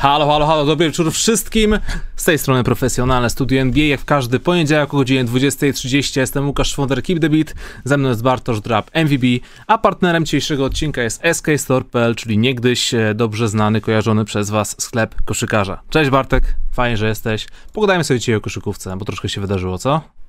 Halo, 0.00 0.26
halo, 0.26 0.46
halo, 0.46 0.64
dobry 0.66 0.86
wieczór 0.86 1.12
wszystkim. 1.12 1.78
Z 2.16 2.24
tej 2.24 2.38
strony 2.38 2.64
profesjonalne 2.64 3.30
studio 3.30 3.60
NBA, 3.60 3.84
jak 3.84 4.00
w 4.00 4.04
każdy 4.04 4.40
poniedziałek 4.40 4.94
o 4.94 4.96
godzinie 4.96 5.24
20.30. 5.24 6.20
Jestem 6.20 6.46
Łukasz 6.46 6.68
Szwonder, 6.68 7.02
Keep 7.02 7.20
the 7.20 7.28
Beat, 7.28 7.54
ze 7.84 7.96
mną 7.96 8.08
jest 8.08 8.22
Bartosz 8.22 8.60
Drap, 8.60 8.90
MVB, 8.94 9.24
a 9.66 9.78
partnerem 9.78 10.24
dzisiejszego 10.24 10.64
odcinka 10.64 11.02
jest 11.02 11.22
skstore.pl, 11.32 12.14
czyli 12.14 12.38
niegdyś 12.38 12.94
e, 12.94 13.14
dobrze 13.14 13.48
znany, 13.48 13.80
kojarzony 13.80 14.24
przez 14.24 14.50
was 14.50 14.76
sklep 14.82 15.14
koszykarza. 15.24 15.80
Cześć 15.90 16.10
Bartek, 16.10 16.56
fajnie, 16.72 16.96
że 16.96 17.08
jesteś. 17.08 17.46
Pogadajmy 17.72 18.04
sobie 18.04 18.20
dzisiaj 18.20 18.34
o 18.34 18.40
koszykówce, 18.40 18.96
bo 18.96 19.04
troszkę 19.04 19.28
się 19.28 19.40
wydarzyło, 19.40 19.78
co? 19.78 20.19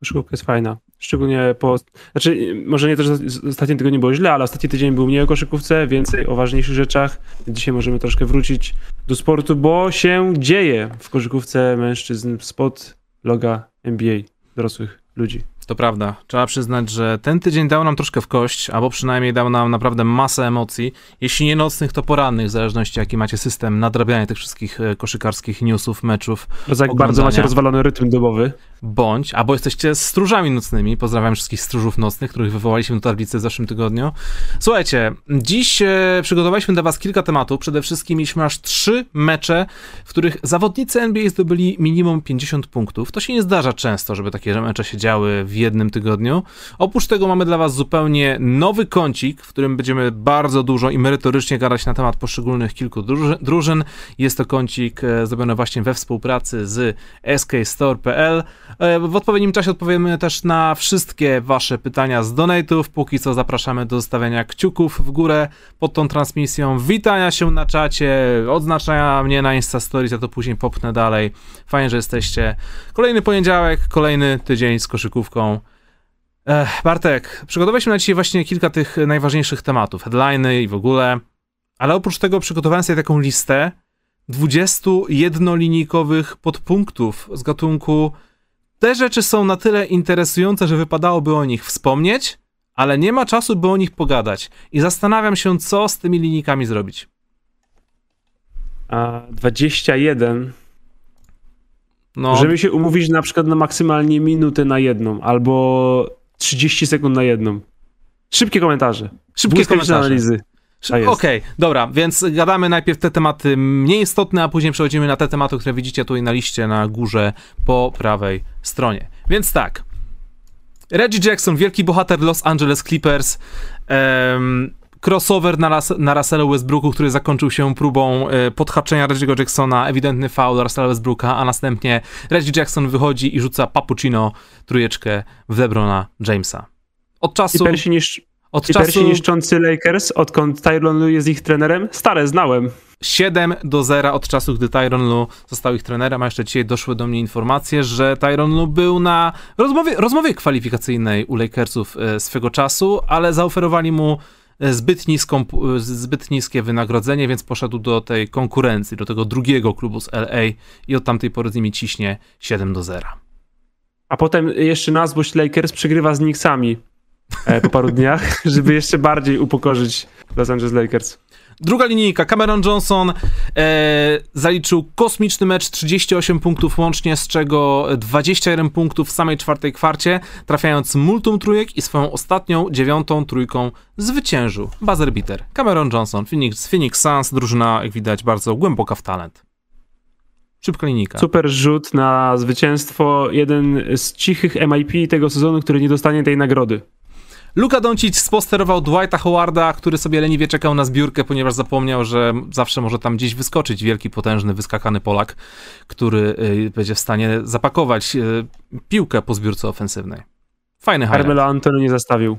Koszykówka 0.00 0.28
jest 0.32 0.44
fajna. 0.44 0.76
Szczególnie 0.98 1.54
po. 1.58 1.76
Znaczy, 2.12 2.54
może 2.66 2.88
nie 2.88 2.96
to, 2.96 3.02
że 3.02 3.18
ostatni 3.48 3.76
tydzień 3.76 3.92
nie 3.92 3.98
było 3.98 4.14
źle, 4.14 4.32
ale 4.32 4.44
ostatni 4.44 4.68
tydzień 4.68 4.92
był 4.94 5.06
mniej 5.06 5.20
o 5.20 5.26
koszykówce, 5.26 5.86
więcej 5.86 6.26
o 6.26 6.34
ważniejszych 6.34 6.74
rzeczach. 6.74 7.20
Dzisiaj 7.48 7.74
możemy 7.74 7.98
troszkę 7.98 8.26
wrócić 8.26 8.74
do 9.06 9.16
sportu, 9.16 9.56
bo 9.56 9.90
się 9.90 10.34
dzieje 10.38 10.90
w 10.98 11.10
koszykówce 11.10 11.76
mężczyzn 11.76 12.36
spod 12.40 12.96
loga 13.24 13.68
NBA 13.84 14.18
dorosłych 14.56 15.02
ludzi. 15.16 15.42
To 15.68 15.74
prawda. 15.74 16.14
Trzeba 16.26 16.46
przyznać, 16.46 16.90
że 16.90 17.18
ten 17.22 17.40
tydzień 17.40 17.68
dał 17.68 17.84
nam 17.84 17.96
troszkę 17.96 18.20
w 18.20 18.26
kość, 18.26 18.70
albo 18.70 18.90
przynajmniej 18.90 19.32
dał 19.32 19.50
nam 19.50 19.70
naprawdę 19.70 20.04
masę 20.04 20.46
emocji. 20.46 20.92
Jeśli 21.20 21.46
nie 21.46 21.56
nocnych, 21.56 21.92
to 21.92 22.02
porannych, 22.02 22.46
w 22.46 22.50
zależności 22.50 23.00
jaki 23.00 23.16
macie 23.16 23.38
system 23.38 23.78
nadrabiania 23.78 24.26
tych 24.26 24.36
wszystkich 24.36 24.80
e, 24.80 24.96
koszykarskich 24.96 25.62
newsów, 25.62 26.02
meczów. 26.02 26.48
To 26.66 26.84
jak 26.84 26.96
bardzo 26.96 27.24
macie 27.24 27.42
rozwalony 27.42 27.82
rytm 27.82 28.10
dobowy. 28.10 28.52
Bądź, 28.82 29.34
albo 29.34 29.52
jesteście 29.52 29.94
stróżami 29.94 30.50
nocnymi. 30.50 30.96
Pozdrawiam 30.96 31.34
wszystkich 31.34 31.60
stróżów 31.60 31.98
nocnych, 31.98 32.30
których 32.30 32.52
wywołaliśmy 32.52 32.96
do 32.96 33.00
tablicy 33.00 33.38
w 33.38 33.40
zeszłym 33.40 33.68
tygodniu. 33.68 34.12
Słuchajcie, 34.60 35.12
dziś 35.30 35.82
e, 35.82 36.20
przygotowaliśmy 36.22 36.74
dla 36.74 36.82
was 36.82 36.98
kilka 36.98 37.22
tematów. 37.22 37.60
Przede 37.60 37.82
wszystkim 37.82 38.18
mieliśmy 38.18 38.44
aż 38.44 38.60
trzy 38.60 39.06
mecze, 39.14 39.66
w 40.04 40.08
których 40.08 40.36
zawodnicy 40.42 41.00
NBA 41.00 41.28
zdobyli 41.28 41.76
minimum 41.78 42.22
50 42.22 42.66
punktów. 42.66 43.12
To 43.12 43.20
się 43.20 43.32
nie 43.32 43.42
zdarza 43.42 43.72
często, 43.72 44.14
żeby 44.14 44.30
takie 44.30 44.60
mecze 44.60 44.84
się 44.84 44.96
działy 44.96 45.44
w 45.44 45.57
jednym 45.58 45.90
tygodniu. 45.90 46.42
Oprócz 46.78 47.06
tego 47.06 47.28
mamy 47.28 47.44
dla 47.44 47.58
Was 47.58 47.74
zupełnie 47.74 48.36
nowy 48.40 48.86
kącik, 48.86 49.42
w 49.42 49.48
którym 49.48 49.76
będziemy 49.76 50.12
bardzo 50.12 50.62
dużo 50.62 50.90
i 50.90 50.98
merytorycznie 50.98 51.58
gadać 51.58 51.86
na 51.86 51.94
temat 51.94 52.16
poszczególnych 52.16 52.74
kilku 52.74 53.02
drużyn. 53.40 53.84
Jest 54.18 54.38
to 54.38 54.46
kącik 54.46 55.04
e, 55.04 55.26
zrobiony 55.26 55.54
właśnie 55.54 55.82
we 55.82 55.94
współpracy 55.94 56.66
z 56.66 56.96
skstore.pl. 57.36 58.44
E, 58.78 58.98
w 58.98 59.16
odpowiednim 59.16 59.52
czasie 59.52 59.70
odpowiemy 59.70 60.18
też 60.18 60.44
na 60.44 60.74
wszystkie 60.74 61.40
Wasze 61.40 61.78
pytania 61.78 62.22
z 62.22 62.34
donate'ów. 62.34 62.84
Póki 62.88 63.18
co 63.18 63.34
zapraszamy 63.34 63.86
do 63.86 63.96
zostawiania 63.96 64.44
kciuków 64.44 65.00
w 65.06 65.10
górę 65.10 65.48
pod 65.78 65.92
tą 65.92 66.08
transmisją, 66.08 66.78
witania 66.78 67.30
się 67.30 67.50
na 67.50 67.66
czacie, 67.66 68.16
odznaczania 68.50 69.22
mnie 69.22 69.42
na 69.42 69.54
Insta 69.54 69.80
Stories, 69.80 70.12
ja 70.12 70.18
to 70.18 70.28
później 70.28 70.56
popnę 70.56 70.92
dalej. 70.92 71.30
Fajnie, 71.66 71.90
że 71.90 71.96
jesteście. 71.96 72.56
Kolejny 72.92 73.22
poniedziałek, 73.22 73.80
kolejny 73.88 74.38
tydzień 74.44 74.78
z 74.78 74.88
koszykówką. 74.88 75.47
Ech, 76.46 76.80
Bartek, 76.84 77.44
przygotowaliśmy 77.46 77.92
na 77.92 77.98
dzisiaj 77.98 78.14
właśnie 78.14 78.44
kilka 78.44 78.70
tych 78.70 78.96
najważniejszych 79.06 79.62
tematów, 79.62 80.02
headliny 80.02 80.62
i 80.62 80.68
w 80.68 80.74
ogóle, 80.74 81.20
ale 81.78 81.94
oprócz 81.94 82.18
tego 82.18 82.40
przygotowałem 82.40 82.82
sobie 82.82 82.96
taką 82.96 83.18
listę 83.18 83.72
21-linijkowych 84.30 86.36
podpunktów 86.36 87.30
z 87.34 87.42
gatunku 87.42 88.12
te 88.78 88.94
rzeczy 88.94 89.22
są 89.22 89.44
na 89.44 89.56
tyle 89.56 89.86
interesujące, 89.86 90.68
że 90.68 90.76
wypadałoby 90.76 91.34
o 91.34 91.44
nich 91.44 91.64
wspomnieć, 91.64 92.38
ale 92.74 92.98
nie 92.98 93.12
ma 93.12 93.26
czasu, 93.26 93.56
by 93.56 93.68
o 93.68 93.76
nich 93.76 93.90
pogadać. 93.90 94.50
I 94.72 94.80
zastanawiam 94.80 95.36
się, 95.36 95.58
co 95.58 95.88
z 95.88 95.98
tymi 95.98 96.18
linijkami 96.18 96.66
zrobić. 96.66 97.08
A 98.88 99.22
21 99.30 100.52
no. 102.18 102.30
Możemy 102.30 102.58
się 102.58 102.72
umówić 102.72 103.08
na 103.08 103.22
przykład 103.22 103.46
na 103.46 103.54
maksymalnie 103.54 104.20
minutę 104.20 104.64
na 104.64 104.78
jedną, 104.78 105.20
albo 105.20 106.10
30 106.38 106.86
sekund 106.86 107.16
na 107.16 107.22
jedną. 107.22 107.60
Szybkie 108.30 108.60
komentarze. 108.60 109.08
Szybkie 109.34 109.66
komentarze. 109.66 109.96
analizy. 109.96 110.40
Okej, 110.88 111.06
okay, 111.06 111.40
dobra, 111.58 111.86
więc 111.86 112.24
gadamy 112.30 112.68
najpierw 112.68 112.98
te 112.98 113.10
tematy 113.10 113.56
mniej 113.56 114.02
istotne, 114.02 114.42
a 114.42 114.48
później 114.48 114.72
przechodzimy 114.72 115.06
na 115.06 115.16
te 115.16 115.28
tematy, 115.28 115.58
które 115.58 115.74
widzicie 115.74 116.04
tutaj 116.04 116.22
na 116.22 116.32
liście 116.32 116.66
na 116.66 116.88
górze 116.88 117.32
po 117.66 117.92
prawej 117.98 118.44
stronie. 118.62 119.08
Więc 119.30 119.52
tak. 119.52 119.84
Reggie 120.90 121.30
Jackson, 121.30 121.56
wielki 121.56 121.84
bohater 121.84 122.20
Los 122.20 122.46
Angeles 122.46 122.82
Clippers. 122.82 123.38
Um, 124.34 124.77
crossover 125.06 125.58
na, 125.58 125.68
Ras 125.68 125.94
na 125.98 126.14
Russellu 126.14 126.50
Westbrooku, 126.50 126.90
który 126.90 127.10
zakończył 127.10 127.50
się 127.50 127.74
próbą 127.74 128.28
e, 128.28 128.50
podhaczenia 128.50 129.08
Reggie'ego 129.08 129.38
Jacksona, 129.38 129.88
ewidentny 129.88 130.28
foul 130.28 130.62
Russella 130.62 130.88
Westbrooka, 130.88 131.36
a 131.36 131.44
następnie 131.44 132.00
Reggie 132.30 132.52
Jackson 132.56 132.88
wychodzi 132.88 133.36
i 133.36 133.40
rzuca 133.40 133.66
Papuccino 133.66 134.32
trójeczkę 134.66 135.22
w 135.48 135.58
LeBrona 135.58 136.06
Jamesa. 136.28 136.66
Od 137.20 137.34
czasu... 137.34 137.64
I 137.64 137.66
persi, 137.66 137.90
niż... 137.90 138.20
od 138.52 138.70
I 138.70 138.72
czasu... 138.72 139.02
niszczący 139.02 139.60
Lakers, 139.60 140.12
odkąd 140.12 140.62
Tyron 140.62 140.98
Lue 140.98 141.12
jest 141.12 141.28
ich 141.28 141.40
trenerem? 141.40 141.88
Stare, 141.90 142.28
znałem. 142.28 142.70
7 143.02 143.54
do 143.64 143.84
0 143.84 144.12
od 144.12 144.28
czasu, 144.28 144.54
gdy 144.54 144.68
Tyron 144.68 145.08
Lu 145.08 145.26
został 145.46 145.74
ich 145.74 145.82
trenerem, 145.82 146.22
a 146.22 146.24
jeszcze 146.24 146.44
dzisiaj 146.44 146.64
doszły 146.64 146.94
do 146.94 147.06
mnie 147.06 147.20
informacje, 147.20 147.84
że 147.84 148.16
Tyron 148.16 148.50
Lu 148.50 148.66
był 148.66 149.00
na 149.00 149.32
rozmowie, 149.58 149.94
rozmowie 149.96 150.34
kwalifikacyjnej 150.34 151.24
u 151.24 151.36
Lakersów 151.36 151.96
e, 151.96 152.20
swego 152.20 152.50
czasu, 152.50 153.00
ale 153.06 153.32
zaoferowali 153.32 153.92
mu 153.92 154.18
zbyt, 154.60 155.08
niską, 155.08 155.44
zbyt 155.76 156.30
niskie 156.30 156.62
wynagrodzenie, 156.62 157.28
więc 157.28 157.42
poszedł 157.42 157.78
do 157.78 158.00
tej 158.00 158.28
konkurencji, 158.28 158.96
do 158.96 159.04
tego 159.04 159.24
drugiego 159.24 159.74
klubu 159.74 160.00
z 160.00 160.08
LA 160.12 160.42
i 160.88 160.96
od 160.96 161.04
tamtej 161.04 161.30
pory 161.30 161.50
z 161.50 161.54
nimi 161.54 161.72
ciśnie 161.72 162.18
7 162.40 162.72
do 162.72 162.82
0. 162.82 163.06
A 164.08 164.16
potem 164.16 164.48
jeszcze 164.48 164.92
nazwość 164.92 165.34
Lakers 165.34 165.72
przegrywa 165.72 166.14
z 166.14 166.18
Knicksami 166.18 166.76
e, 167.46 167.60
po 167.60 167.70
paru 167.70 167.90
dniach, 167.90 168.40
żeby 168.54 168.74
jeszcze 168.74 168.98
bardziej 168.98 169.38
upokorzyć 169.38 170.06
Los 170.36 170.50
Angeles 170.50 170.72
Lakers. 170.72 171.18
Druga 171.60 171.86
linijka, 171.86 172.24
Cameron 172.24 172.62
Johnson 172.64 173.12
e, 173.56 174.20
zaliczył 174.34 174.90
kosmiczny 174.94 175.46
mecz, 175.46 175.70
38 175.70 176.40
punktów 176.40 176.78
łącznie, 176.78 177.16
z 177.16 177.28
czego 177.28 177.88
21 177.96 178.70
punktów 178.70 179.08
w 179.08 179.12
samej 179.12 179.36
czwartej 179.36 179.72
kwarcie, 179.72 180.20
trafiając 180.46 180.94
multum 180.94 181.38
trójek 181.38 181.76
i 181.76 181.82
swoją 181.82 182.12
ostatnią, 182.12 182.66
dziewiątą 182.70 183.24
trójką 183.24 183.70
zwyciężył 183.96 184.70
buzzer 184.80 185.12
beater. 185.12 185.44
Cameron 185.52 185.90
Johnson, 185.92 186.26
Phoenix, 186.26 186.68
Phoenix 186.68 187.00
Suns, 187.00 187.34
drużyna, 187.34 187.80
jak 187.82 187.92
widać, 187.92 188.24
bardzo 188.24 188.54
głęboka 188.54 188.94
w 188.94 189.02
talent. 189.02 189.48
Szybka 190.60 190.86
linijka. 190.86 191.18
Super 191.18 191.48
rzut 191.48 191.94
na 191.94 192.36
zwycięstwo. 192.36 193.28
Jeden 193.30 193.84
z 193.96 194.12
cichych 194.12 194.54
MIP 194.68 195.10
tego 195.10 195.30
sezonu, 195.30 195.60
który 195.60 195.80
nie 195.80 195.88
dostanie 195.88 196.22
tej 196.22 196.36
nagrody. 196.36 196.80
Luka 197.58 197.80
Doncic 197.80 198.18
sposterował 198.18 198.80
Dwighta 198.80 199.18
Howarda, 199.18 199.72
który 199.72 199.98
sobie 199.98 200.20
leniwie 200.20 200.48
czekał 200.48 200.74
na 200.74 200.84
zbiórkę, 200.84 201.24
ponieważ 201.24 201.54
zapomniał, 201.54 202.04
że 202.04 202.32
zawsze 202.52 202.80
może 202.80 202.98
tam 202.98 203.16
gdzieś 203.16 203.34
wyskoczyć 203.34 203.84
wielki, 203.84 204.10
potężny, 204.10 204.54
wyskakany 204.54 205.00
Polak, 205.00 205.36
który 205.86 206.18
y, 206.18 206.72
będzie 206.74 206.94
w 206.94 206.98
stanie 206.98 207.40
zapakować 207.42 208.16
y, 208.16 208.46
piłkę 208.88 209.22
po 209.22 209.34
zbiórce 209.34 209.68
ofensywnej. 209.68 210.22
Fajny 210.78 211.06
highlight. 211.06 211.22
Carmelo 211.22 211.44
Antony 211.44 211.80
nie 211.80 211.90
zastawił. 211.90 212.38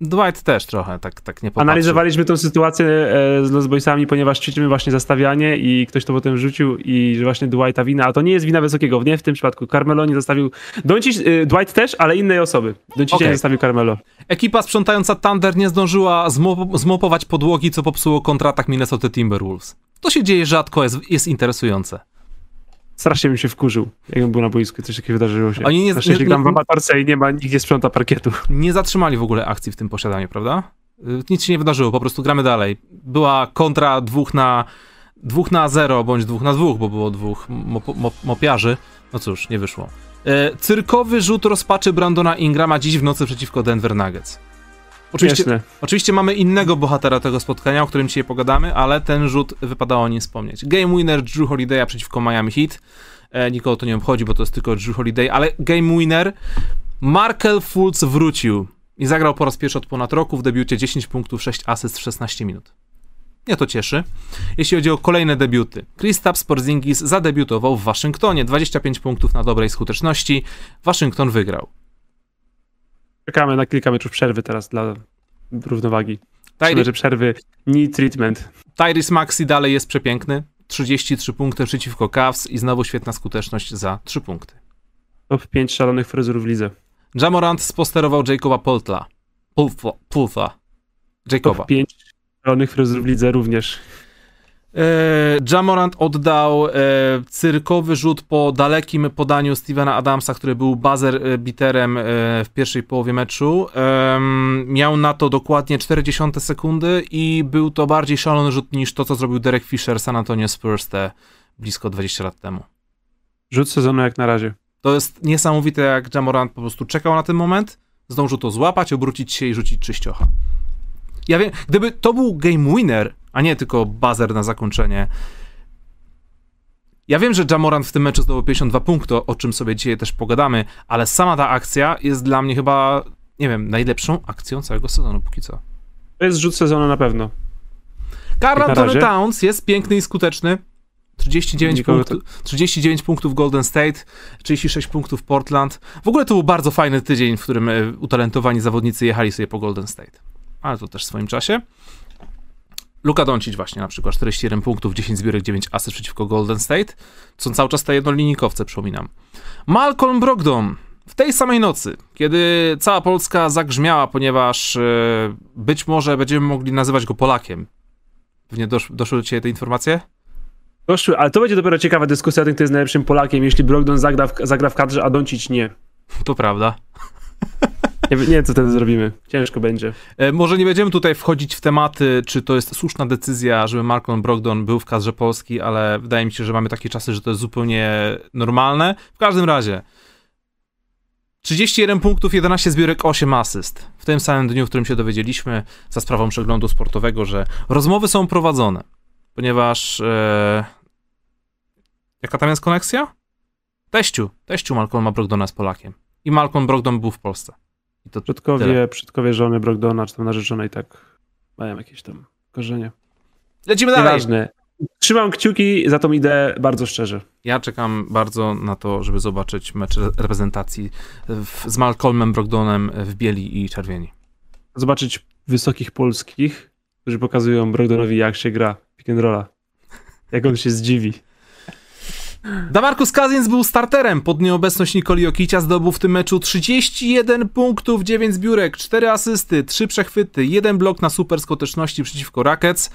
Dwight 0.00 0.42
też 0.42 0.66
trochę 0.66 0.98
tak, 0.98 1.20
tak 1.20 1.42
nie 1.42 1.50
popatrzył. 1.50 1.70
Analizowaliśmy 1.70 2.24
tę 2.24 2.36
sytuację 2.36 2.86
e, 2.86 3.46
z 3.46 3.50
Los 3.50 3.66
Boysami, 3.66 4.06
ponieważ 4.06 4.38
ćwiczymy 4.38 4.68
właśnie 4.68 4.92
zastawianie 4.92 5.56
i 5.56 5.86
ktoś 5.86 6.04
to 6.04 6.12
potem 6.12 6.38
rzucił 6.38 6.76
i 6.76 7.14
że 7.18 7.24
właśnie 7.24 7.48
Dwighta 7.48 7.84
wina, 7.84 8.04
a 8.04 8.12
to 8.12 8.22
nie 8.22 8.32
jest 8.32 8.46
wina 8.46 8.60
Wysokiego, 8.60 9.02
nie 9.02 9.18
w 9.18 9.22
tym 9.22 9.34
przypadku. 9.34 9.66
Carmelo 9.66 10.06
nie 10.06 10.14
zostawił, 10.14 10.50
Doncic, 10.84 11.20
e, 11.20 11.46
Dwight 11.46 11.72
też, 11.72 11.96
ale 11.98 12.16
innej 12.16 12.38
osoby. 12.38 12.74
Doncic 12.96 13.14
okay. 13.14 13.28
nie 13.28 13.34
zostawił 13.34 13.58
Carmelo. 13.58 13.98
Ekipa 14.28 14.62
sprzątająca 14.62 15.14
Thunder 15.14 15.56
nie 15.56 15.68
zdążyła 15.68 16.30
zmop 16.30 16.78
zmopować 16.78 17.24
podłogi, 17.24 17.70
co 17.70 17.82
popsuło 17.82 18.20
kontratak 18.20 18.68
Minnesota 18.68 19.10
Timberwolves. 19.10 19.76
To 20.00 20.10
się 20.10 20.22
dzieje 20.22 20.46
rzadko, 20.46 20.82
jest, 20.82 21.10
jest 21.10 21.28
interesujące 21.28 22.00
strasznie 22.96 23.30
bym 23.30 23.36
się 23.36 23.48
wkurzył, 23.48 23.88
jakbym 24.08 24.32
był 24.32 24.42
na 24.42 24.48
boisku, 24.48 24.82
coś 24.82 24.96
takiego 24.96 25.18
wydarzyło 25.18 25.52
się. 25.52 25.64
Oni 25.64 25.84
nie, 25.84 25.94
na 25.94 26.00
szczęście 26.00 26.24
gram 26.24 26.44
w 26.44 26.46
amatorce 26.46 27.00
i 27.00 27.04
nie 27.04 27.16
ma, 27.16 27.30
nikt 27.30 27.52
nie 27.52 27.60
sprząta 27.60 27.90
parkietu. 27.90 28.30
Nie 28.50 28.72
zatrzymali 28.72 29.16
w 29.16 29.22
ogóle 29.22 29.46
akcji 29.46 29.72
w 29.72 29.76
tym 29.76 29.88
posiadaniu, 29.88 30.28
prawda? 30.28 30.62
Y, 31.00 31.22
nic 31.30 31.44
się 31.44 31.52
nie 31.52 31.58
wydarzyło, 31.58 31.92
po 31.92 32.00
prostu 32.00 32.22
gramy 32.22 32.42
dalej. 32.42 32.76
Była 32.90 33.50
kontra 33.52 34.00
dwóch 34.00 34.34
na, 34.34 34.64
dwóch 35.16 35.52
na 35.52 35.68
zero, 35.68 36.04
bądź 36.04 36.24
dwóch 36.24 36.42
na 36.42 36.52
dwóch, 36.52 36.78
bo 36.78 36.88
było 36.88 37.10
dwóch 37.10 37.46
mop, 37.48 37.84
mop, 37.96 38.14
mopiarzy. 38.24 38.76
No 39.12 39.18
cóż, 39.18 39.48
nie 39.48 39.58
wyszło. 39.58 39.88
E, 40.24 40.56
cyrkowy 40.56 41.20
rzut 41.20 41.44
rozpaczy 41.44 41.92
Brandona 41.92 42.36
Ingrama 42.36 42.78
dziś 42.78 42.98
w 42.98 43.02
nocy 43.02 43.26
przeciwko 43.26 43.62
Denver 43.62 43.94
Nuggets. 43.94 44.38
Oczywiście, 45.12 45.60
oczywiście 45.80 46.12
mamy 46.12 46.34
innego 46.34 46.76
bohatera 46.76 47.20
tego 47.20 47.40
spotkania, 47.40 47.82
o 47.82 47.86
którym 47.86 48.08
dzisiaj 48.08 48.24
pogadamy, 48.24 48.74
ale 48.74 49.00
ten 49.00 49.28
rzut 49.28 49.54
wypadało 49.60 50.02
o 50.02 50.08
nim 50.08 50.20
wspomnieć. 50.20 50.64
Game 50.64 50.96
winner 50.96 51.22
Drew 51.22 51.50
Holiday'a 51.50 51.86
przeciwko 51.86 52.20
Miami 52.20 52.52
Heat. 52.52 52.80
E, 53.30 53.50
nikogo 53.50 53.76
to 53.76 53.86
nie 53.86 53.96
obchodzi, 53.96 54.24
bo 54.24 54.34
to 54.34 54.42
jest 54.42 54.54
tylko 54.54 54.76
Drew 54.76 54.96
Holiday, 54.96 55.32
ale 55.32 55.52
game 55.58 55.98
winner 55.98 56.32
Markel 57.00 57.60
Fultz 57.60 58.04
wrócił 58.04 58.66
i 58.96 59.06
zagrał 59.06 59.34
po 59.34 59.44
raz 59.44 59.56
pierwszy 59.56 59.78
od 59.78 59.86
ponad 59.86 60.12
roku 60.12 60.36
w 60.36 60.42
debiucie 60.42 60.76
10 60.76 61.06
punktów, 61.06 61.42
6 61.42 61.62
asyst 61.66 61.98
w 61.98 62.00
16 62.00 62.44
minut. 62.44 62.72
Mnie 63.46 63.56
to 63.56 63.66
cieszy. 63.66 64.04
Jeśli 64.58 64.76
chodzi 64.78 64.90
o 64.90 64.98
kolejne 64.98 65.36
debiuty. 65.36 65.84
Kristaps 65.96 66.44
Porzingis 66.44 66.98
zadebiutował 66.98 67.76
w 67.76 67.82
Waszyngtonie. 67.82 68.44
25 68.44 69.00
punktów 69.00 69.34
na 69.34 69.44
dobrej 69.44 69.70
skuteczności. 69.70 70.42
Waszyngton 70.84 71.30
wygrał. 71.30 71.68
Czekamy 73.26 73.56
na 73.56 73.66
kilka 73.66 73.90
meczów 73.90 74.12
przerwy 74.12 74.42
teraz 74.42 74.68
dla 74.68 74.94
równowagi. 75.52 76.18
Tyri- 76.58 76.74
Tyry... 76.74 76.92
przerwy, 76.92 77.34
knee 77.64 77.88
treatment. 77.88 78.48
Tyrese 78.74 79.14
Maxi 79.14 79.46
dalej 79.46 79.72
jest 79.72 79.88
przepiękny. 79.88 80.42
33 80.66 81.32
punkty 81.32 81.64
przeciwko 81.64 82.08
Cavs 82.08 82.46
i 82.46 82.58
znowu 82.58 82.84
świetna 82.84 83.12
skuteczność 83.12 83.74
za 83.74 83.98
3 84.04 84.20
punkty. 84.20 84.54
Top 85.28 85.46
5 85.46 85.72
szalonych 85.72 86.06
fryzur 86.06 86.40
w 86.40 86.46
lidze. 86.46 86.70
Jamorant 87.14 87.62
sposterował 87.62 88.22
Jacoba 88.28 88.58
Poltla. 88.58 89.06
Pulfa. 89.54 89.90
Pulfa. 90.08 90.58
Jacoba. 91.32 91.56
Top 91.56 91.66
5 91.66 91.96
szalonych 92.44 92.70
fryzur 92.70 93.02
w 93.02 93.06
lidze 93.06 93.32
również. 93.32 93.78
E, 94.76 95.38
Jamorant 95.52 95.96
oddał 95.98 96.68
e, 96.68 96.72
cyrkowy 97.28 97.96
rzut 97.96 98.22
po 98.22 98.52
dalekim 98.52 99.10
podaniu 99.10 99.56
Stevena 99.56 99.94
Adamsa, 99.94 100.34
który 100.34 100.54
był 100.54 100.76
buzzer 100.76 101.26
e, 101.26 101.38
biterem 101.38 101.98
w 102.44 102.48
pierwszej 102.54 102.82
połowie 102.82 103.12
meczu. 103.12 103.66
Miał 104.66 104.96
na 104.96 105.14
to 105.14 105.28
dokładnie 105.28 105.78
40 105.78 106.22
sekundy 106.38 107.04
i 107.10 107.44
był 107.44 107.70
to 107.70 107.86
bardziej 107.86 108.18
szalony 108.18 108.52
rzut 108.52 108.72
niż 108.72 108.94
to, 108.94 109.04
co 109.04 109.14
zrobił 109.14 109.38
Derek 109.38 109.64
Fisher 109.64 110.00
San 110.00 110.16
Antonio 110.16 110.48
Spurs 110.48 110.88
te 110.88 111.10
blisko 111.58 111.90
20 111.90 112.24
lat 112.24 112.40
temu. 112.40 112.60
Rzut 113.50 113.70
sezonu 113.70 114.02
jak 114.02 114.18
na 114.18 114.26
razie. 114.26 114.54
To 114.80 114.94
jest 114.94 115.24
niesamowite, 115.24 115.82
jak 115.82 116.14
Jamorant 116.14 116.52
po 116.52 116.60
prostu 116.60 116.84
czekał 116.84 117.14
na 117.14 117.22
ten 117.22 117.36
moment, 117.36 117.78
zdążył 118.08 118.38
to 118.38 118.50
złapać, 118.50 118.92
obrócić 118.92 119.32
się 119.32 119.46
i 119.46 119.54
rzucić 119.54 119.80
czyściocha. 119.80 120.26
Ja 121.28 121.38
wiem, 121.38 121.50
gdyby 121.68 121.92
to 121.92 122.14
był 122.14 122.36
game 122.36 122.76
winner, 122.76 123.14
a 123.36 123.40
nie 123.40 123.56
tylko 123.56 123.86
buzzer 123.86 124.34
na 124.34 124.42
zakończenie. 124.42 125.06
Ja 127.08 127.18
wiem, 127.18 127.34
że 127.34 127.44
Jamorant 127.50 127.86
w 127.86 127.92
tym 127.92 128.02
meczu 128.02 128.22
zdobył 128.22 128.42
52 128.42 128.80
punkty, 128.80 129.14
o 129.14 129.34
czym 129.34 129.52
sobie 129.52 129.76
dzisiaj 129.76 129.96
też 129.96 130.12
pogadamy, 130.12 130.64
ale 130.88 131.06
sama 131.06 131.36
ta 131.36 131.48
akcja 131.48 131.96
jest 132.02 132.24
dla 132.24 132.42
mnie 132.42 132.54
chyba, 132.54 133.04
nie 133.38 133.48
wiem, 133.48 133.68
najlepszą 133.68 134.18
akcją 134.26 134.62
całego 134.62 134.88
sezonu 134.88 135.20
póki 135.20 135.40
co. 135.40 135.58
To 136.18 136.24
jest 136.24 136.38
rzut 136.38 136.54
sezonu 136.54 136.88
na 136.88 136.96
pewno. 136.96 137.30
Karl 138.38 138.62
Anthony. 138.62 139.00
Towns 139.00 139.42
jest 139.42 139.64
piękny 139.64 139.96
i 139.96 140.02
skuteczny. 140.02 140.58
39, 141.16 141.78
Nikogo 141.78 142.04
punktów, 142.04 142.42
39 142.42 143.02
punktów 143.02 143.34
Golden 143.34 143.64
State, 143.64 144.04
36 144.42 144.88
punktów 144.88 145.22
Portland. 145.22 145.80
W 146.04 146.08
ogóle 146.08 146.24
to 146.24 146.34
był 146.34 146.42
bardzo 146.42 146.70
fajny 146.70 147.02
tydzień, 147.02 147.36
w 147.36 147.42
którym 147.42 147.68
e, 147.68 147.92
utalentowani 147.98 148.60
zawodnicy 148.60 149.06
jechali 149.06 149.32
sobie 149.32 149.46
po 149.46 149.58
Golden 149.58 149.86
State. 149.86 150.18
Ale 150.62 150.78
to 150.78 150.88
też 150.88 151.02
w 151.02 151.06
swoim 151.06 151.26
czasie. 151.26 151.60
Luka 153.06 153.24
Doncic 153.24 153.56
właśnie 153.56 153.82
na 153.82 153.88
przykład 153.88 154.14
41 154.14 154.62
punktów, 154.62 154.94
10 154.94 155.18
zbiórek, 155.18 155.42
9 155.42 155.66
asyst 155.72 155.94
przeciwko 155.94 156.26
Golden 156.26 156.58
State. 156.58 156.84
To 157.36 157.44
są 157.44 157.54
cały 157.54 157.68
czas 157.68 157.84
te 157.84 157.94
jednolinijkowce, 157.94 158.64
przypominam. 158.64 159.08
Malcolm 159.66 160.20
Brogdon 160.20 160.76
w 161.08 161.14
tej 161.14 161.32
samej 161.32 161.60
nocy, 161.60 161.96
kiedy 162.14 162.76
cała 162.80 163.00
Polska 163.00 163.50
zagrzmiała, 163.50 164.06
ponieważ 164.06 164.76
e, 164.76 164.80
być 165.56 165.86
może 165.86 166.16
będziemy 166.16 166.46
mogli 166.46 166.72
nazywać 166.72 167.06
go 167.06 167.14
Polakiem. 167.14 167.66
Pewnie 168.48 168.66
dosz, 168.66 168.92
doszły 168.92 169.18
do 169.18 169.24
ciebie 169.24 169.40
te 169.40 169.48
informacje? 169.48 170.00
Doszły, 170.86 171.18
ale 171.18 171.30
to 171.30 171.40
będzie 171.40 171.56
dopiero 171.56 171.78
ciekawa 171.78 172.06
dyskusja 172.06 172.42
o 172.42 172.44
tym, 172.44 172.54
kto 172.54 172.62
jest 172.62 172.72
najlepszym 172.72 173.04
Polakiem, 173.04 173.44
jeśli 173.44 173.64
Brogdon 173.64 173.98
zagra 173.98 174.26
w, 174.26 174.32
zagra 174.42 174.70
w 174.70 174.74
kadrze, 174.74 175.04
a 175.04 175.10
Doncic 175.10 175.50
nie. 175.50 175.70
To 176.24 176.34
prawda. 176.34 176.74
Nie, 178.10 178.16
nie 178.16 178.26
wiem, 178.26 178.44
co 178.44 178.52
wtedy 178.52 178.70
zrobimy. 178.70 179.12
Ciężko 179.28 179.60
będzie. 179.60 179.92
E, 180.16 180.32
Może 180.32 180.58
nie 180.58 180.64
będziemy 180.64 180.90
tutaj 180.90 181.14
wchodzić 181.14 181.54
w 181.54 181.60
tematy, 181.60 182.22
czy 182.26 182.42
to 182.42 182.54
jest 182.54 182.76
słuszna 182.76 183.06
decyzja, 183.06 183.66
żeby 183.66 183.82
Malcolm 183.82 184.22
Brogdon 184.22 184.64
był 184.64 184.80
w 184.80 184.84
kadrze 184.84 185.12
Polski, 185.12 185.60
ale 185.60 185.98
wydaje 185.98 186.26
mi 186.26 186.32
się, 186.32 186.44
że 186.44 186.52
mamy 186.52 186.68
takie 186.68 186.88
czasy, 186.88 187.14
że 187.14 187.20
to 187.20 187.30
jest 187.30 187.40
zupełnie 187.40 187.90
normalne. 188.34 188.94
W 189.14 189.18
każdym 189.18 189.44
razie 189.44 189.82
31 191.42 192.00
punktów, 192.00 192.34
11 192.34 192.70
zbiórek, 192.70 193.04
8 193.04 193.34
asyst. 193.34 193.90
W 193.98 194.04
tym 194.04 194.20
samym 194.20 194.48
dniu, 194.48 194.66
w 194.66 194.68
którym 194.68 194.84
się 194.84 194.96
dowiedzieliśmy 194.96 195.62
za 195.90 196.00
sprawą 196.00 196.28
przeglądu 196.28 196.68
sportowego, 196.68 197.24
że 197.24 197.46
rozmowy 197.68 198.08
są 198.08 198.26
prowadzone, 198.26 198.84
ponieważ 199.34 200.00
e, 200.00 200.64
jaka 202.22 202.38
tam 202.38 202.48
jest 202.48 202.62
koneksja? 202.62 203.14
Teściu, 203.90 204.30
teściu 204.44 204.74
Malcolma 204.74 205.12
Brogdona 205.12 205.46
z 205.46 205.52
Polakiem. 205.52 205.92
I 206.24 206.30
Malcolm 206.30 206.66
Brogdon 206.66 207.00
był 207.00 207.10
w 207.10 207.18
Polsce. 207.18 207.52
I 208.06 208.10
to 208.10 208.20
Przodkowie, 208.20 208.64
Tyle. 208.64 208.88
przodkowie 208.88 209.34
żony 209.34 209.60
Brogdona, 209.60 210.06
czy 210.06 210.16
tam 210.16 210.24
narzeczonej, 210.24 210.70
tak 210.70 211.16
mają 211.58 211.76
jakieś 211.76 212.02
tam 212.02 212.24
korzenie. 212.52 212.90
Lecimy 213.66 213.92
dalej. 213.92 214.04
Nieważne. 214.04 214.48
Trzymam 214.98 215.30
kciuki 215.30 215.90
za 215.90 215.98
tą 215.98 216.12
ideę 216.12 216.54
bardzo 216.60 216.86
szczerze. 216.86 217.20
Ja 217.44 217.60
czekam 217.60 218.06
bardzo 218.10 218.54
na 218.54 218.76
to, 218.76 219.02
żeby 219.02 219.20
zobaczyć 219.20 219.74
mecz 219.74 219.98
re- 219.98 220.10
reprezentacji 220.18 220.90
w, 221.28 221.64
z 221.66 221.78
Malcolmem 221.78 222.32
Brogdonem 222.32 222.90
w 222.94 223.14
bieli 223.14 223.64
i 223.64 223.68
czerwieni. 223.68 224.12
Zobaczyć 224.74 225.26
wysokich 225.48 225.90
polskich, 225.90 226.70
którzy 227.02 227.18
pokazują 227.18 227.72
Brogdonowi, 227.72 228.16
jak 228.16 228.36
się 228.36 228.50
gra 228.50 228.76
pick 228.96 229.10
and 229.10 229.20
rolla. 229.20 229.48
Jak 230.32 230.46
on 230.46 230.56
się 230.56 230.70
zdziwi. 230.70 231.12
Damarcus 232.70 233.12
Cousins 233.12 233.48
był 233.48 233.64
starterem 233.64 234.20
pod 234.20 234.40
nieobecność 234.40 234.94
Nikoli 234.94 235.22
Jokicia, 235.22 235.60
zdobył 235.60 235.92
w 235.92 235.98
tym 235.98 236.10
meczu 236.10 236.40
31 236.40 237.48
punktów, 237.48 238.02
9 238.02 238.34
zbiórek, 238.34 238.76
4 238.76 239.10
asysty, 239.10 239.64
3 239.64 239.86
przechwyty, 239.86 240.46
1 240.46 240.78
blok 240.78 241.02
na 241.02 241.10
super 241.10 241.40
skuteczności 241.40 242.02
przeciwko 242.02 242.42
Rockets. 242.42 242.90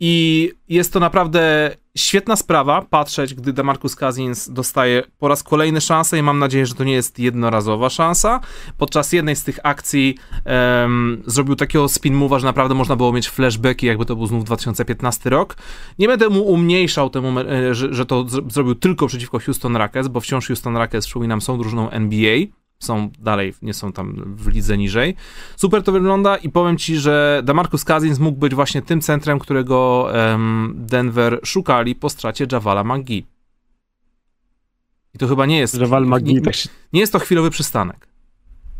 I 0.00 0.52
jest 0.68 0.92
to 0.92 1.00
naprawdę 1.00 1.70
świetna 1.96 2.36
sprawa 2.36 2.82
patrzeć, 2.82 3.34
gdy 3.34 3.52
Damarcus 3.52 3.96
Cousins 3.96 4.50
dostaje 4.50 5.02
po 5.18 5.28
raz 5.28 5.42
kolejny 5.42 5.80
szansę 5.80 6.18
i 6.18 6.22
mam 6.22 6.38
nadzieję, 6.38 6.66
że 6.66 6.74
to 6.74 6.84
nie 6.84 6.92
jest 6.92 7.18
jednorazowa 7.18 7.90
szansa. 7.90 8.40
Podczas 8.78 9.12
jednej 9.12 9.36
z 9.36 9.44
tych 9.44 9.58
akcji 9.62 10.14
em, 10.44 11.22
zrobił 11.26 11.56
takiego 11.56 11.88
spin 11.88 12.14
move'a, 12.14 12.38
że 12.38 12.46
naprawdę 12.46 12.74
można 12.74 12.96
było 12.96 13.12
mieć 13.12 13.28
flashbacki, 13.28 13.86
jakby 13.86 14.06
to 14.06 14.16
był 14.16 14.26
znów 14.26 14.44
2015 14.44 15.30
rok. 15.30 15.56
Nie 15.98 16.08
będę 16.08 16.28
mu 16.28 16.42
umniejszał 16.42 17.10
temu, 17.10 17.40
e, 17.40 17.74
że, 17.74 17.94
że 17.94 18.06
to 18.06 18.26
zrobił 18.48 18.74
tylko 18.74 19.06
przeciwko 19.06 19.38
Houston 19.38 19.76
Rockets, 19.76 20.08
bo 20.08 20.20
wciąż 20.20 20.46
Houston 20.46 20.76
Rockets, 20.76 21.06
przypominam, 21.06 21.40
są 21.40 21.58
drużyną 21.58 21.90
NBA. 21.90 22.59
Są 22.82 23.10
dalej, 23.18 23.54
nie 23.62 23.74
są 23.74 23.92
tam 23.92 24.34
w 24.36 24.46
lidze 24.48 24.78
niżej. 24.78 25.16
Super 25.56 25.82
to 25.82 25.92
wygląda 25.92 26.36
i 26.36 26.48
powiem 26.48 26.78
ci, 26.78 26.96
że 26.96 27.42
Damarcus 27.44 27.84
Cousins 27.84 28.18
mógł 28.18 28.38
być 28.38 28.54
właśnie 28.54 28.82
tym 28.82 29.00
centrem, 29.00 29.38
którego 29.38 30.08
Denver 30.74 31.40
szukali 31.44 31.94
po 31.94 32.10
stracie 32.10 32.46
Javala 32.52 32.84
McGee. 32.84 33.26
I 35.14 35.18
to 35.18 35.28
chyba 35.28 35.46
nie 35.46 35.58
jest. 35.58 35.80
Javal 35.80 36.04
nie, 36.04 36.10
McGee, 36.10 36.42
tak 36.42 36.54
nie 36.92 37.00
jest 37.00 37.12
to 37.12 37.18
chwilowy 37.18 37.50
przystanek. 37.50 38.06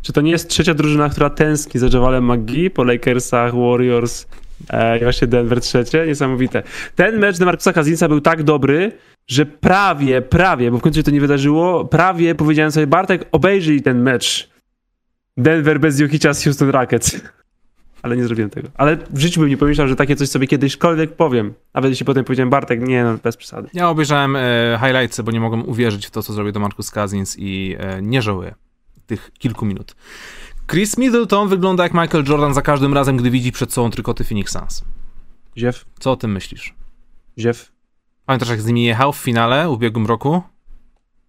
Czy 0.03 0.13
to 0.13 0.21
nie 0.21 0.31
jest 0.31 0.49
trzecia 0.49 0.75
drużyna, 0.75 1.09
która 1.09 1.31
tęskni 1.31 1.81
za 1.81 1.87
Javalem 1.93 2.33
McGee 2.33 2.71
po 2.71 2.85
Lakersach, 2.85 3.55
Warriors 3.55 4.27
i 5.01 5.03
właśnie 5.03 5.29
Denver 5.29 5.61
trzecie? 5.61 6.07
Niesamowite. 6.07 6.63
Ten 6.97 7.19
mecz 7.19 7.39
Demarcusa 7.39 7.73
Cousinsa 7.73 8.09
był 8.09 8.21
tak 8.21 8.43
dobry, 8.43 8.93
że 9.27 9.47
prawie, 9.47 10.23
prawie, 10.23 10.71
bo 10.71 10.79
w 10.79 10.81
końcu 10.81 10.99
się 10.99 11.03
to 11.03 11.11
nie 11.11 11.21
wydarzyło, 11.21 11.85
prawie 11.85 12.35
powiedziałem 12.35 12.73
sobie, 12.73 12.87
Bartek, 12.87 13.29
obejrzyj 13.33 13.83
ten 13.83 14.03
mecz 14.03 14.51
Denver 15.37 15.81
bez 15.81 16.01
Jokicia 16.01 16.35
z 16.35 16.45
Houston 16.45 16.71
Rockets. 16.71 17.21
Ale 18.03 18.17
nie 18.17 18.25
zrobiłem 18.25 18.51
tego. 18.51 18.69
Ale 18.75 18.97
w 19.11 19.19
życiu 19.19 19.41
bym 19.41 19.49
nie 19.49 19.57
pomyślał, 19.57 19.89
że 19.89 19.97
takie 19.97 20.17
coś 20.17 20.29
sobie 20.29 20.47
kiedyśkolwiek 20.47 21.13
powiem. 21.13 21.55
Nawet 21.75 21.91
jeśli 21.91 22.07
potem 22.07 22.25
powiedziałem, 22.25 22.51
Bartek, 22.51 22.89
nie 22.89 23.05
no, 23.05 23.19
bez 23.23 23.37
przesady. 23.37 23.69
Ja 23.75 23.89
obejrzałem 23.89 24.37
e, 24.37 24.79
highlightsy, 24.85 25.23
bo 25.23 25.33
nie 25.33 25.41
mogłem 25.41 25.69
uwierzyć 25.69 26.07
w 26.07 26.11
to, 26.11 26.23
co 26.23 26.33
zrobił 26.33 26.53
Demarcus 26.53 26.91
Cousins 26.91 27.37
i 27.39 27.77
e, 27.79 28.03
nie 28.03 28.23
żałuję 28.23 28.55
tych 29.07 29.31
kilku 29.39 29.67
minut. 29.67 29.97
Chris 30.71 30.99
Middleton 30.99 31.49
wygląda 31.49 31.83
jak 31.83 31.95
Michael 31.95 32.25
Jordan 32.29 32.55
za 32.55 32.63
każdym 32.63 32.95
razem, 32.95 33.17
gdy 33.17 33.31
widzi 33.31 33.53
przed 33.53 33.73
sobą 33.73 33.91
trykoty 33.91 34.25
Phoenix 34.25 34.53
Suns. 34.53 34.85
Ziew, 35.57 35.85
Co 36.01 36.13
o 36.13 36.17
tym 36.17 36.33
myślisz? 36.33 36.75
ziew, 37.39 37.73
Pamiętasz, 38.27 38.49
jak 38.49 38.61
z 38.61 38.67
nimi 38.67 38.85
jechał 38.85 39.13
w 39.13 39.17
finale 39.17 39.69
w 39.69 39.71
ubiegłym 39.71 40.07
roku? 40.07 40.43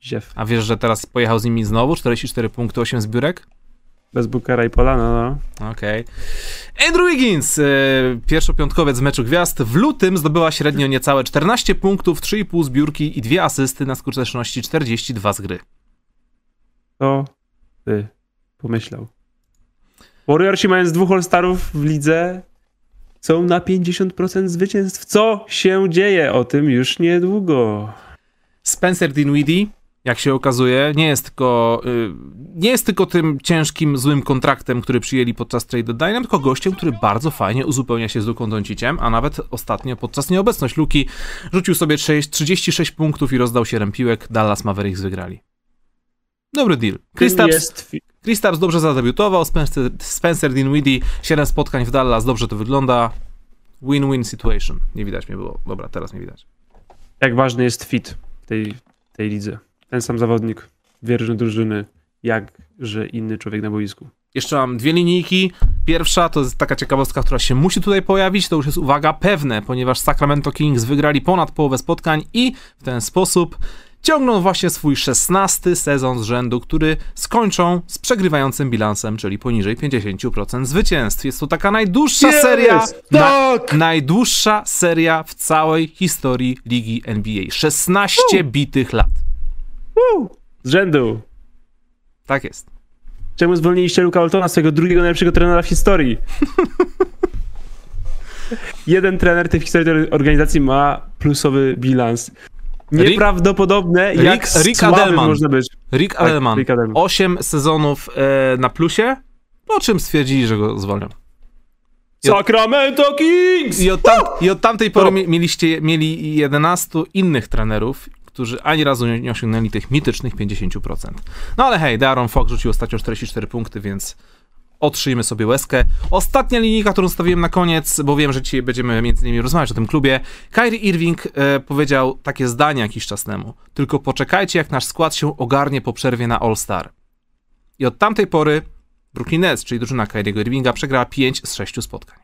ziew. 0.03 0.31
A 0.35 0.45
wiesz, 0.45 0.63
że 0.65 0.77
teraz 0.77 1.05
pojechał 1.05 1.39
z 1.39 1.43
nimi 1.43 1.63
znowu? 1.63 1.95
44 1.95 2.49
punkty, 2.49 2.81
8 2.81 3.01
zbiórek? 3.01 3.47
Bez 4.13 4.27
Bookera 4.27 4.65
i 4.65 4.69
Pola, 4.69 4.97
no. 4.97 5.37
Okej. 5.71 6.05
Andrew 6.87 7.09
Wiggins, 7.11 7.59
e, 7.59 7.63
pierwszopiątkowiec 8.27 8.99
w 8.99 9.01
meczu 9.01 9.23
gwiazd, 9.23 9.61
w 9.63 9.75
lutym 9.75 10.17
zdobyła 10.17 10.51
średnio 10.51 10.87
niecałe 10.87 11.23
14 11.23 11.75
punktów, 11.75 12.21
3,5 12.21 12.63
zbiórki 12.63 13.19
i 13.19 13.21
2 13.21 13.43
asysty 13.43 13.85
na 13.85 13.95
skuteczności 13.95 14.61
42 14.61 15.33
z 15.33 15.41
gry. 15.41 15.59
To 16.97 17.25
by 17.85 18.07
pomyślał. 18.57 19.07
Warriorsi 20.27 20.67
mając 20.67 20.91
dwóch 20.91 21.11
All-Starów 21.11 21.71
w 21.73 21.83
lidze 21.85 22.41
są 23.21 23.43
na 23.43 23.59
50% 23.59 24.47
zwycięstw. 24.47 25.05
Co 25.05 25.45
się 25.47 25.85
dzieje? 25.89 26.33
O 26.33 26.45
tym 26.45 26.69
już 26.69 26.99
niedługo. 26.99 27.89
Spencer 28.63 29.13
Dinwiddie 29.13 29.67
jak 30.05 30.19
się 30.19 30.33
okazuje, 30.33 30.93
nie 30.95 31.07
jest 31.07 31.23
tylko, 31.23 31.81
y, 31.85 32.11
nie 32.55 32.69
jest 32.69 32.85
tylko 32.85 33.05
tym 33.05 33.37
ciężkim, 33.43 33.97
złym 33.97 34.21
kontraktem, 34.21 34.81
który 34.81 34.99
przyjęli 34.99 35.33
podczas 35.33 35.65
trade 35.65 35.93
deadline, 35.93 36.21
tylko 36.21 36.39
gościem, 36.39 36.75
który 36.75 36.91
bardzo 37.01 37.31
fajnie 37.31 37.65
uzupełnia 37.65 38.07
się 38.07 38.21
z 38.21 38.27
Luką 38.27 38.49
Donciciem, 38.49 38.97
a 39.01 39.09
nawet 39.09 39.37
ostatnio 39.51 39.95
podczas 39.95 40.29
nieobecności 40.29 40.79
Luki 40.79 41.07
rzucił 41.53 41.75
sobie 41.75 41.97
6, 41.97 42.29
36 42.29 42.91
punktów 42.91 43.33
i 43.33 43.37
rozdał 43.37 43.65
7 43.65 43.91
piłek, 43.91 44.27
Dallas 44.29 44.63
Mavericks 44.63 45.01
wygrali. 45.01 45.39
Dobry 46.53 46.77
deal. 46.77 46.99
Kristaps. 47.15 47.91
Kristaps 48.23 48.59
dobrze 48.59 48.79
zadebiutował, 48.79 49.45
Spencer, 49.45 49.91
Spencer 49.99 50.53
Dinwiddie, 50.53 50.99
7 51.21 51.45
spotkań 51.45 51.85
w 51.85 51.91
Dallas, 51.91 52.25
dobrze 52.25 52.47
to 52.47 52.55
wygląda. 52.55 53.11
Win-win 53.81 54.23
situation. 54.23 54.79
Nie 54.95 55.05
widać 55.05 55.27
mnie 55.27 55.37
było. 55.37 55.59
Dobra, 55.67 55.89
teraz 55.89 56.13
mnie 56.13 56.21
widać. 56.21 56.47
Jak 57.21 57.35
ważny 57.35 57.63
jest 57.63 57.83
fit 57.83 58.17
tej, 58.45 58.73
tej 59.13 59.29
lidze. 59.29 59.57
Ten 59.89 60.01
sam 60.01 60.19
zawodnik, 60.19 60.69
dwie 61.03 61.17
różne 61.17 61.35
drużyny, 61.35 61.85
jakże 62.23 63.07
inny 63.07 63.37
człowiek 63.37 63.61
na 63.61 63.69
boisku. 63.69 64.09
Jeszcze 64.33 64.55
mam 64.55 64.77
dwie 64.77 64.93
linijki. 64.93 65.51
Pierwsza 65.85 66.29
to 66.29 66.39
jest 66.39 66.57
taka 66.57 66.75
ciekawostka, 66.75 67.21
która 67.21 67.39
się 67.39 67.55
musi 67.55 67.81
tutaj 67.81 68.01
pojawić. 68.01 68.49
To 68.49 68.55
już 68.55 68.65
jest 68.65 68.77
uwaga 68.77 69.13
pewne, 69.13 69.61
ponieważ 69.61 69.99
Sacramento 69.99 70.51
Kings 70.51 70.83
wygrali 70.83 71.21
ponad 71.21 71.51
połowę 71.51 71.77
spotkań 71.77 72.23
i 72.33 72.53
w 72.77 72.83
ten 72.83 73.01
sposób 73.01 73.57
ciągną 74.01 74.41
właśnie 74.41 74.69
swój 74.69 74.95
szesnasty 74.95 75.75
sezon 75.75 76.19
z 76.19 76.23
rzędu, 76.23 76.59
który 76.59 76.97
skończą 77.15 77.81
z 77.87 77.97
przegrywającym 77.99 78.69
bilansem, 78.69 79.17
czyli 79.17 79.39
poniżej 79.39 79.77
50% 79.77 80.65
zwycięstw. 80.65 81.25
Jest 81.25 81.39
to 81.39 81.47
taka 81.47 81.71
najdłuższa 81.71 82.27
Jest! 82.27 82.41
seria, 82.41 82.85
Tak! 83.11 83.73
najdłuższa 83.73 84.63
seria 84.65 85.23
w 85.23 85.33
całej 85.33 85.87
historii 85.87 86.57
ligi 86.65 87.01
NBA. 87.05 87.43
16 87.49 88.43
bitych 88.43 88.93
lat. 88.93 89.09
Woo! 89.95 90.29
Z 90.63 90.69
rzędu. 90.71 91.21
Tak 92.25 92.43
jest. 92.43 92.67
Czemu 93.35 93.55
zwolniliście 93.55 94.01
Luka 94.01 94.21
Oltona, 94.21 94.47
swojego 94.47 94.71
drugiego 94.71 95.01
najlepszego 95.01 95.31
trenera 95.31 95.61
w 95.61 95.67
historii? 95.67 96.17
Jeden 98.87 99.17
trener 99.17 99.49
tej 99.49 99.59
w 99.59 99.63
historii 99.63 99.85
tej 99.85 100.11
organizacji 100.11 100.61
ma 100.61 101.01
plusowy 101.19 101.75
bilans. 101.77 102.31
Nieprawdopodobne, 102.91 104.15
jak 104.15 104.43
Rick- 104.45 104.63
Rick 104.63 104.79
słabym 104.79 104.99
Adelman. 104.99 105.29
można 105.29 105.49
być. 105.49 105.67
Rick 105.93 106.13
Tak, 106.15 106.21
Adelman. 106.27 106.57
Rick 106.59 106.69
Adelman. 106.69 106.91
8 106.97 107.37
sezonów 107.41 108.09
e, 108.15 108.57
na 108.57 108.69
plusie, 108.69 109.15
po 109.67 109.79
czym 109.79 109.99
stwierdzili, 109.99 110.47
że 110.47 110.57
go 110.57 110.79
zwolnią. 110.79 111.07
Sacramento 112.25 113.13
Kings! 113.15 113.79
I 113.79 113.91
od, 113.91 114.01
tam, 114.01 114.21
i 114.41 114.49
od 114.49 114.61
tamtej 114.61 114.91
pory 114.91 115.11
mi- 115.11 115.27
mieliście, 115.27 115.81
mieli 115.81 116.35
11 116.35 116.99
innych 117.13 117.47
trenerów, 117.47 118.09
którzy 118.25 118.61
ani 118.63 118.83
razu 118.83 119.07
nie, 119.07 119.19
nie 119.19 119.31
osiągnęli 119.31 119.69
tych 119.69 119.91
mitycznych 119.91 120.35
50%. 120.35 120.95
No 121.57 121.65
ale 121.65 121.79
hej, 121.79 121.97
Darren 121.97 122.27
Fox 122.27 122.49
rzucił 122.51 122.71
ostatnio 122.71 122.99
44 122.99 123.47
punkty, 123.47 123.79
więc 123.79 124.17
otrzyjmy 124.81 125.23
sobie 125.23 125.47
łezkę. 125.47 125.83
Ostatnia 126.11 126.59
linijka, 126.59 126.91
którą 126.91 127.09
stawiłem 127.09 127.39
na 127.39 127.49
koniec, 127.49 128.01
bo 128.01 128.15
wiem, 128.15 128.33
że 128.33 128.41
dzisiaj 128.41 128.61
będziemy 128.61 129.01
między 129.01 129.25
innymi 129.25 129.41
rozmawiać 129.41 129.71
o 129.71 129.73
tym 129.73 129.87
klubie. 129.87 130.19
Kyrie 130.51 130.79
Irving 130.79 131.27
e, 131.33 131.59
powiedział 131.59 132.19
takie 132.23 132.47
zdanie 132.47 132.81
jakiś 132.81 133.05
czas 133.05 133.23
temu. 133.23 133.53
Tylko 133.73 133.99
poczekajcie, 133.99 134.59
jak 134.59 134.71
nasz 134.71 134.85
skład 134.85 135.15
się 135.15 135.37
ogarnie 135.37 135.81
po 135.81 135.93
przerwie 135.93 136.27
na 136.27 136.39
All-Star. 136.39 136.91
I 137.79 137.85
od 137.85 137.97
tamtej 137.97 138.27
pory 138.27 138.61
Brooklyn 139.13 139.41
Nets, 139.41 139.63
czyli 139.63 139.79
drużyna 139.79 140.07
Kyriego 140.07 140.41
Irvinga, 140.41 140.73
przegrała 140.73 141.05
5 141.05 141.41
z 141.47 141.53
6 141.53 141.83
spotkań. 141.83 142.19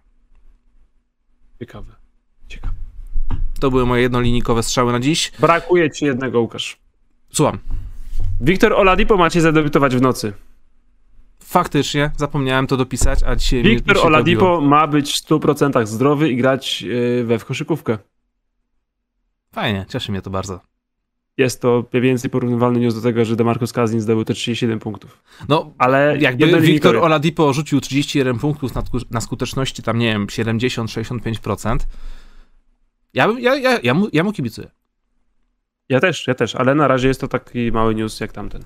Ciekawe. 1.59 1.95
Ciekawe. 2.47 2.73
To 3.59 3.71
były 3.71 3.85
moje 3.85 4.01
jednolinijkowe 4.01 4.63
strzały 4.63 4.91
na 4.91 4.99
dziś. 4.99 5.31
Brakuje 5.39 5.91
ci 5.91 6.05
jednego, 6.05 6.41
Łukasz. 6.41 6.77
Słucham. 7.33 7.59
Wiktor 8.41 8.73
Oladipo 8.73 9.17
macie 9.17 9.41
zadebiutować 9.41 9.95
w 9.95 10.01
nocy. 10.01 10.33
Faktycznie, 11.47 12.11
zapomniałem 12.17 12.67
to 12.67 12.77
dopisać, 12.77 13.23
a 13.23 13.35
dzisiaj 13.35 13.63
mi- 13.63 13.69
mi 13.69 13.75
Wiktor 13.75 13.97
Oladipo 13.97 14.61
ma 14.61 14.87
być 14.87 15.13
w 15.13 15.25
100% 15.25 15.85
zdrowy 15.87 16.29
i 16.29 16.35
grać 16.37 16.81
yy, 16.81 17.23
we 17.23 17.39
w 17.39 17.45
koszykówkę. 17.45 17.97
Fajnie, 19.51 19.85
cieszy 19.89 20.11
mnie 20.11 20.21
to 20.21 20.29
bardzo. 20.29 20.59
Jest 21.37 21.61
to 21.61 21.85
mniej 21.93 22.03
więcej 22.03 22.29
porównywalny 22.29 22.79
news 22.79 22.95
do 22.95 23.01
tego, 23.01 23.25
że 23.25 23.35
Demarcus 23.35 23.73
Cousins 23.73 24.03
zdobył 24.03 24.25
te 24.25 24.33
37 24.33 24.79
punktów. 24.79 25.23
No, 25.49 25.73
Ale 25.77 26.17
jakby. 26.19 26.61
Wiktor 26.61 26.95
Oladipo 26.97 27.53
rzucił 27.53 27.81
31 27.81 28.39
punktów 28.39 28.75
na, 28.75 28.83
na 29.11 29.21
skuteczności 29.21 29.83
tam, 29.83 29.97
nie 29.99 30.11
wiem, 30.11 30.27
70-65%, 30.27 31.77
ja, 33.13 33.27
ja, 33.39 33.55
ja, 33.55 33.79
ja, 33.83 33.93
mu, 33.93 34.07
ja 34.13 34.23
mu 34.23 34.31
kibicuję. 34.33 34.67
Ja 35.89 35.99
też, 35.99 36.27
ja 36.27 36.33
też, 36.35 36.55
ale 36.55 36.75
na 36.75 36.87
razie 36.87 37.07
jest 37.07 37.21
to 37.21 37.27
taki 37.27 37.71
mały 37.71 37.95
news 37.95 38.19
jak 38.19 38.31
tamten. 38.31 38.63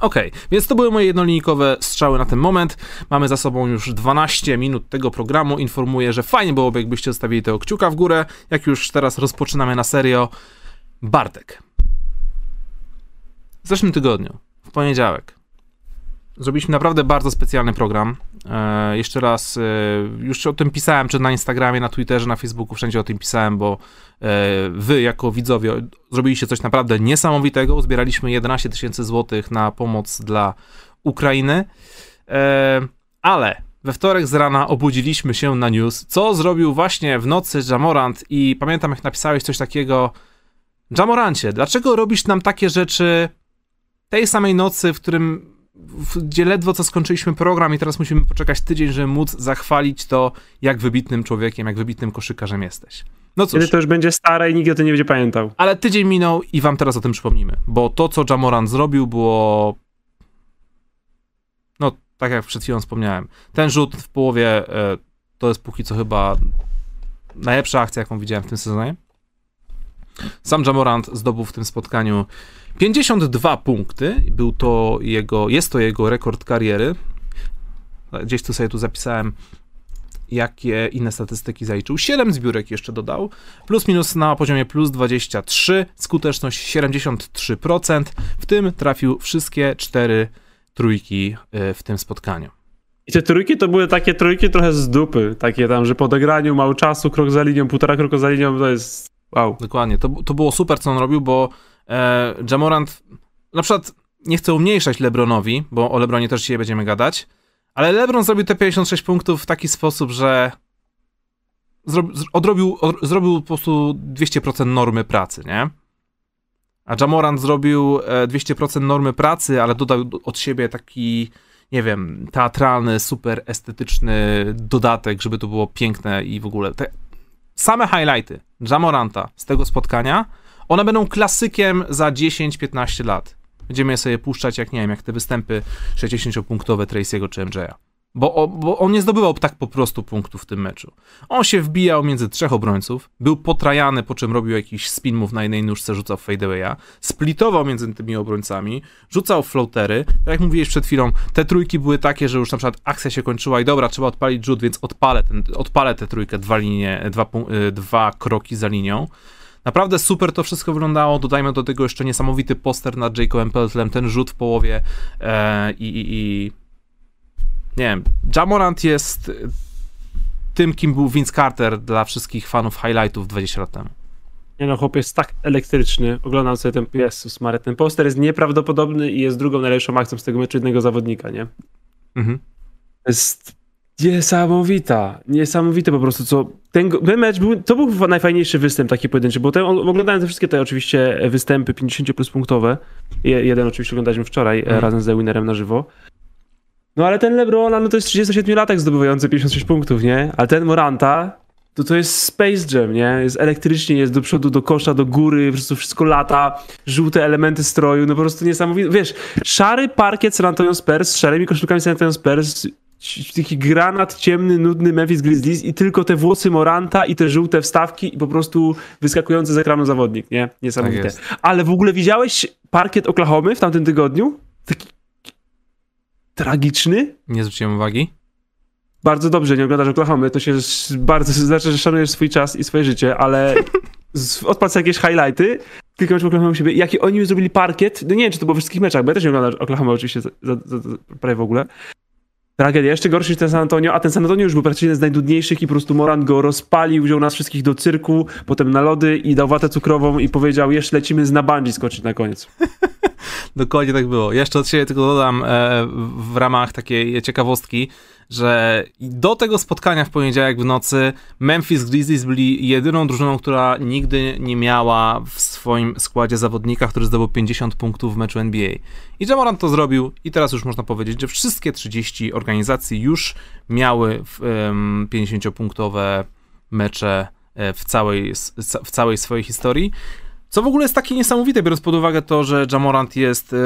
Okej, 0.00 0.32
więc 0.50 0.66
to 0.66 0.74
były 0.74 0.90
moje 0.90 1.06
jednolinijkowe 1.06 1.76
strzały 1.80 2.18
na 2.18 2.24
ten 2.24 2.38
moment. 2.38 2.76
Mamy 3.10 3.28
za 3.28 3.36
sobą 3.36 3.66
już 3.66 3.92
12 3.92 4.58
minut 4.58 4.88
tego 4.88 5.10
programu. 5.10 5.58
Informuję, 5.58 6.12
że 6.12 6.22
fajnie 6.22 6.52
byłoby, 6.52 6.80
jakbyście 6.80 7.12
zostawili 7.12 7.42
tego 7.42 7.58
kciuka 7.58 7.90
w 7.90 7.94
górę. 7.94 8.24
Jak 8.50 8.66
już 8.66 8.90
teraz 8.90 9.18
rozpoczynamy 9.18 9.76
na 9.76 9.84
serio. 9.84 10.28
Bartek. 11.02 11.62
W 13.64 13.68
zeszłym 13.68 13.92
tygodniu, 13.92 14.38
w 14.66 14.70
poniedziałek, 14.70 15.34
zrobiliśmy 16.36 16.72
naprawdę 16.72 17.04
bardzo 17.04 17.30
specjalny 17.30 17.72
program. 17.72 18.16
E, 18.48 18.96
jeszcze 18.96 19.20
raz, 19.20 19.56
e, 19.56 19.60
już 20.18 20.46
o 20.46 20.52
tym 20.52 20.70
pisałem, 20.70 21.08
czy 21.08 21.18
na 21.18 21.32
Instagramie, 21.32 21.80
na 21.80 21.88
Twitterze, 21.88 22.26
na 22.26 22.36
Facebooku, 22.36 22.74
wszędzie 22.74 23.00
o 23.00 23.04
tym 23.04 23.18
pisałem, 23.18 23.58
bo 23.58 23.78
e, 24.22 24.26
wy 24.70 25.02
jako 25.02 25.32
widzowie 25.32 25.72
zrobiliście 26.12 26.46
coś 26.46 26.62
naprawdę 26.62 27.00
niesamowitego. 27.00 27.74
Uzbieraliśmy 27.74 28.30
11 28.30 28.68
tysięcy 28.68 29.04
złotych 29.04 29.50
na 29.50 29.72
pomoc 29.72 30.20
dla 30.20 30.54
Ukrainy. 31.02 31.64
Ale 33.22 33.62
we 33.84 33.92
wtorek 33.92 34.26
z 34.26 34.34
rana 34.34 34.68
obudziliśmy 34.68 35.34
się 35.34 35.54
na 35.54 35.68
news, 35.68 36.06
co 36.06 36.34
zrobił 36.34 36.74
właśnie 36.74 37.18
w 37.18 37.26
nocy 37.26 37.60
Jamorant 37.70 38.24
i 38.30 38.56
pamiętam 38.56 38.90
jak 38.90 39.04
napisałeś 39.04 39.42
coś 39.42 39.58
takiego 39.58 40.12
Jamorancie, 40.98 41.52
dlaczego 41.52 41.96
robisz 41.96 42.26
nam 42.26 42.40
takie 42.40 42.70
rzeczy 42.70 43.28
tej 44.08 44.26
samej 44.26 44.54
nocy, 44.54 44.92
w 44.92 44.96
którym 44.96 45.54
gdzie 46.16 46.44
ledwo 46.44 46.72
co 46.72 46.84
skończyliśmy 46.84 47.34
program 47.34 47.74
i 47.74 47.78
teraz 47.78 47.98
musimy 47.98 48.20
poczekać 48.26 48.60
tydzień, 48.60 48.92
żeby 48.92 49.06
móc 49.06 49.30
zachwalić 49.30 50.06
to, 50.06 50.32
jak 50.62 50.78
wybitnym 50.78 51.24
człowiekiem, 51.24 51.66
jak 51.66 51.76
wybitnym 51.76 52.12
koszykarzem 52.12 52.62
jesteś. 52.62 53.04
No 53.36 53.46
cóż. 53.46 53.60
Kiedy 53.60 53.68
to 53.68 53.76
już 53.76 53.86
będzie 53.86 54.12
stare 54.12 54.50
i 54.50 54.54
nikt 54.54 54.70
o 54.70 54.74
tym 54.74 54.86
nie 54.86 54.92
będzie 54.92 55.04
pamiętał. 55.04 55.50
Ale 55.56 55.76
tydzień 55.76 56.08
minął 56.08 56.42
i 56.52 56.60
wam 56.60 56.76
teraz 56.76 56.96
o 56.96 57.00
tym 57.00 57.12
przypomnimy, 57.12 57.56
bo 57.66 57.88
to, 57.88 58.08
co 58.08 58.24
Jamoran 58.30 58.68
zrobił, 58.68 59.06
było. 59.06 59.74
No, 61.80 61.92
tak 62.18 62.32
jak 62.32 62.44
przed 62.44 62.62
chwilą 62.62 62.80
wspomniałem. 62.80 63.28
Ten 63.52 63.70
rzut 63.70 63.96
w 63.96 64.08
połowie 64.08 64.68
e, 64.68 64.96
to 65.38 65.48
jest 65.48 65.62
póki 65.62 65.84
co 65.84 65.94
chyba 65.94 66.36
najlepsza 67.34 67.80
akcja, 67.80 68.00
jaką 68.00 68.18
widziałem 68.18 68.44
w 68.44 68.46
tym 68.46 68.58
sezonie. 68.58 68.94
Sam 70.42 70.62
Jamorant 70.66 71.10
zdobył 71.12 71.44
w 71.44 71.52
tym 71.52 71.64
spotkaniu 71.64 72.26
52 72.78 73.56
punkty. 73.56 74.24
Był 74.30 74.52
to 74.52 74.98
jego, 75.02 75.48
jest 75.48 75.72
to 75.72 75.78
jego 75.78 76.10
rekord 76.10 76.44
kariery. 76.44 76.94
Gdzieś 78.22 78.42
tu 78.42 78.52
sobie 78.52 78.68
tu 78.68 78.78
zapisałem 78.78 79.32
jakie 80.30 80.88
inne 80.92 81.12
statystyki 81.12 81.64
zaliczył. 81.64 81.98
7 81.98 82.32
zbiórek 82.32 82.70
jeszcze 82.70 82.92
dodał, 82.92 83.30
plus 83.66 83.88
minus 83.88 84.14
na 84.14 84.36
poziomie 84.36 84.64
plus 84.64 84.90
23, 84.90 85.86
skuteczność 85.96 86.76
73%, 86.76 88.04
w 88.38 88.46
tym 88.46 88.72
trafił 88.72 89.18
wszystkie 89.18 89.74
cztery 89.76 90.28
trójki 90.74 91.36
y, 91.70 91.74
w 91.74 91.82
tym 91.82 91.98
spotkaniu. 91.98 92.50
I 93.06 93.12
te 93.12 93.22
trójki 93.22 93.56
to 93.56 93.68
były 93.68 93.88
takie 93.88 94.14
trójki 94.14 94.50
trochę 94.50 94.72
z 94.72 94.90
dupy. 94.90 95.36
Takie 95.38 95.68
tam, 95.68 95.86
że 95.86 95.94
po 95.94 96.04
odegraniu 96.04 96.54
mało 96.54 96.74
czasu, 96.74 97.10
krok 97.10 97.30
za 97.30 97.42
linią, 97.42 97.68
półtora 97.68 97.96
kroku 97.96 98.18
za 98.18 98.30
linią, 98.30 98.58
to 98.58 98.68
jest 98.68 99.10
wow. 99.32 99.56
Dokładnie, 99.60 99.98
to, 99.98 100.08
to 100.24 100.34
było 100.34 100.52
super, 100.52 100.78
co 100.78 100.90
on 100.90 100.98
robił, 100.98 101.20
bo 101.20 101.48
e, 101.90 102.34
Jamorant, 102.50 103.02
na 103.52 103.62
przykład 103.62 103.92
nie 104.26 104.36
chcę 104.36 104.54
umniejszać 104.54 105.00
Lebronowi, 105.00 105.64
bo 105.70 105.90
o 105.90 105.98
Lebronie 105.98 106.28
też 106.28 106.40
dzisiaj 106.40 106.58
będziemy 106.58 106.84
gadać, 106.84 107.26
ale 107.74 107.92
LeBron 107.92 108.24
zrobił 108.24 108.44
te 108.44 108.54
56 108.54 109.02
punktów 109.02 109.42
w 109.42 109.46
taki 109.46 109.68
sposób, 109.68 110.10
że 110.10 110.52
odrobił, 112.32 112.78
od, 112.80 112.96
zrobił 113.02 113.40
po 113.40 113.46
prostu 113.46 113.94
200% 114.14 114.66
normy 114.66 115.04
pracy, 115.04 115.42
nie? 115.46 115.70
A 116.84 116.96
Jamorant 117.00 117.40
zrobił 117.40 118.00
e, 118.06 118.26
200% 118.28 118.80
normy 118.80 119.12
pracy, 119.12 119.62
ale 119.62 119.74
dodał 119.74 120.04
do- 120.04 120.20
od 120.24 120.38
siebie 120.38 120.68
taki, 120.68 121.30
nie 121.72 121.82
wiem, 121.82 122.28
teatralny, 122.32 123.00
super 123.00 123.42
estetyczny 123.46 124.44
dodatek, 124.54 125.22
żeby 125.22 125.38
to 125.38 125.46
było 125.46 125.66
piękne 125.66 126.24
i 126.24 126.40
w 126.40 126.46
ogóle. 126.46 126.74
Te 126.74 126.90
same 127.60 127.86
highlighty 127.86 128.40
Jamoranta 128.60 129.28
z 129.36 129.44
tego 129.44 129.64
spotkania, 129.64 130.24
one 130.68 130.84
będą 130.84 131.06
klasykiem 131.06 131.84
za 131.88 132.10
10-15 132.10 133.04
lat. 133.04 133.36
Będziemy 133.68 133.92
je 133.92 133.96
sobie 133.96 134.18
puszczać, 134.18 134.58
jak 134.58 134.72
nie 134.72 134.80
wiem, 134.80 134.90
jak 134.90 135.02
te 135.02 135.12
występy 135.12 135.62
60-punktowe 135.96 136.86
Tracy'ego 136.86 137.28
czy 137.28 137.44
MJ'a. 137.46 137.89
Bo, 138.14 138.48
bo, 138.48 138.78
on 138.78 138.92
nie 138.92 139.02
zdobywał 139.02 139.34
tak 139.34 139.54
po 139.54 139.66
prostu 139.66 140.02
punktów 140.02 140.42
w 140.42 140.46
tym 140.46 140.60
meczu. 140.60 140.92
On 141.28 141.44
się 141.44 141.62
wbijał 141.62 142.04
między 142.04 142.28
trzech 142.28 142.52
obrońców, 142.52 143.10
był 143.20 143.36
potrajany, 143.36 144.02
po 144.02 144.14
czym 144.14 144.32
robił 144.32 144.56
jakiś 144.56 144.90
spin 144.90 145.16
move 145.16 145.32
na 145.32 145.42
jednej 145.42 145.62
nóżce, 145.62 145.94
rzucał 145.94 146.16
fadeawaya, 146.16 146.76
splitował 147.00 147.64
między 147.64 147.94
tymi 147.94 148.16
obrońcami, 148.16 148.82
rzucał 149.10 149.42
floatery. 149.42 150.04
Tak 150.04 150.26
jak 150.26 150.40
mówiłeś 150.40 150.68
przed 150.68 150.86
chwilą, 150.86 151.12
te 151.32 151.44
trójki 151.44 151.78
były 151.78 151.98
takie, 151.98 152.28
że 152.28 152.38
już 152.38 152.52
na 152.52 152.58
przykład 152.58 152.80
akcja 152.84 153.10
się 153.10 153.22
kończyła 153.22 153.60
i 153.60 153.64
dobra, 153.64 153.88
trzeba 153.88 154.08
odpalić 154.08 154.46
rzut, 154.46 154.62
więc 154.62 154.78
odpalę, 154.82 155.22
ten, 155.22 155.42
odpalę 155.56 155.94
tę 155.94 156.06
trójkę, 156.06 156.38
dwa 156.38 156.56
linie, 156.56 157.10
dwa, 157.10 157.26
y, 157.68 157.72
dwa 157.72 158.12
kroki 158.18 158.56
za 158.56 158.68
linią. 158.68 159.06
Naprawdę 159.64 159.98
super 159.98 160.32
to 160.32 160.42
wszystko 160.42 160.72
wyglądało. 160.72 161.18
Dodajmy 161.18 161.52
do 161.52 161.62
tego 161.62 161.82
jeszcze 161.82 162.04
niesamowity 162.04 162.56
poster 162.56 162.96
nad 162.96 163.18
Jacobem 163.18 163.50
Peltlem, 163.50 163.90
ten 163.90 164.08
rzut 164.08 164.30
w 164.30 164.34
połowie 164.34 164.82
e, 165.20 165.72
i, 165.72 165.84
i, 165.84 166.14
i 166.14 166.52
nie 167.76 167.84
wiem, 167.84 168.04
Jamorant 168.36 168.84
jest 168.84 169.30
tym, 170.54 170.74
kim 170.74 170.94
był 170.94 171.08
Vince 171.08 171.32
Carter 171.32 171.78
dla 171.78 172.04
wszystkich 172.04 172.48
fanów 172.48 172.76
highlightów 172.76 173.28
20 173.28 173.60
lat 173.60 173.70
temu. 173.70 173.88
Nie 174.60 174.66
no, 174.66 174.76
chłop 174.76 174.96
jest 174.96 175.16
tak 175.16 175.34
elektryczny. 175.42 176.18
Oglądam 176.22 176.56
sobie 176.56 176.72
ten, 176.72 176.86
Jezus 176.94 177.40
Mary, 177.40 177.58
ten 177.58 177.76
poster 177.76 178.06
jest 178.06 178.18
nieprawdopodobny 178.18 179.10
i 179.10 179.20
jest 179.20 179.38
drugą 179.38 179.60
najlepszą 179.60 179.96
akcją 179.96 180.18
z 180.18 180.24
tego 180.24 180.38
meczu 180.38 180.56
jednego 180.56 180.80
zawodnika, 180.80 181.30
nie? 181.30 181.46
Mhm. 182.16 182.38
Jest 183.06 183.60
niesamowita, 184.00 185.20
niesamowite 185.28 185.92
po 185.92 186.00
prostu, 186.00 186.24
co 186.24 186.50
ten, 186.72 186.90
ten 186.90 187.20
mecz 187.20 187.38
był, 187.38 187.62
to 187.62 187.76
był 187.76 188.08
najfajniejszy 188.08 188.58
występ 188.58 188.90
taki 188.90 189.08
pojedynczy, 189.08 189.40
bo 189.40 189.52
ten, 189.52 189.64
oglądałem 189.64 190.20
te 190.20 190.26
wszystkie 190.26 190.48
te 190.48 190.60
oczywiście 190.60 191.20
występy 191.30 191.74
50 191.74 192.12
plus 192.12 192.30
punktowe, 192.30 192.78
jeden 193.24 193.68
oczywiście 193.68 193.94
oglądaliśmy 193.94 194.24
wczoraj 194.24 194.58
mhm. 194.58 194.80
razem 194.80 195.00
z 195.00 195.06
The 195.06 195.16
Winnerem 195.16 195.46
na 195.46 195.54
żywo, 195.54 195.84
no 197.00 197.06
ale 197.06 197.18
ten 197.18 197.36
LeBron, 197.36 197.82
no 197.82 197.88
to 197.88 197.96
jest 197.96 198.08
37-latek 198.08 198.78
zdobywający 198.78 199.28
56 199.28 199.66
punktów, 199.66 200.02
nie? 200.02 200.32
Ale 200.36 200.48
ten 200.48 200.64
Moranta, 200.64 201.32
to 201.74 201.84
to 201.84 201.96
jest 201.96 202.16
Space 202.16 202.78
Jam, 202.78 202.92
nie? 202.92 203.18
Jest 203.22 203.40
elektrycznie, 203.40 203.96
jest 203.96 204.12
do 204.12 204.20
przodu, 204.20 204.50
do 204.50 204.62
kosza, 204.62 204.94
do 204.94 205.06
góry, 205.06 205.46
po 205.48 205.52
prostu 205.52 205.76
wszystko 205.76 206.04
lata, 206.04 206.58
żółte 206.86 207.24
elementy 207.24 207.64
stroju, 207.64 208.06
no 208.06 208.14
po 208.14 208.20
prostu 208.20 208.44
niesamowite. 208.44 208.90
Wiesz, 208.90 209.14
szary 209.44 209.88
parkiet 209.88 210.34
San 210.34 210.46
Antonio 210.46 210.74
Spurs 210.74 211.08
z 211.08 211.16
szarymi 211.16 211.46
koszulkami 211.46 211.80
San 211.80 211.90
Antonio 211.90 212.12
Spurs, 212.12 212.66
taki 213.36 213.58
granat 213.58 214.14
ciemny, 214.14 214.58
nudny 214.58 214.92
Memphis 214.92 215.22
Grizzlies 215.22 215.64
i 215.64 215.74
tylko 215.74 216.04
te 216.04 216.16
włosy 216.16 216.50
Moranta 216.50 217.06
i 217.06 217.16
te 217.16 217.28
żółte 217.28 217.62
wstawki 217.62 218.14
i 218.14 218.18
po 218.18 218.26
prostu 218.26 218.76
wyskakujący 219.00 219.52
z 219.52 219.58
ekranu 219.58 219.84
zawodnik, 219.84 220.30
nie? 220.30 220.48
Niesamowite. 220.62 221.10
Tak 221.10 221.38
Ale 221.42 221.64
w 221.64 221.70
ogóle 221.70 221.92
widziałeś 221.92 222.46
parkiet 222.70 223.06
Oklahomy 223.06 223.54
w 223.54 223.60
tamtym 223.60 223.84
tygodniu? 223.84 224.38
Taki 224.66 224.86
tragiczny. 226.44 227.14
Nie 227.28 227.44
zwróciłem 227.44 227.74
uwagi. 227.74 228.12
Bardzo 229.04 229.30
dobrze, 229.30 229.56
nie 229.56 229.64
oglądasz 229.64 229.88
Oklahoma, 229.88 230.30
to 230.30 230.40
się 230.40 230.54
bardzo 230.98 231.32
znaczy, 231.32 231.72
że 231.72 231.78
szanujesz 231.78 232.10
swój 232.10 232.28
czas 232.28 232.56
i 232.56 232.64
swoje 232.64 232.84
życie, 232.84 233.16
ale 233.16 233.54
odpal 234.44 234.70
jakieś 234.74 234.98
highlighty, 234.98 235.58
kilka 235.96 236.14
meczów 236.14 236.26
Oklahoma 236.26 236.54
siebie, 236.54 236.72
jaki 236.72 237.00
oni 237.00 237.26
zrobili 237.26 237.50
parkiet, 237.50 238.02
no 238.08 238.14
nie 238.14 238.22
wiem, 238.22 238.32
czy 238.32 238.38
to 238.38 238.46
było 238.46 238.54
wszystkich 238.54 238.80
meczach, 238.80 239.04
bo 239.04 239.10
ja 239.10 239.14
też 239.14 239.24
nie 239.24 239.30
oglądam 239.30 239.60
Oklahoma 239.60 239.92
oczywiście 239.92 240.20
za, 240.20 240.30
za, 240.42 240.56
za, 240.64 240.88
prawie 241.20 241.36
w 241.36 241.40
ogóle. 241.40 241.66
Tragedia, 242.56 242.90
jeszcze 242.90 243.08
gorszy 243.08 243.30
niż 243.30 243.38
ten 243.38 243.50
San 243.50 243.60
Antonio, 243.60 243.92
a 243.94 244.00
ten 244.00 244.10
San 244.10 244.24
Antonio 244.24 244.44
już 244.44 244.52
był 244.52 244.62
praktycznie 244.62 244.86
jeden 244.86 244.96
z 244.96 245.00
najdudniejszych 245.00 245.62
i 245.62 245.66
po 245.66 245.74
prostu 245.74 245.94
Moran 245.94 246.24
go 246.24 246.42
rozpalił, 246.42 247.04
wziął 247.04 247.20
nas 247.20 247.34
wszystkich 247.34 247.62
do 247.62 247.74
cyrku, 247.74 248.26
potem 248.46 248.70
na 248.70 248.80
lody 248.80 249.16
i 249.16 249.34
dał 249.34 249.48
watę 249.48 249.68
cukrową 249.68 250.18
i 250.18 250.28
powiedział, 250.28 250.72
jeszcze 250.72 250.96
lecimy 250.96 251.26
z 251.26 251.32
na 251.32 251.42
bungee 251.42 251.72
skoczyć 251.72 252.02
na 252.02 252.14
koniec. 252.14 252.46
Dokładnie 253.56 253.92
tak 253.92 254.06
było. 254.06 254.32
Jeszcze 254.32 254.58
od 254.58 254.68
siebie 254.68 254.86
tylko 254.86 255.00
dodam 255.00 255.44
e, 255.44 255.46
w 256.16 256.36
ramach 256.36 256.72
takiej 256.72 257.22
ciekawostki, 257.22 257.88
że 258.30 258.84
do 259.00 259.36
tego 259.36 259.58
spotkania 259.58 260.04
w 260.04 260.10
poniedziałek 260.10 260.60
w 260.60 260.64
nocy 260.64 261.12
Memphis 261.40 261.84
Grizzlies 261.84 262.24
byli 262.24 262.68
jedyną 262.68 263.06
drużyną, 263.06 263.38
która 263.38 263.76
nigdy 263.80 264.36
nie 264.40 264.56
miała 264.56 265.20
w 265.26 265.40
swoim 265.40 265.94
składzie 265.98 266.38
zawodnika, 266.38 266.86
który 266.86 267.06
zdobył 267.06 267.28
50 267.28 267.74
punktów 267.74 268.14
w 268.14 268.16
meczu 268.16 268.38
NBA. 268.38 268.70
I 269.20 269.26
Jamoran 269.26 269.56
to 269.56 269.68
zrobił 269.68 270.12
i 270.24 270.30
teraz 270.30 270.52
już 270.52 270.64
można 270.64 270.82
powiedzieć, 270.82 271.20
że 271.20 271.26
wszystkie 271.26 271.72
30 271.72 272.32
organizacji 272.32 273.00
już 273.00 273.34
miały 273.68 274.24
um, 274.40 275.08
50-punktowe 275.12 276.24
mecze 276.70 277.28
e, 277.54 277.72
w 277.72 277.84
całej, 277.84 278.32
w 278.84 278.90
całej 278.90 279.18
swojej 279.18 279.44
historii. 279.44 279.90
Co 280.50 280.62
w 280.62 280.66
ogóle 280.66 280.84
jest 280.84 280.94
takie 280.94 281.14
niesamowite, 281.14 281.62
biorąc 281.62 281.80
pod 281.80 281.94
uwagę 281.94 282.22
to, 282.22 282.44
że 282.44 282.66
Jamorant 282.72 283.16
jest 283.16 283.52
e, 283.52 283.56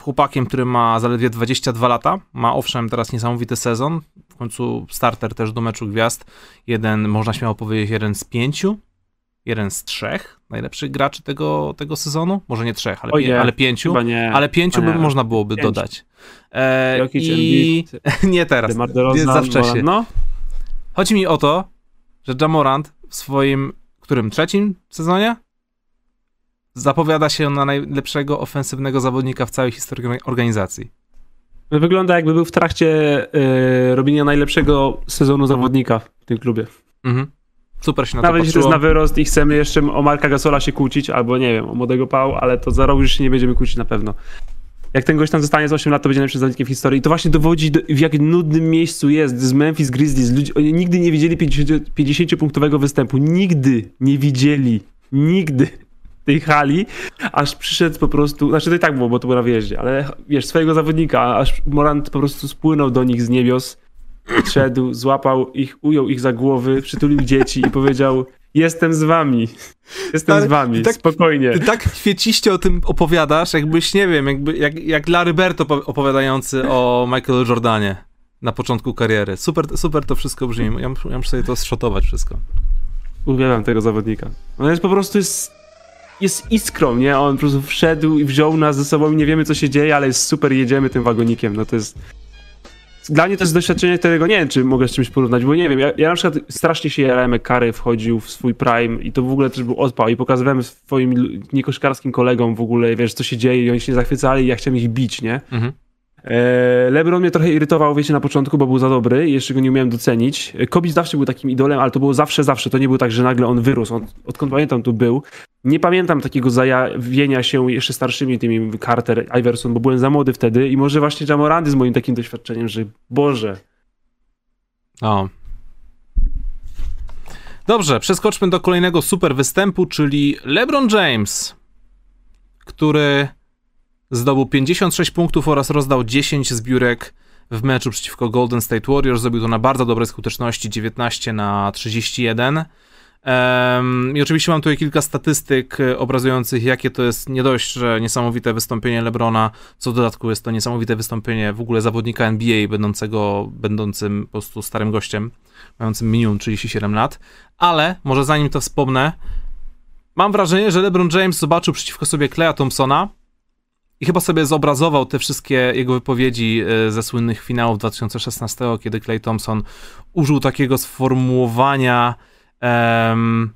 chłopakiem, 0.00 0.46
który 0.46 0.64
ma 0.64 1.00
zaledwie 1.00 1.30
22 1.30 1.88
lata. 1.88 2.18
Ma 2.32 2.54
owszem 2.54 2.88
teraz 2.88 3.12
niesamowity 3.12 3.56
sezon. 3.56 4.00
W 4.28 4.34
końcu 4.36 4.86
starter 4.90 5.34
też 5.34 5.52
do 5.52 5.60
meczu 5.60 5.86
gwiazd. 5.86 6.24
Jeden, 6.66 7.08
można 7.08 7.32
śmiało 7.32 7.54
powiedzieć, 7.54 7.90
jeden 7.90 8.14
z 8.14 8.24
pięciu. 8.24 8.78
Jeden 9.44 9.70
z 9.70 9.84
trzech 9.84 10.40
najlepszych 10.50 10.90
graczy 10.90 11.22
tego, 11.22 11.74
tego 11.76 11.96
sezonu. 11.96 12.40
Może 12.48 12.64
nie 12.64 12.74
trzech, 12.74 13.04
ale, 13.04 13.22
nie, 13.22 13.40
ale 13.40 13.52
pięciu. 13.52 14.02
Nie, 14.02 14.32
ale 14.32 14.48
pięciu 14.48 14.82
by 14.82 14.94
można 14.94 15.24
byłoby 15.24 15.56
dodać. 15.56 16.04
E, 16.52 17.08
I 17.14 17.84
nie 18.22 18.46
teraz. 18.46 18.76
Nie 19.14 19.24
za 19.24 19.42
wcześnie. 19.42 19.82
No. 19.82 20.04
Chodzi 20.92 21.14
mi 21.14 21.26
o 21.26 21.36
to, 21.36 21.64
że 22.24 22.34
Jamorant 22.40 22.92
w 23.08 23.14
swoim 23.14 23.72
którym 24.00 24.30
trzecim 24.30 24.74
sezonie 24.90 25.36
zapowiada 26.80 27.28
się 27.28 27.50
na 27.50 27.64
najlepszego 27.64 28.40
ofensywnego 28.40 29.00
zawodnika 29.00 29.46
w 29.46 29.50
całej 29.50 29.72
historii 29.72 30.08
organizacji. 30.24 30.90
Wygląda 31.70 32.16
jakby 32.16 32.34
był 32.34 32.44
w 32.44 32.52
trakcie 32.52 32.88
y, 33.92 33.96
robienia 33.96 34.24
najlepszego 34.24 35.00
sezonu 35.06 35.46
zawodnika 35.46 35.98
w 35.98 36.24
tym 36.24 36.38
klubie. 36.38 36.66
Mhm. 37.04 37.26
Super 37.80 38.08
się 38.08 38.16
na 38.16 38.22
Nawet 38.22 38.40
to 38.40 38.44
jeśli 38.44 38.52
to 38.52 38.58
jest 38.58 38.70
na 38.70 38.78
wyrost 38.78 39.18
i 39.18 39.24
chcemy 39.24 39.56
jeszcze 39.56 39.80
o 39.92 40.02
Marka 40.02 40.28
Gasola 40.28 40.60
się 40.60 40.72
kłócić, 40.72 41.10
albo 41.10 41.38
nie 41.38 41.52
wiem, 41.52 41.68
o 41.68 41.74
młodego 41.74 42.06
Pał, 42.06 42.34
ale 42.34 42.58
to 42.58 42.70
za 42.70 42.86
rok 42.86 43.00
już 43.00 43.12
się 43.12 43.24
nie 43.24 43.30
będziemy 43.30 43.54
kłócić 43.54 43.76
na 43.76 43.84
pewno. 43.84 44.14
Jak 44.94 45.04
ten 45.04 45.16
gość 45.16 45.32
tam 45.32 45.40
zostanie 45.40 45.68
z 45.68 45.72
8 45.72 45.92
lat, 45.92 46.02
to 46.02 46.08
będzie 46.08 46.20
najlepszym 46.20 46.38
zawodnikiem 46.38 46.66
w 46.66 46.68
historii. 46.68 46.98
I 46.98 47.02
to 47.02 47.10
właśnie 47.10 47.30
dowodzi, 47.30 47.70
do, 47.70 47.80
w 47.88 47.98
jak 47.98 48.20
nudnym 48.20 48.70
miejscu 48.70 49.10
jest 49.10 49.40
z 49.40 49.52
Memphis 49.52 49.90
Grizzlies. 49.90 50.32
Ludzie, 50.32 50.54
oni 50.54 50.72
nigdy 50.72 51.00
nie 51.00 51.12
widzieli 51.12 51.36
50-punktowego 51.36 52.78
występu. 52.78 53.18
Nigdy 53.18 53.90
nie 54.00 54.18
widzieli. 54.18 54.80
Nigdy 55.12 55.68
tej 56.30 56.40
hali, 56.40 56.86
aż 57.32 57.56
przyszedł 57.56 57.98
po 57.98 58.08
prostu, 58.08 58.48
znaczy 58.50 58.70
to 58.70 58.76
i 58.76 58.78
tak 58.78 58.96
było, 58.96 59.08
bo 59.08 59.18
to 59.18 59.28
było 59.28 59.36
na 59.36 59.42
wyjeździe, 59.42 59.80
ale 59.80 60.08
wiesz, 60.28 60.46
swojego 60.46 60.74
zawodnika, 60.74 61.36
aż 61.36 61.62
Morant 61.66 62.10
po 62.10 62.18
prostu 62.18 62.48
spłynął 62.48 62.90
do 62.90 63.04
nich 63.04 63.22
z 63.22 63.28
niebios, 63.28 63.78
szedł, 64.52 64.94
złapał 64.94 65.52
ich, 65.52 65.76
ujął 65.80 66.08
ich 66.08 66.20
za 66.20 66.32
głowy, 66.32 66.82
przytulił 66.82 67.20
dzieci 67.20 67.60
i 67.66 67.70
powiedział 67.70 68.26
jestem 68.54 68.94
z 68.94 69.02
wami, 69.02 69.48
jestem 70.12 70.36
ale 70.36 70.46
z 70.46 70.48
wami, 70.48 70.82
tak, 70.82 70.94
spokojnie. 70.94 71.50
Ty 71.50 71.60
tak 71.60 71.80
kwieciście 71.80 72.52
o 72.52 72.58
tym 72.58 72.80
opowiadasz, 72.84 73.52
jakbyś, 73.52 73.94
nie 73.94 74.08
wiem, 74.08 74.26
jakby, 74.26 74.56
jak, 74.56 74.82
jak 74.82 75.08
Larry 75.08 75.34
Bird 75.34 75.60
opowiadający 75.60 76.68
o 76.68 77.08
Michaelu 77.14 77.44
Jordanie 77.48 77.96
na 78.42 78.52
początku 78.52 78.94
kariery. 78.94 79.36
Super, 79.36 79.78
super 79.78 80.04
to 80.04 80.14
wszystko 80.14 80.46
brzmi, 80.46 80.64
ja, 80.64 80.88
ja 81.10 81.16
muszę 81.16 81.30
sobie 81.30 81.42
to 81.42 81.56
zszotować 81.56 82.04
wszystko. 82.04 82.36
Uwielbiam 83.26 83.64
tego 83.64 83.80
zawodnika. 83.80 84.30
On 84.58 84.70
jest 84.70 84.82
po 84.82 84.88
prostu 84.88 85.18
jest 85.18 85.59
jest 86.20 86.52
iskrą, 86.52 86.96
nie? 86.96 87.18
On 87.18 87.36
po 87.36 87.40
prostu 87.40 87.62
wszedł 87.62 88.18
i 88.18 88.24
wziął 88.24 88.56
nas 88.56 88.76
ze 88.76 88.84
sobą 88.84 89.12
i 89.12 89.16
nie 89.16 89.26
wiemy, 89.26 89.44
co 89.44 89.54
się 89.54 89.70
dzieje, 89.70 89.96
ale 89.96 90.06
jest 90.06 90.26
super, 90.26 90.52
jedziemy 90.52 90.90
tym 90.90 91.02
wagonikiem, 91.02 91.56
no 91.56 91.66
to 91.66 91.76
jest... 91.76 91.98
Dla 93.08 93.26
mnie 93.26 93.36
to 93.36 93.44
jest 93.44 93.54
doświadczenie 93.54 93.98
tego, 93.98 94.26
nie 94.26 94.38
wiem, 94.38 94.48
czy 94.48 94.64
mogę 94.64 94.88
z 94.88 94.92
czymś 94.92 95.10
porównać, 95.10 95.44
bo 95.44 95.54
nie 95.54 95.68
wiem, 95.68 95.78
ja, 95.78 95.92
ja 95.96 96.08
na 96.08 96.14
przykład 96.14 96.44
strasznie 96.48 96.90
się 96.90 97.02
jarałem, 97.02 97.32
jak 97.32 97.42
Kary 97.42 97.72
wchodził 97.72 98.20
w 98.20 98.30
swój 98.30 98.54
prime 98.54 99.02
i 99.02 99.12
to 99.12 99.22
w 99.22 99.32
ogóle 99.32 99.50
też 99.50 99.62
był 99.62 99.80
odpał 99.80 100.08
i 100.08 100.16
pokazywałem 100.16 100.62
swoim 100.62 101.42
niekoszkarskim 101.52 102.12
kolegom 102.12 102.54
w 102.54 102.60
ogóle, 102.60 102.96
wiesz, 102.96 103.14
co 103.14 103.24
się 103.24 103.36
dzieje 103.36 103.64
i 103.64 103.70
oni 103.70 103.80
się 103.80 103.94
zachwycali 103.94 104.44
i 104.44 104.46
ja 104.46 104.56
chciałem 104.56 104.76
ich 104.76 104.88
bić, 104.88 105.22
nie? 105.22 105.40
Mhm. 105.52 105.72
E, 106.24 106.90
LeBron 106.90 107.20
mnie 107.20 107.30
trochę 107.30 107.52
irytował, 107.52 107.94
wiecie, 107.94 108.12
na 108.12 108.20
początku, 108.20 108.58
bo 108.58 108.66
był 108.66 108.78
za 108.78 108.88
dobry 108.88 109.30
jeszcze 109.30 109.54
go 109.54 109.60
nie 109.60 109.70
umiałem 109.70 109.90
docenić. 109.90 110.52
E, 110.58 110.66
Kobe 110.66 110.88
zawsze 110.88 111.16
był 111.16 111.26
takim 111.26 111.50
idolem, 111.50 111.80
ale 111.80 111.90
to 111.90 112.00
było 112.00 112.14
zawsze, 112.14 112.44
zawsze. 112.44 112.70
To 112.70 112.78
nie 112.78 112.88
było 112.88 112.98
tak, 112.98 113.12
że 113.12 113.22
nagle 113.22 113.46
on 113.46 113.60
wyrósł. 113.60 113.94
On, 113.94 114.06
odkąd 114.26 114.52
pamiętam, 114.52 114.82
tu 114.82 114.92
był. 114.92 115.22
Nie 115.64 115.80
pamiętam 115.80 116.20
takiego 116.20 116.50
zajawienia 116.50 117.42
się 117.42 117.72
jeszcze 117.72 117.92
starszymi 117.92 118.38
tymi 118.38 118.78
Carter, 118.78 119.28
Iverson, 119.38 119.74
bo 119.74 119.80
byłem 119.80 119.98
za 119.98 120.10
młody 120.10 120.32
wtedy 120.32 120.68
i 120.68 120.76
może 120.76 121.00
właśnie 121.00 121.26
Jamorandy 121.28 121.70
z 121.70 121.74
moim 121.74 121.92
takim 121.92 122.14
doświadczeniem, 122.14 122.68
że 122.68 122.84
Boże. 123.10 123.56
O. 125.02 125.28
Dobrze, 127.66 128.00
przeskoczmy 128.00 128.50
do 128.50 128.60
kolejnego 128.60 129.02
super 129.02 129.34
występu, 129.34 129.86
czyli 129.86 130.36
LeBron 130.44 130.88
James, 130.88 131.56
który 132.64 133.28
Zdobył 134.10 134.46
56 134.46 135.10
punktów 135.10 135.48
oraz 135.48 135.70
rozdał 135.70 136.04
10 136.04 136.50
zbiórek 136.52 137.14
w 137.50 137.62
meczu 137.62 137.90
przeciwko 137.90 138.28
Golden 138.28 138.60
State 138.60 138.92
Warriors. 138.92 139.20
Zrobił 139.20 139.40
to 139.40 139.48
na 139.48 139.58
bardzo 139.58 139.84
dobrej 139.84 140.06
skuteczności 140.06 140.70
19 140.70 141.32
na 141.32 141.72
31. 141.72 142.64
Um, 143.26 144.16
I 144.16 144.22
oczywiście 144.22 144.52
mam 144.52 144.60
tutaj 144.60 144.76
kilka 144.76 145.02
statystyk 145.02 145.80
e, 145.80 145.98
obrazujących, 145.98 146.62
jakie 146.62 146.90
to 146.90 147.02
jest 147.02 147.28
nie 147.28 147.42
dość, 147.42 147.72
że 147.72 148.00
niesamowite 148.00 148.54
wystąpienie 148.54 149.02
LeBrona, 149.02 149.50
co 149.78 149.92
w 149.92 149.94
dodatku 149.94 150.30
jest 150.30 150.44
to 150.44 150.50
niesamowite 150.50 150.96
wystąpienie 150.96 151.52
w 151.52 151.60
ogóle 151.60 151.80
zawodnika 151.80 152.24
NBA, 152.24 152.68
będącego, 152.68 153.48
będącym 153.52 154.22
po 154.26 154.32
prostu 154.32 154.62
starym 154.62 154.90
gościem, 154.90 155.30
mającym 155.78 156.10
minimum 156.10 156.38
37 156.38 156.94
lat. 156.94 157.18
Ale 157.58 157.96
może 158.04 158.24
zanim 158.24 158.48
to 158.48 158.60
wspomnę, 158.60 159.12
mam 160.16 160.32
wrażenie, 160.32 160.70
że 160.70 160.82
LeBron 160.82 161.08
James 161.12 161.38
zobaczył 161.38 161.74
przeciwko 161.74 162.06
sobie 162.06 162.28
Kleja 162.28 162.52
Thompsona 162.52 163.08
i 164.00 164.06
chyba 164.06 164.20
sobie 164.20 164.46
zobrazował 164.46 165.06
te 165.06 165.18
wszystkie 165.18 165.72
jego 165.74 165.92
wypowiedzi 165.92 166.62
e, 166.86 166.90
ze 166.90 167.02
słynnych 167.02 167.42
finałów 167.42 167.78
2016, 167.78 168.64
kiedy 168.82 169.00
Clay 169.00 169.20
Thompson 169.20 169.62
użył 170.12 170.40
takiego 170.40 170.78
sformułowania 170.78 172.14
um, 172.62 173.50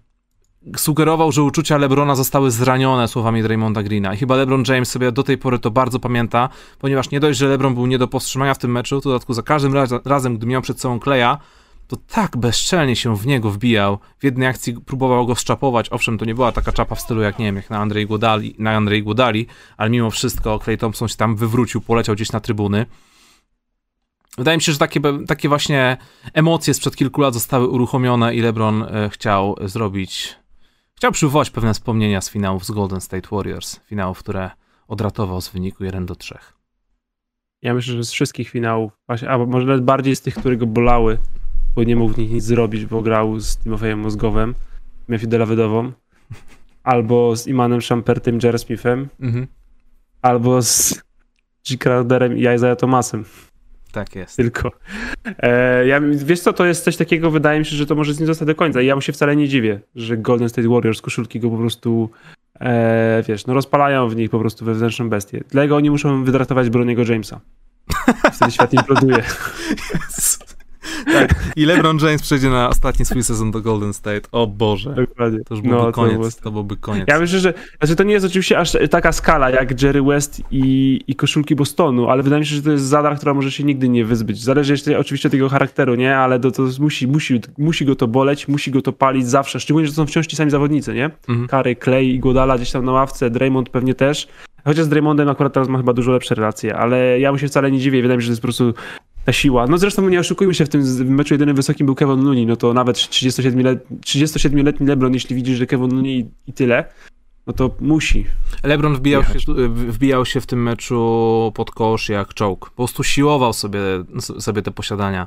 sugerował, 0.77 1.33
że 1.33 1.43
uczucia 1.43 1.79
LeBrona 1.79 2.15
zostały 2.15 2.51
zranione 2.51 3.09
słowami 3.09 3.43
Draymonda 3.43 3.83
Greena. 3.83 4.15
I 4.15 4.17
chyba 4.17 4.37
LeBron 4.37 4.65
James 4.69 4.91
sobie 4.91 5.13
do 5.13 5.23
tej 5.23 5.39
pory 5.39 5.59
to 5.59 5.71
bardzo 5.71 6.01
pamięta, 6.01 6.49
ponieważ 6.79 7.11
nie 7.11 7.21
dość, 7.21 7.39
że 7.39 7.49
LeBron 7.49 7.75
był 7.75 7.87
nie 7.87 7.99
do 7.99 8.09
powstrzymania 8.09 8.55
w 8.55 8.59
tym 8.59 8.73
meczu, 8.73 9.01
w 9.01 9.05
dodatku 9.05 9.35
za 9.35 9.43
każdym 9.43 9.75
raz, 9.75 9.91
razem, 10.05 10.39
gdy 10.39 10.47
miał 10.47 10.63
przed 10.63 10.81
sobą 10.81 11.01
Kleja, 11.01 11.39
to 11.87 11.97
tak 11.97 12.37
bezczelnie 12.37 12.97
się 12.97 13.17
w 13.17 13.27
niego 13.27 13.51
wbijał. 13.51 13.99
W 14.19 14.25
jednej 14.25 14.49
akcji 14.49 14.75
próbował 14.75 15.27
go 15.27 15.35
szczapować. 15.35 15.89
Owszem, 15.93 16.19
to 16.19 16.25
nie 16.25 16.35
była 16.35 16.53
taka 16.53 16.73
czapa 16.73 16.95
w 16.95 17.01
stylu 17.01 17.23
jak, 17.23 17.39
nie 17.39 17.45
wiem, 17.45 17.57
jak 17.57 17.71
na 17.71 17.79
Andrzej 17.79 18.07
Godali, 18.07 18.55
na 18.59 18.71
Andrzej 18.71 19.05
Godali, 19.05 19.47
ale 19.77 19.91
mimo 19.91 20.11
wszystko 20.11 20.59
Clay 20.59 20.77
Thompson 20.77 21.09
się 21.09 21.17
tam 21.17 21.37
wywrócił, 21.37 21.81
poleciał 21.81 22.15
gdzieś 22.15 22.33
na 22.33 22.41
trybuny. 22.41 22.87
Wydaje 24.39 24.59
mi 24.59 24.63
się, 24.63 24.73
że 24.73 24.79
takie, 24.79 25.01
takie 25.27 25.49
właśnie 25.49 25.97
emocje 26.33 26.75
sprzed 26.75 26.97
kilku 26.97 27.21
lat 27.21 27.35
zostały 27.35 27.69
uruchomione 27.69 28.35
i 28.35 28.41
LeBron 28.41 28.83
e, 28.83 29.11
chciał 29.11 29.57
zrobić, 29.65 30.37
chciał 30.95 31.13
przywołać 31.13 31.51
pewne 31.51 31.75
wspomnienia 31.75 32.21
z 32.21 32.31
finałów 32.31 32.65
z 32.65 32.71
Golden 32.71 33.01
State 33.01 33.29
Warriors, 33.33 33.81
finałów, 33.87 34.19
które 34.19 34.51
odratował 34.89 35.41
z 35.41 35.49
wyniku 35.49 35.85
1 35.85 36.07
do 36.07 36.15
3. 36.15 36.39
Ja 37.63 37.75
myślę, 37.75 37.95
że 37.95 38.05
z 38.05 38.11
wszystkich 38.13 38.51
finałów, 38.51 38.93
a 39.29 39.39
może 39.39 39.67
nawet 39.67 39.85
bardziej 39.85 40.17
z 40.17 40.21
tych, 40.21 40.35
które 40.35 40.57
go 40.57 40.67
bolały, 40.67 41.19
bo 41.75 41.85
nie 41.85 41.97
mógł 41.97 42.15
w 42.15 42.19
nich 42.19 42.31
nic 42.31 42.45
zrobić, 42.45 42.87
bo 42.87 43.03
grał 43.03 43.41
z 43.41 43.57
Timofejem 43.57 43.99
Mózgowem, 43.99 44.55
Mefi 45.09 45.29
Delavydową, 45.29 45.93
albo 46.85 47.37
z 47.37 47.47
Imanem 47.47 47.81
Shumpertym, 47.81 48.39
Jerry 48.43 48.59
Smithem, 48.59 49.09
mhm. 49.21 49.47
albo 50.23 50.63
z 50.63 51.03
G. 51.69 51.79
Crowderem 51.79 52.37
i 52.37 52.41
Isaiah 52.41 52.79
Thomasem. 52.79 53.25
Tak 53.93 54.17
jest. 54.17 54.37
Tylko. 54.37 54.71
E, 55.39 55.87
ja, 55.87 56.01
wiesz 56.01 56.41
co, 56.41 56.53
to 56.53 56.67
jest 56.67 56.85
coś 56.85 56.97
takiego, 56.97 57.31
wydaje 57.31 57.59
mi 57.59 57.65
się, 57.65 57.77
że 57.77 57.87
to 57.87 57.95
może 57.95 58.15
z 58.15 58.19
nim 58.19 58.27
zostać 58.27 58.47
do 58.47 58.55
końca. 58.55 58.81
I 58.81 58.87
ja 58.87 58.95
mu 58.95 59.01
się 59.01 59.13
wcale 59.13 59.37
nie 59.37 59.49
dziwię, 59.49 59.81
że 59.95 60.17
Golden 60.17 60.49
State 60.49 60.69
Warriors 60.69 61.01
koszulki 61.01 61.41
go 61.41 61.51
po 61.51 61.57
prostu, 61.57 62.11
e, 62.61 63.23
wiesz, 63.29 63.47
no 63.47 63.55
rozpalają 63.55 64.09
w 64.09 64.17
nich 64.17 64.31
po 64.31 64.39
prostu 64.39 64.65
wewnętrzną 64.65 65.09
bestię. 65.09 65.45
Dlatego 65.51 65.77
oni 65.77 65.91
muszą 65.91 66.25
wydratować 66.25 66.71
Broniego 66.71 67.03
Jamesa. 67.03 67.41
Wtedy 68.33 68.53
świat 68.53 68.73
imploduje. 68.81 69.23
Tak. 71.13 71.35
I 71.57 71.65
LeBron 71.67 71.99
James 71.99 72.23
przejdzie 72.23 72.51
na 72.51 72.69
ostatni 72.69 73.05
swój 73.05 73.23
sezon 73.23 73.51
do 73.51 73.61
Golden 73.61 73.93
State. 73.93 74.21
O 74.33 74.47
Boże. 74.47 74.95
Dokładnie. 74.95 75.39
To 75.45 75.55
już 75.55 75.63
byłby 75.63 75.77
no, 75.77 75.93
koniec. 75.93 76.37
To, 76.37 76.43
to 76.43 76.51
byłby 76.51 76.77
koniec. 76.77 77.05
Ja 77.09 77.21
myślę, 77.21 77.39
że 77.39 77.55
znaczy 77.79 77.97
to 77.97 78.03
nie 78.03 78.13
jest 78.13 78.27
oczywiście 78.27 78.59
aż 78.59 78.77
taka 78.91 79.13
skala 79.13 79.51
jak 79.51 79.83
Jerry 79.83 80.03
West 80.03 80.43
i, 80.51 81.01
i 81.07 81.15
koszulki 81.15 81.55
Bostonu, 81.55 82.09
ale 82.09 82.23
wydaje 82.23 82.41
mi 82.41 82.47
się, 82.47 82.57
że 82.57 82.63
to 82.63 82.71
jest 82.71 82.85
zadar, 82.85 83.17
która 83.17 83.35
może 83.35 83.51
się 83.51 83.65
nigdy 83.65 83.89
nie 83.89 84.05
wyzbyć. 84.05 84.43
Zależy 84.43 84.73
jeszcze 84.73 84.99
oczywiście 84.99 85.29
od 85.29 85.35
jego 85.35 85.49
charakteru, 85.49 85.95
nie? 85.95 86.17
Ale 86.17 86.41
to, 86.41 86.51
to 86.51 86.63
musi, 86.81 87.09
musi, 87.09 87.41
musi 87.59 87.85
go 87.85 87.97
to 87.97 88.09
boleć, 88.09 88.49
musi 88.49 88.71
go 88.71 88.83
to 88.83 88.93
palić 88.93 89.29
zawsze. 89.29 89.61
Szczególnie, 89.61 89.87
że 89.87 89.93
to 89.93 89.97
są 89.97 90.07
wciąż 90.07 90.27
ci 90.27 90.37
sami 90.37 90.51
zawodnicy, 90.51 90.95
nie? 90.95 91.11
Mhm. 91.29 91.49
Kary, 91.49 91.77
Clay 91.77 92.05
i 92.05 92.19
Godala 92.19 92.57
gdzieś 92.57 92.71
tam 92.71 92.85
na 92.85 92.93
ławce, 92.93 93.31
Draymond 93.31 93.69
pewnie 93.69 93.95
też. 93.95 94.29
Chociaż 94.65 94.85
z 94.85 94.89
Draymondem 94.89 95.29
akurat 95.29 95.53
teraz 95.53 95.69
ma 95.69 95.79
chyba 95.79 95.93
dużo 95.93 96.13
lepsze 96.13 96.35
relacje, 96.35 96.77
ale 96.77 97.21
ja 97.21 97.33
mu 97.33 97.39
się 97.39 97.49
wcale 97.49 97.71
nie 97.71 97.79
dziwię. 97.79 98.03
Wydaje 98.03 98.17
mi 98.17 98.23
się, 98.23 98.27
że 98.27 98.31
to 98.31 98.33
jest 98.33 98.43
po 98.43 98.47
prostu 98.47 98.75
ta 99.25 99.33
siła. 99.33 99.67
No 99.67 99.79
zresztą 99.79 100.09
nie 100.09 100.21
oszukujmy 100.21 100.55
się, 100.55 100.65
w 100.65 100.69
tym 100.69 100.83
meczu 101.15 101.35
jedynym 101.35 101.57
wysokim 101.57 101.87
był 101.87 101.95
Kevin 101.95 102.25
Looney, 102.25 102.47
no 102.47 102.57
to 102.57 102.75
nawet 102.75 102.97
37-letni 102.97 104.01
37 104.01 104.75
LeBron, 104.81 105.15
jeśli 105.15 105.37
widzisz, 105.37 105.59
że 105.59 105.67
Kevin 105.67 105.91
Looney 105.91 106.31
i 106.47 106.53
tyle, 106.53 106.85
no 107.47 107.53
to 107.53 107.71
musi. 107.81 108.27
LeBron 108.63 108.95
wbijał 108.95 109.25
się, 109.25 109.39
wbijał 109.67 110.25
się 110.25 110.41
w 110.41 110.47
tym 110.47 110.63
meczu 110.63 111.53
pod 111.55 111.71
kosz 111.71 112.09
jak 112.09 112.35
czołg. 112.35 112.71
Po 112.71 112.77
prostu 112.77 113.03
siłował 113.03 113.53
sobie, 113.53 113.81
sobie 114.19 114.63
te 114.63 114.71
posiadania 114.71 115.27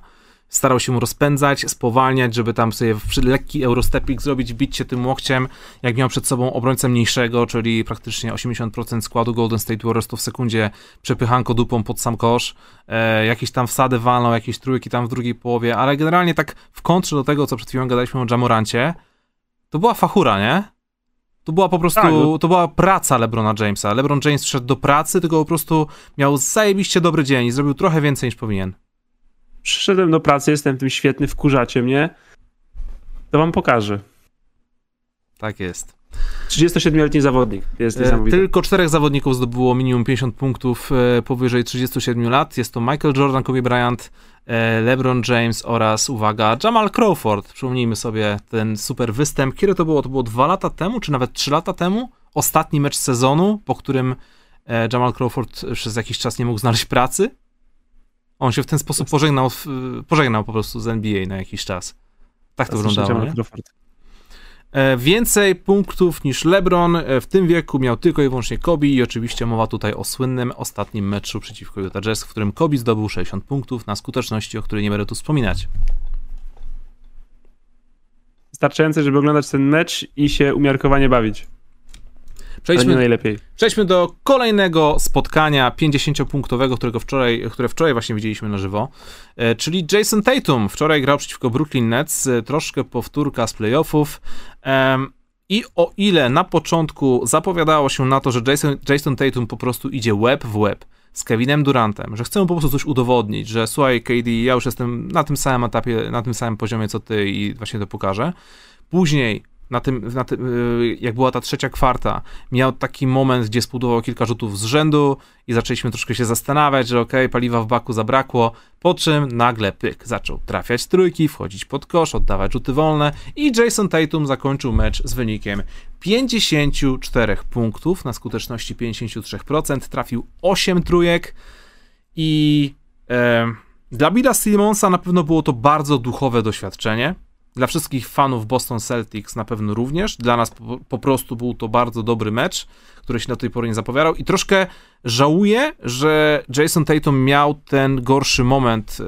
starał 0.50 0.80
się 0.80 0.92
mu 0.92 1.00
rozpędzać, 1.00 1.72
spowalniać, 1.72 2.36
żeby 2.36 2.54
tam 2.54 2.74
sobie 2.74 2.96
lekki 3.24 3.64
eurostepik 3.64 4.22
zrobić, 4.22 4.54
bić 4.54 4.78
się 4.78 4.86
tym 4.86 5.08
łokciem, 5.08 5.48
jak 5.84 5.98
miał 5.98 6.10
przed 6.10 6.28
sobą 6.28 6.54
obrońcę 6.54 6.90
mniejszego, 6.90 7.46
czyli 7.46 7.84
praktycznie 7.84 8.34
80% 8.34 9.02
składu 9.02 9.34
Golden 9.34 9.60
State 9.60 9.88
Warriors, 9.88 10.08
to 10.08 10.18
w 10.18 10.22
sekundzie 10.22 10.70
przepychanko 11.02 11.54
dupą 11.54 11.84
pod 11.84 12.00
sam 12.00 12.18
kosz, 12.18 12.56
e, 12.88 13.26
jakieś 13.26 13.52
tam 13.52 13.68
wsady 13.68 14.00
walną, 14.00 14.34
jakieś 14.34 14.60
trójki 14.60 14.90
tam 14.90 15.06
w 15.06 15.10
drugiej 15.10 15.36
połowie, 15.36 15.78
ale 15.78 15.98
generalnie 15.98 16.34
tak 16.34 16.56
w 16.72 16.82
kontrze 16.82 17.16
do 17.16 17.24
tego, 17.24 17.48
co 17.48 17.56
przed 17.56 17.70
chwilą 17.70 17.88
gadaliśmy 17.88 18.22
o 18.22 18.26
Jamorancie, 18.32 18.94
to 19.70 19.80
była 19.80 19.94
fachura, 19.94 20.40
nie? 20.40 20.64
To 21.44 21.52
była 21.54 21.70
po 21.70 21.80
prostu, 21.80 22.02
tak, 22.02 22.12
no. 22.12 22.38
to 22.38 22.48
była 22.48 22.68
praca 22.68 23.18
LeBrona 23.18 23.54
Jamesa. 23.60 23.94
LeBron 23.94 24.20
James 24.26 24.44
wszedł 24.44 24.66
do 24.66 24.76
pracy, 24.76 25.22
tylko 25.22 25.40
po 25.40 25.46
prostu 25.46 25.88
miał 26.18 26.38
zajebiście 26.38 27.02
dobry 27.02 27.24
dzień 27.24 27.48
i 27.48 27.52
zrobił 27.52 27.74
trochę 27.74 28.02
więcej 28.02 28.28
niż 28.28 28.36
powinien 28.36 28.87
przyszedłem 29.76 30.12
do 30.12 30.20
pracy, 30.20 30.52
jestem 30.52 30.78
tym 30.78 30.90
świetny, 30.90 31.28
wkurzacie 31.28 31.84
mnie, 31.84 32.10
to 33.32 33.38
wam 33.38 33.52
pokażę. 33.52 34.00
Tak 35.38 35.60
jest. 35.60 35.98
37-letni 36.50 37.22
zawodnik. 37.22 37.66
Jest 37.80 38.02
e, 38.02 38.24
Tylko 38.30 38.62
czterech 38.62 38.90
zawodników 38.90 39.36
zdobyło 39.36 39.76
minimum 39.76 40.04
50 40.04 40.36
punktów 40.36 40.92
e, 41.18 41.22
powyżej 41.22 41.64
37 41.64 42.30
lat. 42.30 42.58
Jest 42.58 42.74
to 42.74 42.82
Michael 42.82 43.14
Jordan, 43.18 43.44
Kobe 43.44 43.62
Bryant, 43.62 44.12
e, 44.46 44.82
LeBron 44.82 45.22
James 45.28 45.66
oraz, 45.66 46.10
uwaga, 46.10 46.58
Jamal 46.64 46.90
Crawford. 46.90 47.54
Przypomnijmy 47.54 47.96
sobie 47.96 48.40
ten 48.50 48.78
super 48.78 49.14
występ. 49.14 49.56
Kiedy 49.56 49.76
to 49.76 49.86
było? 49.86 50.02
To 50.02 50.10
było 50.10 50.24
dwa 50.24 50.48
lata 50.48 50.70
temu, 50.70 51.00
czy 51.00 51.12
nawet 51.12 51.34
trzy 51.34 51.52
lata 51.52 51.74
temu? 51.74 52.10
Ostatni 52.34 52.82
mecz 52.82 52.96
sezonu, 52.96 53.62
po 53.66 53.76
którym 53.76 54.16
Jamal 54.94 55.14
Crawford 55.14 55.66
przez 55.74 55.96
jakiś 55.96 56.20
czas 56.20 56.40
nie 56.40 56.46
mógł 56.46 56.60
znaleźć 56.60 56.86
pracy. 56.86 57.30
On 58.40 58.52
się 58.52 58.64
w 58.64 58.66
ten 58.66 58.80
sposób 58.80 59.10
pożegnał, 59.10 59.50
pożegnał 60.08 60.44
po 60.44 60.54
prostu 60.54 60.80
z 60.80 60.88
NBA 60.88 61.26
na 61.26 61.38
jakiś 61.38 61.66
czas. 61.66 61.96
Tak 62.56 62.70
to 62.70 62.78
wyglądało, 62.78 63.24
nie? 63.24 63.34
E, 64.72 64.98
więcej 64.98 65.56
punktów 65.56 66.24
niż 66.24 66.46
LeBron 66.46 66.96
e, 66.96 67.22
w 67.22 67.28
tym 67.28 67.48
wieku 67.48 67.80
miał 67.80 67.98
tylko 67.98 68.22
i 68.22 68.30
wyłącznie 68.30 68.58
Kobe 68.58 68.88
i 68.88 69.04
oczywiście 69.04 69.46
mowa 69.46 69.68
tutaj 69.68 69.94
o 69.94 70.04
słynnym 70.04 70.52
ostatnim 70.56 71.08
meczu 71.08 71.40
przeciwko 71.40 71.82
Utah 71.82 72.02
Jazz, 72.02 72.24
w 72.24 72.30
którym 72.30 72.52
Kobe 72.52 72.78
zdobył 72.78 73.10
60 73.10 73.44
punktów 73.44 73.88
na 73.88 73.96
skuteczności, 73.96 74.58
o 74.58 74.62
której 74.62 74.84
nie 74.84 74.90
będę 74.90 75.06
tu 75.06 75.16
wspominać. 75.16 75.68
Wystarczające, 78.52 79.04
żeby 79.04 79.18
oglądać 79.18 79.50
ten 79.50 79.62
mecz 79.62 80.08
i 80.16 80.30
się 80.30 80.56
umiarkowanie 80.56 81.10
bawić. 81.10 81.48
Przejdźmy, 82.68 82.96
najlepiej. 82.96 83.40
Przejdźmy 83.56 83.86
do 83.86 84.16
kolejnego 84.24 84.96
spotkania 85.00 85.72
50-punktowego, 85.82 86.76
którego 86.76 87.00
wczoraj, 87.00 87.44
które 87.52 87.70
wczoraj 87.70 87.94
właśnie 87.94 88.16
widzieliśmy 88.16 88.50
na 88.50 88.58
żywo, 88.58 88.90
e, 89.36 89.56
czyli 89.56 89.88
Jason 89.92 90.22
Tatum. 90.22 90.70
Wczoraj 90.70 91.02
grał 91.02 91.18
przeciwko 91.18 91.50
Brooklyn 91.50 91.90
Nets, 91.90 92.28
e, 92.28 92.42
troszkę 92.42 92.84
powtórka 92.84 93.48
z 93.48 93.54
playoffów. 93.54 94.22
I 95.50 95.64
o 95.76 95.92
ile 95.98 96.30
na 96.30 96.44
początku 96.44 97.22
zapowiadało 97.26 97.90
się 97.90 98.06
na 98.06 98.20
to, 98.20 98.32
że 98.32 98.42
Jason, 98.48 98.78
Jason 98.90 99.16
Tatum 99.16 99.48
po 99.48 99.58
prostu 99.58 99.90
idzie 99.90 100.16
web 100.16 100.46
w 100.46 100.60
web 100.60 100.86
z 101.14 101.24
Kevinem 101.24 101.64
Durantem, 101.64 102.18
że 102.18 102.24
chcę 102.24 102.40
mu 102.40 102.46
po 102.46 102.54
prostu 102.54 102.70
coś 102.70 102.86
udowodnić, 102.86 103.48
że 103.48 103.68
słuchaj 103.68 104.02
KD, 104.02 104.32
ja 104.32 104.54
już 104.54 104.66
jestem 104.66 105.12
na 105.12 105.24
tym 105.24 105.38
samym 105.38 105.64
etapie, 105.64 106.12
na 106.12 106.22
tym 106.22 106.34
samym 106.34 106.58
poziomie 106.58 106.88
co 106.88 107.00
ty 107.00 107.30
i 107.30 107.54
właśnie 107.54 107.80
to 107.80 107.88
pokażę. 107.88 108.34
Później 108.90 109.44
na 109.70 109.80
tym, 109.80 110.12
na 110.14 110.24
tym, 110.24 110.46
y, 110.82 110.98
jak 111.02 111.16
była 111.16 111.32
ta 111.32 111.42
trzecia 111.42 111.70
kwarta, 111.70 112.22
miał 112.52 112.72
taki 112.72 113.08
moment, 113.08 113.46
gdzie 113.46 113.62
spudował 113.62 114.02
kilka 114.02 114.26
rzutów 114.26 114.60
z 114.60 114.64
rzędu 114.64 115.18
i 115.48 115.54
zaczęliśmy 115.54 115.92
troszkę 115.92 116.16
się 116.16 116.26
zastanawiać, 116.26 116.88
że 116.88 117.00
okej, 117.00 117.20
okay, 117.20 117.30
paliwa 117.30 117.62
w 117.62 117.68
baku 117.68 117.94
zabrakło, 117.94 118.52
po 118.80 118.94
czym 118.94 119.28
nagle 119.28 119.72
pyk, 119.72 120.08
zaczął 120.08 120.40
trafiać 120.46 120.88
trójki, 120.88 121.28
wchodzić 121.28 121.66
pod 121.66 121.86
kosz, 121.86 122.16
oddawać 122.16 122.54
rzuty 122.54 122.74
wolne 122.74 123.12
i 123.36 123.52
Jason 123.58 123.90
Tatum 123.90 124.28
zakończył 124.28 124.74
mecz 124.74 125.04
z 125.04 125.14
wynikiem 125.14 125.64
54 126.00 127.38
punktów 127.50 128.06
na 128.06 128.14
skuteczności 128.14 128.76
53%, 128.76 129.80
trafił 129.80 130.28
8 130.42 130.84
trójek 130.84 131.36
i 132.16 132.74
e, 133.10 133.54
dla 133.92 134.12
Billa 134.12 134.34
Simonsa 134.34 134.90
na 134.90 134.98
pewno 134.98 135.24
było 135.24 135.42
to 135.42 135.54
bardzo 135.54 135.98
duchowe 135.98 136.42
doświadczenie, 136.42 137.16
Dla 137.58 137.68
wszystkich 137.68 138.08
fanów 138.08 138.48
Boston 138.48 138.80
Celtics 138.80 139.36
na 139.36 139.46
pewno 139.46 139.74
również. 139.74 140.18
Dla 140.18 140.38
nas 140.38 140.50
po, 140.52 140.80
po, 140.90 140.98
prostu 140.98 141.36
był 141.36 141.54
to 141.54 141.68
bardzo 141.68 142.04
dobry 142.04 142.32
mecz, 142.32 142.68
który 142.98 143.20
się 143.20 143.28
do 143.28 143.36
tej 143.36 143.50
pory 143.50 143.68
nie 143.68 143.74
zapowiadał. 143.74 144.16
I 144.16 144.24
troszkę 144.24 144.68
żałuję, 145.04 145.74
że 145.84 146.44
Jason 146.58 146.86
Tatum 146.86 147.24
miał 147.24 147.54
ten 147.54 148.04
gorszy 148.04 148.44
moment 148.44 148.92
e, 148.92 149.04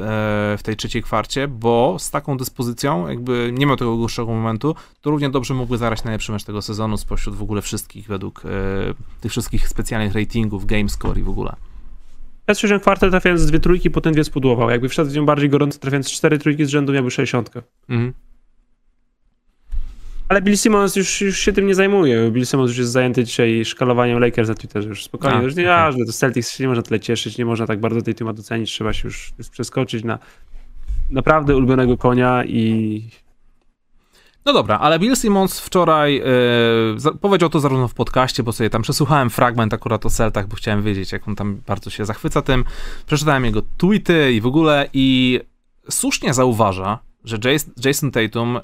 w 0.58 0.60
tej 0.64 0.76
trzeciej 0.76 1.04
kwarcie, 1.04 1.48
bo 1.48 1.96
z 2.00 2.12
taką 2.12 2.38
dyspozycją, 2.38 3.08
jakby 3.08 3.52
nie 3.54 3.66
miał 3.66 3.76
tego 3.76 3.98
gorszego 3.98 4.32
momentu, 4.32 4.76
to 5.02 5.10
równie 5.10 5.30
dobrze 5.30 5.54
mógłby 5.54 5.78
zagrać 5.78 6.04
najlepszy 6.04 6.32
mecz 6.32 6.44
tego 6.44 6.62
sezonu 6.62 6.98
spośród 6.98 7.36
w 7.36 7.42
ogóle 7.42 7.62
wszystkich, 7.62 8.08
według 8.08 8.44
e, 8.46 8.50
tych 9.22 9.32
wszystkich 9.32 9.68
specjalnych 9.68 10.14
ratingów, 10.14 10.66
game 10.66 10.90
score 10.90 11.18
i 11.18 11.24
w 11.24 11.30
ogóle. 11.30 11.56
Ja 12.48 12.56
słyszałem 12.56 12.82
kwartę 12.82 13.10
trafiając 13.10 13.42
z 13.42 13.46
dwie 13.46 13.60
trójki, 13.60 13.92
potem 13.92 14.14
dwie 14.14 14.24
spudłował. 14.24 14.70
Jakby 14.70 14.90
wszedł 14.90 15.12
w 15.12 15.14
nią 15.14 15.26
bardziej 15.26 15.50
gorąco, 15.50 15.80
trafiając 15.80 16.12
cztery 16.12 16.40
trójki 16.40 16.66
z 16.66 16.70
rzędu, 16.70 16.94
miałby 16.94 17.12
60. 17.12 17.52
Mhm. 17.90 18.14
Ale 20.30 20.42
Bill 20.42 20.58
Simmons 20.58 20.96
już, 20.96 21.22
już 21.22 21.40
się 21.40 21.54
tym 21.54 21.68
nie 21.68 21.76
zajmuje. 21.76 22.32
Bill 22.32 22.46
Simmons 22.46 22.70
już 22.70 22.78
jest 22.78 22.92
zajęty 22.92 23.24
dzisiaj 23.24 23.66
szkalowaniem 23.66 24.20
Lakers 24.20 24.50
na 24.50 24.56
Twitterze. 24.56 24.90
Już 24.90 25.04
spokojnie. 25.04 25.38
A, 25.38 25.42
już 25.42 25.56
nie, 25.56 25.64
okay. 25.64 25.92
że 25.92 25.98
to 26.06 26.14
Celtics 26.14 26.52
się 26.52 26.64
nie 26.64 26.68
można 26.68 26.84
tyle 26.84 27.00
cieszyć, 27.00 27.38
nie 27.38 27.46
można 27.46 27.68
tak 27.68 27.80
bardzo 27.80 28.02
tej 28.02 28.16
temat 28.16 28.36
docenić. 28.36 28.72
Trzeba 28.72 28.94
się 28.94 29.08
już 29.08 29.34
przeskoczyć 29.52 30.04
na 30.04 30.20
naprawdę 31.10 31.56
ulubionego 31.56 31.98
konia 31.98 32.44
i 32.46 33.04
no 34.46 34.54
dobra, 34.54 34.80
ale 34.80 35.00
Bill 35.00 35.16
Simmons 35.16 35.60
wczoraj 35.60 36.16
yy, 37.04 37.14
powiedział 37.22 37.50
to 37.50 37.60
zarówno 37.60 37.88
w 37.88 37.94
podcaście, 37.94 38.44
bo 38.44 38.52
sobie 38.52 38.70
tam 38.70 38.82
przesłuchałem 38.82 39.30
fragment 39.30 39.74
akurat 39.74 40.06
o 40.06 40.10
Celtach, 40.10 40.48
bo 40.48 40.56
chciałem 40.56 40.84
wiedzieć, 40.84 41.12
jak 41.12 41.28
on 41.28 41.36
tam 41.36 41.62
bardzo 41.68 41.90
się 41.90 42.06
zachwyca 42.06 42.42
tym. 42.42 42.66
Przeczytałem 43.06 43.46
jego 43.46 43.62
tweety 43.78 44.34
i 44.34 44.42
w 44.42 44.46
ogóle 44.46 44.90
i 44.94 45.40
słusznie 45.90 46.34
zauważa, 46.34 47.00
że 47.24 47.38
Jason 47.86 48.12
Tatum 48.12 48.60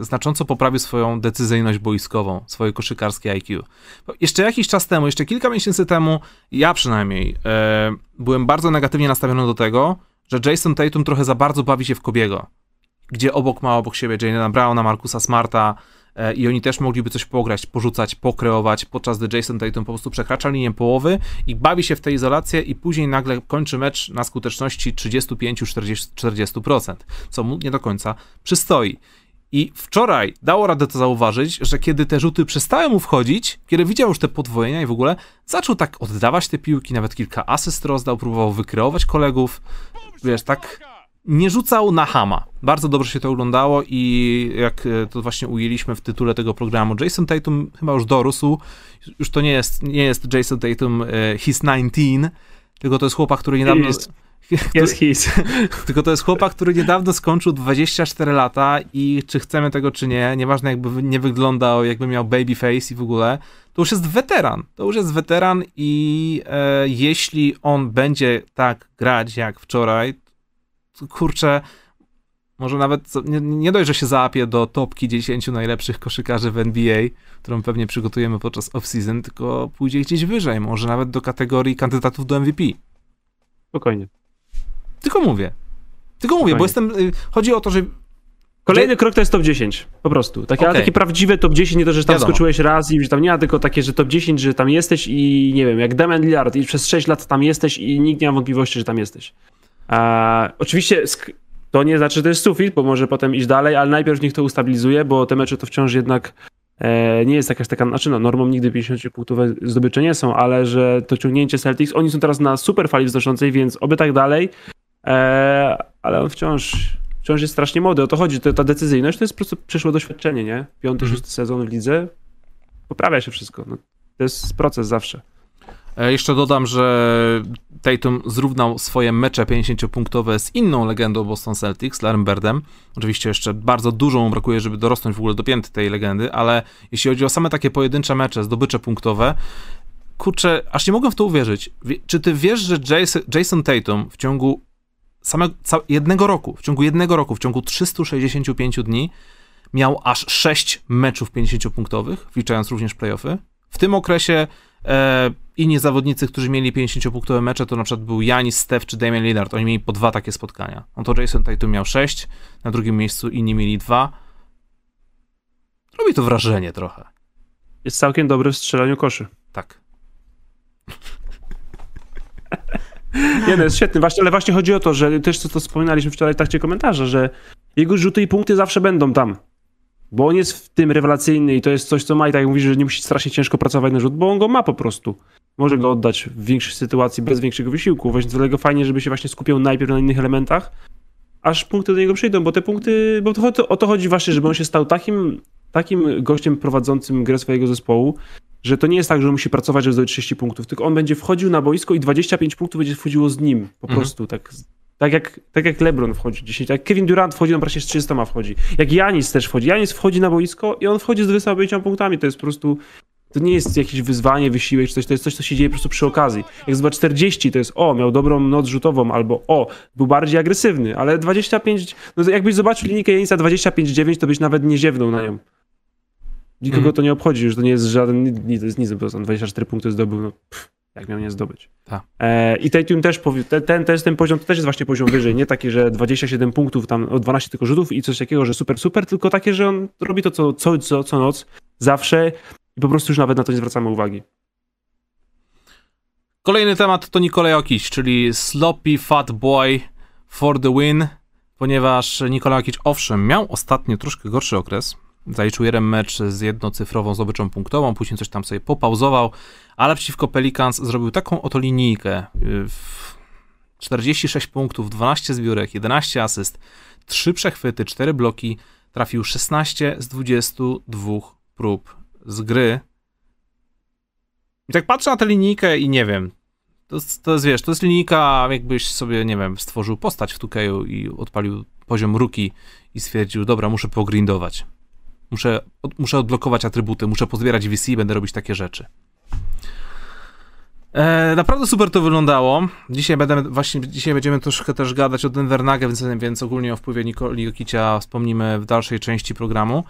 znacząco 0.00 0.44
poprawił 0.44 0.78
swoją 0.78 1.20
decyzyjność 1.20 1.78
boiskową, 1.78 2.44
swoje 2.46 2.72
koszykarskie 2.72 3.32
IQ. 3.32 3.62
Jeszcze 4.20 4.42
jakiś 4.42 4.68
czas 4.68 4.86
temu, 4.86 5.06
jeszcze 5.06 5.24
kilka 5.24 5.50
miesięcy 5.50 5.86
temu, 5.86 6.20
ja 6.52 6.74
przynajmniej 6.74 7.36
e, 7.44 7.92
byłem 8.18 8.46
bardzo 8.46 8.70
negatywnie 8.70 9.08
nastawiony 9.08 9.46
do 9.46 9.54
tego, 9.54 9.96
że 10.28 10.50
Jason 10.50 10.74
Tatum 10.74 11.04
trochę 11.04 11.24
za 11.24 11.34
bardzo 11.34 11.62
bawi 11.62 11.84
się 11.84 11.94
w 11.94 12.00
Kobiego, 12.00 12.46
gdzie 13.08 13.32
obok 13.32 13.62
ma 13.62 13.76
obok 13.76 13.96
siebie 13.96 14.18
Jane'a 14.18 14.52
Browna, 14.52 14.82
Markusa 14.82 15.20
Smarta, 15.20 15.74
E, 16.18 16.34
i 16.34 16.48
oni 16.48 16.60
też 16.60 16.80
mogliby 16.80 17.10
coś 17.10 17.24
pograć, 17.24 17.66
porzucać, 17.66 18.14
pokreować, 18.14 18.84
podczas 18.84 19.18
gdy 19.18 19.36
Jason 19.36 19.58
Tatum 19.58 19.84
po 19.84 19.92
prostu 19.92 20.10
przekracza 20.10 20.48
linię 20.48 20.72
połowy 20.72 21.18
i 21.46 21.56
bawi 21.56 21.82
się 21.82 21.96
w 21.96 22.00
tej 22.00 22.14
izolację 22.14 22.60
i 22.60 22.74
później 22.74 23.08
nagle 23.08 23.40
kończy 23.40 23.78
mecz 23.78 24.08
na 24.08 24.24
skuteczności 24.24 24.94
35-40%, 24.94 26.94
co 27.30 27.44
mu 27.44 27.58
nie 27.62 27.70
do 27.70 27.80
końca 27.80 28.14
przystoi. 28.42 28.98
I 29.52 29.72
wczoraj 29.74 30.34
dało 30.42 30.66
radę 30.66 30.86
to 30.86 30.98
zauważyć, 30.98 31.58
że 31.62 31.78
kiedy 31.78 32.06
te 32.06 32.20
rzuty 32.20 32.44
przestały 32.44 32.88
mu 32.88 33.00
wchodzić, 33.00 33.60
kiedy 33.66 33.84
widział 33.84 34.08
już 34.08 34.18
te 34.18 34.28
podwojenia 34.28 34.82
i 34.82 34.86
w 34.86 34.90
ogóle, 34.90 35.16
zaczął 35.46 35.74
tak 35.74 36.02
oddawać 36.02 36.48
te 36.48 36.58
piłki, 36.58 36.94
nawet 36.94 37.14
kilka 37.14 37.46
asyst 37.46 37.84
rozdał, 37.84 38.16
próbował 38.16 38.52
wykreować 38.52 39.06
kolegów, 39.06 39.62
wiesz, 40.24 40.42
tak 40.42 40.80
nie 41.24 41.50
rzucał 41.50 41.92
na 41.92 42.06
hama. 42.06 42.44
Bardzo 42.62 42.88
dobrze 42.88 43.10
się 43.10 43.20
to 43.20 43.30
oglądało 43.30 43.82
i 43.86 44.52
jak 44.56 44.86
e, 44.86 45.06
to 45.06 45.22
właśnie 45.22 45.48
ujęliśmy 45.48 45.94
w 45.94 46.00
tytule 46.00 46.34
tego 46.34 46.54
programu, 46.54 46.94
Jason 47.00 47.26
Tatum 47.26 47.70
chyba 47.80 47.92
już 47.92 48.04
dorósł. 48.04 48.58
Już 49.18 49.30
to 49.30 49.40
nie 49.40 49.50
jest, 49.50 49.82
nie 49.82 50.04
jest 50.04 50.34
Jason 50.34 50.58
Tatum, 50.58 51.00
uh, 51.00 51.08
he's 51.36 51.90
19, 51.90 52.30
tylko 52.78 52.98
to 52.98 53.06
jest 53.06 53.16
chłopak, 53.16 53.40
który 53.40 53.58
niedawno... 53.58 53.86
Jest. 53.86 54.12
Jest 54.74 54.94
his. 54.96 55.30
Tylko 55.86 56.02
to 56.02 56.10
jest 56.10 56.22
chłopak, 56.22 56.52
który 56.52 56.74
niedawno 56.74 57.12
skończył 57.12 57.52
24 57.52 58.32
lata 58.32 58.78
i 58.92 59.22
czy 59.26 59.40
chcemy 59.40 59.70
tego, 59.70 59.90
czy 59.90 60.08
nie, 60.08 60.34
nieważne 60.36 60.70
jakby 60.70 61.02
nie 61.02 61.20
wyglądał, 61.20 61.84
jakby 61.84 62.06
miał 62.06 62.24
baby 62.24 62.54
face 62.54 62.94
i 62.94 62.96
w 62.96 63.02
ogóle, 63.02 63.38
to 63.72 63.82
już 63.82 63.90
jest 63.90 64.06
weteran. 64.06 64.62
To 64.74 64.84
już 64.84 64.96
jest 64.96 65.12
weteran 65.12 65.64
i 65.76 66.42
e, 66.46 66.88
jeśli 66.88 67.54
on 67.62 67.90
będzie 67.90 68.42
tak 68.54 68.88
grać 68.96 69.36
jak 69.36 69.60
wczoraj, 69.60 70.14
kurczę, 71.08 71.60
może 72.58 72.78
nawet 72.78 73.14
nie, 73.24 73.40
nie 73.40 73.72
dość, 73.72 73.86
że 73.86 73.94
się 73.94 74.06
zaapie 74.06 74.46
do 74.46 74.66
topki 74.66 75.08
10 75.08 75.48
najlepszych 75.48 75.98
koszykarzy 75.98 76.50
w 76.50 76.58
NBA, 76.58 77.02
którą 77.42 77.62
pewnie 77.62 77.86
przygotujemy 77.86 78.38
podczas 78.38 78.70
off-season, 78.70 79.22
tylko 79.22 79.70
pójdzie 79.76 80.00
gdzieś 80.00 80.24
wyżej, 80.24 80.60
może 80.60 80.88
nawet 80.88 81.10
do 81.10 81.20
kategorii 81.20 81.76
kandydatów 81.76 82.26
do 82.26 82.40
MVP. 82.40 82.64
Spokojnie. 83.68 84.08
Tylko 85.00 85.20
mówię. 85.20 85.50
Tylko 86.18 86.36
mówię, 86.36 86.56
bo 86.56 86.64
jestem. 86.64 86.90
Y, 86.90 87.12
chodzi 87.30 87.54
o 87.54 87.60
to, 87.60 87.70
że. 87.70 87.82
Kolejny 88.64 88.96
krok 88.96 89.14
to 89.14 89.20
jest 89.20 89.32
top 89.32 89.42
10. 89.42 89.86
Po 90.02 90.10
prostu. 90.10 90.46
Takie, 90.46 90.68
okay. 90.68 90.80
takie 90.80 90.92
prawdziwe 90.92 91.38
top 91.38 91.54
10, 91.54 91.78
nie 91.78 91.84
to, 91.84 91.92
że 91.92 92.04
tam 92.04 92.14
Wiadomo. 92.14 92.30
skoczyłeś 92.30 92.58
raz 92.58 92.92
i 92.92 93.02
że 93.02 93.08
tam 93.08 93.20
nie 93.20 93.30
ma, 93.30 93.38
tylko 93.38 93.58
takie, 93.58 93.82
że 93.82 93.92
top 93.92 94.08
10, 94.08 94.40
że 94.40 94.54
tam 94.54 94.70
jesteś 94.70 95.06
i 95.06 95.52
nie 95.54 95.66
wiem, 95.66 95.78
jak 95.78 95.94
Damian 95.94 96.22
Lillard 96.22 96.56
i 96.56 96.64
przez 96.64 96.86
6 96.86 97.06
lat 97.06 97.26
tam 97.26 97.42
jesteś 97.42 97.78
i 97.78 98.00
nikt 98.00 98.20
nie 98.20 98.28
ma 98.28 98.34
wątpliwości, 98.34 98.78
że 98.78 98.84
tam 98.84 98.98
jesteś. 98.98 99.34
Oczywiście 100.58 101.02
to 101.70 101.82
nie 101.82 101.98
znaczy, 101.98 102.14
że 102.14 102.22
to 102.22 102.28
jest 102.28 102.42
sufit, 102.42 102.74
bo 102.74 102.82
może 102.82 103.06
potem 103.06 103.34
iść 103.34 103.46
dalej, 103.46 103.76
ale 103.76 103.90
najpierw 103.90 104.22
niech 104.22 104.32
to 104.32 104.42
ustabilizuje, 104.42 105.04
bo 105.04 105.26
te 105.26 105.36
mecze 105.36 105.56
to 105.56 105.66
wciąż 105.66 105.94
jednak 105.94 106.32
e, 106.78 107.26
nie 107.26 107.34
jest 107.34 107.48
jakaś 107.48 107.68
taka, 107.68 107.86
znaczy 107.86 108.10
no, 108.10 108.18
normą 108.18 108.46
nigdy 108.46 108.70
50 108.70 109.14
punktów 109.14 109.38
zdobycze 109.62 110.02
nie 110.02 110.14
są, 110.14 110.34
ale 110.34 110.66
że 110.66 111.02
to 111.06 111.16
ciągnięcie 111.16 111.58
Celtics, 111.58 111.92
oni 111.96 112.10
są 112.10 112.20
teraz 112.20 112.40
na 112.40 112.56
super 112.56 112.88
fali 112.88 113.04
wznoszącej, 113.04 113.52
więc 113.52 113.78
oby 113.80 113.96
tak 113.96 114.12
dalej, 114.12 114.48
e, 114.68 114.72
ale 116.02 116.20
on 116.20 116.30
wciąż, 116.30 116.96
wciąż 117.22 117.40
jest 117.40 117.52
strasznie 117.52 117.80
młody, 117.80 118.02
o 118.02 118.06
to 118.06 118.16
chodzi, 118.16 118.40
to, 118.40 118.52
ta 118.52 118.64
decyzyjność 118.64 119.18
to 119.18 119.24
jest 119.24 119.34
po 119.34 119.36
prostu 119.36 119.56
przyszłe 119.66 119.92
doświadczenie, 119.92 120.44
nie? 120.44 120.66
Piąty, 120.80 121.04
mhm. 121.04 121.12
szósty 121.12 121.30
sezon 121.30 121.66
w 121.66 121.72
lidze, 121.72 122.08
poprawia 122.88 123.20
się 123.20 123.30
wszystko, 123.30 123.64
no, 123.66 123.76
to 124.16 124.22
jest 124.22 124.56
proces 124.56 124.86
zawsze. 124.86 125.20
E, 125.98 126.12
jeszcze 126.12 126.34
dodam, 126.34 126.66
że 126.66 127.42
Tatum 127.82 128.22
zrównał 128.26 128.78
swoje 128.78 129.12
mecze 129.12 129.44
50-punktowe 129.44 130.38
z 130.38 130.54
inną 130.54 130.86
legendą 130.86 131.24
Boston 131.24 131.54
Celtics, 131.54 132.02
Larrym 132.02 132.24
Birdem. 132.24 132.62
Oczywiście 132.96 133.28
jeszcze 133.28 133.54
bardzo 133.54 133.92
dużo 133.92 134.18
mu 134.20 134.30
brakuje, 134.30 134.60
żeby 134.60 134.76
dorosnąć 134.76 135.16
w 135.16 135.18
ogóle 135.18 135.34
do 135.34 135.44
pięty 135.44 135.72
tej 135.72 135.90
legendy, 135.90 136.32
ale 136.32 136.62
jeśli 136.92 137.10
chodzi 137.10 137.24
o 137.24 137.28
same 137.28 137.50
takie 137.50 137.70
pojedyncze 137.70 138.14
mecze, 138.14 138.44
zdobycze 138.44 138.78
punktowe, 138.78 139.34
kurczę, 140.18 140.62
aż 140.72 140.86
nie 140.86 140.92
mogę 140.92 141.10
w 141.10 141.14
to 141.14 141.24
uwierzyć. 141.24 141.70
Czy 142.06 142.20
ty 142.20 142.34
wiesz, 142.34 142.60
że 142.60 142.78
Jason 143.34 143.62
Tatum 143.62 144.10
w 144.10 144.16
ciągu 144.16 144.67
samego, 145.28 145.54
jednego 145.88 146.26
roku, 146.26 146.56
w 146.56 146.62
ciągu 146.62 146.82
jednego 146.82 147.16
roku, 147.16 147.34
w 147.34 147.38
ciągu 147.38 147.62
365 147.62 148.76
dni 148.82 149.10
miał 149.72 150.00
aż 150.04 150.26
6 150.28 150.82
meczów 150.88 151.32
50-punktowych, 151.32 152.16
wliczając 152.34 152.70
również 152.70 152.94
playoffy? 152.94 153.38
W 153.70 153.78
tym 153.78 153.94
okresie 153.94 154.46
e, 154.84 155.30
inni 155.56 155.78
zawodnicy, 155.78 156.28
którzy 156.28 156.50
mieli 156.50 156.72
50-punktowe 156.72 157.42
mecze, 157.42 157.66
to 157.66 157.76
na 157.76 157.84
przykład 157.84 158.06
był 158.06 158.22
Janis, 158.22 158.58
Steph 158.58 158.86
czy 158.86 158.96
Damian 158.96 159.24
Lillard. 159.24 159.54
Oni 159.54 159.64
mieli 159.64 159.80
po 159.80 159.92
dwa 159.92 160.10
takie 160.10 160.32
spotkania. 160.32 160.84
No 160.96 161.04
to 161.04 161.20
Jason 161.20 161.44
Tatum 161.44 161.70
miał 161.70 161.84
sześć, 161.84 162.28
na 162.64 162.70
drugim 162.70 162.96
miejscu 162.96 163.28
inni 163.28 163.54
mieli 163.54 163.78
dwa. 163.78 164.12
Robi 165.98 166.14
to 166.14 166.22
wrażenie 166.22 166.72
trochę. 166.72 167.04
Jest 167.84 167.98
całkiem 167.98 168.28
dobry 168.28 168.52
w 168.52 168.56
strzelaniu 168.56 168.96
koszy. 168.96 169.26
Tak. 169.52 169.80
Nie, 173.48 173.56
no 173.56 173.64
jest 173.64 173.76
świetny, 173.76 174.00
właśnie, 174.00 174.22
ale 174.22 174.30
właśnie 174.30 174.54
chodzi 174.54 174.74
o 174.74 174.80
to, 174.80 174.94
że 174.94 175.20
też 175.20 175.38
co 175.38 175.48
to 175.48 175.60
wspominaliśmy 175.60 176.10
wczoraj 176.10 176.34
w 176.34 176.36
trakcie 176.36 176.58
komentarza, 176.58 177.06
że 177.06 177.30
jego 177.76 177.96
rzuty 177.96 178.22
i 178.22 178.28
punkty 178.28 178.56
zawsze 178.56 178.80
będą 178.80 179.12
tam. 179.12 179.36
Bo 180.12 180.26
on 180.26 180.36
jest 180.36 180.52
w 180.52 180.68
tym 180.68 180.92
rewelacyjny 180.92 181.54
i 181.54 181.60
to 181.60 181.70
jest 181.70 181.88
coś, 181.88 182.04
co 182.04 182.14
ma 182.14 182.28
i 182.28 182.32
tak 182.32 182.40
jak 182.40 182.48
mówisz, 182.48 182.62
że 182.62 182.76
nie 182.76 182.84
musi 182.84 183.02
strasznie 183.02 183.30
ciężko 183.30 183.58
pracować 183.58 183.92
na 183.92 184.00
rzut, 184.00 184.16
bo 184.16 184.30
on 184.30 184.38
go 184.38 184.48
ma 184.48 184.62
po 184.62 184.74
prostu. 184.74 185.18
Może 185.58 185.78
go 185.78 185.90
oddać 185.90 186.28
w 186.36 186.44
większej 186.44 186.74
sytuacji 186.74 187.22
bez 187.22 187.40
większego 187.40 187.70
wysiłku, 187.70 188.12
więc 188.12 188.26
dlatego 188.26 188.58
fajnie, 188.58 188.84
żeby 188.84 189.00
się 189.00 189.10
właśnie 189.10 189.30
skupiał 189.30 189.58
najpierw 189.58 189.90
na 189.90 189.98
innych 189.98 190.18
elementach, 190.18 190.72
aż 191.42 191.64
punkty 191.64 191.92
do 191.92 191.98
niego 191.98 192.14
przyjdą, 192.14 192.44
bo 192.44 192.52
te 192.52 192.62
punkty, 192.62 193.20
bo 193.22 193.32
to, 193.32 193.52
to, 193.52 193.68
o 193.68 193.76
to 193.76 193.86
chodzi 193.86 194.08
właśnie, 194.08 194.32
żeby 194.34 194.48
on 194.48 194.54
się 194.54 194.64
stał 194.64 194.86
takim, 194.86 195.40
takim 195.72 196.22
gościem 196.22 196.56
prowadzącym 196.56 197.24
grę 197.24 197.38
swojego 197.38 197.66
zespołu, 197.66 198.16
że 198.62 198.78
to 198.78 198.86
nie 198.86 198.96
jest 198.96 199.08
tak, 199.08 199.22
że 199.22 199.28
on 199.28 199.32
musi 199.32 199.50
pracować, 199.50 199.84
żeby 199.84 199.92
zdobyć 199.92 200.12
30 200.12 200.36
punktów, 200.36 200.66
tylko 200.66 200.84
on 200.84 200.94
będzie 200.94 201.14
wchodził 201.14 201.50
na 201.50 201.62
boisko 201.62 201.94
i 201.94 202.00
25 202.00 202.56
punktów 202.56 202.78
będzie 202.78 202.94
wchodziło 202.94 203.30
z 203.30 203.40
nim, 203.40 203.68
po 203.80 203.86
mhm. 203.86 204.00
prostu, 204.00 204.26
tak 204.26 204.50
tak 204.98 205.12
jak, 205.12 205.40
tak 205.52 205.64
jak 205.64 205.80
LeBron 205.80 206.14
wchodzi 206.14 206.44
10, 206.44 206.70
jak 206.70 206.84
Kevin 206.84 207.06
Durant 207.06 207.34
wchodzi, 207.34 207.54
on 207.54 207.60
praktycznie 207.60 207.82
z 207.82 207.86
300 207.86 208.24
wchodzi. 208.24 208.54
Jak 208.78 208.92
Janis 208.92 209.32
też 209.32 209.46
wchodzi. 209.46 209.68
Janis 209.68 209.92
wchodzi 209.92 210.20
na 210.20 210.30
boisko 210.30 210.76
i 210.80 210.86
on 210.86 210.98
wchodzi 210.98 211.24
z 211.24 211.26
25 211.26 211.70
punktami. 211.84 212.18
To 212.18 212.26
jest 212.26 212.38
po 212.38 212.42
prostu 212.42 212.78
to 213.32 213.40
nie 213.40 213.54
jest 213.54 213.76
jakieś 213.76 214.02
wyzwanie, 214.02 214.50
wysiłek 214.50 214.88
czy 214.88 214.94
coś, 214.94 215.06
to 215.06 215.14
jest 215.14 215.24
coś, 215.24 215.34
co 215.34 215.42
się 215.42 215.56
dzieje 215.56 215.68
po 215.68 215.72
prostu 215.72 215.88
przy 215.88 216.06
okazji. 216.06 216.44
Jak 216.66 216.76
zobacz 216.76 216.96
40, 216.96 217.52
to 217.52 217.58
jest 217.58 217.72
o, 217.74 217.94
miał 217.94 218.10
dobrą 218.10 218.40
noc 218.40 218.66
rzutową, 218.66 219.12
albo 219.12 219.42
o, 219.48 219.66
był 219.96 220.06
bardziej 220.06 220.40
agresywny, 220.40 220.96
ale 220.96 221.18
25, 221.18 221.96
no 222.16 222.30
jakbyś 222.30 222.54
zobaczył 222.54 222.88
linijkę 222.88 223.12
Janisa 223.12 223.36
25-9, 223.36 224.16
to 224.16 224.26
byś 224.26 224.40
nawet 224.40 224.64
nie 224.64 224.78
ziewnął 224.78 225.10
na 225.10 225.22
nią. 225.22 225.38
Nikogo 226.60 226.82
mm. 226.82 226.92
to 226.92 227.02
nie 227.02 227.12
obchodzi, 227.12 227.44
już 227.44 227.54
to 227.54 227.62
nie 227.62 227.70
jest 227.70 227.84
żaden, 227.84 228.46
nie, 228.46 228.58
to 228.58 228.64
jest 228.64 228.78
nic, 228.78 228.92
bo 228.92 229.06
on 229.14 229.22
24 229.22 229.66
punkty 229.66 229.92
zdobył, 229.92 230.20
no 230.20 230.32
pff, 230.50 230.70
jak 230.94 231.08
miał 231.08 231.18
nie 231.18 231.30
zdobyć. 231.30 231.70
E, 232.18 232.56
I 232.56 232.70
Tatum 232.70 233.02
też, 233.02 233.20
ten, 233.48 233.62
ten, 233.62 233.84
ten, 233.84 233.98
ten 233.98 234.16
poziom 234.16 234.38
to 234.38 234.44
też 234.44 234.56
jest 234.56 234.64
właśnie 234.64 234.86
poziom 234.86 235.10
wyżej, 235.10 235.34
nie 235.34 235.46
taki, 235.46 235.70
że 235.70 235.90
27 235.90 236.52
punktów, 236.52 236.86
tam 236.86 237.08
o 237.08 237.18
12 237.18 237.50
tylko 237.50 237.66
rzutów 237.66 237.92
i 237.92 238.02
coś 238.02 238.18
takiego, 238.18 238.44
że 238.44 238.54
super, 238.54 238.78
super, 238.78 239.06
tylko 239.06 239.30
takie, 239.30 239.54
że 239.54 239.68
on 239.68 239.88
robi 240.00 240.22
to 240.22 240.30
co, 240.30 240.52
co, 240.52 240.78
co, 240.78 241.04
co 241.04 241.18
noc, 241.18 241.46
zawsze 241.78 242.32
i 242.76 242.80
po 242.80 242.88
prostu 242.88 243.12
już 243.12 243.18
nawet 243.18 243.38
na 243.38 243.44
to 243.44 243.52
nie 243.52 243.58
zwracamy 243.58 243.88
uwagi. 243.88 244.22
Kolejny 246.42 246.76
temat 246.76 247.08
to 247.08 247.18
Nikolaj 247.18 247.52
Jokic, 247.52 247.90
czyli 247.90 248.34
Sloppy 248.34 248.98
Fat 248.98 249.32
Boy 249.32 249.80
for 250.28 250.60
the 250.60 250.74
win, 250.74 251.06
ponieważ 251.58 252.22
Nikolaj 252.30 252.58
Jokic 252.58 252.78
owszem 252.84 253.26
miał 253.26 253.46
ostatnio 253.52 253.96
troszkę 253.96 254.28
gorszy 254.28 254.56
okres, 254.56 254.96
zaliczył 255.34 255.64
jeden 255.64 255.84
mecz 255.84 256.18
z 256.18 256.40
jednocyfrową 256.40 257.14
zdobyczą 257.14 257.50
punktową, 257.50 257.94
później 257.94 258.18
coś 258.18 258.28
tam 258.28 258.44
sobie 258.44 258.60
popauzował, 258.60 259.32
ale 259.76 259.94
przeciwko 259.94 260.28
Pelicans 260.28 260.76
zrobił 260.76 261.10
taką 261.10 261.42
oto 261.42 261.58
linijkę. 261.58 262.26
46 263.78 264.46
punktów, 264.46 264.90
12 264.90 265.34
zbiórek, 265.34 265.74
11 265.74 266.22
asyst, 266.22 266.58
3 267.06 267.34
przechwyty, 267.34 267.84
4 267.84 268.14
bloki, 268.14 268.58
trafił 268.92 269.24
16 269.24 269.96
z 269.98 270.08
22 270.08 271.12
prób 271.54 271.96
z 272.26 272.40
gry. 272.40 272.80
I 274.68 274.72
tak 274.72 274.86
patrzę 274.86 275.10
na 275.10 275.16
tę 275.16 275.26
linijkę 275.26 275.78
i 275.78 275.88
nie 275.88 276.04
wiem, 276.04 276.30
to, 276.88 276.96
to 277.22 277.32
jest, 277.32 277.44
wiesz, 277.44 277.62
to 277.62 277.70
jest 277.70 277.82
linijka, 277.82 278.48
jakbyś 278.50 278.88
sobie, 278.88 279.24
nie 279.24 279.36
wiem, 279.36 279.58
stworzył 279.58 279.96
postać 279.96 280.34
w 280.34 280.38
2 280.38 280.60
i 280.86 281.08
odpalił 281.08 281.64
poziom 281.86 282.16
ruki 282.16 282.52
i 282.94 283.00
stwierdził, 283.00 283.44
dobra, 283.44 283.68
muszę 283.68 283.88
pogrindować. 283.88 284.66
Muszę, 285.30 285.60
od, 285.82 285.98
muszę 285.98 286.18
odblokować 286.18 286.64
atrybuty, 286.64 287.06
muszę 287.06 287.26
pozbierać 287.26 287.68
VC 287.68 287.88
i 287.88 287.96
będę 287.96 288.14
robić 288.14 288.32
takie 288.32 288.54
rzeczy. 288.54 288.86
E, 290.92 291.34
naprawdę 291.36 291.66
super 291.66 291.90
to 291.90 292.00
wyglądało. 292.00 292.68
Dzisiaj 292.90 293.16
będę, 293.16 293.42
właśnie 293.42 293.80
dzisiaj 293.80 294.14
będziemy 294.14 294.40
troszkę 294.40 294.74
też 294.74 294.94
gadać 294.94 295.24
o 295.24 295.28
Denver 295.28 295.64
Nuggets, 295.64 296.02
więc, 296.02 296.22
więc 296.22 296.42
ogólnie 296.42 296.72
o 296.72 296.76
wpływie 296.76 297.04
Nikoli 297.04 297.42
Jokicia 297.42 297.98
wspomnimy 297.98 298.58
w 298.58 298.64
dalszej 298.64 299.00
części 299.00 299.34
programu, 299.34 299.84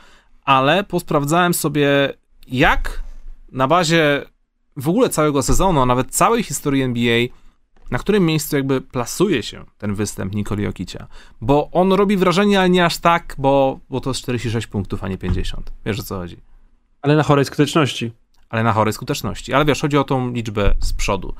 ale 0.44 0.84
posprawdzałem 0.84 1.54
sobie 1.54 2.12
jak 2.48 3.02
na 3.52 3.68
bazie 3.68 4.22
w 4.76 4.88
ogóle 4.88 5.08
całego 5.08 5.42
sezonu, 5.42 5.80
a 5.80 5.86
nawet 5.86 6.10
całej 6.10 6.42
historii 6.42 6.82
NBA 6.82 7.26
na 7.90 7.98
którym 7.98 8.26
miejscu 8.26 8.56
jakby 8.56 8.80
plasuje 8.80 9.42
się 9.42 9.64
ten 9.78 9.94
występ 9.94 10.34
Nikoli 10.34 10.64
Jokicia. 10.64 11.06
Bo 11.40 11.70
on 11.72 11.92
robi 11.92 12.16
wrażenie, 12.16 12.58
ale 12.58 12.70
nie 12.70 12.84
aż 12.84 12.98
tak, 12.98 13.34
bo, 13.38 13.80
bo 13.90 14.00
to 14.00 14.10
jest 14.10 14.20
46 14.20 14.66
punktów, 14.66 15.04
a 15.04 15.08
nie 15.08 15.18
50. 15.18 15.72
Wiesz 15.86 16.00
o 16.00 16.02
co 16.02 16.16
chodzi. 16.16 16.36
Ale 17.02 17.16
na 17.16 17.22
chorej 17.22 17.44
skuteczności. 17.44 18.12
Ale 18.48 18.62
na 18.62 18.72
chorej 18.72 18.92
skuteczności. 18.92 19.54
Ale 19.54 19.64
wiesz, 19.64 19.80
chodzi 19.80 19.98
o 19.98 20.04
tą 20.04 20.32
liczbę 20.32 20.74
z 20.80 20.92
przodu. 20.92 21.34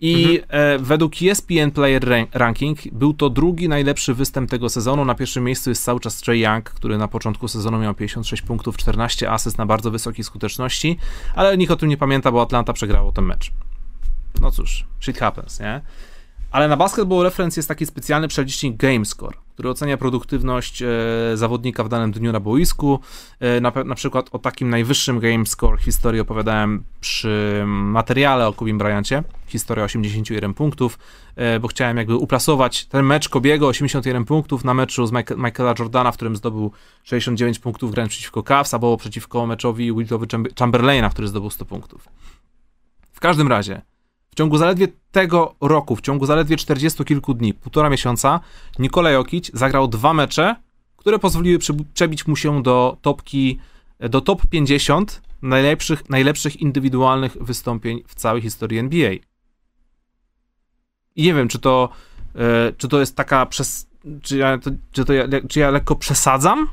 I 0.00 0.40
mhm. 0.40 0.44
e, 0.48 0.78
według 0.78 1.12
ESPN 1.22 1.70
Player 1.74 2.28
Ranking 2.32 2.78
był 2.92 3.14
to 3.14 3.30
drugi 3.30 3.68
najlepszy 3.68 4.14
występ 4.14 4.50
tego 4.50 4.68
sezonu. 4.68 5.04
Na 5.04 5.14
pierwszym 5.14 5.44
miejscu 5.44 5.70
jest 5.70 5.84
cały 5.84 6.00
czas 6.00 6.20
Trey 6.20 6.40
Young, 6.40 6.70
który 6.70 6.98
na 6.98 7.08
początku 7.08 7.48
sezonu 7.48 7.78
miał 7.78 7.94
56 7.94 8.42
punktów, 8.42 8.76
14 8.76 9.30
asyst 9.30 9.58
na 9.58 9.66
bardzo 9.66 9.90
wysokiej 9.90 10.24
skuteczności, 10.24 10.98
ale 11.34 11.56
nikt 11.56 11.72
o 11.72 11.76
tym 11.76 11.88
nie 11.88 11.96
pamięta, 11.96 12.32
bo 12.32 12.42
Atlanta 12.42 12.72
przegrało 12.72 13.12
ten 13.12 13.24
mecz 13.24 13.52
no 14.40 14.50
cóż, 14.50 14.86
shit 15.00 15.18
happens, 15.18 15.60
nie? 15.60 15.80
Ale 16.50 16.68
na 16.68 16.76
Basketball 16.76 17.24
Reference 17.24 17.58
jest 17.58 17.68
taki 17.68 17.86
specjalny 17.86 18.28
przelicznik 18.28 18.76
GameScore, 18.76 19.36
który 19.54 19.70
ocenia 19.70 19.96
produktywność 19.96 20.82
e, 20.82 20.86
zawodnika 21.34 21.84
w 21.84 21.88
danym 21.88 22.12
dniu 22.12 22.32
na 22.32 22.40
boisku. 22.40 23.00
E, 23.40 23.60
na, 23.60 23.72
na, 23.84 23.94
przykład 23.94 24.28
o 24.32 24.38
takim 24.38 24.70
najwyższym 24.70 25.20
GameScore 25.20 25.78
historii 25.78 26.20
opowiadałem 26.20 26.84
przy 27.00 27.64
materiale 27.66 28.48
o 28.48 28.52
Kubim 28.52 28.78
Bryancie, 28.78 29.22
historia 29.46 29.84
81 29.84 30.54
punktów, 30.54 30.98
e, 31.36 31.60
bo 31.60 31.68
chciałem 31.68 31.96
jakby 31.96 32.16
uplasować 32.16 32.86
ten 32.86 33.06
mecz 33.06 33.28
Kobiego, 33.28 33.68
81 33.68 34.24
punktów 34.24 34.64
na 34.64 34.74
meczu 34.74 35.06
z 35.06 35.12
Michael, 35.12 35.40
Michaela 35.40 35.74
Jordana, 35.78 36.12
w 36.12 36.16
którym 36.16 36.36
zdobył 36.36 36.72
69 37.04 37.58
punktów 37.58 37.90
grając 37.90 38.12
przeciwko 38.12 38.42
Cavs, 38.42 38.74
albo 38.74 38.96
przeciwko 38.96 39.46
meczowi 39.46 39.94
Willowy 39.94 40.26
Chamberlaina, 40.58 41.10
który 41.10 41.28
zdobył 41.28 41.50
100 41.50 41.64
punktów. 41.64 42.08
W 43.12 43.20
każdym 43.20 43.48
razie, 43.48 43.82
ciągu 44.36 44.58
zaledwie 44.58 44.88
tego 45.10 45.54
roku, 45.60 45.96
w 45.96 46.00
ciągu 46.00 46.26
zaledwie 46.26 46.56
40 46.56 47.04
kilku 47.04 47.34
dni, 47.34 47.54
półtora 47.54 47.90
miesiąca, 47.90 48.40
Nikolaj 48.78 49.14
Jokic 49.14 49.50
zagrał 49.54 49.88
dwa 49.88 50.14
mecze, 50.14 50.56
które 50.96 51.18
pozwoliły 51.18 51.58
przebić 51.94 52.26
mu 52.26 52.36
się 52.36 52.62
do 52.62 52.96
topki, 53.02 53.58
do 54.00 54.20
top 54.20 54.46
50 54.46 55.22
najlepszych, 55.42 56.10
najlepszych 56.10 56.56
indywidualnych 56.56 57.36
wystąpień 57.40 58.02
w 58.06 58.14
całej 58.14 58.42
historii 58.42 58.78
NBA. 58.78 59.12
I 61.16 61.22
nie 61.22 61.34
wiem, 61.34 61.48
czy 61.48 61.58
to, 61.58 61.88
e, 62.34 62.72
czy 62.72 62.88
to 62.88 63.00
jest 63.00 63.16
taka 63.16 63.46
przez, 63.46 63.88
czy 64.22 64.36
ja, 64.36 64.58
to, 64.58 64.70
czy, 64.92 65.04
to 65.04 65.12
ja, 65.12 65.24
czy 65.48 65.60
ja 65.60 65.70
lekko 65.70 65.96
przesadzam, 65.96 66.68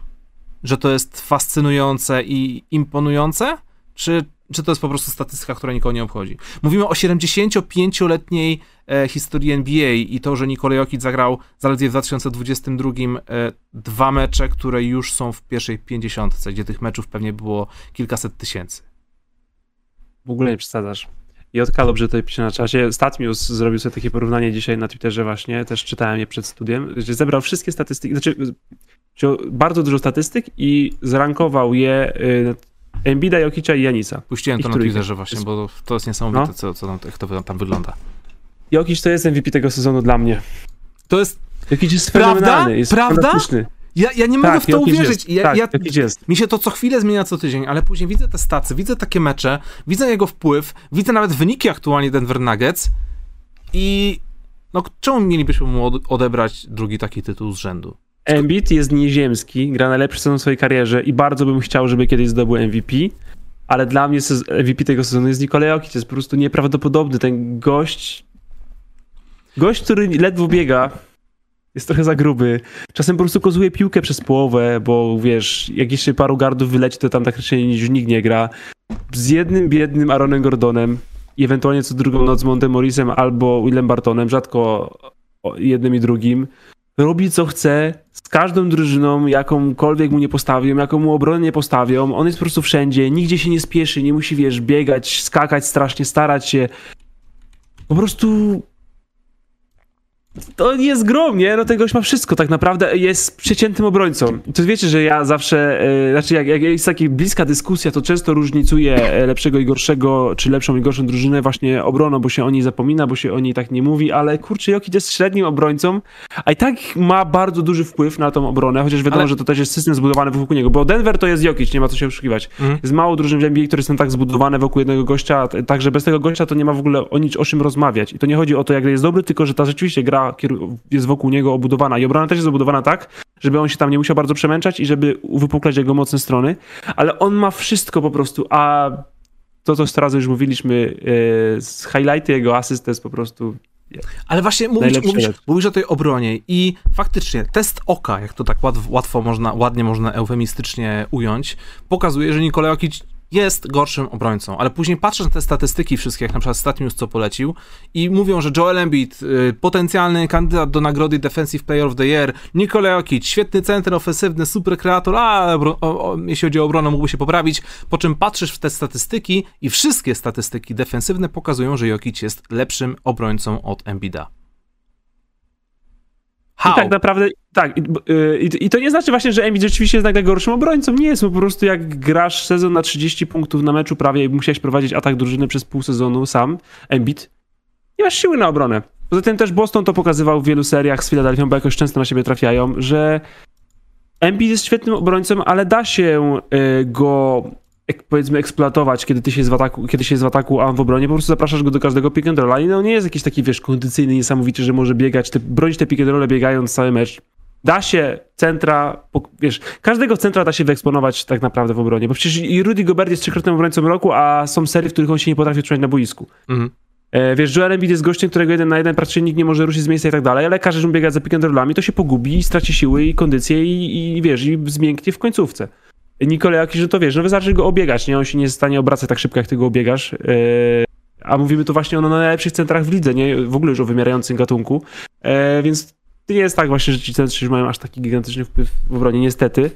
że 0.64 0.78
to 0.78 0.90
jest 0.90 1.22
fascynujące 1.22 2.24
i 2.24 2.64
imponujące, 2.72 3.58
czy 3.96 4.26
czy 4.54 4.64
to 4.64 4.72
jest 4.72 4.82
po 4.82 4.90
prostu 4.90 5.12
statystyka, 5.12 5.56
która 5.56 5.74
nikogo 5.74 5.92
nie 5.92 6.04
obchodzi. 6.04 6.38
Mówimy 6.64 6.88
o 6.88 6.94
75-letniej 6.94 8.60
e, 8.88 9.08
historii 9.08 9.52
NBA 9.52 9.92
i 9.94 10.20
to, 10.20 10.36
że 10.36 10.48
Nikolaj 10.48 10.78
Jokic 10.78 11.02
zagrał 11.02 11.40
zaledwie 11.60 11.88
w 11.88 11.92
2022 11.92 12.90
e, 12.90 13.52
dwa 13.74 14.12
mecze, 14.12 14.50
które 14.50 14.84
już 14.84 15.14
są 15.14 15.32
w 15.32 15.42
pierwszej 15.42 15.80
50, 15.80 16.36
gdzie 16.48 16.66
tych 16.66 16.82
meczów 16.82 17.08
pewnie 17.08 17.34
było 17.34 17.68
kilkaset 17.94 18.38
tysięcy. 18.38 18.84
W 20.26 20.32
ogóle 20.32 20.52
nie 20.52 20.58
przesadzasz. 20.58 21.08
Kalop, 21.76 21.98
że 21.98 22.08
tutaj 22.08 22.24
pisze 22.24 22.42
na 22.42 22.52
czasie. 22.52 22.94
Statmius 22.94 23.50
zrobił 23.50 23.80
sobie 23.80 23.96
takie 23.96 24.12
porównanie 24.12 24.52
dzisiaj 24.52 24.78
na 24.78 24.88
Twitterze 24.88 25.24
właśnie, 25.24 25.66
też 25.66 25.84
czytałem 25.84 26.20
je 26.20 26.28
przed 26.28 26.46
studiem, 26.46 26.94
że 26.98 27.14
zebrał 27.14 27.42
wszystkie 27.42 27.72
statystyki, 27.72 28.14
znaczy 28.14 28.36
bardzo 29.48 29.84
dużo 29.84 30.00
statystyk 30.00 30.46
i 30.58 30.92
zrankował 31.02 31.74
je 31.74 32.14
y, 32.16 32.56
Embida, 33.04 33.40
Jokicza 33.40 33.76
i 33.76 33.82
Janisa. 33.82 34.22
Puściłem 34.22 34.62
to 34.62 34.70
na 34.70 34.76
Twitterze 34.76 35.16
właśnie, 35.16 35.42
bo 35.42 35.70
to 35.86 35.94
jest 35.94 36.08
niesamowite, 36.08 36.48
no. 36.48 36.54
co, 36.54 36.74
co 36.74 36.88
tam, 36.88 37.00
jak 37.06 37.18
to 37.18 37.44
tam 37.44 37.58
wygląda. 37.58 37.94
Jokic 38.72 39.02
to 39.02 39.10
jest 39.10 39.26
MVP 39.26 39.52
tego 39.52 39.72
sezonu 39.72 40.02
dla 40.02 40.18
mnie. 40.18 40.42
To 41.08 41.20
jest... 41.20 41.40
Jokic 41.72 41.92
jest 41.92 42.12
prawda? 42.12 42.70
jest 42.70 42.92
Prawda? 42.92 43.40
Ja, 43.96 44.10
ja 44.16 44.26
nie 44.26 44.38
mogę 44.38 44.54
tak, 44.54 44.64
w 44.64 44.66
to 44.66 44.80
uwierzyć. 44.80 45.26
Ja, 45.28 45.44
tak, 45.44 45.58
ja, 45.58 45.68
jest. 45.96 46.28
Mi 46.28 46.36
się 46.36 46.48
to 46.48 46.58
co 46.58 46.70
chwilę 46.70 47.02
zmienia 47.02 47.24
co 47.24 47.38
tydzień, 47.38 47.66
ale 47.68 47.82
później 47.82 48.08
widzę 48.08 48.28
te 48.28 48.38
stacje, 48.38 48.76
widzę 48.76 48.96
takie 48.96 49.20
mecze, 49.20 49.60
widzę 49.88 50.10
jego 50.10 50.28
wpływ, 50.28 50.74
widzę 50.92 51.14
nawet 51.14 51.34
wyniki 51.34 51.70
aktualnie 51.70 52.12
Denver 52.12 52.40
Nuggets 52.40 52.90
i 53.74 54.20
no 54.74 54.84
czemu 55.00 55.20
mielibyśmy 55.20 55.68
mu 55.68 55.92
odebrać 56.10 56.68
drugi 56.68 56.98
taki 56.98 57.22
tytuł 57.22 57.52
z 57.52 57.58
rzędu? 57.58 57.98
Embiid 58.26 58.72
jest 58.72 58.92
nieziemski, 58.92 59.72
gra 59.72 59.90
najlepszy 59.90 60.20
sezon 60.20 60.38
w 60.38 60.42
swojej 60.42 60.58
karierze 60.58 61.02
i 61.02 61.14
bardzo 61.14 61.46
bym 61.46 61.60
chciał, 61.60 61.88
żeby 61.88 62.08
kiedyś 62.08 62.30
zdobył 62.30 62.68
MVP, 62.68 62.96
ale 63.68 63.86
dla 63.86 64.08
mnie 64.08 64.20
MVP 64.64 64.84
tego 64.84 65.04
sezonu 65.04 65.28
jest 65.28 65.42
Nikolaj 65.42 65.70
Jokic, 65.70 65.96
jest 65.96 66.08
po 66.08 66.14
prostu 66.14 66.36
nieprawdopodobny. 66.36 67.20
Ten 67.20 67.60
gość, 67.60 68.26
gość, 69.58 69.84
który 69.84 70.08
ledwo 70.08 70.48
biega, 70.48 70.90
jest 71.76 71.88
trochę 71.88 72.04
za 72.04 72.16
gruby. 72.16 72.60
Czasem 72.94 73.18
po 73.18 73.24
prostu 73.24 73.42
kozuje 73.42 73.72
piłkę 73.72 74.02
przez 74.02 74.22
połowę, 74.22 74.80
bo 74.80 75.20
wiesz, 75.20 75.72
jak 75.76 75.92
jeszcze 75.92 76.14
paru 76.14 76.38
gardów 76.38 76.72
wyleci, 76.72 76.98
to 76.98 77.10
tam 77.10 77.24
tak 77.24 77.36
raczej 77.36 77.68
nikt 77.90 78.08
nie 78.08 78.22
gra. 78.22 78.50
Z 79.14 79.30
jednym 79.30 79.70
biednym 79.70 80.12
Aaronem 80.12 80.42
Gordonem 80.42 80.98
i 81.38 81.44
ewentualnie 81.44 81.84
co 81.84 81.96
drugą 81.96 82.26
noc 82.26 82.40
z 82.40 82.44
Montem 82.44 82.72
Morrisem 82.72 83.10
albo 83.10 83.64
Willem 83.64 83.88
Bartonem, 83.88 84.30
rzadko 84.30 84.90
jednym 85.58 85.96
i 85.96 86.00
drugim 86.00 86.48
robi 86.98 87.32
co 87.32 87.46
chce 87.46 87.94
z 88.26 88.30
każdą 88.30 88.70
drużyną, 88.70 89.28
jakąkolwiek 89.28 90.12
mu 90.12 90.20
nie 90.20 90.30
postawią, 90.30 90.78
jaką 90.78 91.00
mu 91.00 91.14
obronę 91.14 91.40
nie 91.40 91.52
postawią. 91.52 92.16
On 92.16 92.28
jest 92.28 92.40
po 92.40 92.44
prostu 92.44 92.62
wszędzie, 92.62 93.12
nigdzie 93.12 93.38
się 93.38 93.50
nie 93.50 93.60
spieszy, 93.60 94.04
nie 94.04 94.14
musi, 94.14 94.36
wiesz, 94.36 94.62
biegać, 94.62 95.22
skakać 95.24 95.66
strasznie, 95.66 96.06
starać 96.06 96.50
się. 96.50 96.70
Po 97.88 97.96
prostu 97.96 98.62
to 100.56 100.76
jest 100.76 101.04
grom, 101.04 101.38
nie? 101.38 101.58
No 101.58 101.66
ten 101.66 101.78
gość 101.78 101.94
ma 101.94 102.02
wszystko 102.02 102.36
tak 102.36 102.50
naprawdę, 102.50 102.98
jest 102.98 103.38
przeciętnym 103.38 103.88
obrońcą. 103.88 104.26
To 104.54 104.64
wiecie, 104.64 104.88
że 104.88 105.04
ja 105.04 105.26
zawsze, 105.26 105.82
e, 105.82 106.12
znaczy 106.12 106.34
jak, 106.34 106.48
jak 106.48 106.62
jest 106.62 106.86
taka 106.86 107.04
bliska 107.10 107.46
dyskusja, 107.46 107.92
to 107.92 108.02
często 108.02 108.34
różnicuję 108.34 108.96
e, 108.96 109.26
lepszego 109.26 109.60
i 109.60 109.66
gorszego, 109.66 110.34
czy 110.38 110.50
lepszą 110.50 110.76
i 110.76 110.82
gorszą 110.82 111.06
drużynę 111.06 111.42
właśnie 111.42 111.84
obroną, 111.84 112.20
bo 112.20 112.30
się 112.30 112.46
o 112.46 112.50
niej 112.50 112.62
zapomina, 112.62 113.08
bo 113.08 113.16
się 113.16 113.34
o 113.34 113.40
niej 113.40 113.54
tak 113.54 113.72
nie 113.72 113.82
mówi, 113.82 114.12
ale 114.12 114.38
kurczę, 114.38 114.72
Jokic 114.72 114.94
jest 114.94 115.14
średnim 115.14 115.46
obrońcą, 115.46 116.02
a 116.46 116.52
i 116.52 116.56
tak 116.56 116.76
ma 116.96 117.26
bardzo 117.26 117.62
duży 117.62 117.84
wpływ 117.84 118.20
na 118.20 118.32
tą 118.32 118.48
obronę, 118.48 118.84
chociaż 118.84 119.04
wiadomo, 119.04 119.22
ale... 119.22 119.28
że 119.28 119.36
to 119.36 119.44
też 119.44 119.60
jest 119.60 119.72
system 119.72 119.96
zbudowany 119.96 120.32
wokół 120.32 120.56
niego, 120.56 120.70
bo 120.70 120.86
Denver 120.86 121.18
to 121.18 121.28
jest 121.28 121.44
Jokic, 121.44 121.74
nie 121.74 121.80
ma 121.80 121.88
co 121.88 121.98
się 121.98 122.08
oszukiwać. 122.08 122.50
Mhm. 122.60 122.80
Jest 122.84 122.94
mało 122.94 123.16
drużyn 123.16 123.40
w 123.40 123.44
NBA, 123.44 123.68
które 123.68 123.84
są 123.84 123.96
tak 123.96 124.12
zbudowane 124.12 124.60
wokół 124.60 124.80
jednego 124.80 125.04
gościa, 125.04 125.48
także 125.48 125.92
bez 125.92 126.04
tego 126.04 126.20
gościa 126.20 126.46
to 126.46 126.56
nie 126.56 126.66
ma 126.66 126.74
w 126.74 126.80
ogóle 126.80 127.10
o 127.10 127.18
nic 127.18 127.38
o 127.38 127.46
czym 127.46 127.62
rozmawiać. 127.62 128.14
I 128.14 128.20
to 128.20 128.26
nie 128.26 128.36
chodzi 128.36 128.56
o 128.56 128.64
to, 128.64 128.74
jak 128.74 128.86
jest 128.86 129.04
dobry, 129.04 129.24
tylko 129.24 129.46
że 129.46 129.54
ta 129.54 129.66
rzeczywiście 129.66 130.04
gra 130.04 130.25
jest 130.92 131.06
wokół 131.06 131.30
niego 131.30 131.54
obudowana 131.54 131.98
i 131.98 132.06
obrona 132.06 132.28
też 132.28 132.38
jest 132.38 132.48
obudowana 132.48 132.82
tak, 132.82 133.10
żeby 133.42 133.60
on 133.60 133.70
się 133.70 133.78
tam 133.78 133.90
nie 133.90 133.98
musiał 133.98 134.16
bardzo 134.16 134.34
przemęczać 134.34 134.80
i 134.80 134.86
żeby 134.86 135.18
uwypuklać 135.22 135.78
jego 135.78 135.94
mocne 135.94 136.20
strony, 136.20 136.56
ale 136.96 137.20
on 137.20 137.34
ma 137.34 137.52
wszystko 137.52 138.02
po 138.02 138.12
prostu, 138.12 138.46
a 138.50 138.92
to, 139.64 139.76
co 139.76 140.02
razy 140.02 140.18
już 140.18 140.28
mówiliśmy, 140.28 140.96
e, 141.58 141.62
z 141.62 141.88
highlighty 141.92 142.32
jego 142.32 142.58
asyst 142.58 142.88
jest 142.88 143.04
po 143.04 143.10
prostu 143.10 143.56
ale 144.28 144.42
właśnie 144.42 144.70
mówisz, 144.70 145.04
mówisz, 145.04 145.30
mówisz, 145.48 145.66
o 145.66 145.72
tej 145.72 145.86
obronie 145.86 146.40
i 146.48 146.74
faktycznie 146.94 147.46
test 147.52 147.82
oka, 147.86 148.20
jak 148.20 148.34
to 148.34 148.44
tak 148.44 148.64
łatwo, 148.64 148.82
łatwo 148.90 149.22
można, 149.22 149.54
ładnie 149.54 149.84
można 149.84 150.12
eufemistycznie 150.12 151.08
ująć, 151.12 151.58
pokazuje, 151.90 152.34
że 152.34 152.42
Nikolaj 152.42 152.72
Jokic 152.72 153.04
jest 153.36 153.68
gorszym 153.68 154.08
obrońcą, 154.08 154.58
ale 154.58 154.70
później 154.70 154.98
patrzysz 154.98 155.26
na 155.26 155.32
te 155.32 155.42
statystyki 155.42 155.98
wszystkie, 155.98 156.26
jak 156.26 156.34
na 156.34 156.40
przykład 156.40 156.58
Statnius 156.58 156.96
co 156.96 157.08
polecił 157.08 157.56
i 157.94 158.10
mówią, 158.10 158.42
że 158.42 158.52
Joel 158.58 158.78
Embiid, 158.78 159.20
y, 159.22 159.54
potencjalny 159.62 160.28
kandydat 160.28 160.72
do 160.72 160.82
nagrody 160.82 161.20
Defensive 161.20 161.64
Player 161.64 161.86
of 161.86 161.96
the 161.96 162.06
Year, 162.06 162.34
Nikola 162.54 162.90
Jokic, 162.90 163.26
świetny 163.26 163.62
center 163.62 163.94
ofensywny, 163.94 164.46
super 164.46 164.78
kreator, 164.78 165.16
a 165.16 165.56
o, 165.56 165.78
o, 165.82 166.18
jeśli 166.26 166.46
chodzi 166.46 166.60
o 166.60 166.64
obronę 166.64 166.90
mógłby 166.90 167.10
się 167.10 167.18
poprawić, 167.18 167.62
po 167.90 167.98
czym 167.98 168.16
patrzysz 168.16 168.52
w 168.52 168.60
te 168.60 168.70
statystyki 168.70 169.44
i 169.62 169.70
wszystkie 169.70 170.16
statystyki 170.16 170.76
defensywne 170.76 171.30
pokazują, 171.30 171.78
że 171.78 171.88
Jokic 171.88 172.22
jest 172.22 172.52
lepszym 172.52 172.96
obrońcą 173.04 173.62
od 173.62 173.88
Embida. 173.88 174.45
How? 176.66 176.74
I 176.74 176.76
tak 176.76 176.92
naprawdę, 176.92 177.30
tak, 177.54 177.78
i, 177.78 177.82
y, 178.12 178.40
i, 178.40 178.66
i, 178.66 178.70
to 178.70 178.80
nie 178.80 178.90
znaczy 178.90 179.12
właśnie, 179.12 179.34
że 179.34 179.44
Embiid 179.44 179.64
rzeczywiście 179.64 179.98
jest 179.98 180.14
najgorszym 180.14 180.54
obrońcą. 180.54 180.94
Nie 180.94 181.08
jest, 181.08 181.22
po 181.22 181.30
prostu 181.30 181.66
jak 181.66 182.00
grasz 182.00 182.46
sezon 182.46 182.74
na 182.74 182.82
30 182.82 183.28
punktów 183.28 183.64
na 183.64 183.74
meczu 183.74 183.96
prawie 183.96 184.24
i 184.24 184.30
musiałeś 184.30 184.60
prowadzić 184.60 184.94
atak 184.94 185.16
drużyny 185.16 185.48
przez 185.48 185.66
pół 185.66 185.82
sezonu 185.82 186.26
sam, 186.26 186.58
Embiid, 186.90 187.30
nie 188.00 188.06
masz 188.06 188.16
siły 188.16 188.38
na 188.38 188.48
obronę. 188.48 188.82
Poza 189.10 189.22
tym 189.22 189.38
też 189.38 189.52
Boston 189.52 189.86
to 189.86 189.94
pokazywał 189.94 190.42
w 190.42 190.46
wielu 190.46 190.64
seriach 190.64 191.04
z 191.04 191.10
Filadelfią, 191.10 191.50
bo 191.50 191.56
jakoś 191.56 191.76
często 191.76 192.00
na 192.00 192.06
siebie 192.06 192.24
trafiają, 192.24 192.74
że 192.78 193.22
Embiid 194.20 194.50
jest 194.50 194.66
świetnym 194.66 194.96
obrońcą, 194.96 195.44
ale 195.44 195.66
da 195.66 195.86
się 195.86 196.40
y, 196.54 196.86
go 196.86 197.44
powiedzmy 198.10 198.40
eksploatować, 198.40 199.06
kiedy 199.06 199.22
ty 199.22 199.32
się 199.32 199.40
jest 199.40 199.50
w 199.50 199.54
ataku, 199.54 199.88
kiedy 199.88 200.04
się 200.04 200.16
jest 200.16 200.24
w 200.24 200.28
ataku, 200.28 200.62
a 200.62 200.66
on 200.66 200.76
w 200.76 200.80
obronie, 200.80 201.08
po 201.08 201.14
prostu 201.14 201.28
zapraszasz 201.28 201.64
go 201.64 201.72
do 201.72 201.80
każdego 201.80 202.12
pick 202.12 202.28
and 202.28 202.40
rolla 202.40 202.60
i 202.60 202.68
no 202.68 202.82
nie 202.82 202.92
jest 202.92 203.06
jakiś 203.06 203.24
taki, 203.24 203.44
wiesz, 203.44 203.62
kondycyjny, 203.62 204.14
niesamowity, 204.14 204.64
że 204.64 204.74
może 204.74 204.96
biegać, 204.96 205.30
te, 205.30 205.40
bronić 205.40 205.78
te 205.78 205.86
pick 205.86 206.02
and 206.02 206.10
rolle 206.12 206.28
biegając 206.28 206.74
cały 206.74 206.92
mecz. 206.92 207.22
Da 207.64 207.82
się 207.82 208.20
centra, 208.36 209.04
wiesz, 209.42 209.60
każdego 209.82 210.18
centra 210.18 210.44
da 210.46 210.52
się 210.52 210.64
wyeksponować 210.64 211.26
tak 211.26 211.42
naprawdę 211.42 211.74
w 211.74 211.80
obronie, 211.80 212.08
bo 212.08 212.14
przecież 212.14 212.38
i 212.38 212.64
Rudy 212.64 212.84
Gobert 212.84 213.10
jest 213.10 213.22
trzykrotnym 213.22 213.56
obrońcą 213.56 213.82
roku, 213.82 214.12
a 214.14 214.48
są 214.48 214.68
serie, 214.68 214.90
w 214.90 214.94
których 214.94 215.12
on 215.12 215.18
się 215.18 215.32
nie 215.32 215.36
potrafi 215.36 215.64
trzymać 215.64 215.82
na 215.82 215.88
boisku. 215.88 216.28
Mhm. 216.50 216.70
E, 217.12 217.36
wiesz, 217.36 217.56
Joel 217.56 217.72
Embiid 217.72 217.92
jest 217.92 218.04
gościem, 218.04 218.30
którego 218.30 218.52
jeden 218.52 218.68
na 218.68 218.78
jeden 218.78 218.96
praktycznie 218.96 219.22
nikt 219.22 219.38
nie 219.38 219.46
może 219.46 219.66
ruszyć 219.66 219.84
z 219.84 219.88
miejsca 219.88 220.10
i 220.10 220.12
tak 220.12 220.22
dalej, 220.22 220.46
ale 220.46 220.60
każdy, 220.60 220.82
że 220.82 220.88
biega 220.88 221.12
za 221.12 221.22
pick 221.22 221.34
and 221.34 221.44
rollami, 221.44 221.76
to 221.76 221.82
się 221.82 221.92
pogubi, 221.92 222.44
straci 222.44 222.74
siły 222.74 223.04
i 223.04 223.14
kondycję 223.14 223.66
i, 223.66 224.18
i 224.18 224.22
wiesz, 224.22 224.46
i 224.46 224.60
zmięknie 224.66 225.14
w 225.14 225.20
końcówce. 225.20 225.68
Nikolaj 226.22 226.60
jakiś, 226.60 226.82
że 226.82 226.88
to 226.88 227.00
wiesz, 227.00 227.16
no 227.16 227.24
wystarczy 227.24 227.54
go 227.54 227.66
obiegać, 227.66 228.08
nie? 228.08 228.18
On 228.18 228.26
się 228.26 228.38
nie 228.38 228.44
jest 228.44 228.56
w 228.56 228.58
stanie 228.58 228.80
obracać 228.80 229.10
tak 229.10 229.20
szybko, 229.20 229.40
jak 229.40 229.48
ty 229.48 229.58
go 229.58 229.66
obiegasz. 229.66 230.12
Yy, 230.12 230.86
a 231.22 231.38
mówimy 231.38 231.66
tu 231.66 231.74
właśnie 231.74 231.98
o 231.98 232.02
no, 232.02 232.10
najlepszych 232.10 232.52
centrach 232.52 232.86
w 232.86 232.92
lidze, 232.92 233.14
nie? 233.14 233.36
W 233.36 233.56
ogóle 233.56 233.70
już 233.70 233.80
o 233.80 233.86
wymierającym 233.86 234.38
gatunku. 234.38 234.84
Yy, 235.24 235.32
więc 235.64 235.96
nie 236.30 236.36
jest 236.36 236.56
tak 236.56 236.68
właśnie, 236.68 236.94
że 236.94 237.00
ci 237.00 237.14
centrzy 237.14 237.50
mają 237.50 237.68
aż 237.68 237.78
taki 237.78 238.02
gigantyczny 238.02 238.46
wpływ 238.46 238.72
w 238.90 238.96
obronie, 238.96 239.20
niestety. 239.20 239.72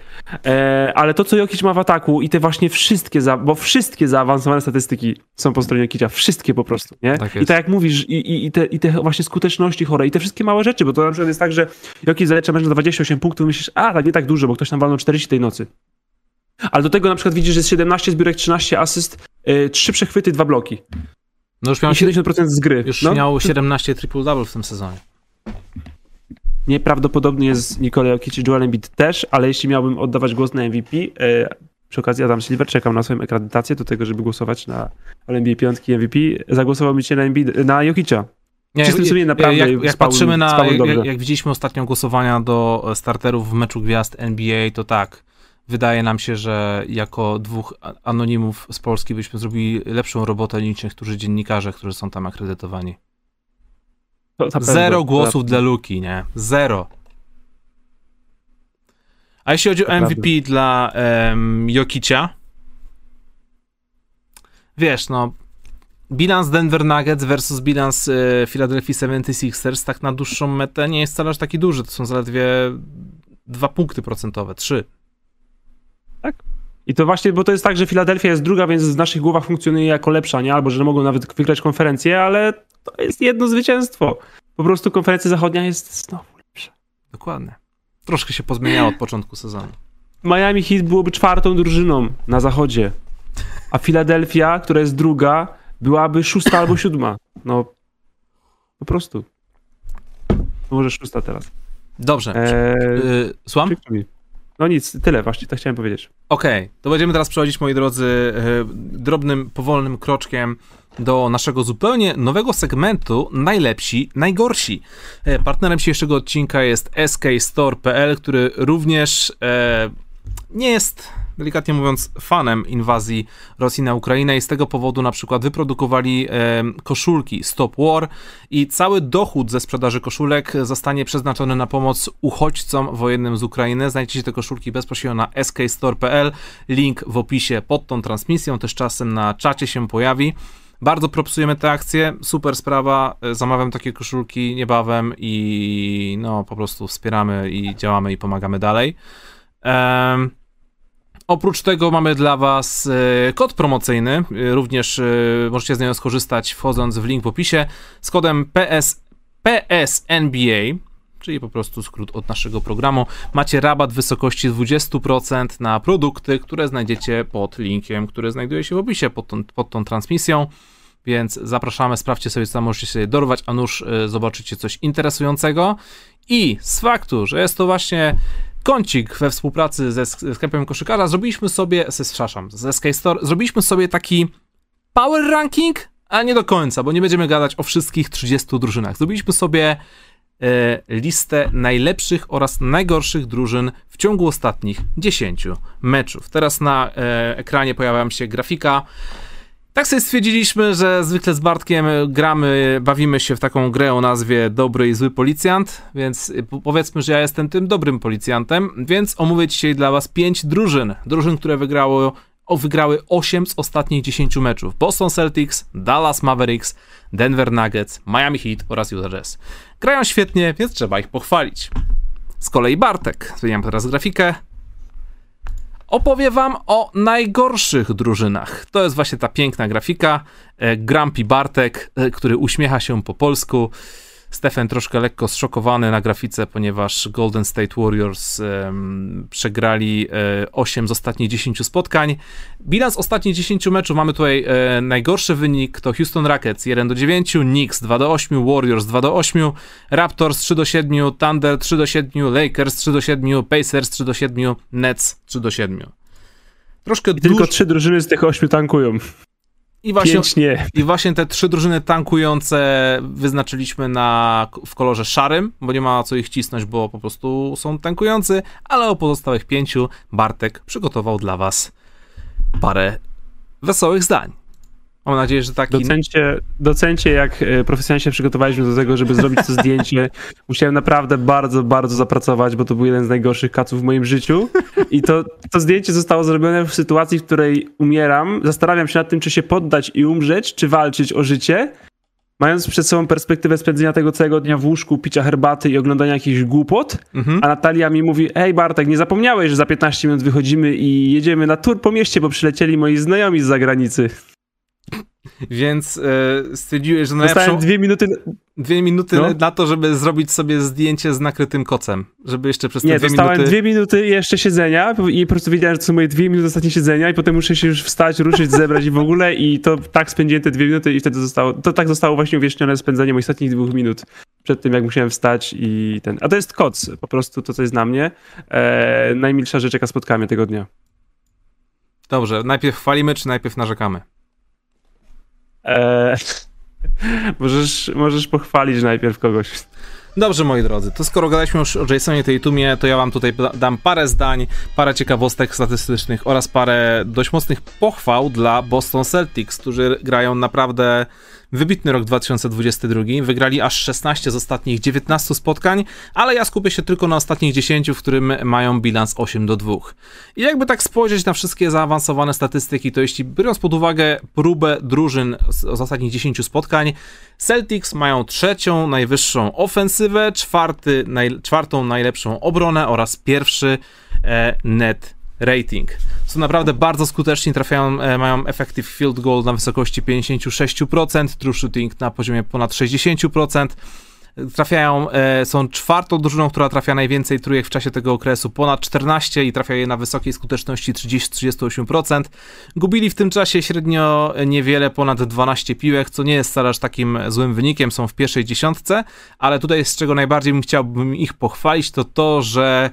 E, 0.46 0.94
ale 0.96 1.14
to, 1.14 1.24
co 1.24 1.38
Jokic 1.38 1.64
ma 1.64 1.74
w 1.74 1.78
ataku 1.78 2.22
i 2.22 2.30
te 2.30 2.40
właśnie 2.40 2.70
wszystkie, 2.70 3.22
za, 3.22 3.38
bo 3.38 3.56
wszystkie 3.56 4.08
zaawansowane 4.08 4.62
statystyki 4.62 5.18
są 5.36 5.54
po 5.54 5.62
stronie 5.62 5.82
Jokicia, 5.82 6.10
wszystkie 6.10 6.54
po 6.54 6.64
prostu, 6.64 6.96
nie? 7.04 7.18
Tak 7.18 7.36
I 7.36 7.46
tak 7.46 7.58
jak 7.58 7.68
mówisz, 7.68 8.10
i, 8.10 8.14
i, 8.14 8.46
i, 8.46 8.52
te, 8.52 8.66
i 8.66 8.80
te 8.80 8.92
właśnie 8.92 9.26
skuteczności 9.26 9.86
chore, 9.86 10.08
i 10.08 10.12
te 10.12 10.20
wszystkie 10.20 10.44
małe 10.44 10.64
rzeczy, 10.64 10.86
bo 10.86 10.94
to 10.94 11.06
na 11.06 11.12
przykład 11.12 11.28
jest 11.28 11.40
tak, 11.40 11.52
że 11.52 11.68
Jokic 12.08 12.28
zalecza 12.28 12.52
mecz 12.52 12.64
na 12.64 12.70
28 12.70 13.20
punktów, 13.20 13.48
myślisz, 13.48 13.72
a, 13.76 13.94
tak 13.94 14.06
nie 14.06 14.12
tak 14.12 14.26
dużo, 14.26 14.48
bo 14.48 14.56
ktoś 14.56 14.70
tam 14.70 14.80
walnął 14.80 14.98
40 14.98 15.28
tej 15.28 15.40
nocy. 15.40 15.68
Ale 16.72 16.84
do 16.84 16.90
tego 16.90 17.10
na 17.10 17.16
przykład 17.16 17.34
widzisz, 17.34 17.54
że 17.54 17.60
jest 17.60 17.70
17 17.70 18.12
zbiórek, 18.12 18.36
13 18.36 18.80
asyst, 18.80 19.28
yy, 19.46 19.70
3 19.70 19.94
przechwyty, 19.94 20.32
2 20.32 20.46
bloki. 20.46 20.78
No 21.62 21.72
już 21.72 21.82
miał 21.82 21.92
70% 21.92 22.48
z 22.48 22.60
gry. 22.60 22.84
Już 22.88 23.02
no. 23.02 23.14
miał 23.14 23.40
17 23.40 23.96
triple-double 23.96 24.46
w 24.46 24.54
tym 24.54 24.64
sezonie. 24.64 24.98
Nieprawdopodobnie 26.68 27.48
jest 27.48 27.80
Nikolaj 27.80 28.12
Jokic 28.12 28.38
i 28.38 28.44
Joel 28.48 28.64
Embiid 28.64 28.90
też, 28.90 29.28
ale 29.32 29.48
jeśli 29.48 29.70
miałbym 29.70 29.98
oddawać 29.98 30.36
głos 30.36 30.54
na 30.54 30.64
MVP, 30.64 30.98
yy, 30.98 31.10
przy 31.90 32.02
okazji 32.02 32.24
Adam 32.24 32.42
Silver 32.42 32.68
czekam 32.68 32.96
na 32.96 33.04
swoją 33.04 33.22
akredytację 33.22 33.76
do 33.76 33.86
tego, 33.86 34.06
żeby 34.06 34.24
głosować 34.24 34.68
na 34.68 34.90
NBA 35.28 35.56
5 35.56 35.80
MVP, 35.88 36.20
zagłosowałbym 36.48 37.04
się 37.04 37.16
na, 37.16 37.24
Embiid, 37.24 37.66
na 37.66 37.84
Jokicia. 37.84 38.26
Nie, 38.76 38.86
Czystym 38.86 39.06
sumieniem 39.06 39.28
naprawdę 39.28 39.58
jak, 39.58 39.84
jak 39.84 39.98
patrzymy 39.98 40.38
na, 40.38 40.66
jak, 40.86 41.06
jak, 41.06 41.18
widzieliśmy 41.18 41.52
ostatnio 41.52 41.86
głosowania 41.86 42.40
do 42.40 42.92
starterów 42.96 43.50
w 43.50 43.54
meczu 43.54 43.82
gwiazd 43.82 44.16
NBA, 44.20 44.72
to 44.72 44.84
tak, 44.84 45.24
wydaje 45.70 46.04
nam 46.04 46.20
się, 46.20 46.36
że 46.36 46.84
jako 46.88 47.40
dwóch 47.40 47.74
anonimów 48.04 48.68
z 48.72 48.80
Polski 48.80 49.16
byśmy 49.16 49.40
zrobili 49.40 49.82
lepszą 49.86 50.26
robotę 50.26 50.62
niż 50.62 50.84
niektórzy 50.84 51.18
dziennikarze, 51.18 51.74
którzy 51.74 51.94
są 51.94 52.10
tam 52.10 52.28
akredytowani. 52.28 52.96
Zero 54.60 55.04
głosów 55.04 55.46
dla 55.46 55.60
Luki, 55.60 56.02
nie? 56.02 56.26
Zero. 56.36 56.88
A 59.46 59.52
jeśli 59.52 59.72
chodzi 59.72 59.88
o 59.88 60.02
MVP 60.02 60.30
dla 60.44 60.94
um, 61.30 61.70
Jokicia, 61.70 62.30
wiesz, 64.78 65.10
no, 65.10 65.34
bilans 66.12 66.50
Denver 66.50 66.86
Nuggets 66.86 67.24
versus 67.24 67.60
bilans 67.60 68.08
y, 68.08 68.46
Philadelphia 68.48 68.94
76ers 68.94 69.86
tak 69.86 70.04
na 70.04 70.14
dłuższą 70.14 70.48
metę 70.48 70.90
nie 70.90 71.00
jest 71.00 71.14
wcale 71.14 71.30
aż 71.30 71.38
taki 71.38 71.60
duży. 71.60 71.84
To 71.84 71.92
są 71.92 72.06
zaledwie 72.06 72.44
dwa 73.48 73.68
punkty 73.68 74.02
procentowe, 74.02 74.56
trzy. 74.56 74.84
I 76.90 76.94
to 76.94 77.06
właśnie, 77.06 77.34
bo 77.34 77.44
to 77.44 77.52
jest 77.52 77.64
tak, 77.64 77.78
że 77.78 77.86
Filadelfia 77.86 78.30
jest 78.30 78.42
druga, 78.42 78.68
więc 78.68 78.84
w 78.84 78.98
naszych 78.98 79.22
głowach 79.22 79.46
funkcjonuje 79.46 79.86
jako 79.86 80.12
lepsza, 80.12 80.42
nie? 80.42 80.54
Albo 80.54 80.70
że 80.70 80.84
mogą 80.84 81.04
nawet 81.04 81.34
wygrać 81.34 81.62
konferencję, 81.62 82.22
ale 82.22 82.54
to 82.84 83.04
jest 83.04 83.22
jedno 83.22 83.48
zwycięstwo. 83.48 84.18
Po 84.56 84.64
prostu 84.64 84.92
konferencja 84.92 85.30
zachodnia 85.30 85.66
jest 85.66 86.06
znowu 86.06 86.38
lepsza. 86.38 86.72
Dokładnie. 87.12 87.56
Troszkę 88.06 88.34
się 88.34 88.44
pozmieniało 88.44 88.90
od 88.90 88.96
początku 88.96 89.36
sezonu. 89.36 89.68
Miami 90.24 90.64
Heat 90.64 90.82
byłoby 90.82 91.12
czwartą 91.12 91.56
drużyną 91.56 92.08
na 92.28 92.40
zachodzie, 92.40 92.92
a 93.72 93.78
Filadelfia, 93.78 94.60
która 94.60 94.80
jest 94.80 94.96
druga, 94.96 95.48
byłaby 95.82 96.24
szósta 96.24 96.60
albo 96.60 96.78
siódma. 96.78 97.18
No, 97.46 97.66
po 98.80 98.86
prostu. 98.86 99.24
Może 100.72 100.92
szósta 100.92 101.22
teraz. 101.22 101.52
Dobrze. 102.00 102.36
Eee, 102.36 103.26
yy, 103.26 103.34
słucham? 103.48 103.70
No 104.60 104.68
nic, 104.68 105.02
tyle 105.04 105.24
właśnie, 105.24 105.48
tak 105.48 105.60
chciałem 105.60 105.76
powiedzieć. 105.76 106.10
Okej, 106.30 106.64
okay, 106.64 106.76
to 106.82 106.90
będziemy 106.90 107.14
teraz 107.14 107.30
przechodzić, 107.30 107.62
moi 107.62 107.74
drodzy, 107.74 108.34
e, 108.36 108.66
drobnym, 108.76 109.50
powolnym 109.50 109.98
kroczkiem 109.98 110.58
do 111.00 111.30
naszego 111.30 111.64
zupełnie 111.64 112.14
nowego 112.18 112.54
segmentu 112.54 113.30
Najlepsi, 113.32 114.10
Najgorsi. 114.16 114.82
E, 115.26 115.40
partnerem 115.40 115.80
dzisiejszego 115.80 116.16
odcinka 116.16 116.64
jest 116.64 116.92
skstore.pl, 117.08 118.18
który 118.18 118.52
również 118.56 119.34
e, 119.42 119.90
nie 120.50 120.70
jest 120.70 121.10
delikatnie 121.40 121.74
mówiąc, 121.74 122.12
fanem 122.22 122.68
inwazji 122.68 123.28
Rosji 123.60 123.84
na 123.84 123.96
Ukrainę 123.96 124.38
i 124.38 124.42
z 124.42 124.48
tego 124.48 124.68
powodu 124.68 125.02
na 125.02 125.12
przykład 125.12 125.42
wyprodukowali 125.42 126.28
e, 126.30 126.64
koszulki 126.84 127.44
Stop 127.44 127.76
War 127.78 128.08
i 128.52 128.68
cały 128.68 129.02
dochód 129.02 129.52
ze 129.52 129.60
sprzedaży 129.60 130.02
koszulek 130.02 130.54
zostanie 130.64 131.06
przeznaczony 131.06 131.56
na 131.56 131.68
pomoc 131.68 132.10
uchodźcom 132.22 132.96
wojennym 132.96 133.38
z 133.38 133.44
Ukrainy. 133.44 133.90
Znajdziecie 133.90 134.24
te 134.24 134.32
koszulki 134.32 134.72
bezpośrednio 134.72 135.16
na 135.16 135.44
skstore.pl, 135.44 136.32
link 136.70 137.04
w 137.08 137.18
opisie 137.18 137.62
pod 137.68 137.88
tą 137.88 138.02
transmisją, 138.02 138.60
też 138.60 138.76
czasem 138.76 139.14
na 139.14 139.34
czacie 139.34 139.68
się 139.68 139.88
pojawi. 139.88 140.34
Bardzo 140.82 141.10
propsujemy 141.10 141.56
tę 141.56 141.72
akcję, 141.72 142.14
super 142.22 142.56
sprawa, 142.56 143.16
e, 143.22 143.36
zamawiam 143.36 143.72
takie 143.72 143.94
koszulki 143.94 144.56
niebawem 144.56 145.14
i 145.18 146.18
no 146.22 146.44
po 146.44 146.56
prostu 146.56 146.88
wspieramy 146.88 147.50
i 147.50 147.76
działamy 147.76 148.12
i 148.12 148.18
pomagamy 148.18 148.60
dalej. 148.60 148.96
Um, 149.66 150.39
Oprócz 151.30 151.62
tego 151.62 151.92
mamy 151.92 152.16
dla 152.16 152.38
Was 152.38 152.90
e, 153.28 153.34
kod 153.34 153.54
promocyjny, 153.54 154.12
e, 154.12 154.24
również 154.56 155.00
e, 155.00 155.04
możecie 155.52 155.76
z 155.76 155.80
niego 155.80 155.94
skorzystać 155.94 156.52
wchodząc 156.52 156.98
w 156.98 157.06
link 157.06 157.24
w 157.24 157.28
opisie 157.28 157.66
z 158.02 158.12
kodem 158.12 158.46
PS, 158.54 159.04
PSNBA, 159.44 160.80
czyli 161.20 161.40
po 161.40 161.50
prostu 161.50 161.84
skrót 161.84 162.12
od 162.14 162.30
naszego 162.30 162.62
programu. 162.62 163.06
Macie 163.34 163.62
rabat 163.62 163.92
w 163.92 163.96
wysokości 163.96 164.50
20% 164.50 165.62
na 165.62 165.80
produkty, 165.80 166.40
które 166.40 166.68
znajdziecie 166.68 167.26
pod 167.32 167.58
linkiem, 167.58 168.08
który 168.08 168.32
znajduje 168.32 168.64
się 168.64 168.76
w 168.76 168.80
opisie 168.80 169.10
pod 169.10 169.28
tą, 169.28 169.44
pod 169.44 169.70
tą 169.70 169.86
transmisją. 169.86 170.48
Więc 171.06 171.34
zapraszamy, 171.34 171.98
sprawdźcie 171.98 172.30
sobie, 172.30 172.46
co 172.46 172.62
możecie 172.62 172.88
sobie 172.88 173.08
dorwać, 173.08 173.44
a 173.46 173.54
nuż 173.54 173.84
zobaczycie 174.08 174.56
coś 174.56 174.80
interesującego. 174.82 175.76
I 176.30 176.58
z 176.62 176.80
faktu, 176.80 177.28
że 177.28 177.42
jest 177.42 177.58
to 177.58 177.66
właśnie 177.66 178.16
kącik 178.64 179.18
we 179.18 179.30
współpracy 179.30 179.92
ze 179.92 180.06
sklepem 180.06 180.66
koszykarza, 180.66 181.08
zrobiliśmy 181.08 181.50
sobie, 181.50 181.86
ze, 181.88 182.04
przepraszam, 182.04 182.52
ze 182.52 182.74
SK 182.74 182.84
Store, 182.92 183.20
zrobiliśmy 183.24 183.62
sobie 183.62 183.88
taki 183.88 184.28
power 184.94 185.32
ranking, 185.32 185.90
ale 186.10 186.26
nie 186.26 186.34
do 186.34 186.44
końca, 186.44 186.84
bo 186.84 186.92
nie 186.92 187.02
będziemy 187.02 187.28
gadać 187.28 187.56
o 187.58 187.64
wszystkich 187.64 188.10
30 188.10 188.60
drużynach. 188.60 188.98
Zrobiliśmy 188.98 189.34
sobie 189.34 189.78
e, 190.42 190.82
listę 190.88 191.50
najlepszych 191.54 192.34
oraz 192.34 192.62
najgorszych 192.62 193.26
drużyn 193.26 193.72
w 193.88 193.98
ciągu 193.98 194.28
ostatnich 194.28 194.82
10 194.98 195.48
meczów. 195.82 196.30
Teraz 196.30 196.62
na 196.62 196.92
e, 196.92 197.38
ekranie 197.38 197.76
pojawia 197.76 198.10
się 198.10 198.28
grafika. 198.28 198.86
Tak 199.80 199.88
sobie 199.88 200.02
stwierdziliśmy, 200.02 200.76
że 200.76 201.04
zwykle 201.04 201.34
z 201.34 201.40
Bartkiem 201.40 201.86
gramy, 202.08 202.80
bawimy 202.82 203.20
się 203.20 203.36
w 203.36 203.40
taką 203.40 203.72
grę 203.72 203.94
o 203.94 204.02
nazwie 204.02 204.50
Dobry 204.50 204.90
i 204.90 204.94
Zły 204.94 205.12
Policjant, 205.12 205.82
więc 205.96 206.34
powiedzmy, 206.64 207.02
że 207.02 207.14
ja 207.14 207.20
jestem 207.20 207.50
tym 207.50 207.68
dobrym 207.68 208.00
policjantem, 208.00 208.86
więc 208.88 209.16
omówię 209.18 209.48
dzisiaj 209.48 209.76
dla 209.76 209.92
was 209.92 210.08
pięć 210.08 210.46
drużyn. 210.46 210.96
Drużyn, 211.06 211.38
które 211.38 211.58
wygrało, 211.58 212.14
o, 212.46 212.58
wygrały 212.58 213.00
8 213.10 213.48
z 213.48 213.54
ostatnich 213.58 214.04
10 214.04 214.38
meczów. 214.38 214.78
Boston 214.78 215.10
Celtics, 215.10 215.70
Dallas 215.74 216.24
Mavericks, 216.24 216.76
Denver 217.14 217.52
Nuggets, 217.52 218.02
Miami 218.08 218.40
Heat 218.40 218.60
oraz 218.70 218.92
Utah 218.92 219.12
Jazz. 219.12 219.38
Grają 219.80 220.04
świetnie, 220.04 220.54
więc 220.60 220.74
trzeba 220.74 221.00
ich 221.00 221.08
pochwalić. 221.08 221.70
Z 222.40 222.50
kolei 222.50 222.78
Bartek, 222.78 223.34
zmieniam 223.38 223.64
teraz 223.64 223.88
grafikę, 223.88 224.36
opowie 225.90 226.32
wam 226.32 226.58
o 226.68 226.92
najgorszych 226.96 227.94
drużynach. 227.94 228.66
To 228.72 228.84
jest 228.84 228.96
właśnie 228.96 229.18
ta 229.18 229.28
piękna 229.28 229.68
grafika. 229.68 230.24
E, 230.58 230.78
Grumpy 230.78 231.24
Bartek, 231.24 231.92
e, 231.96 232.12
który 232.12 232.38
uśmiecha 232.38 232.80
się 232.80 233.04
po 233.04 233.14
polsku. 233.14 233.72
Stefan 234.30 234.68
troszkę 234.68 235.00
lekko 235.00 235.28
zszokowany 235.28 235.92
na 235.92 236.02
grafice, 236.02 236.48
ponieważ 236.48 237.10
Golden 237.12 237.46
State 237.46 237.82
Warriors 237.82 238.40
um, 238.40 239.28
przegrali 239.30 240.08
e, 240.12 240.52
8 240.52 240.88
z 240.88 240.92
ostatnich 240.92 241.30
10 241.30 241.66
spotkań. 241.66 242.16
Bilans 242.62 242.98
ostatnich 242.98 243.36
10 243.36 243.68
meczów 243.68 243.98
mamy 243.98 244.14
tutaj 244.14 244.46
e, 244.48 244.82
najgorszy 244.82 245.36
wynik 245.36 245.82
to 245.82 245.94
Houston 245.94 246.26
Rockets 246.26 246.66
1 246.66 246.88
do 246.88 246.96
9, 246.96 247.32
Knicks 247.32 247.84
2 247.84 247.98
do 248.00 248.12
8, 248.12 248.46
Warriors 248.46 248.86
2 248.86 249.02
do 249.02 249.16
8, 249.16 249.52
Raptors 249.92 250.38
3 250.38 250.56
do 250.56 250.66
7, 250.66 251.12
Thunder 251.18 251.58
3 251.58 251.78
do 251.78 251.86
7, 251.86 252.34
Lakers 252.34 252.76
3 252.76 252.92
do 252.92 253.02
7, 253.02 253.46
Pacers 253.46 253.90
3 253.90 254.06
do 254.06 254.14
7, 254.14 254.56
Nets 254.72 255.22
3 255.26 255.40
do 255.40 255.52
7. 255.52 255.84
Troszkę 256.84 257.12
I 257.12 257.22
tylko 257.22 257.48
trzy 257.48 257.66
drużyny 257.66 258.02
z 258.02 258.08
tych 258.08 258.24
ośmiu 258.24 258.48
tankują. 258.48 258.98
I 259.84 259.94
właśnie, 259.94 260.22
I 260.74 260.84
właśnie 260.84 261.14
te 261.14 261.26
trzy 261.26 261.50
drużyny 261.50 261.82
tankujące 261.82 263.00
wyznaczyliśmy 263.02 263.88
na, 263.88 264.48
w 264.66 264.76
kolorze 264.76 265.06
szarym, 265.06 265.52
bo 265.62 265.74
nie 265.74 265.82
ma 265.82 266.04
co 266.04 266.16
ich 266.16 266.30
cisnąć, 266.30 266.66
bo 266.66 266.90
po 266.90 267.00
prostu 267.00 267.54
są 267.58 267.80
tankujący, 267.80 268.42
ale 268.64 268.88
o 268.88 268.96
pozostałych 268.96 269.46
pięciu 269.46 269.90
Bartek 270.12 270.62
przygotował 270.66 271.18
dla 271.18 271.38
was 271.38 271.72
parę 272.62 273.00
wesołych 273.62 274.04
zdań. 274.04 274.32
Mam 275.10 275.18
nadzieję, 275.18 275.44
że 275.44 275.54
taki... 275.54 275.80
Docencie, 275.80 276.40
docencie 276.60 277.12
jak 277.12 277.42
e, 277.42 277.64
profesjonalnie 277.64 278.00
się 278.00 278.12
przygotowaliśmy 278.12 278.66
do 278.66 278.76
tego, 278.76 278.98
żeby 278.98 279.16
zrobić 279.16 279.40
to 279.48 279.54
zdjęcie. 279.54 280.10
Musiałem 280.50 280.76
naprawdę 280.76 281.18
bardzo, 281.18 281.64
bardzo 281.64 281.96
zapracować, 281.96 282.56
bo 282.56 282.66
to 282.66 282.76
był 282.76 282.86
jeden 282.86 283.06
z 283.06 283.10
najgorszych 283.10 283.52
kaców 283.52 283.82
w 283.82 283.84
moim 283.84 284.06
życiu. 284.06 284.50
I 284.92 285.02
to, 285.02 285.24
to 285.52 285.60
zdjęcie 285.60 285.94
zostało 285.94 286.24
zrobione 286.24 286.66
w 286.66 286.74
sytuacji, 286.74 287.20
w 287.20 287.24
której 287.24 287.70
umieram. 287.78 288.42
Zastanawiam 288.44 288.88
się 288.88 289.00
nad 289.00 289.10
tym, 289.10 289.20
czy 289.20 289.30
się 289.30 289.44
poddać 289.44 289.92
i 289.94 290.06
umrzeć, 290.06 290.56
czy 290.56 290.68
walczyć 290.68 291.14
o 291.14 291.24
życie. 291.24 291.72
Mając 292.40 292.68
przed 292.68 292.88
sobą 292.88 293.08
perspektywę 293.08 293.58
spędzenia 293.58 293.94
tego 293.94 294.12
całego 294.12 294.42
dnia 294.42 294.58
w 294.58 294.66
łóżku, 294.66 294.98
picia 294.98 295.24
herbaty 295.24 295.70
i 295.70 295.78
oglądania 295.78 296.14
jakichś 296.14 296.44
głupot, 296.44 296.98
mhm. 297.14 297.40
a 297.44 297.48
Natalia 297.48 297.90
mi 297.90 298.04
mówi, 298.04 298.30
ej 298.36 298.54
Bartek, 298.54 298.88
nie 298.88 298.98
zapomniałeś, 298.98 299.50
że 299.50 299.56
za 299.56 299.66
15 299.66 300.08
minut 300.08 300.24
wychodzimy 300.24 300.76
i 300.76 301.12
jedziemy 301.12 301.48
na 301.48 301.58
tour 301.58 301.82
po 301.82 301.92
mieście, 301.92 302.22
bo 302.22 302.30
przylecieli 302.30 302.78
moi 302.78 302.98
znajomi 302.98 303.42
z 303.42 303.46
zagranicy. 303.46 304.10
Więc 305.50 305.98
e, 305.98 306.56
stwierdziłeś, 306.58 307.10
że 307.10 307.16
najlepszą... 307.16 307.40
Dostałem 307.40 307.62
dwie 307.62 307.80
minuty... 307.80 308.08
Dwie 308.58 308.82
minuty 308.82 309.16
no. 309.16 309.34
na 309.40 309.52
to, 309.52 309.68
żeby 309.68 309.96
zrobić 309.96 310.32
sobie 310.32 310.62
zdjęcie 310.62 311.14
z 311.14 311.20
nakrytym 311.20 311.64
kocem. 311.64 312.06
Żeby 312.26 312.48
jeszcze 312.48 312.70
przez 312.70 312.82
te 312.82 312.88
Nie, 312.88 313.00
dwie 313.00 313.08
dostałem 313.08 313.32
minuty... 313.32 313.50
dwie 313.50 313.64
minuty 313.64 314.08
jeszcze 314.08 314.38
siedzenia 314.38 314.96
i 315.12 315.26
po 315.26 315.30
prostu 315.30 315.52
wiedziałem, 315.52 315.76
że 315.76 315.80
to 315.80 315.86
są 315.86 315.94
moje 315.94 316.08
dwie 316.08 316.30
minuty 316.30 316.48
ostatnie 316.48 316.72
siedzenia 316.72 317.10
i 317.10 317.14
potem 317.14 317.36
muszę 317.36 317.56
się 317.56 317.68
już 317.68 317.84
wstać, 317.84 318.20
ruszyć, 318.20 318.52
zebrać 318.52 318.86
i 318.86 318.92
w 318.92 318.98
ogóle 318.98 319.36
i 319.36 319.60
to 319.60 319.78
tak 319.78 320.12
spędziłem 320.12 320.44
te 320.44 320.52
dwie 320.52 320.66
minuty 320.66 320.94
i 320.94 321.00
wtedy 321.00 321.20
zostało... 321.20 321.54
To 321.54 321.74
tak 321.74 321.88
zostało 321.88 322.16
właśnie 322.16 322.38
uwiecznione 322.38 322.78
spędzenie 322.78 323.14
moich 323.14 323.24
ostatnich 323.24 323.52
dwóch 323.52 323.74
minut 323.74 324.06
przed 324.44 324.62
tym, 324.62 324.74
jak 324.74 324.84
musiałem 324.84 325.10
wstać 325.10 325.56
i 325.60 326.00
ten... 326.04 326.18
A 326.22 326.28
to 326.28 326.36
jest 326.36 326.54
koc, 326.54 326.90
po 327.02 327.08
prostu 327.08 327.42
to, 327.42 327.54
co 327.54 327.62
jest 327.62 327.74
na 327.74 327.86
mnie. 327.86 328.12
E, 328.48 329.16
najmilsza 329.16 329.60
rzecz, 329.60 329.74
jaka 329.74 329.88
spotkała 329.88 330.18
mnie 330.18 330.28
tego 330.28 330.46
dnia. 330.46 330.66
Dobrze, 332.10 332.42
najpierw 332.46 332.78
chwalimy, 332.78 333.14
czy 333.14 333.28
najpierw 333.28 333.58
narzekamy? 333.58 334.02
Eee, 335.64 336.16
możesz, 337.40 337.92
możesz 337.96 338.28
pochwalić 338.28 338.84
najpierw 338.84 339.20
kogoś. 339.20 339.50
Dobrze, 340.18 340.44
moi 340.44 340.64
drodzy, 340.64 340.92
to 340.92 341.04
skoro 341.04 341.30
gadaliśmy 341.30 341.60
już 341.60 341.76
o 341.76 341.86
Jasonie 341.94 342.24
Tatumie, 342.24 342.78
to 342.78 342.88
ja 342.88 342.98
wam 342.98 343.12
tutaj 343.12 343.34
dam 343.54 343.78
parę 343.78 344.08
zdań, 344.08 344.48
parę 344.76 344.94
ciekawostek 344.94 345.56
statystycznych 345.56 346.28
oraz 346.28 346.48
parę 346.48 347.04
dość 347.06 347.34
mocnych 347.34 347.62
pochwał 347.62 348.30
dla 348.30 348.62
Boston 348.62 349.04
Celtics, 349.06 349.58
którzy 349.58 350.00
grają 350.04 350.36
naprawdę 350.36 351.06
Wybitny 351.52 351.92
rok 351.92 352.04
2022. 352.04 353.04
Wygrali 353.22 353.62
aż 353.62 353.74
16 353.74 354.32
z 354.32 354.36
ostatnich 354.36 354.80
19 354.80 355.36
spotkań, 355.36 355.86
ale 356.14 356.36
ja 356.36 356.46
skupię 356.46 356.72
się 356.72 356.82
tylko 356.82 357.08
na 357.08 357.16
ostatnich 357.16 357.54
10, 357.54 357.92
w 357.92 357.98
którym 357.98 358.34
mają 358.44 358.82
bilans 358.82 359.14
8 359.18 359.46
do 359.46 359.58
2. 359.58 359.74
I 360.36 360.42
jakby 360.42 360.66
tak 360.66 360.84
spojrzeć 360.84 361.26
na 361.26 361.34
wszystkie 361.34 361.72
zaawansowane 361.72 362.34
statystyki, 362.34 362.92
to 362.92 363.02
jeśli 363.02 363.26
biorąc 363.26 363.60
pod 363.60 363.74
uwagę 363.74 364.20
próbę 364.36 364.78
drużyn 364.82 365.38
z, 365.50 365.66
ostatnich 365.66 366.12
10 366.12 366.46
spotkań, 366.46 366.94
Celtics 367.38 367.94
mają 367.94 368.24
trzecią 368.24 368.88
najwyższą 368.88 369.56
ofensywę, 369.56 370.32
czwarty, 370.32 371.04
naj, 371.08 371.42
czwartą 371.42 371.84
najlepszą 371.84 372.40
obronę 372.40 372.88
oraz 372.88 373.16
pierwszy 373.16 373.78
e, 374.24 374.58
net 374.64 375.19
rating. 375.40 375.92
Są 376.26 376.40
naprawdę 376.40 376.74
bardzo 376.74 377.06
skuteczni, 377.06 377.54
trafiają, 377.54 378.02
e, 378.02 378.18
mają 378.18 378.46
effective 378.46 378.88
field 378.88 379.20
goal 379.20 379.44
na 379.44 379.54
wysokości 379.54 380.02
56%, 380.02 381.36
true 381.36 381.54
shooting 381.54 382.00
na 382.00 382.12
poziomie 382.12 382.44
ponad 382.44 382.74
60%. 382.74 383.76
Trafiają, 384.56 385.10
e, 385.10 385.46
są 385.46 385.68
czwartą 385.68 386.18
drużyną, 386.18 386.50
która 386.50 386.70
trafia 386.70 386.96
najwięcej 386.96 387.40
trójek 387.40 387.66
w 387.66 387.70
czasie 387.70 387.92
tego 387.92 388.14
okresu, 388.14 388.50
ponad 388.50 388.80
14 388.80 389.46
i 389.46 389.54
trafia 389.54 389.74
je 389.74 389.88
na 389.88 389.98
wysokiej 389.98 390.34
skuteczności 390.34 390.94
30-38%. 390.94 392.30
Gubili 392.76 393.10
w 393.10 393.16
tym 393.16 393.30
czasie 393.30 393.62
średnio 393.62 394.34
niewiele, 394.48 394.90
ponad 394.90 395.24
12 395.24 395.76
piłek, 395.76 396.10
co 396.10 396.24
nie 396.24 396.34
jest 396.34 396.52
wcale 396.52 396.70
aż 396.70 396.80
takim 396.80 397.20
złym 397.28 397.54
wynikiem, 397.54 397.92
są 397.92 398.08
w 398.08 398.14
pierwszej 398.14 398.46
dziesiątce, 398.46 399.04
ale 399.40 399.60
tutaj 399.60 399.86
z 399.86 399.96
czego 399.96 400.16
najbardziej 400.16 400.54
bym 400.54 400.62
chciałbym 400.62 401.16
ich 401.16 401.34
pochwalić, 401.34 401.92
to 401.92 402.04
to, 402.04 402.42
że 402.42 402.90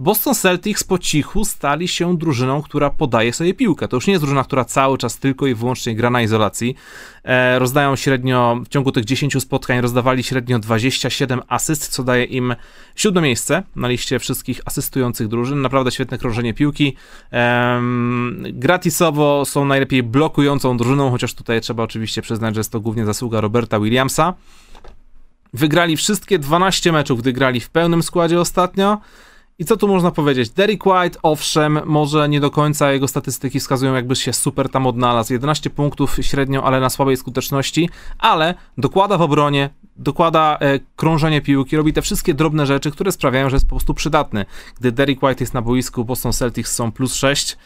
Boston 0.00 0.34
Celtics 0.34 0.84
po 0.84 0.98
cichu 0.98 1.44
stali 1.44 1.88
się 1.88 2.18
drużyną, 2.18 2.62
która 2.62 2.90
podaje 2.90 3.32
sobie 3.32 3.54
piłkę. 3.54 3.88
To 3.88 3.96
już 3.96 4.06
nie 4.06 4.12
jest 4.12 4.22
drużyna, 4.22 4.44
która 4.44 4.64
cały 4.64 4.98
czas 4.98 5.18
tylko 5.18 5.46
i 5.46 5.54
wyłącznie 5.54 5.94
gra 5.94 6.10
na 6.10 6.22
izolacji. 6.22 6.76
E, 7.24 7.58
rozdają 7.58 7.96
średnio, 7.96 8.60
w 8.64 8.68
ciągu 8.68 8.92
tych 8.92 9.04
10 9.04 9.42
spotkań 9.42 9.80
rozdawali 9.80 10.22
średnio 10.22 10.58
27 10.58 11.40
asyst, 11.48 11.88
co 11.88 12.04
daje 12.04 12.24
im 12.24 12.54
siódme 12.96 13.22
miejsce 13.22 13.62
na 13.76 13.88
liście 13.88 14.18
wszystkich 14.18 14.60
asystujących 14.64 15.28
drużyn. 15.28 15.62
Naprawdę 15.62 15.90
świetne 15.90 16.18
krążenie 16.18 16.54
piłki. 16.54 16.96
E, 17.32 17.80
gratisowo 18.52 19.44
są 19.44 19.64
najlepiej 19.64 20.02
blokującą 20.02 20.76
drużyną, 20.76 21.10
chociaż 21.10 21.34
tutaj 21.34 21.60
trzeba 21.60 21.82
oczywiście 21.82 22.22
przyznać, 22.22 22.54
że 22.54 22.60
jest 22.60 22.72
to 22.72 22.80
głównie 22.80 23.06
zasługa 23.06 23.40
Roberta 23.40 23.80
Williamsa. 23.80 24.34
Wygrali 25.54 25.96
wszystkie 25.96 26.38
12 26.38 26.92
meczów, 26.92 27.20
gdy 27.20 27.32
grali 27.32 27.60
w 27.60 27.70
pełnym 27.70 28.02
składzie 28.02 28.40
ostatnio. 28.40 28.98
I 29.60 29.64
co 29.64 29.76
tu 29.76 29.88
można 29.88 30.10
powiedzieć? 30.10 30.50
Derek 30.50 30.86
White, 30.86 31.18
owszem, 31.22 31.80
może 31.84 32.28
nie 32.28 32.40
do 32.40 32.50
końca 32.50 32.92
jego 32.92 33.08
statystyki 33.08 33.60
wskazują, 33.60 33.94
jakby 33.94 34.16
się 34.16 34.32
super 34.32 34.68
tam 34.68 34.86
odnalazł. 34.86 35.32
11 35.32 35.70
punktów 35.70 36.16
średnio, 36.20 36.64
ale 36.64 36.80
na 36.80 36.90
słabej 36.90 37.16
skuteczności, 37.16 37.90
ale 38.18 38.54
dokłada 38.78 39.18
w 39.18 39.22
obronie, 39.22 39.70
dokłada 39.96 40.58
e, 40.60 40.78
krążenie 40.96 41.40
piłki, 41.40 41.76
robi 41.76 41.92
te 41.92 42.02
wszystkie 42.02 42.34
drobne 42.34 42.66
rzeczy, 42.66 42.90
które 42.90 43.12
sprawiają, 43.12 43.50
że 43.50 43.56
jest 43.56 43.66
po 43.66 43.70
prostu 43.70 43.94
przydatny. 43.94 44.44
Gdy 44.80 44.92
Derek 44.92 45.22
White 45.22 45.42
jest 45.42 45.54
na 45.54 45.62
boisku, 45.62 46.04
Boston 46.04 46.32
Celtics 46.32 46.74
są 46.74 46.92
plus 46.92 47.14
6. 47.14 47.56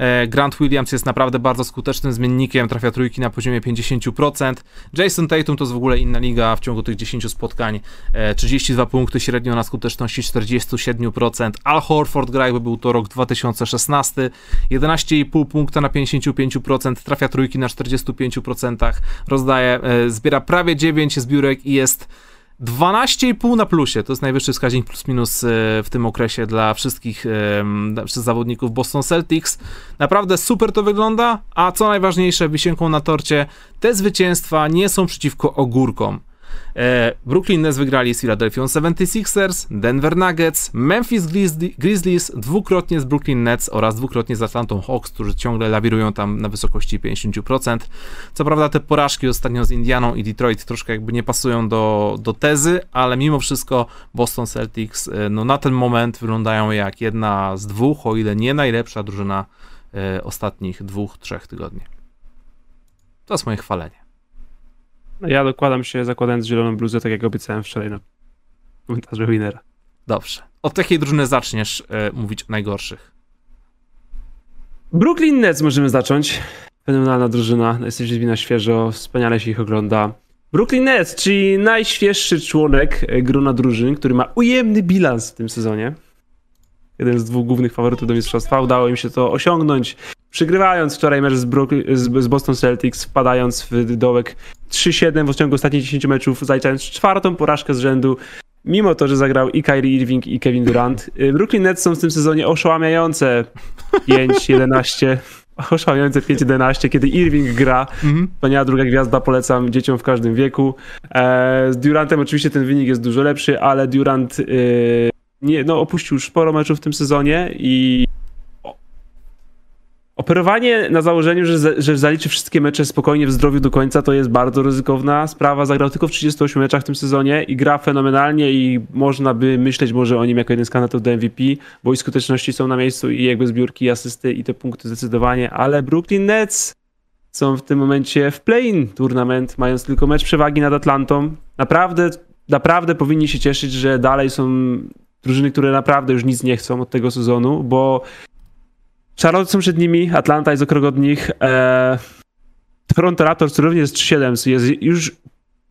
E, 0.00 0.26
Grant 0.26 0.56
Williams 0.60 0.92
jest 0.92 1.06
naprawdę 1.06 1.38
bardzo 1.38 1.64
skutecznym 1.64 2.12
zmiennikiem, 2.12 2.68
trafia 2.68 2.90
trójki 2.90 3.20
na 3.20 3.30
poziomie 3.30 3.60
50%. 3.60 4.54
Jason 4.94 5.28
Tatum 5.28 5.56
to 5.56 5.64
jest 5.64 5.72
w 5.72 5.76
ogóle 5.76 5.98
inna 5.98 6.18
liga 6.18 6.56
w 6.56 6.60
ciągu 6.60 6.82
tych 6.82 6.96
10 6.96 7.30
spotkań. 7.30 7.80
E, 8.12 8.34
32 8.34 8.86
punkty 8.86 9.20
średnio 9.20 9.54
na 9.54 9.62
skuteczności 9.62 10.22
47%. 10.22 11.50
Al 11.64 11.80
Horford 11.80 12.30
gra 12.30 12.44
jakby 12.44 12.60
był 12.60 12.76
to 12.76 12.92
rok 12.92 13.08
2016. 13.08 14.30
11,5 14.70 15.46
punkta 15.46 15.80
na 15.80 15.88
55%, 15.88 16.94
trafia 17.02 17.28
trójki 17.28 17.58
na 17.58 17.66
45%, 17.66 19.00
rozdaje, 19.28 19.80
e, 19.82 20.10
zbiera 20.10 20.40
prawie 20.40 20.76
9 20.76 21.20
zbiórek 21.20 21.66
i 21.66 21.72
jest 21.72 22.08
12,5 22.60 23.56
na 23.56 23.66
plusie, 23.66 24.02
to 24.02 24.12
jest 24.12 24.22
najwyższy 24.22 24.52
wskaźnik 24.52 24.86
plus 24.86 25.08
minus 25.08 25.44
e, 25.44 25.48
w 25.82 25.86
tym 25.90 26.06
okresie 26.06 26.46
dla 26.46 26.74
wszystkich 26.74 27.24
dla 27.92 28.04
wszystkich 28.04 28.24
zawodników 28.24 28.72
Boston 28.72 29.02
Celtics. 29.02 29.58
Naprawdę 29.98 30.38
super 30.38 30.72
to 30.72 30.82
wygląda, 30.82 31.42
a 31.54 31.72
co 31.72 31.88
najważniejsze, 31.88 32.48
wisienką 32.48 32.88
na 32.88 33.00
torcie, 33.00 33.46
te 33.80 33.94
zwycięstwa 33.94 34.68
nie 34.68 34.88
są 34.88 35.06
przeciwko 35.06 35.54
ogórkom. 35.54 36.20
E, 36.76 37.14
Brooklyn 37.26 37.60
Nets 37.60 37.78
wygrali 37.78 38.14
z 38.14 38.20
Philadelphia 38.20 38.62
76ers, 38.62 39.66
Denver 39.70 40.16
Nuggets, 40.16 40.70
Memphis 40.72 41.26
Grizzlies, 41.78 42.32
dwukrotnie 42.36 43.00
z 43.00 43.04
Brooklyn 43.04 43.42
Nets 43.42 43.68
oraz 43.72 43.94
dwukrotnie 43.94 44.36
z 44.36 44.42
Atlantą 44.42 44.80
Hawks, 44.80 45.10
którzy 45.10 45.34
ciągle 45.34 45.68
lawirują 45.68 46.12
tam 46.12 46.40
na 46.40 46.48
wysokości 46.48 47.00
50%. 47.00 47.78
Co 48.34 48.44
prawda 48.44 48.68
te 48.68 48.80
porażki 48.80 49.28
ostatnio 49.28 49.64
z 49.64 49.70
Indianą 49.70 50.14
i 50.14 50.22
Detroit 50.22 50.64
troszkę 50.64 50.92
jakby 50.92 51.12
nie 51.12 51.22
pasują 51.22 51.68
do, 51.68 52.16
do 52.20 52.32
tezy, 52.32 52.80
ale 52.92 53.16
mimo 53.16 53.40
wszystko 53.40 53.86
Boston 54.14 54.46
Celtics 54.46 55.08
e, 55.08 55.28
no, 55.30 55.44
na 55.44 55.58
ten 55.58 55.72
moment 55.72 56.18
wyglądają 56.18 56.70
jak 56.70 57.00
jedna 57.00 57.56
z 57.56 57.66
dwóch, 57.66 58.06
o 58.06 58.16
ile 58.16 58.36
nie 58.36 58.54
najlepsza 58.54 59.02
drużyna 59.02 59.46
e, 59.94 60.24
ostatnich 60.24 60.82
dwóch, 60.82 61.18
trzech 61.18 61.46
tygodni. 61.46 61.80
To 63.26 63.34
jest 63.34 63.46
moje 63.46 63.56
chwalenie. 63.56 63.99
No 65.20 65.28
ja 65.28 65.44
dokładam 65.44 65.84
się 65.84 66.04
zakładając 66.04 66.46
zieloną 66.46 66.76
bluzę, 66.76 67.00
tak 67.00 67.12
jak 67.12 67.24
obiecałem 67.24 67.62
wczoraj 67.62 67.90
na 67.90 68.00
komentarzu 68.86 69.26
Winera. 69.26 69.60
Dobrze. 70.06 70.42
Od 70.62 70.78
jakiej 70.78 70.98
drużyny 70.98 71.26
zaczniesz 71.26 71.82
e, 71.88 72.10
mówić 72.12 72.42
o 72.42 72.46
najgorszych? 72.48 73.12
Brooklyn 74.92 75.40
Nets 75.40 75.62
możemy 75.62 75.90
zacząć. 75.90 76.40
Fenomenalna 76.86 77.28
drużyna, 77.28 77.78
jesteś 77.84 78.18
na 78.18 78.36
świeżo, 78.36 78.90
wspaniale 78.90 79.40
się 79.40 79.50
ich 79.50 79.60
ogląda. 79.60 80.12
Brooklyn 80.52 80.84
Nets, 80.84 81.14
czyli 81.14 81.58
najświeższy 81.58 82.40
członek 82.40 83.06
e, 83.08 83.22
grona 83.22 83.52
drużyn, 83.52 83.94
który 83.94 84.14
ma 84.14 84.32
ujemny 84.34 84.82
bilans 84.82 85.30
w 85.30 85.34
tym 85.34 85.48
sezonie. 85.48 85.94
Jeden 86.98 87.18
z 87.18 87.24
dwóch 87.24 87.46
głównych 87.46 87.72
faworytów 87.72 88.08
do 88.08 88.14
mistrzostwa. 88.14 88.60
Udało 88.60 88.88
im 88.88 88.96
się 88.96 89.10
to 89.10 89.32
osiągnąć, 89.32 89.96
przygrywając 90.30 90.96
wczoraj 90.96 91.22
mecz 91.22 91.34
z, 91.34 91.46
z, 92.22 92.28
Boston 92.28 92.54
Celtics, 92.54 93.04
wpadając 93.04 93.62
w 93.70 93.96
dołek 93.96 94.36
3-7 94.70 95.32
w 95.32 95.36
ciągu 95.36 95.54
ostatnich 95.54 95.82
10 95.82 96.06
meczów, 96.06 96.40
zaliczając 96.40 96.82
czwartą 96.82 97.36
porażkę 97.36 97.74
z 97.74 97.78
rzędu. 97.78 98.16
Mimo 98.64 98.94
to, 98.94 99.08
że 99.08 99.16
zagrał 99.16 99.50
i 99.50 99.62
Kyrie 99.62 99.96
Irving, 99.96 100.26
i 100.26 100.40
Kevin 100.40 100.64
Durant. 100.64 101.10
E, 101.18 101.32
Brooklyn 101.32 101.62
Nets 101.62 101.82
są 101.82 101.94
w 101.94 101.98
tym 101.98 102.10
sezonie 102.10 102.48
oszałamiające 102.48 103.44
5-11 104.08 105.16
oszałamiające 105.70 106.20
5-11, 106.20 106.88
kiedy 106.88 107.08
Irving 107.08 107.48
gra. 107.50 107.86
Mhm. 108.04 108.28
Wspaniała 108.34 108.64
druga 108.64 108.84
gwiazda, 108.84 109.20
polecam 109.20 109.70
dzieciom 109.70 109.98
w 109.98 110.02
każdym 110.02 110.34
wieku. 110.34 110.74
E, 111.14 111.72
z 111.72 111.76
Durantem 111.76 112.20
oczywiście 112.20 112.50
ten 112.50 112.66
wynik 112.66 112.88
jest 112.88 113.00
dużo 113.00 113.22
lepszy, 113.22 113.60
ale 113.60 113.88
Durant 113.88 114.38
y, 114.40 115.10
nie, 115.42 115.64
no, 115.64 115.80
opuścił 115.80 116.14
już 116.14 116.26
sporo 116.26 116.52
meczów 116.52 116.78
w 116.78 116.80
tym 116.80 116.92
sezonie 116.92 117.54
i 117.58 118.06
Operowanie 120.20 120.90
na 120.90 121.02
założeniu, 121.02 121.46
że, 121.46 121.82
że 121.82 121.98
zaliczy 121.98 122.28
wszystkie 122.28 122.60
mecze 122.60 122.84
spokojnie 122.84 123.26
w 123.26 123.32
zdrowiu 123.32 123.60
do 123.60 123.70
końca, 123.70 124.02
to 124.02 124.12
jest 124.12 124.30
bardzo 124.30 124.62
ryzykowna 124.62 125.26
sprawa. 125.26 125.66
Zagrał 125.66 125.90
tylko 125.90 126.08
w 126.08 126.10
38 126.10 126.62
meczach 126.62 126.82
w 126.82 126.84
tym 126.84 126.94
sezonie 126.94 127.42
i 127.42 127.56
gra 127.56 127.78
fenomenalnie 127.78 128.52
i 128.52 128.80
można 128.94 129.34
by 129.34 129.58
myśleć 129.58 129.92
może 129.92 130.18
o 130.18 130.24
nim 130.24 130.38
jako 130.38 130.52
jeden 130.52 130.66
z 130.66 130.70
kandydatów 130.70 131.02
do 131.02 131.10
MVP, 131.10 131.42
bo 131.84 131.92
i 131.92 131.96
skuteczności 131.96 132.52
są 132.52 132.68
na 132.68 132.76
miejscu 132.76 133.10
i 133.10 133.24
jakby 133.24 133.46
zbiórki, 133.46 133.84
i 133.84 133.90
asysty 133.90 134.32
i 134.32 134.44
te 134.44 134.54
punkty 134.54 134.88
zdecydowanie, 134.88 135.50
ale 135.50 135.82
Brooklyn 135.82 136.26
Nets 136.26 136.74
są 137.32 137.56
w 137.56 137.62
tym 137.62 137.78
momencie 137.78 138.30
w 138.30 138.40
play-in 138.40 138.88
tournament, 138.88 139.58
mając 139.58 139.84
tylko 139.84 140.06
mecz 140.06 140.24
przewagi 140.24 140.60
nad 140.60 140.72
Atlantą. 140.72 141.34
Naprawdę, 141.58 142.10
naprawdę 142.48 142.94
powinni 142.94 143.28
się 143.28 143.38
cieszyć, 143.38 143.72
że 143.72 143.98
dalej 143.98 144.30
są 144.30 144.48
drużyny, 145.22 145.50
które 145.50 145.72
naprawdę 145.72 146.12
już 146.12 146.24
nic 146.24 146.42
nie 146.42 146.56
chcą 146.56 146.80
od 146.80 146.90
tego 146.90 147.10
sezonu, 147.10 147.62
bo 147.64 148.02
Charlotte 149.22 149.50
są 149.50 149.58
przed 149.58 149.78
nimi, 149.78 150.10
Atlanta 150.14 150.50
jest 150.50 150.62
o 150.62 150.66
krok 150.66 150.84
od 150.84 150.98
nich. 150.98 151.30
Eee, 151.40 151.98
Toronto 152.94 153.24
Raptors 153.24 153.58
również 153.58 153.80
jest 153.80 153.94
3-7, 153.94 154.50
jest 154.50 154.82
już 154.82 155.12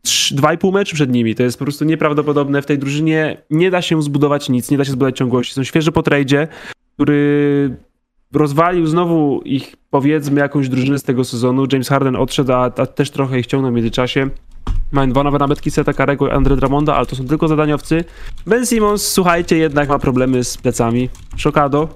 2,5 0.04 0.72
meczu 0.72 0.94
przed 0.94 1.10
nimi. 1.10 1.34
To 1.34 1.42
jest 1.42 1.58
po 1.58 1.64
prostu 1.64 1.84
nieprawdopodobne. 1.84 2.62
W 2.62 2.66
tej 2.66 2.78
drużynie 2.78 3.42
nie 3.50 3.70
da 3.70 3.82
się 3.82 4.02
zbudować 4.02 4.48
nic, 4.48 4.70
nie 4.70 4.78
da 4.78 4.84
się 4.84 4.90
zbudować 4.90 5.16
ciągłości. 5.16 5.54
Są 5.54 5.64
świeży 5.64 5.92
po 5.92 6.02
tradzie, 6.02 6.48
który 6.94 7.76
rozwalił 8.32 8.86
znowu 8.86 9.40
ich, 9.44 9.76
powiedzmy, 9.90 10.40
jakąś 10.40 10.68
drużynę 10.68 10.98
z 10.98 11.02
tego 11.02 11.24
sezonu. 11.24 11.66
James 11.72 11.88
Harden 11.88 12.16
odszedł, 12.16 12.52
a, 12.52 12.64
a 12.64 12.86
też 12.86 13.10
trochę 13.10 13.38
ich 13.38 13.44
ściągnął 13.44 13.72
w 13.72 13.74
międzyczasie. 13.74 14.30
Mają 14.92 15.10
dwa 15.10 15.22
nowe 15.22 15.38
nabytki 15.38 15.70
Seta 15.70 15.92
Karego 15.92 16.28
i 16.28 16.30
Andre 16.30 16.56
Dramonda, 16.56 16.96
ale 16.96 17.06
to 17.06 17.16
są 17.16 17.26
tylko 17.26 17.48
zadaniowcy. 17.48 18.04
Ben 18.46 18.66
Simmons, 18.66 19.06
słuchajcie, 19.06 19.56
jednak 19.56 19.88
ma 19.88 19.98
problemy 19.98 20.44
z 20.44 20.56
plecami. 20.56 21.08
Szokado, 21.36 21.88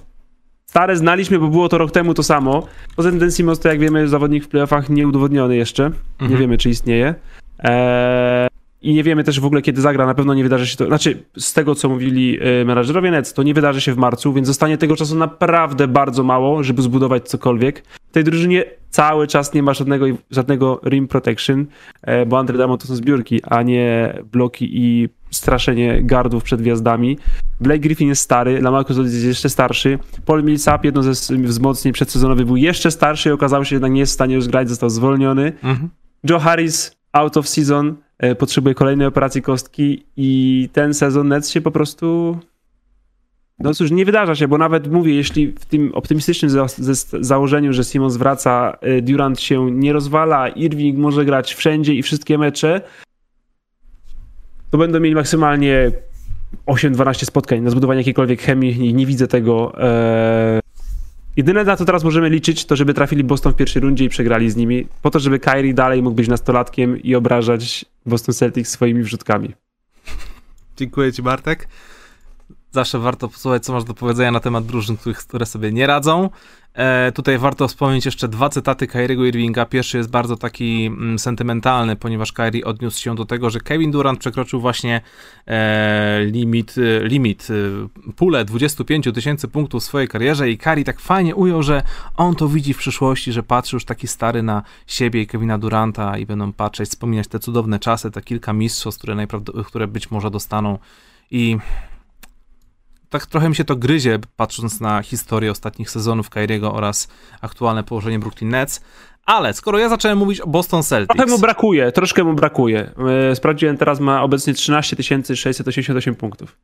Stare 0.74 0.96
znaliśmy, 0.96 1.38
bo 1.38 1.48
było 1.48 1.68
to 1.68 1.78
rok 1.78 1.90
temu 1.90 2.14
to 2.14 2.22
samo. 2.22 2.66
Poza 2.96 3.10
tym 3.10 3.20
ten 3.20 3.30
Simons 3.30 3.58
to 3.58 3.68
jak 3.68 3.78
wiemy 3.78 4.08
zawodnik 4.08 4.44
w 4.44 4.48
playoffach 4.48 4.90
nieudowodniony 4.90 5.56
jeszcze. 5.56 5.84
Mhm. 5.84 6.30
Nie 6.30 6.36
wiemy 6.36 6.58
czy 6.58 6.70
istnieje. 6.70 7.14
Eee, 7.58 8.48
I 8.84 8.94
nie 8.94 9.02
wiemy 9.02 9.24
też 9.24 9.40
w 9.40 9.44
ogóle 9.44 9.62
kiedy 9.62 9.80
zagra. 9.80 10.06
Na 10.06 10.14
pewno 10.14 10.34
nie 10.34 10.42
wydarzy 10.42 10.66
się 10.66 10.76
to. 10.76 10.86
Znaczy 10.86 11.24
z 11.38 11.52
tego 11.52 11.74
co 11.74 11.88
mówili 11.88 12.38
e, 12.40 12.64
menadżerowie 12.64 13.10
Nets, 13.10 13.32
to 13.32 13.42
nie 13.42 13.54
wydarzy 13.54 13.80
się 13.80 13.92
w 13.92 13.96
marcu, 13.96 14.32
więc 14.32 14.46
zostanie 14.46 14.78
tego 14.78 14.96
czasu 14.96 15.16
naprawdę 15.16 15.88
bardzo 15.88 16.22
mało, 16.22 16.62
żeby 16.62 16.82
zbudować 16.82 17.28
cokolwiek. 17.28 17.82
W 18.10 18.12
tej 18.12 18.24
drużynie 18.24 18.64
cały 18.90 19.26
czas 19.26 19.54
nie 19.54 19.62
ma 19.62 19.74
żadnego, 19.74 20.06
żadnego 20.30 20.80
rim 20.84 21.08
protection, 21.08 21.66
e, 22.02 22.26
bo 22.26 22.38
Andre 22.38 22.58
Damo 22.58 22.78
to 22.78 22.86
są 22.86 22.96
zbiórki, 22.96 23.40
a 23.42 23.62
nie 23.62 24.14
bloki 24.32 24.68
i 24.72 25.08
straszenie 25.30 26.02
gardów 26.02 26.44
przed 26.44 26.62
gwiazdami. 26.62 27.18
Blake 27.60 27.80
Griffin 27.80 28.08
jest 28.08 28.22
stary, 28.22 28.60
Lamarcus 28.62 28.96
jest 28.96 29.24
jeszcze 29.24 29.48
starszy. 29.48 29.98
Paul 30.24 30.44
Millsap, 30.44 30.84
jedno 30.84 31.02
ze 31.02 31.36
wzmocnień 31.36 31.94
przedsezonowych, 31.94 32.46
był 32.46 32.56
jeszcze 32.56 32.90
starszy 32.90 33.28
i 33.28 33.32
okazał 33.32 33.64
się, 33.64 33.68
że 33.68 33.74
jednak 33.74 33.92
nie 33.92 34.00
jest 34.00 34.12
w 34.12 34.14
stanie 34.14 34.34
już 34.34 34.48
grać, 34.48 34.68
został 34.68 34.90
zwolniony. 34.90 35.52
Mhm. 35.62 35.88
Joe 36.30 36.38
Harris 36.38 36.96
out 37.12 37.36
of 37.36 37.48
season, 37.48 37.96
potrzebuje 38.38 38.74
kolejnej 38.74 39.06
operacji 39.06 39.42
kostki 39.42 40.04
i 40.16 40.68
ten 40.72 40.94
sezon 40.94 41.28
Nets 41.28 41.50
się 41.50 41.60
po 41.60 41.70
prostu 41.70 42.38
no 43.58 43.74
cóż, 43.74 43.90
nie 43.90 44.04
wydarza 44.04 44.34
się, 44.34 44.48
bo 44.48 44.58
nawet 44.58 44.92
mówię, 44.92 45.14
jeśli 45.14 45.52
w 45.52 45.64
tym 45.64 45.94
optymistycznym 45.94 46.50
za 46.50 46.66
założeniu, 47.20 47.72
że 47.72 47.84
Simon 47.84 48.10
wraca, 48.10 48.76
e, 48.80 49.02
Durant 49.02 49.40
się 49.40 49.70
nie 49.70 49.92
rozwala, 49.92 50.48
Irving 50.48 50.98
może 50.98 51.24
grać 51.24 51.54
wszędzie 51.54 51.94
i 51.94 52.02
wszystkie 52.02 52.38
mecze, 52.38 52.80
to 54.70 54.78
będą 54.78 55.00
mieli 55.00 55.14
maksymalnie 55.14 55.90
8-12 56.66 57.24
spotkań 57.24 57.60
na 57.60 57.70
zbudowanie 57.70 58.00
jakiejkolwiek 58.00 58.42
chemii 58.42 58.88
i 58.88 58.94
nie 58.94 59.06
widzę 59.06 59.28
tego. 59.28 59.72
Eee... 59.78 60.63
Jedyne 61.36 61.64
na 61.64 61.76
co 61.76 61.84
teraz 61.84 62.04
możemy 62.04 62.30
liczyć, 62.30 62.64
to 62.64 62.76
żeby 62.76 62.94
trafili 62.94 63.24
Boston 63.24 63.52
w 63.52 63.56
pierwszej 63.56 63.82
rundzie 63.82 64.04
i 64.04 64.08
przegrali 64.08 64.50
z 64.50 64.56
nimi, 64.56 64.86
po 65.02 65.10
to, 65.10 65.18
żeby 65.18 65.38
Kyrie 65.38 65.74
dalej 65.74 66.02
mógł 66.02 66.16
być 66.16 66.28
nastolatkiem 66.28 67.02
i 67.02 67.14
obrażać 67.14 67.84
Boston 68.06 68.34
Celtics 68.34 68.70
swoimi 68.70 69.02
wrzutkami. 69.02 69.54
Dziękuję 70.76 71.12
ci 71.12 71.22
Bartek. 71.22 71.68
Zawsze 72.74 72.98
warto 72.98 73.28
posłuchać, 73.28 73.64
co 73.64 73.72
masz 73.72 73.84
do 73.84 73.94
powiedzenia 73.94 74.30
na 74.30 74.40
temat 74.40 74.66
drużyn, 74.66 74.96
które 75.28 75.46
sobie 75.46 75.72
nie 75.72 75.86
radzą. 75.86 76.30
E, 76.74 77.12
tutaj 77.12 77.38
warto 77.38 77.68
wspomnieć 77.68 78.04
jeszcze 78.04 78.28
dwa 78.28 78.48
cytaty 78.48 78.86
Kyriego 78.86 79.24
Irvinga. 79.24 79.66
Pierwszy 79.66 79.98
jest 79.98 80.10
bardzo 80.10 80.36
taki 80.36 80.86
mm, 80.86 81.18
sentymentalny, 81.18 81.96
ponieważ 81.96 82.32
Kyrie 82.32 82.64
odniósł 82.64 83.00
się 83.00 83.14
do 83.14 83.24
tego, 83.24 83.50
że 83.50 83.60
Kevin 83.60 83.90
Durant 83.90 84.18
przekroczył 84.18 84.60
właśnie 84.60 85.00
e, 85.46 86.24
limit, 86.24 86.74
e, 86.78 87.08
limit 87.08 87.48
e, 87.50 88.12
pulę 88.12 88.44
25 88.44 89.08
tysięcy 89.14 89.48
punktów 89.48 89.82
w 89.82 89.86
swojej 89.86 90.08
karierze 90.08 90.50
i 90.50 90.58
Kyrie 90.58 90.84
tak 90.84 91.00
fajnie 91.00 91.34
ujął, 91.34 91.62
że 91.62 91.82
on 92.16 92.34
to 92.34 92.48
widzi 92.48 92.74
w 92.74 92.78
przyszłości, 92.78 93.32
że 93.32 93.42
patrzy 93.42 93.76
już 93.76 93.84
taki 93.84 94.08
stary 94.08 94.42
na 94.42 94.62
siebie 94.86 95.22
i 95.22 95.26
Kevina 95.26 95.58
Duranta 95.58 96.18
i 96.18 96.26
będą 96.26 96.52
patrzeć, 96.52 96.88
wspominać 96.88 97.28
te 97.28 97.38
cudowne 97.38 97.78
czasy, 97.78 98.10
te 98.10 98.22
kilka 98.22 98.52
mistrzostw, 98.52 99.02
które, 99.02 99.26
które 99.64 99.86
być 99.86 100.10
może 100.10 100.30
dostaną 100.30 100.78
i 101.30 101.58
tak 103.08 103.26
trochę 103.26 103.48
mi 103.48 103.56
się 103.56 103.64
to 103.64 103.76
gryzie, 103.76 104.18
patrząc 104.36 104.80
na 104.80 105.02
historię 105.02 105.50
ostatnich 105.50 105.90
sezonów 105.90 106.30
Kyriego 106.30 106.72
oraz 106.72 107.08
aktualne 107.40 107.84
położenie 107.84 108.18
Brooklyn 108.18 108.50
Nets. 108.50 108.80
Ale 109.26 109.54
skoro 109.54 109.78
ja 109.78 109.88
zacząłem 109.88 110.18
mówić 110.18 110.40
o 110.40 110.46
Boston 110.46 110.82
Celtics... 110.82 111.16
Trochę 111.16 111.32
mu 111.32 111.38
brakuje, 111.38 111.92
troszkę 111.92 112.24
mu 112.24 112.34
brakuje. 112.34 112.90
E, 113.30 113.36
sprawdziłem, 113.36 113.76
teraz 113.76 114.00
ma 114.00 114.22
obecnie 114.22 114.54
13 114.54 114.96
688 115.36 116.14
punktów. 116.14 116.56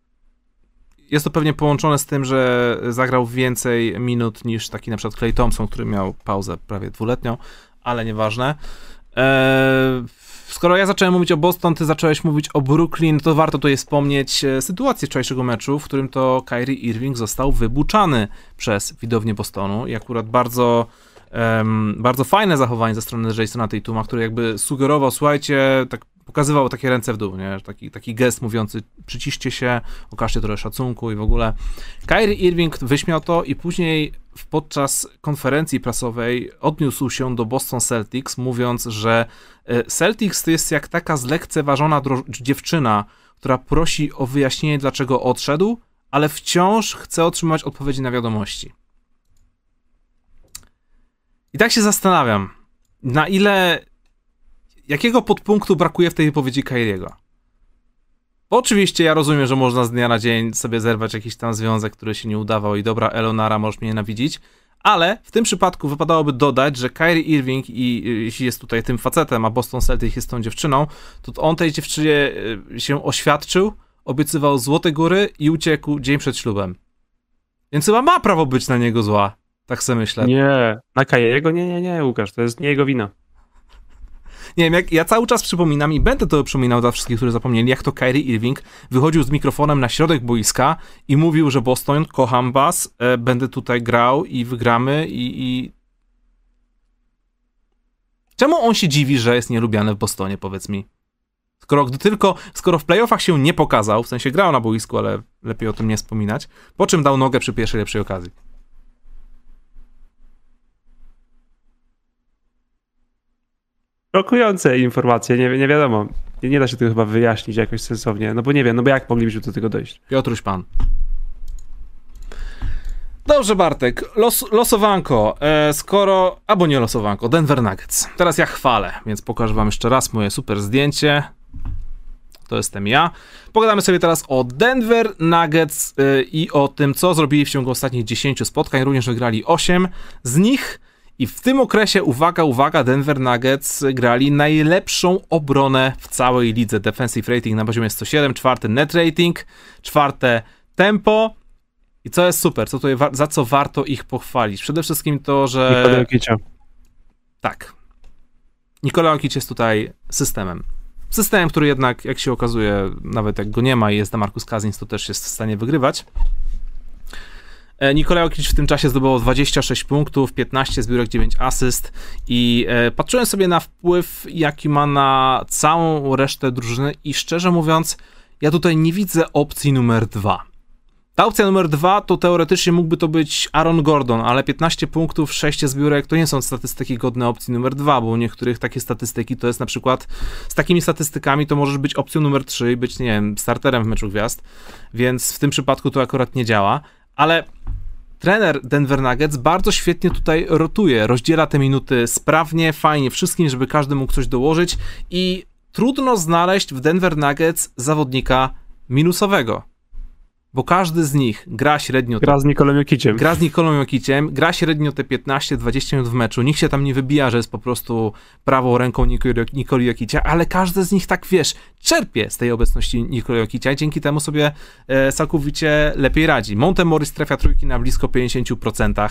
Jest 1.11 1.25
to 1.25 1.31
pewnie 1.31 1.53
połączone 1.53 1.99
z 1.99 2.07
tym, 2.07 2.25
że 2.25 2.79
zagrał 2.89 3.27
więcej 3.27 4.01
minut 4.01 4.45
niż 4.45 4.69
taki 4.69 4.91
na 4.91 4.97
przykład 4.97 5.19
Clay 5.19 5.33
Thompson, 5.33 5.69
który 5.69 5.85
miał 5.85 6.15
pauzę 6.25 6.57
prawie 6.57 6.91
dwuletnią, 6.91 7.37
ale 7.83 8.05
nieważne. 8.05 8.55
Eee, 9.17 10.05
skoro 10.47 10.77
ja 10.77 10.87
zacząłem 10.87 11.15
mówić 11.15 11.33
o 11.33 11.37
Boston, 11.37 11.75
ty 11.75 11.85
zacząłeś 11.85 12.25
mówić 12.25 12.49
o 12.55 12.61
Brooklyn, 12.61 13.21
to 13.21 13.35
warto 13.35 13.59
tutaj 13.59 13.77
wspomnieć 13.77 14.45
e, 14.45 14.63
sytuację 14.63 15.09
wczorajszego 15.09 15.43
meczu, 15.43 15.79
w 15.79 15.85
którym 15.85 16.09
to 16.09 16.43
Kyrie 16.47 16.75
Irving 16.75 17.17
został 17.17 17.53
wybuczany 17.53 18.29
przez 18.57 18.93
widownię 19.01 19.35
Bostonu 19.35 19.87
i 19.87 19.95
akurat 19.95 20.29
bardzo 20.29 20.87
um, 21.33 21.95
bardzo 21.99 22.25
fajne 22.25 22.57
zachowanie 22.57 22.95
ze 22.95 23.03
strony 23.03 23.29
Jasona 23.39 23.69
Tatuma, 23.69 24.05
który 24.05 24.23
jakby 24.23 24.59
sugerował, 24.59 25.11
słuchajcie, 25.11 25.87
tak 25.91 26.07
pokazywał 26.31 26.69
takie 26.69 26.91
ręce 26.91 27.13
w 27.13 27.17
dół, 27.17 27.37
nie? 27.37 27.59
Taki, 27.65 27.91
taki 27.91 28.15
gest 28.15 28.43
mówiący 28.43 28.83
przyciście 29.07 29.51
się, 29.51 29.81
okażcie 30.11 30.41
trochę 30.41 30.57
szacunku 30.57 31.11
i 31.11 31.15
w 31.15 31.21
ogóle. 31.21 31.53
Kyrie 32.07 32.35
Irving 32.35 32.79
wyśmiał 32.79 33.21
to 33.21 33.45
i 33.45 33.55
później 33.55 34.13
podczas 34.51 35.09
konferencji 35.21 35.81
prasowej 35.81 36.51
odniósł 36.61 37.11
się 37.11 37.37
do 37.37 37.45
Boston 37.45 37.81
Celtics, 37.81 38.39
mówiąc, 38.39 38.85
że 38.85 39.27
e, 39.65 39.85
Celtics 39.85 40.43
to 40.43 40.51
jest 40.51 40.71
jak 40.71 40.89
taka 40.89 41.17
zlekceważona 41.17 42.03
dziewczyna, 42.29 43.05
która 43.37 43.59
prosi 43.59 44.13
o 44.13 44.27
wyjaśnienie, 44.27 44.79
dlaczego 44.79 45.23
odszedł, 45.23 45.81
ale 46.11 46.29
wciąż 46.29 46.95
chce 46.95 47.25
otrzymać 47.25 47.63
odpowiedzi 47.63 48.03
na 48.03 48.11
wiadomości. 48.11 48.73
I 51.53 51.59
tak 51.59 51.73
się 51.73 51.83
zastanawiam, 51.83 52.51
na 53.03 53.29
ile. 53.29 53.85
Jakiego 54.91 55.23
podpunktu 55.23 55.77
brakuje 55.77 56.11
w 56.11 56.15
tej 56.15 56.27
wypowiedzi 56.27 56.63
Kairiego? 56.63 57.13
Oczywiście 58.51 59.05
ja 59.05 59.15
rozumiem, 59.15 59.47
że 59.47 59.57
można 59.57 59.85
z 59.85 59.91
dnia 59.91 60.09
na 60.09 60.19
dzień 60.19 60.55
sobie 60.55 60.81
zerwać 60.81 61.15
jakiś 61.15 61.37
tam 61.37 61.55
związek, 61.55 61.93
który 61.93 62.15
się 62.15 62.29
nie 62.29 62.39
udawał 62.39 62.77
i 62.77 62.83
dobra, 62.83 63.09
Elonara 63.09 63.59
możesz 63.59 63.81
mnie 63.81 63.91
nienawidzić, 63.91 64.41
ale 64.81 65.19
w 65.23 65.31
tym 65.31 65.45
przypadku 65.45 65.89
wypadałoby 65.89 66.33
dodać, 66.33 66.77
że 66.77 66.91
Kyrie 66.91 67.23
Irving 67.23 67.71
i 67.71 68.03
jeśli 68.25 68.47
jest 68.47 68.61
tutaj 68.61 68.83
tym 68.83 68.99
facetem, 68.99 69.45
a 69.45 69.51
Boston 69.51 69.81
Celtics 69.81 70.17
jest 70.17 70.31
tą 70.31 70.43
dziewczyną, 70.43 70.87
to 71.23 71.43
on 71.43 71.57
tej 71.57 71.73
dziewczynie 71.73 72.33
y, 72.75 72.81
się 72.81 73.05
oświadczył, 73.05 73.73
obiecywał 74.05 74.59
złote 74.59 74.93
góry 74.93 75.29
i 75.39 75.51
uciekł 75.51 76.01
dzień 76.01 76.19
przed 76.19 76.37
ślubem. 76.37 76.75
Więc 77.73 77.87
chyba 77.87 78.03
ma 78.03 78.21
prawo 78.21 78.47
być 78.47 78.69
na 78.69 78.77
niego 78.79 79.03
zła. 79.03 79.37
Tak 79.67 79.83
sobie 79.83 79.99
myślę. 79.99 80.27
Nie, 80.27 80.79
na 80.97 81.05
Kajego? 81.05 81.51
Nie, 81.51 81.69
nie, 81.69 81.81
nie, 81.81 82.05
Łukasz, 82.05 82.33
to 82.33 82.43
jest 82.43 82.61
nie 82.61 82.69
jego 82.69 82.85
wina. 82.85 83.20
Nie 84.57 84.65
wiem, 84.65 84.73
jak 84.73 84.93
ja 84.93 85.05
cały 85.05 85.27
czas 85.27 85.43
przypominam 85.43 85.93
i 85.93 86.01
będę 86.01 86.27
to 86.27 86.45
przypominał 86.45 86.81
dla 86.81 86.91
wszystkich, 86.91 87.17
którzy 87.17 87.33
zapomnieli, 87.33 87.71
jak 87.71 87.83
to 87.83 87.93
Kyrie 87.93 88.23
Irving 88.23 88.63
wychodził 88.91 89.23
z 89.23 89.31
mikrofonem 89.31 89.81
na 89.81 89.89
środek 89.89 90.25
boiska 90.25 90.77
i 91.09 91.17
mówił, 91.17 91.51
że 91.51 91.63
Boston, 91.63 92.05
kocham 92.05 92.53
was, 92.53 92.95
e, 92.99 93.19
będę 93.19 93.49
tutaj 93.49 93.83
grał 93.83 94.25
i 94.25 94.45
wygramy 94.45 95.07
i, 95.09 95.43
i... 95.43 95.73
Czemu 98.37 98.57
on 98.57 98.75
się 98.75 98.89
dziwi, 98.89 99.19
że 99.19 99.35
jest 99.35 99.51
nielubiany 99.51 99.95
w 99.95 99.99
Bostonie, 99.99 100.39
powiedz 100.39 100.69
mi? 100.69 100.87
Skoro 101.59 101.85
gdy 101.85 101.99
tylko, 101.99 102.35
skoro 102.55 102.79
w 102.79 102.85
playoffach 102.85 103.23
się 103.23 103.39
nie 103.39 103.55
pokazał, 103.55 104.03
w 104.03 104.09
sensie 104.09 104.31
grał 104.31 104.53
na 104.53 104.61
boisku, 104.61 104.99
ale 104.99 105.23
lepiej 105.43 105.69
o 105.69 105.73
tym 105.73 105.89
nie 105.89 105.97
wspominać, 105.97 106.49
po 106.77 106.87
czym 106.87 107.03
dał 107.03 107.17
nogę 107.17 107.41
przy 107.41 107.53
pierwszej 107.53 107.79
lepszej 107.79 108.01
okazji? 108.01 108.50
Szokujące 114.17 114.79
informacje, 114.79 115.37
nie, 115.37 115.59
nie 115.59 115.69
wiadomo. 115.69 116.07
Nie, 116.43 116.51
nie 116.51 116.61
da 116.61 116.67
się 116.67 116.77
tego 116.77 116.91
chyba 116.91 117.05
wyjaśnić 117.05 117.57
jakoś 117.57 117.81
sensownie, 117.81 118.35
no 118.35 118.43
bo 118.43 118.53
nie 118.53 118.65
wiem, 118.65 118.77
no 118.77 118.83
bo 118.83 118.91
jak 118.91 119.11
moglibyśmy 119.11 119.41
do 119.41 119.53
tego 119.53 119.69
dojść? 119.69 120.01
Piotruś 120.09 120.43
Pan. 120.43 120.65
Dobrze, 123.27 123.57
Bartek, 123.57 124.17
Los, 124.17 124.53
losowanko. 124.53 125.37
E, 125.41 125.73
skoro. 125.73 126.41
Albo 126.47 126.67
nie 126.67 126.81
losowanko, 126.81 127.29
Denver 127.29 127.63
Nuggets. 127.63 128.09
Teraz 128.17 128.39
ja 128.39 128.47
chwalę, 128.47 128.93
więc 129.07 129.23
pokażę 129.23 129.55
Wam 129.55 129.67
jeszcze 129.69 129.89
raz 129.89 130.13
moje 130.13 130.31
super 130.31 130.61
zdjęcie. 130.61 131.23
To 132.49 132.57
jestem 132.57 132.87
ja. 132.87 133.11
Pogadamy 133.53 133.83
sobie 133.83 133.99
teraz 133.99 134.25
o 134.29 134.45
Denver 134.45 135.15
Nuggets 135.19 135.95
e, 135.99 136.23
i 136.23 136.51
o 136.51 136.69
tym, 136.69 136.95
co 136.95 137.15
zrobili 137.15 137.45
w 137.45 137.51
ciągu 137.51 137.71
ostatnich 137.71 138.05
10 138.05 138.47
spotkań. 138.47 138.85
Również 138.85 139.07
wygrali 139.07 139.45
8 139.45 139.89
z 140.23 140.37
nich. 140.37 140.81
I 141.21 141.27
w 141.27 141.41
tym 141.41 141.61
okresie, 141.61 142.03
uwaga, 142.03 142.45
uwaga, 142.45 142.85
Denver 142.85 143.21
Nuggets 143.21 143.85
grali 143.95 144.33
najlepszą 144.33 145.21
obronę 145.31 145.93
w 145.99 146.09
całej 146.09 146.53
lidze. 146.53 146.81
Defensive 146.81 147.29
rating 147.29 147.57
na 147.57 147.65
poziomie 147.65 147.91
107, 147.91 148.35
czwarty 148.35 148.69
net 148.69 148.95
rating, 148.95 149.47
czwarte 149.83 150.43
tempo. 150.75 151.35
I 152.05 152.11
co 152.11 152.27
jest 152.27 152.39
super, 152.41 152.69
co 152.69 152.79
tutaj, 152.79 152.97
za 153.13 153.27
co 153.27 153.45
warto 153.45 153.85
ich 153.85 154.05
pochwalić? 154.05 154.63
Przede 154.63 154.83
wszystkim 154.83 155.19
to, 155.19 155.47
że... 155.47 155.77
Nikola 155.79 155.99
Jokicia. 155.99 156.37
Tak. 157.41 157.75
Nikola 158.83 159.11
Jokic 159.11 159.35
jest 159.35 159.49
tutaj 159.49 159.93
systemem. 160.11 160.63
Systemem, 161.11 161.49
który 161.49 161.67
jednak, 161.67 162.05
jak 162.05 162.19
się 162.19 162.33
okazuje, 162.33 162.91
nawet 163.05 163.39
jak 163.39 163.51
go 163.51 163.61
nie 163.61 163.77
ma 163.77 163.91
i 163.91 163.97
jest 163.97 164.15
Marcus 164.15 164.45
Cousins, 164.45 164.79
to 164.79 164.87
też 164.87 165.09
jest 165.09 165.25
w 165.25 165.29
stanie 165.29 165.57
wygrywać. 165.57 166.05
E, 167.81 167.95
Nikolaj 167.95 168.25
Jokic 168.25 168.47
w 168.47 168.55
tym 168.55 168.67
czasie 168.67 168.89
zdobył 168.89 169.19
26 169.19 169.85
punktów, 169.85 170.33
15 170.33 170.83
zbiórek, 170.83 171.09
9 171.09 171.35
asyst 171.39 171.93
i 172.29 172.67
e, 172.69 172.91
patrzyłem 172.91 173.27
sobie 173.27 173.49
na 173.49 173.61
wpływ, 173.61 174.27
jaki 174.29 174.69
ma 174.69 174.87
na 174.87 175.45
całą 175.49 176.17
resztę 176.17 176.53
drużyny 176.53 176.93
i 177.05 177.15
szczerze 177.15 177.51
mówiąc, 177.51 177.97
ja 178.41 178.51
tutaj 178.51 178.77
nie 178.77 178.93
widzę 178.93 179.33
opcji 179.33 179.73
numer 179.73 180.07
dwa. 180.07 180.43
Ta 181.15 181.27
opcja 181.27 181.47
numer 181.47 181.69
dwa 181.69 182.01
to 182.01 182.17
teoretycznie 182.17 182.73
mógłby 182.73 182.97
to 182.97 183.09
być 183.09 183.49
Aaron 183.53 183.83
Gordon, 183.83 184.21
ale 184.21 184.43
15 184.45 184.87
punktów, 184.87 185.33
6 185.33 185.67
zbiórek 185.67 186.07
to 186.07 186.17
nie 186.17 186.27
są 186.27 186.43
statystyki 186.43 186.99
godne 186.99 187.29
opcji 187.29 187.53
numer 187.55 187.75
dwa, 187.75 188.01
bo 188.01 188.07
u 188.07 188.17
niektórych 188.17 188.59
takie 188.59 188.81
statystyki 188.81 189.37
to 189.37 189.47
jest 189.47 189.61
na 189.61 189.67
przykład 189.67 190.07
z 190.49 190.55
takimi 190.55 190.81
statystykami 190.81 191.47
to 191.47 191.57
możesz 191.57 191.79
być 191.79 191.95
opcją 191.95 192.21
numer 192.21 192.45
3 192.45 192.73
i 192.73 192.77
być, 192.77 192.99
nie 192.99 193.07
wiem, 193.07 193.39
starterem 193.39 193.85
w 193.85 193.87
meczu 193.87 194.09
gwiazd, 194.09 194.43
więc 194.95 195.33
w 195.33 195.39
tym 195.39 195.51
przypadku 195.51 195.91
to 195.91 196.03
akurat 196.03 196.35
nie 196.35 196.45
działa 196.45 196.81
ale 197.21 197.45
trener 198.19 198.61
Denver 198.63 199.03
Nuggets 199.03 199.37
bardzo 199.37 199.73
świetnie 199.73 200.11
tutaj 200.11 200.47
rotuje, 200.49 201.07
rozdziela 201.07 201.47
te 201.47 201.59
minuty 201.59 202.07
sprawnie, 202.07 202.73
fajnie 202.73 203.11
wszystkim, 203.11 203.49
żeby 203.49 203.67
każdy 203.67 203.95
mógł 203.95 204.13
coś 204.13 204.27
dołożyć 204.27 204.79
i 205.11 205.45
trudno 205.73 206.17
znaleźć 206.17 206.75
w 206.75 206.81
Denver 206.81 207.17
Nuggets 207.17 207.73
zawodnika 207.77 208.55
minusowego 208.89 209.70
bo 210.55 210.65
każdy 210.65 211.05
z 211.05 211.15
nich 211.15 211.45
gra 211.47 211.79
średnio... 211.79 212.21
Gra 212.21 212.39
z 212.39 212.45
Nikolą 212.45 212.75
Jokiciem. 212.75 213.17
Gra 213.17 213.35
z 213.35 213.41
Nikolą 213.41 213.73
Jokiciem, 213.73 214.31
gra 214.33 214.53
średnio 214.53 214.93
te 214.93 215.05
15-20 215.05 215.93
minut 215.93 216.09
w 216.09 216.13
meczu, 216.13 216.43
nikt 216.43 216.61
się 216.61 216.69
tam 216.69 216.85
nie 216.85 216.95
wybija, 216.95 217.31
że 217.31 217.37
jest 217.37 217.51
po 217.51 217.59
prostu 217.59 218.13
prawą 218.45 218.79
ręką 218.79 219.05
Nikoli 219.53 219.87
Jokicia, 219.87 220.23
ale 220.23 220.47
każdy 220.47 220.85
z 220.85 220.93
nich 220.93 221.07
tak, 221.07 221.27
wiesz, 221.31 221.55
czerpie 221.81 222.31
z 222.31 222.37
tej 222.37 222.51
obecności 222.51 223.03
Nikoli 223.03 223.39
Jokicia 223.39 223.73
i 223.73 223.77
dzięki 223.77 224.01
temu 224.01 224.21
sobie 224.21 224.53
e, 224.87 225.13
całkowicie 225.13 225.93
lepiej 225.97 226.27
radzi. 226.27 226.57
Montemorris 226.57 227.13
trafia 227.13 227.37
trójki 227.37 227.67
na 227.67 227.79
blisko 227.79 228.07
50%. 228.07 229.09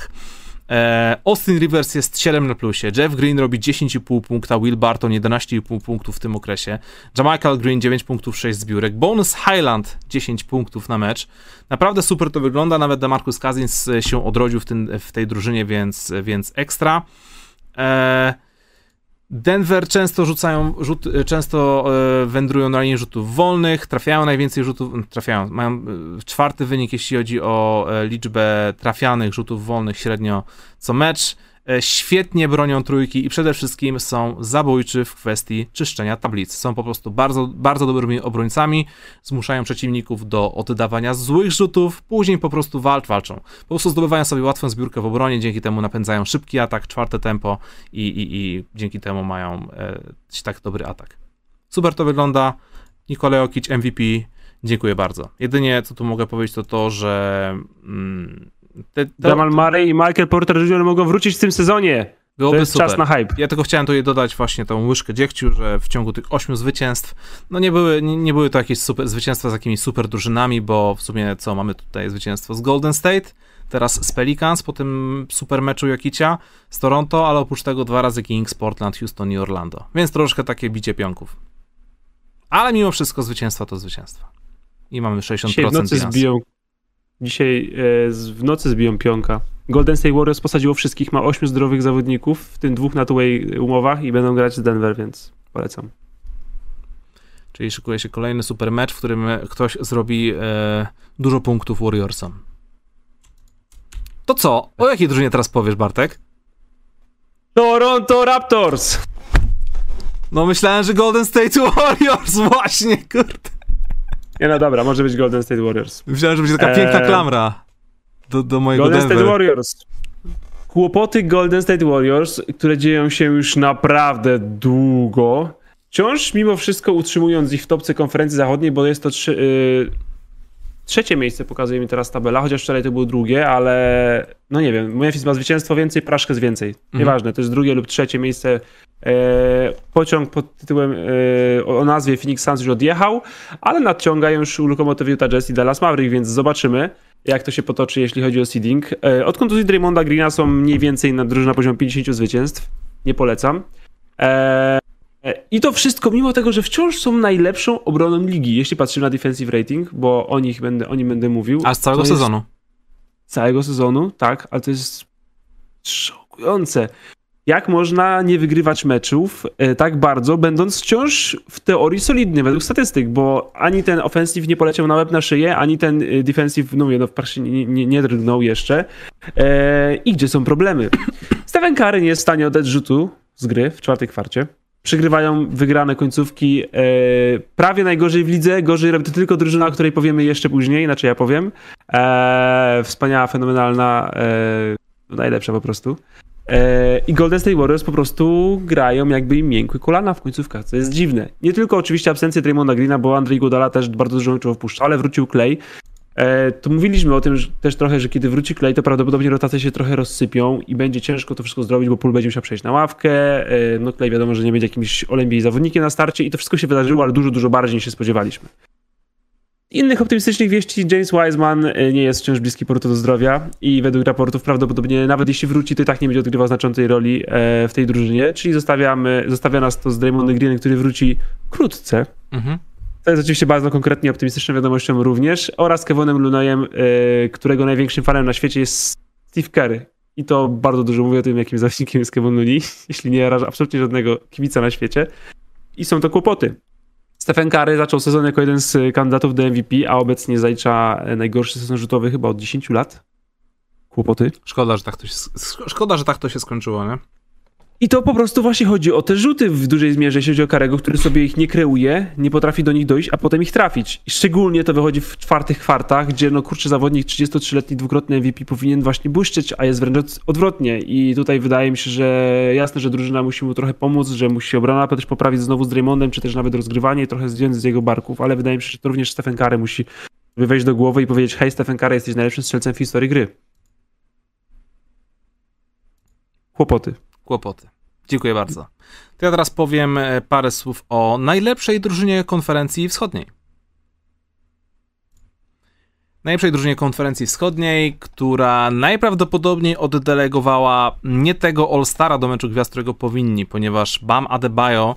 E, 0.70 1.18
Austin 1.26 1.60
Rivers 1.60 1.96
jest 1.96 2.20
7 2.20 2.48
na 2.48 2.56
plusie, 2.56 2.92
Jeff 2.98 3.16
Green 3.16 3.40
robi 3.40 3.60
10,5 3.60 4.22
punkta, 4.22 4.60
Will 4.60 4.78
Barton 4.78 5.12
11,5 5.12 5.82
punktów 5.82 6.16
w 6.16 6.20
tym 6.20 6.36
okresie, 6.36 6.80
Jamichael 7.18 7.58
Green 7.58 7.82
9 7.82 8.04
punktów, 8.04 8.38
6 8.38 8.60
zbiórek, 8.60 8.96
Bonus 8.96 9.36
Highland 9.36 9.98
10 10.10 10.44
punktów 10.44 10.90
na 10.90 10.98
mecz. 10.98 11.28
Naprawdę 11.70 12.02
super 12.02 12.32
to 12.32 12.40
wygląda, 12.40 12.78
nawet 12.78 13.00
Demarcus 13.00 13.40
Cousins 13.40 13.90
się 14.00 14.26
odrodził 14.26 14.60
w, 14.60 14.66
tym, 14.66 15.00
w 15.00 15.12
tej 15.12 15.28
drużynie, 15.28 15.66
więc, 15.66 16.14
więc 16.24 16.52
ekstra. 16.56 17.02
Eee, 17.78 18.34
Denver 19.32 19.88
często 19.88 20.26
rzucają, 20.26 20.74
rzut, 20.82 21.06
często 21.26 21.86
e, 22.24 22.26
wędrują 22.26 22.70
na 22.70 22.82
linii 22.82 22.98
rzutów 22.98 23.36
wolnych, 23.36 23.88
trafiają 23.88 24.26
najwięcej 24.26 24.64
rzutów, 24.64 24.94
trafiają, 25.10 25.50
mają 25.50 25.72
e, 25.72 26.24
czwarty 26.26 26.66
wynik, 26.66 26.94
jeśli 26.94 27.18
chodzi 27.18 27.42
o 27.42 27.88
e, 27.92 28.08
liczbę 28.08 28.74
trafianych 28.78 29.34
rzutów 29.34 29.66
wolnych 29.66 29.98
średnio 29.98 30.44
co 30.80 30.94
mecz. 30.94 31.38
E, 31.70 31.82
świetnie 31.82 32.48
bronią 32.48 32.84
trójki 32.84 33.26
i 33.26 33.30
przede 33.30 33.54
wszystkim 33.54 34.00
są 34.00 34.36
zabójczy 34.40 35.06
w 35.06 35.16
kwestii 35.16 35.68
czyszczenia 35.74 36.18
tablic. 36.18 36.54
Są 36.54 36.76
po 36.76 36.84
prostu 36.84 37.12
bardzo, 37.12 37.48
bardzo 37.48 37.86
dobrymi 37.86 38.22
obrońcami, 38.22 38.86
zmuszają 39.24 39.64
przeciwników 39.64 40.30
do 40.30 40.54
oddawania 40.54 41.14
złych 41.14 41.52
rzutów, 41.52 42.02
później 42.02 42.38
po 42.38 42.50
prostu 42.50 42.82
walcz, 42.82 43.08
walczą. 43.08 43.36
Po 43.36 43.68
prostu 43.68 43.90
zdobywają 43.90 44.26
sobie 44.26 44.44
łatwą 44.44 44.70
zbiórkę 44.70 45.02
w 45.02 45.06
obronie, 45.06 45.40
dzięki 45.40 45.62
temu 45.62 45.82
napędzają 45.82 46.26
szybki 46.26 46.60
atak, 46.60 46.88
czwarte 46.88 47.20
tempo 47.20 47.58
i, 47.94 48.08
i, 48.08 48.36
i 48.36 48.66
dzięki 48.76 49.00
temu 49.00 49.24
mają 49.24 49.72
e, 49.72 50.02
tak 50.44 50.62
dobry 50.62 50.86
atak. 50.86 51.18
Super 51.70 51.94
to 51.94 52.06
wygląda. 52.06 52.54
Nikolaj 53.10 53.40
Okic, 53.40 53.70
MVP, 53.70 54.04
dziękuję 54.64 54.96
bardzo. 54.96 55.30
Jedynie 55.40 55.82
co 55.82 55.96
tu 55.96 56.04
mogę 56.04 56.28
powiedzieć 56.28 56.56
to 56.56 56.64
to, 56.64 56.90
że... 56.90 57.58
Mm, 57.84 58.52
te, 58.94 59.06
to, 59.06 59.28
Jamal 59.28 59.52
Murray 59.52 59.90
i 59.90 59.94
Michael 59.94 60.28
Porter 60.28 60.58
Jr. 60.58 60.84
mogą 60.84 61.06
wrócić 61.06 61.36
w 61.36 61.40
tym 61.40 61.52
sezonie. 61.52 62.20
Byłoby 62.38 62.58
to 62.58 62.60
jest 62.60 62.72
super. 62.72 62.88
czas 62.88 62.98
na 62.98 63.06
hype. 63.06 63.36
Ja 63.38 63.48
tylko 63.48 63.64
chciałem 63.64 63.86
tutaj 63.86 64.04
dodać 64.04 64.36
właśnie 64.36 64.66
tą 64.66 64.88
łyżkę 64.88 65.14
dziegciu, 65.14 65.52
że 65.54 65.80
w 65.80 65.88
ciągu 65.88 66.14
tych 66.14 66.34
ośmiu 66.34 66.56
zwycięstw, 66.56 67.16
no 67.50 67.60
nie 67.60 67.72
były, 67.72 68.02
nie, 68.02 68.18
nie 68.18 68.34
były 68.34 68.50
to 68.50 68.58
jakieś 68.58 68.80
super, 68.80 69.08
zwycięstwa 69.08 69.50
z 69.50 69.54
jakimiś 69.54 69.80
super 69.80 70.08
drużynami, 70.08 70.62
bo 70.62 70.96
w 70.96 71.02
sumie 71.02 71.36
co, 71.36 71.56
mamy 71.56 71.76
tutaj 71.76 72.10
zwycięstwo 72.10 72.54
z 72.54 72.62
Golden 72.62 72.94
State, 72.94 73.30
teraz 73.70 74.06
z 74.06 74.12
Pelicans 74.12 74.64
po 74.64 74.74
tym 74.74 75.28
super 75.30 75.62
meczu 75.62 75.88
Jokicia 75.88 76.38
z 76.70 76.80
Toronto, 76.80 77.28
ale 77.28 77.40
oprócz 77.40 77.64
tego 77.64 77.86
dwa 77.86 78.02
razy 78.02 78.24
Kings, 78.24 78.54
Portland, 78.54 78.98
Houston 78.98 79.32
i 79.32 79.38
Orlando. 79.38 79.84
Więc 79.96 80.12
troszkę 80.12 80.44
takie 80.44 80.70
bicie 80.70 80.94
pionków. 80.94 81.36
Ale 82.50 82.74
mimo 82.74 82.92
wszystko 82.92 83.24
zwycięstwa 83.24 83.66
to 83.66 83.78
zwycięstwa. 83.78 84.32
I 84.92 85.02
mamy 85.02 85.22
60% 85.22 85.48
Dzisiaj 85.48 85.66
w 85.66 85.72
nocy 85.72 86.00
zbiją 86.00 86.40
Dzisiaj 87.22 87.74
e, 87.74 88.12
w 88.12 88.44
nocy 88.44 88.70
zbiją 88.70 88.98
pionka. 88.98 89.42
Golden 89.70 89.98
State 89.98 90.16
Warriors 90.16 90.42
posadziło 90.42 90.74
wszystkich, 90.74 91.14
ma 91.14 91.24
ośmiu 91.24 91.48
zdrowych 91.48 91.82
zawodników, 91.82 92.42
w 92.42 92.58
tym 92.58 92.76
dwóch 92.76 92.96
na 92.96 93.06
two-way 93.06 93.60
umowach 93.60 94.04
i 94.04 94.12
będą 94.12 94.36
grać 94.36 94.56
z 94.56 94.62
Denver, 94.62 94.96
więc 94.96 95.34
polecam. 95.54 95.90
Czyli 97.52 97.72
szykuje 97.72 98.00
się 98.00 98.10
kolejny 98.10 98.44
super 98.44 98.72
mecz, 98.72 98.94
w 98.94 98.98
którym 98.98 99.28
ktoś 99.50 99.78
zrobi 99.82 100.34
e, 100.42 100.88
dużo 101.20 101.42
punktów 101.42 101.80
Warriorsom. 101.80 102.40
To 104.26 104.34
co? 104.34 104.70
O 104.78 104.90
jakiej 104.90 105.08
drużynie 105.08 105.30
teraz 105.30 105.50
powiesz, 105.50 105.76
Bartek? 105.76 106.20
Toronto 107.54 108.26
Raptors! 108.26 109.00
No 110.32 110.46
myślałem, 110.46 110.84
że 110.84 110.94
Golden 110.94 111.26
State 111.26 111.72
Warriors, 111.72 112.36
właśnie, 112.50 112.98
kurde. 112.98 113.59
Nie 114.40 114.48
no 114.48 114.60
dobra, 114.60 114.84
może 114.84 115.04
być 115.04 115.16
Golden 115.16 115.44
State 115.44 115.62
Warriors. 115.62 116.04
Myślałem, 116.08 116.38
że 116.38 116.44
będzie 116.44 116.58
taka 116.58 116.76
piękna 116.76 117.00
Eee, 117.00 117.08
klamra 117.08 117.64
do, 118.30 118.44
do 118.44 118.60
mojego 118.60 118.84
Golden 118.84 119.00
Denver. 119.00 119.18
State 119.18 119.32
Warriors. 119.32 119.86
Kłopoty 120.68 121.24
Golden 121.24 121.62
State 121.62 121.86
Warriors, 121.86 122.42
które 122.58 122.78
dzieją 122.78 123.10
się 123.10 123.26
już 123.26 123.56
naprawdę 123.56 124.40
długo, 124.40 125.50
wciąż 125.90 126.34
mimo 126.34 126.58
wszystko 126.58 126.94
utrzymując 126.94 127.54
ich 127.54 127.64
w 127.64 127.68
topce 127.68 127.94
konferencji 127.94 128.38
zachodniej, 128.38 128.72
bo 128.72 128.86
jest 128.86 129.04
to 129.04 129.10
trzy, 129.10 129.32
y, 129.32 130.09
trzecie 130.90 131.16
miejsce, 131.16 131.46
pokazuje 131.46 131.80
mi 131.80 131.88
teraz 131.88 132.12
tabela, 132.12 132.42
chociaż 132.42 132.64
wczoraj 132.64 132.84
to 132.84 132.92
było 132.92 133.06
drugie, 133.06 133.48
ale 133.48 134.26
no 134.50 134.62
nie 134.62 134.74
wiem, 134.74 134.98
Memphis 134.98 135.26
ma 135.26 135.34
zwycięstwo 135.34 135.76
więcej, 135.76 136.02
Praszkę 136.02 136.34
z 136.34 136.40
więcej. 136.40 136.76
Nieważne, 136.94 137.34
to 137.34 137.42
jest 137.42 137.52
drugie 137.52 137.74
lub 137.76 137.88
trzecie 137.88 138.20
miejsce. 138.20 138.60
E, 139.06 139.12
pociąg 139.94 140.30
pod 140.30 140.56
tytułem 140.56 140.96
e, 141.60 141.66
o 141.66 141.86
nazwie 141.86 142.18
Phoenix 142.18 142.44
Suns 142.44 142.60
już 142.60 142.70
odjechał, 142.70 143.22
ale 143.62 143.80
nadciągają 143.80 144.40
już 144.40 144.60
Lokomotiv 144.60 145.08
Utah 145.08 145.30
Jazz 145.30 145.50
i 145.50 145.54
Dallas 145.54 145.82
Maverick, 145.82 146.12
więc 146.12 146.28
zobaczymy 146.28 146.90
jak 147.26 147.44
to 147.44 147.52
się 147.52 147.64
potoczy, 147.64 148.02
jeśli 148.02 148.22
chodzi 148.22 148.42
o 148.42 148.46
seeding. 148.46 148.86
E, 149.06 149.26
Od 149.26 149.38
kontuzji 149.38 149.66
Draymonda 149.66 150.04
Greena 150.04 150.30
są 150.30 150.46
mniej 150.46 150.80
więcej 150.80 151.14
na 151.14 151.26
drużyna 151.26 151.54
poziom 151.54 151.78
50 151.78 152.16
zwycięstw. 152.16 152.70
Nie 153.06 153.14
polecam. 153.14 153.64
E, 154.20 154.80
I 155.52 155.62
to 155.62 155.72
wszystko, 155.72 156.12
mimo 156.12 156.34
tego, 156.34 156.52
że 156.52 156.62
wciąż 156.62 157.00
są 157.00 157.18
najlepszą 157.18 157.84
obroną 157.84 158.28
ligi, 158.28 158.56
jeśli 158.56 158.78
patrzymy 158.78 159.04
na 159.04 159.10
defensive 159.10 159.50
rating, 159.50 159.94
bo 159.94 160.28
o 160.28 160.40
nich 160.40 160.62
będę, 160.62 160.90
o 160.90 160.96
nim 160.96 161.10
będę 161.10 161.30
mówił. 161.30 161.62
A 161.64 161.74
z 161.74 161.80
całego 161.80 162.06
sezonu. 162.06 162.42
Całego 163.26 163.64
sezonu, 163.64 164.12
tak, 164.12 164.48
ale 164.52 164.62
to 164.62 164.72
jest 164.72 165.06
szokujące. 165.84 166.90
Jak 167.46 167.70
można 167.70 168.22
nie 168.22 168.40
wygrywać 168.40 168.86
meczów 168.86 169.46
e, 169.58 169.76
tak 169.76 170.00
bardzo, 170.00 170.38
będąc 170.38 170.82
wciąż 170.82 171.38
w 171.50 171.60
teorii 171.60 172.00
solidny 172.00 172.44
według 172.44 172.64
statystyk, 172.64 173.10
bo 173.10 173.52
ani 173.56 173.84
ten 173.84 174.00
offensive 174.00 174.48
nie 174.48 174.58
poleciał 174.58 174.88
na 174.88 174.96
łeb 174.96 175.12
na 175.12 175.22
szyję, 175.22 175.56
ani 175.56 175.78
ten 175.78 176.02
e, 176.02 176.24
defensive, 176.24 176.74
no 176.74 176.86
mówię, 176.86 177.00
no 177.00 177.08
praktycznie 177.08 177.52
nie, 177.52 177.66
nie, 177.66 177.86
nie 177.86 178.02
drgnął 178.02 178.42
jeszcze. 178.42 178.86
E, 179.38 179.96
I 179.96 180.14
gdzie 180.14 180.28
są 180.28 180.44
problemy? 180.44 180.90
Stephen 181.46 181.76
Curry 181.76 182.02
nie 182.02 182.08
jest 182.08 182.20
w 182.20 182.22
stanie 182.22 182.48
oddać 182.48 182.68
rzutu 182.68 183.10
z 183.36 183.48
gry 183.48 183.72
w 183.72 183.82
czwartej 183.82 184.08
kwarcie. 184.08 184.48
Przegrywają 184.84 185.50
wygrane 185.50 185.96
końcówki 185.96 186.64
e, 186.64 186.68
prawie 187.56 187.84
najgorzej 187.84 188.24
w 188.24 188.30
lidze. 188.30 188.64
Gorzej 188.64 188.92
robi 188.92 189.06
to 189.06 189.12
tylko 189.12 189.38
drużyna, 189.38 189.68
o 189.68 189.72
której 189.72 189.92
powiemy 189.92 190.24
jeszcze 190.24 190.50
później, 190.50 190.86
znaczy 190.86 191.08
ja 191.08 191.16
powiem. 191.16 191.52
E, 191.94 192.82
wspaniała, 192.84 193.28
fenomenalna, 193.28 194.12
e, 194.16 195.16
najlepsza 195.16 195.54
po 195.54 195.62
prostu. 195.62 195.98
I 197.08 197.14
Golden 197.14 197.40
State 197.40 197.56
Warriors 197.56 197.84
po 197.84 197.92
prostu 197.92 198.58
grają 198.66 199.08
jakby 199.08 199.38
im 199.38 199.50
miękły 199.50 199.80
kolana 199.80 200.14
w 200.14 200.22
końcówkach, 200.22 200.66
co 200.66 200.76
jest 200.76 200.94
dziwne. 200.94 201.30
Nie 201.42 201.54
tylko 201.54 201.78
oczywiście 201.78 202.12
absencję 202.12 202.42
Draymonda 202.42 202.76
Greena, 202.76 203.00
bo 203.00 203.18
Andrzej 203.18 203.40
Godala 203.40 203.70
też 203.70 203.90
bardzo 203.90 204.18
dużo 204.18 204.34
meczów 204.34 204.58
wpuszcza, 204.58 204.86
ale 204.86 204.98
wrócił 204.98 205.28
Clay. 205.28 205.58
E, 206.16 206.52
to 206.52 206.70
mówiliśmy 206.70 207.16
o 207.16 207.22
tym 207.22 207.38
że 207.38 207.48
też 207.62 207.76
trochę, 207.76 208.00
że 208.00 208.10
kiedy 208.10 208.30
wróci 208.30 208.56
Clay, 208.56 208.74
to 208.74 208.84
prawdopodobnie 208.84 209.30
rotacje 209.30 209.60
się 209.60 209.72
trochę 209.72 209.96
rozsypią 209.96 210.62
i 210.68 210.76
będzie 210.76 211.02
ciężko 211.02 211.36
to 211.36 211.44
wszystko 211.44 211.64
zrobić, 211.64 211.90
bo 211.90 211.98
Pool 211.98 212.14
będzie 212.14 212.28
musiał 212.28 212.44
przejść 212.44 212.64
na 212.64 212.72
ławkę. 212.72 213.12
E, 213.50 213.80
no 213.80 213.94
Clay 213.94 214.10
wiadomo, 214.10 214.36
że 214.36 214.44
nie 214.44 214.52
będzie 214.52 214.68
jakimś 214.68 215.04
olębiej 215.04 215.42
zawodnikiem 215.42 215.84
na 215.84 215.90
starcie 215.90 216.24
i 216.24 216.32
to 216.32 216.38
wszystko 216.38 216.58
się 216.58 216.68
wydarzyło, 216.68 217.04
ale 217.04 217.14
dużo, 217.14 217.32
dużo 217.32 217.50
bardziej 217.50 217.76
niż 217.76 217.86
się 217.86 217.92
spodziewaliśmy. 217.92 218.50
Innych 219.72 220.02
optymistycznych 220.02 220.50
wieści 220.50 220.86
James 220.92 221.12
Wiseman 221.12 221.66
e, 221.66 221.94
nie 221.94 222.04
jest 222.04 222.22
wciąż 222.22 222.40
bliski 222.40 222.66
portu 222.66 222.90
do 222.90 222.96
zdrowia 222.96 223.50
i 223.62 223.82
według 223.82 224.06
raportów 224.06 224.42
prawdopodobnie 224.44 225.08
nawet 225.08 225.28
jeśli 225.28 225.48
wróci, 225.48 225.76
to 225.76 225.84
i 225.84 225.86
tak 225.86 226.02
nie 226.02 226.08
będzie 226.08 226.20
odgrywał 226.20 226.48
znaczącej 226.48 226.88
roli 226.88 227.24
w 227.68 227.72
tej 227.74 227.86
drużynie, 227.86 228.34
czyli 228.34 228.54
zostawiamy, 228.54 229.26
zostawia 229.28 229.60
nas 229.60 229.80
to 229.80 229.92
z 229.92 230.00
Draymondem 230.00 230.38
Greenem, 230.38 230.60
który 230.60 230.78
wróci 230.78 231.18
wkrótce. 231.48 232.06
Mhm. 232.32 232.60
To 233.04 233.12
jest 233.12 233.24
oczywiście 233.24 233.46
bardzo 233.46 233.70
konkretnie 233.70 234.12
optymistyczną 234.12 234.56
wiadomością 234.56 235.04
również 235.04 235.52
oraz 235.58 235.86
Kevonem 235.86 236.18
Lunoyem, 236.18 236.64
e, 236.64 237.30
którego 237.30 237.66
największym 237.66 238.04
fanem 238.04 238.26
na 238.26 238.34
świecie 238.34 238.60
jest 238.60 238.98
Steve 239.28 239.50
Kerr. 239.50 239.86
I 240.18 240.26
to 240.26 240.48
bardzo 240.48 240.84
dużo 240.84 241.04
mówi 241.04 241.18
o 241.18 241.22
tym, 241.22 241.38
jakim 241.38 241.60
zawodnikiem 241.60 242.00
jest 242.00 242.12
Kevin 242.12 242.36
Looney, 242.36 242.62
jeśli 242.90 243.12
nie 243.12 243.30
raża 243.30 243.48
absolutnie 243.48 243.80
żadnego 243.80 244.18
kibica 244.30 244.62
na 244.62 244.72
świecie. 244.72 245.08
I 245.78 245.86
są 245.86 246.00
to 246.00 246.10
kłopoty. 246.10 246.56
Stephen 247.18 247.50
Curry 247.50 247.78
zaczął 247.78 248.00
sezon 248.00 248.26
jako 248.26 248.42
jeden 248.42 248.60
z 248.60 248.96
kandydatów 248.96 249.36
do 249.36 249.44
MVP, 249.44 249.76
a 249.90 249.98
obecnie 249.98 250.40
zalicza 250.40 251.06
najgorszy 251.18 251.60
sezon 251.60 251.78
rzutowy 251.78 252.12
chyba 252.12 252.30
od 252.30 252.40
10 252.40 252.70
lat. 252.70 253.04
Kłopoty. 253.90 254.32
Szkoda, 254.46 254.78
że 254.78 254.84
tak 254.84 254.98
to 254.98 255.08
się, 255.08 255.14
szkoda, 255.68 255.98
że 255.98 256.04
tak 256.04 256.18
to 256.18 256.30
się 256.30 256.40
skończyło, 256.40 256.86
nie? 256.86 256.98
I 257.82 257.90
to 257.90 258.02
po 258.02 258.14
prostu 258.14 258.42
właśnie 258.42 258.66
chodzi 258.66 258.92
o 258.92 259.02
te 259.02 259.16
rzuty 259.16 259.50
w 259.50 259.68
dużej 259.68 259.94
zmierze, 259.94 260.20
jeśli 260.20 260.34
chodzi 260.34 260.44
o 260.44 260.48
Karego, 260.48 260.78
który 260.78 260.98
sobie 260.98 261.24
ich 261.24 261.38
nie 261.38 261.48
kreuje, 261.48 262.12
nie 262.18 262.32
potrafi 262.32 262.64
do 262.64 262.72
nich 262.72 262.86
dojść, 262.86 263.10
a 263.12 263.18
potem 263.18 263.42
ich 263.42 263.52
trafić. 263.52 264.02
I 264.08 264.12
szczególnie 264.12 264.64
to 264.64 264.74
wychodzi 264.74 265.02
w 265.02 265.18
czwartych 265.18 265.60
kwartach, 265.60 266.08
gdzie 266.08 266.32
no 266.32 266.42
kurczę 266.42 266.70
zawodnik 266.70 267.08
33-letni 267.08 267.78
dwukrotny 267.78 268.18
MVP 268.20 268.46
powinien 268.46 268.82
właśnie 268.82 269.10
błyszczeć, 269.10 269.54
a 269.58 269.66
jest 269.66 269.80
wręcz 269.80 269.98
od- 269.98 270.20
odwrotnie. 270.28 270.80
I 270.80 271.16
tutaj 271.16 271.40
wydaje 271.40 271.72
mi 271.72 271.78
się, 271.78 271.92
że 271.92 272.06
jasne, 272.56 272.82
że 272.82 272.90
drużyna 272.90 273.24
musi 273.24 273.46
mu 273.46 273.54
trochę 273.54 273.74
pomóc, 273.74 274.10
że 274.10 274.30
musi 274.30 274.50
się 274.50 274.58
obrona 274.58 274.88
też 274.88 275.06
poprawić 275.06 275.42
znowu 275.42 275.64
z 275.64 275.70
Draymondem, 275.70 276.12
czy 276.12 276.22
też 276.22 276.36
nawet 276.36 276.56
rozgrywanie 276.56 277.08
trochę 277.08 277.30
zdjąć 277.30 277.56
z 277.56 277.64
jego 277.64 277.82
barków, 277.82 278.22
ale 278.22 278.36
wydaje 278.36 278.58
mi 278.58 278.64
się, 278.64 278.72
że 278.72 278.78
to 278.78 278.90
również 278.90 279.12
Stephen 279.12 279.38
Curry 279.38 279.58
musi 279.58 279.86
wejść 280.38 280.66
do 280.66 280.76
głowy 280.76 281.02
i 281.02 281.08
powiedzieć 281.08 281.36
hej 281.36 281.52
Stephen 281.52 281.78
Curry, 281.78 281.96
jesteś 281.96 282.16
najlepszym 282.16 282.44
strzelcem 282.44 282.74
w 282.74 282.78
historii 282.78 283.10
gry. 283.10 283.28
Kłopoty. 286.54 286.94
Kłopoty. 287.30 287.70
Dziękuję 288.08 288.34
bardzo. 288.34 288.68
To 289.18 289.26
ja 289.26 289.32
teraz 289.32 289.50
powiem 289.50 289.98
e, 289.98 290.22
parę 290.22 290.52
słów 290.52 290.86
o 290.90 291.18
najlepszej 291.18 291.82
drużynie 291.82 292.24
konferencji 292.24 292.90
wschodniej. 292.90 293.26
Najlepszej 296.24 296.52
drużynie 296.52 296.76
konferencji 296.76 297.26
wschodniej, 297.26 297.98
która 298.00 298.72
najprawdopodobniej 298.72 299.78
oddelegowała 299.78 300.96
nie 301.04 301.36
tego 301.36 301.74
All-Stara 301.74 302.18
do 302.18 302.28
meczu 302.28 302.50
gwiazd, 302.50 302.72
którego 302.72 302.94
powinni, 302.94 303.46
ponieważ 303.46 304.00
Bam 304.04 304.28
Adebayo 304.30 304.96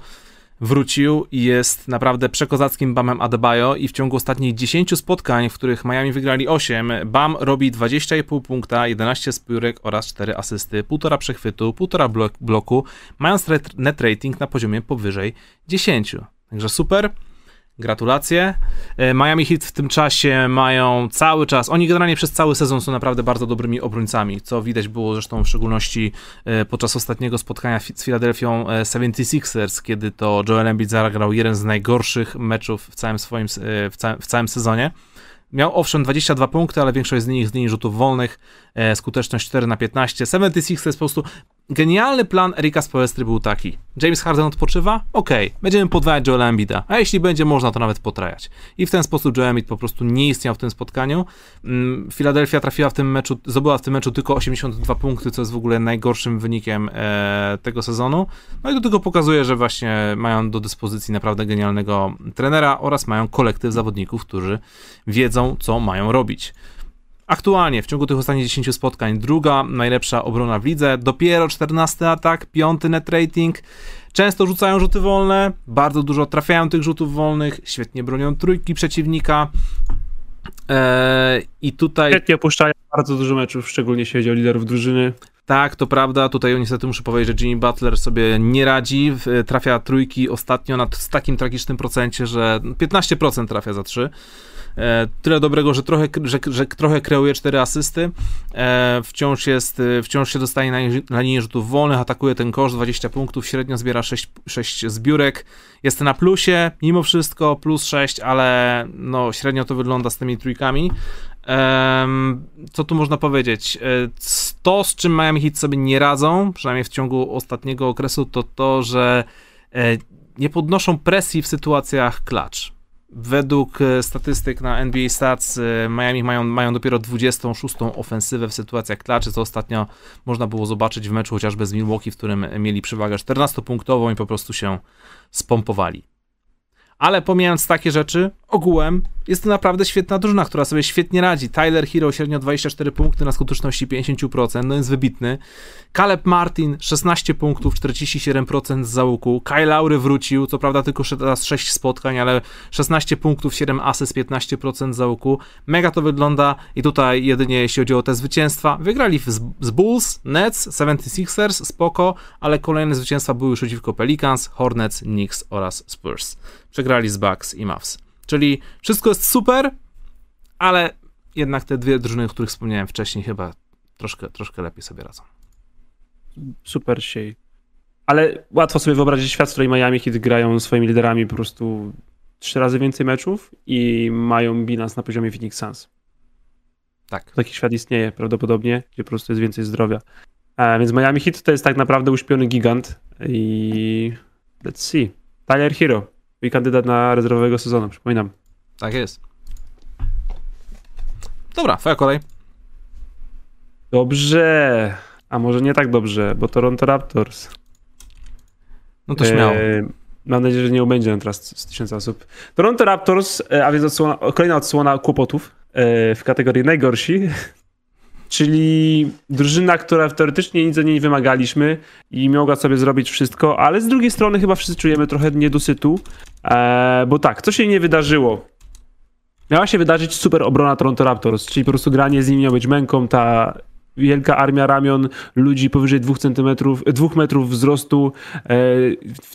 wrócił 0.62 1.26
i 1.32 1.44
jest 1.44 1.88
naprawdę 1.88 2.28
przekozackim 2.28 2.94
Bamem 2.94 3.20
Adebayo 3.20 3.74
i 3.76 3.88
w 3.88 3.92
ciągu 3.92 4.16
ostatnich 4.16 4.54
10 4.54 4.98
spotkań, 4.98 5.48
w 5.48 5.54
których 5.54 5.84
Miami 5.84 6.12
wygrali 6.12 6.48
8, 6.48 6.92
Bam 7.06 7.36
robi 7.40 7.72
20,5 7.72 8.42
punkta, 8.42 8.86
11 8.86 9.32
spórek 9.32 9.80
oraz 9.82 10.06
4 10.06 10.36
asysty, 10.36 10.82
1,5 10.82 11.18
przechwytu, 11.18 11.70
1,5 11.70 12.08
blok, 12.08 12.32
bloku, 12.40 12.84
mając 13.18 13.46
net 13.76 14.00
rating 14.00 14.40
na 14.40 14.46
poziomie 14.46 14.82
powyżej 14.82 15.34
10. 15.68 16.16
Także 16.50 16.68
super. 16.68 17.10
Gratulacje. 17.82 18.54
E, 18.96 19.14
Miami 19.14 19.46
Heat 19.46 19.64
w 19.64 19.72
tym 19.72 19.88
czasie 19.88 20.48
mają 20.48 21.08
cały 21.08 21.46
czas, 21.46 21.68
oni 21.68 21.88
generalnie 21.88 22.16
przez 22.16 22.32
cały 22.32 22.54
sezon 22.54 22.80
są 22.80 22.92
naprawdę 22.92 23.22
bardzo 23.22 23.46
dobrymi 23.46 23.80
obrońcami, 23.80 24.40
co 24.40 24.62
widać 24.62 24.88
było 24.88 25.14
zresztą 25.14 25.44
w 25.44 25.48
szczególności 25.48 26.12
e, 26.44 26.64
podczas 26.64 26.96
ostatniego 26.96 27.38
spotkania 27.38 27.80
z 27.94 28.04
Philadelphią 28.04 28.68
e, 28.68 28.82
76ers, 28.82 29.82
kiedy 29.82 30.10
to 30.10 30.42
Joel 30.48 30.68
Embiid 30.68 30.90
zagrał 30.90 31.32
jeden 31.32 31.54
z 31.54 31.64
najgorszych 31.64 32.36
meczów 32.36 32.88
w 32.90 32.94
całym 32.94 33.18
swoim, 33.18 33.46
e, 33.46 33.90
w 33.90 33.96
całym, 33.96 34.18
w 34.20 34.26
całym 34.26 34.48
sezonie. 34.48 34.90
Miał 35.52 35.80
owszem 35.80 36.02
22 36.02 36.48
punkty, 36.48 36.80
ale 36.80 36.92
większość 36.92 37.24
z 37.24 37.26
nich 37.26 37.48
z 37.48 37.54
linii 37.54 37.68
rzutów 37.68 37.96
wolnych, 37.96 38.38
e, 38.74 38.96
skuteczność 38.96 39.46
4 39.46 39.66
na 39.66 39.76
15. 39.76 40.24
76ers 40.24 40.92
po 40.92 40.98
prostu 40.98 41.24
genialny 41.72 42.24
plan 42.24 42.54
Erika 42.56 42.82
Spoelstry 42.82 43.24
był 43.24 43.40
taki. 43.40 43.78
James 44.02 44.22
Harden 44.22 44.44
odpoczywa? 44.44 45.02
Okej, 45.12 45.52
będziemy 45.62 45.90
podwajać 45.90 46.28
Joela 46.28 46.48
Embida, 46.48 46.84
a 46.88 46.98
jeśli 46.98 47.20
będzie 47.20 47.44
można, 47.44 47.70
to 47.70 47.80
nawet 47.80 47.98
potrajać. 47.98 48.50
I 48.78 48.86
w 48.86 48.90
ten 48.90 49.02
sposób 49.02 49.36
Joel 49.36 49.48
Embiid 49.48 49.66
po 49.66 49.76
prostu 49.76 50.04
nie 50.04 50.28
istniał 50.28 50.54
w 50.54 50.58
tym 50.58 50.70
spotkaniu. 50.70 51.26
Mm, 51.64 52.08
Philadelphia 52.12 52.60
trafiła 52.60 52.90
w 52.90 52.92
tym 52.92 53.10
meczu, 53.10 53.38
zdobyła 53.46 53.78
w 53.78 53.82
tym 53.82 53.92
meczu 53.92 54.12
tylko 54.12 54.34
82 54.34 54.94
punkty, 54.94 55.30
co 55.30 55.42
jest 55.42 55.52
w 55.52 55.56
ogóle 55.56 55.78
najgorszym 55.78 56.38
wynikiem 56.38 56.90
e, 56.92 57.58
tego 57.62 57.82
sezonu. 57.82 58.26
No 58.64 58.70
i 58.70 58.74
do 58.74 58.80
tego 58.80 59.00
pokazuje, 59.00 59.44
że 59.44 59.56
właśnie 59.56 60.14
mają 60.16 60.50
do 60.50 60.60
dyspozycji 60.60 61.12
naprawdę 61.12 61.46
genialnego 61.46 62.14
trenera 62.34 62.78
oraz 62.80 63.06
mają 63.06 63.28
kolektyw 63.28 63.72
zawodników, 63.72 64.26
którzy 64.26 64.58
wiedzą, 65.06 65.56
co 65.60 65.80
mają 65.80 66.12
robić. 66.12 66.54
Aktualnie 67.36 67.82
w 67.82 67.86
ciągu 67.86 68.06
tych 68.06 68.18
ostatnich 68.18 68.44
10 68.46 68.74
spotkań 68.74 69.18
druga 69.18 69.62
najlepsza 69.62 70.24
obrona 70.24 70.58
w 70.58 70.64
lidze, 70.64 70.98
dopiero 70.98 71.48
14 71.48 72.10
atak, 72.10 72.46
piąty 72.46 72.88
net 72.88 73.08
rating. 73.08 73.58
Często 74.12 74.46
rzucają 74.46 74.78
rzuty 74.80 75.00
wolne, 75.00 75.52
bardzo 75.66 76.02
dużo 76.02 76.26
trafiają 76.26 76.68
tych 76.68 76.82
rzutów 76.82 77.14
wolnych, 77.14 77.60
świetnie 77.64 78.04
bronią 78.04 78.36
trójki 78.36 78.74
przeciwnika. 78.74 79.50
Eee, 80.68 81.46
I 81.62 81.72
tutaj 81.72 82.12
Świetnie 82.12 82.34
opuszczają 82.34 82.72
bardzo 82.96 83.16
dużo 83.16 83.34
meczów, 83.34 83.68
szczególnie 83.68 84.02
jeśli 84.02 84.20
chodzi 84.20 84.30
o 84.30 84.34
liderów 84.34 84.66
drużyny. 84.66 85.12
tak, 85.46 85.76
to 85.76 85.86
prawda. 85.86 86.28
Tutaj 86.28 86.60
niestety 86.60 86.86
muszę 86.86 87.02
powiedzieć, 87.02 87.40
że 87.40 87.46
Jimmy 87.46 87.60
Butler 87.60 87.96
sobie 87.98 88.38
nie 88.38 88.64
radzi. 88.64 89.12
W- 89.12 89.44
Trafia 89.46 89.78
trójki 89.78 90.28
ostatnio 90.28 90.76
na, 90.76 90.86
z 90.92 91.08
takim 91.08 91.36
tragicznym 91.36 91.76
procencie, 91.76 92.26
że 92.26 92.60
15% 92.78 93.46
trafia 93.48 93.72
za 93.72 93.82
3. 93.82 94.10
E, 94.78 95.08
tyle 95.22 95.40
dobrego, 95.40 95.74
że 95.74 95.82
trochę, 95.82 96.08
że, 96.24 96.38
że 96.46 96.66
trochę 96.66 97.00
kreuje 97.00 97.34
cztery 97.34 97.60
asysty. 97.60 98.10
E, 98.54 99.00
wciąż 99.04 99.46
jest, 99.46 99.82
wciąż 100.02 100.32
się 100.32 100.38
dostaje 100.38 100.70
na, 100.72 100.78
na 101.10 101.20
linię 101.20 101.42
rzutów 101.42 101.70
wolnych, 101.70 101.98
atakuje 101.98 102.34
ten 102.34 102.52
kosz, 102.52 102.72
20 102.72 103.08
punktów, 103.08 103.46
średnio 103.46 103.78
zbiera 103.78 104.02
6, 104.02 104.30
6 104.46 104.86
zbiórek. 104.86 105.44
Jest 105.82 106.00
na 106.00 106.14
plusie, 106.14 106.70
mimo 106.82 107.02
wszystko, 107.02 107.56
plus 107.56 107.84
6, 107.84 108.20
ale 108.20 108.86
no, 108.94 109.32
średnio 109.32 109.64
to 109.64 109.74
wygląda 109.74 110.10
z 110.10 110.16
tymi 110.16 110.38
trójkami. 110.38 110.90
Co 112.72 112.84
tu 112.84 112.94
można 112.94 113.16
powiedzieć? 113.16 113.78
To, 114.62 114.84
z 114.84 114.94
czym 114.94 115.16
Miami 115.16 115.40
Heat 115.40 115.58
sobie 115.58 115.78
nie 115.78 115.98
radzą, 115.98 116.52
przynajmniej 116.52 116.84
w 116.84 116.88
ciągu 116.88 117.36
ostatniego 117.36 117.88
okresu, 117.88 118.24
to 118.24 118.42
to, 118.42 118.82
że 118.82 119.24
nie 120.38 120.50
podnoszą 120.50 120.98
presji 120.98 121.42
w 121.42 121.46
sytuacjach 121.46 122.24
clutch. 122.24 122.81
Według 123.14 123.80
e, 123.80 124.02
statystyk 124.02 124.60
na 124.60 124.78
NBA 124.78 125.08
Stats 125.08 125.58
e, 125.58 125.88
Miami 125.88 126.22
mają, 126.22 126.44
mają 126.44 126.72
dopiero 126.72 126.98
26. 126.98 127.74
ofensywę 127.96 128.48
w 128.48 128.54
sytuacjach 128.54 128.98
klaczy, 128.98 129.32
co 129.32 129.40
ostatnio 129.40 129.86
można 130.26 130.46
było 130.46 130.66
zobaczyć 130.66 131.08
w 131.08 131.12
meczu 131.12 131.34
chociażby 131.34 131.66
z 131.66 131.72
Milwaukee, 131.72 132.10
w 132.10 132.16
którym 132.16 132.46
mieli 132.58 132.82
przewagę 132.82 133.16
14-punktową 133.16 134.12
i 134.12 134.16
po 134.16 134.26
prostu 134.26 134.52
się 134.52 134.78
spompowali. 135.30 136.04
Ale 137.02 137.22
pomijając 137.22 137.66
takie 137.66 137.90
rzeczy, 137.90 138.30
ogółem 138.48 139.02
jest 139.28 139.42
to 139.42 139.48
naprawdę 139.48 139.84
świetna 139.84 140.18
drużyna, 140.18 140.44
która 140.44 140.64
sobie 140.64 140.82
świetnie 140.82 141.20
radzi. 141.20 141.50
Tyler 141.50 141.86
Hero 141.88 142.12
średnio 142.12 142.38
24 142.38 142.92
punkty 142.92 143.24
na 143.24 143.32
skuteczności 143.32 143.86
50%, 143.86 144.64
no 144.64 144.74
jest 144.74 144.90
wybitny. 144.90 145.38
Caleb 145.92 146.26
Martin 146.26 146.76
16 146.80 147.34
punktów, 147.34 147.74
47% 147.74 148.84
z 148.84 148.88
załuku. 148.88 149.40
Kyle 149.40 149.66
Lowry 149.66 149.98
wrócił, 149.98 150.46
co 150.46 150.58
prawda 150.58 150.82
tylko 150.82 151.02
teraz 151.18 151.44
6 151.44 151.72
spotkań, 151.72 152.18
ale 152.18 152.40
16 152.70 153.16
punktów, 153.16 153.54
7 153.54 153.80
asyst, 153.80 154.14
15% 154.14 154.92
z 154.92 154.96
załuku. 154.96 155.38
Mega 155.66 155.90
to 155.90 156.02
wygląda 156.02 156.54
i 156.76 156.82
tutaj 156.82 157.24
jedynie 157.24 157.60
jeśli 157.60 157.80
chodzi 157.80 157.94
o 157.94 158.02
te 158.02 158.14
zwycięstwa. 158.14 158.78
Wygrali 158.80 159.18
z, 159.18 159.40
z 159.60 159.70
Bulls, 159.70 160.20
Nets, 160.24 160.68
76ers, 160.68 161.64
spoko, 161.64 162.14
ale 162.40 162.58
kolejne 162.58 162.94
zwycięstwa 162.94 163.34
były 163.34 163.50
już 163.50 163.60
przeciwko 163.60 163.92
Pelicans, 163.92 164.46
Hornets, 164.46 165.00
Knicks 165.00 165.44
oraz 165.50 165.84
Spurs. 165.86 166.36
Przegrali 166.72 167.08
z 167.08 167.16
Bucks 167.16 167.54
i 167.54 167.66
Mavs. 167.66 167.98
Czyli 168.26 168.60
wszystko 168.82 169.08
jest 169.10 169.26
super, 169.26 169.70
ale 170.58 170.90
jednak 171.36 171.64
te 171.64 171.78
dwie 171.78 171.98
drużyny, 171.98 172.24
o 172.24 172.28
których 172.28 172.50
wspomniałem 172.50 172.86
wcześniej, 172.86 173.24
chyba 173.24 173.52
troszkę, 173.96 174.30
troszkę 174.30 174.62
lepiej 174.62 174.82
sobie 174.82 175.02
radzą. 175.02 175.22
Super 176.64 177.04
się. 177.04 177.20
Ale 178.06 178.44
łatwo 178.50 178.78
sobie 178.78 178.94
wyobrazić 178.94 179.32
świat, 179.32 179.48
w 179.48 179.52
którym 179.52 179.72
Miami, 179.72 180.00
kiedy 180.00 180.20
grają 180.20 180.60
swoimi 180.60 180.86
liderami 180.86 181.26
po 181.26 181.36
prostu 181.36 181.92
trzy 182.38 182.60
razy 182.60 182.78
więcej 182.78 183.06
meczów 183.06 183.54
i 183.66 184.10
mają 184.12 184.66
bilans 184.66 184.96
na 184.96 185.02
poziomie 185.02 185.30
Phoenix 185.30 185.58
Suns. 185.58 185.88
Tak. 187.08 187.30
Taki 187.30 187.54
świat 187.54 187.72
istnieje 187.72 188.12
prawdopodobnie, 188.12 188.82
gdzie 188.92 189.04
po 189.04 189.08
prostu 189.08 189.32
jest 189.32 189.40
więcej 189.40 189.64
zdrowia. 189.64 190.00
A 190.56 190.74
e, 190.74 190.78
więc 190.78 190.92
Miami 190.92 191.20
Heat 191.20 191.42
to 191.42 191.52
jest 191.52 191.64
tak 191.64 191.76
naprawdę 191.76 192.10
uśpiony 192.10 192.46
gigant 192.46 193.00
i 193.28 194.12
let's 194.64 194.80
see. 194.80 195.10
Tyler 195.46 195.74
Hero 195.74 196.06
i 196.42 196.50
kandydat 196.50 196.86
na 196.86 197.14
rezerwowego 197.14 197.58
sezonu, 197.58 197.88
przypominam. 197.88 198.30
Tak 198.78 198.94
jest. 198.94 199.20
Dobra, 201.56 201.76
twoja 201.76 201.94
kolej. 201.94 202.20
Dobrze. 203.90 204.94
A 205.28 205.38
może 205.38 205.62
nie 205.62 205.74
tak 205.74 205.90
dobrze, 205.90 206.34
bo 206.34 206.48
Toronto 206.48 206.86
Raptors. 206.86 207.48
No 209.08 209.14
to 209.14 209.24
śmiało. 209.24 209.52
E, 209.52 209.88
mam 210.26 210.42
nadzieję, 210.42 210.66
że 210.66 210.72
nie 210.72 210.82
ubędzie 210.82 211.18
teraz 211.18 211.58
z 211.58 211.66
tysiąca 211.66 211.96
osób. 211.96 212.26
Toronto 212.54 212.84
Raptors, 212.84 213.42
e, 213.50 213.66
a 213.66 213.72
więc 213.72 213.84
odsłona, 213.84 214.18
kolejna 214.34 214.56
odsłona 214.56 214.98
kłopotów 214.98 215.50
e, 215.72 216.14
w 216.14 216.24
kategorii 216.24 216.64
najgorsi. 216.64 217.28
Czyli 218.32 219.10
drużyna, 219.30 219.78
która 219.78 220.10
teoretycznie 220.10 220.66
nic 220.66 220.78
od 220.78 220.84
niej 220.84 220.94
nie 220.94 221.00
wymagaliśmy 221.00 221.78
i 222.10 222.30
mogła 222.30 222.56
sobie 222.56 222.76
zrobić 222.76 223.10
wszystko, 223.10 223.58
ale 223.58 223.80
z 223.80 223.88
drugiej 223.88 224.10
strony 224.10 224.40
chyba 224.40 224.54
wszyscy 224.54 224.76
czujemy 224.76 225.06
trochę 225.06 225.30
niedosytu, 225.30 226.00
e, 226.44 227.04
bo 227.08 227.18
tak, 227.18 227.42
co 227.42 227.52
się 227.52 227.66
nie 227.66 227.80
wydarzyło? 227.80 228.44
Miała 229.50 229.66
się 229.66 229.78
wydarzyć 229.78 230.14
super 230.14 230.42
obrona 230.42 230.76
Toronto 230.76 231.04
Raptors, 231.04 231.46
czyli 231.46 231.64
po 231.64 231.70
prostu 231.70 231.90
granie 231.90 232.22
z 232.22 232.28
nimi 232.28 232.42
miało 232.42 232.54
być 232.54 232.66
męką, 232.66 233.08
ta 233.08 233.54
wielka 233.96 234.36
armia 234.36 234.66
ramion 234.66 235.08
ludzi 235.36 235.70
powyżej 235.70 236.00
2 236.00 236.14
centymetrów, 236.14 236.84
2 236.84 237.08
metrów 237.16 237.50
wzrostu, 237.50 238.12
e, 238.48 238.56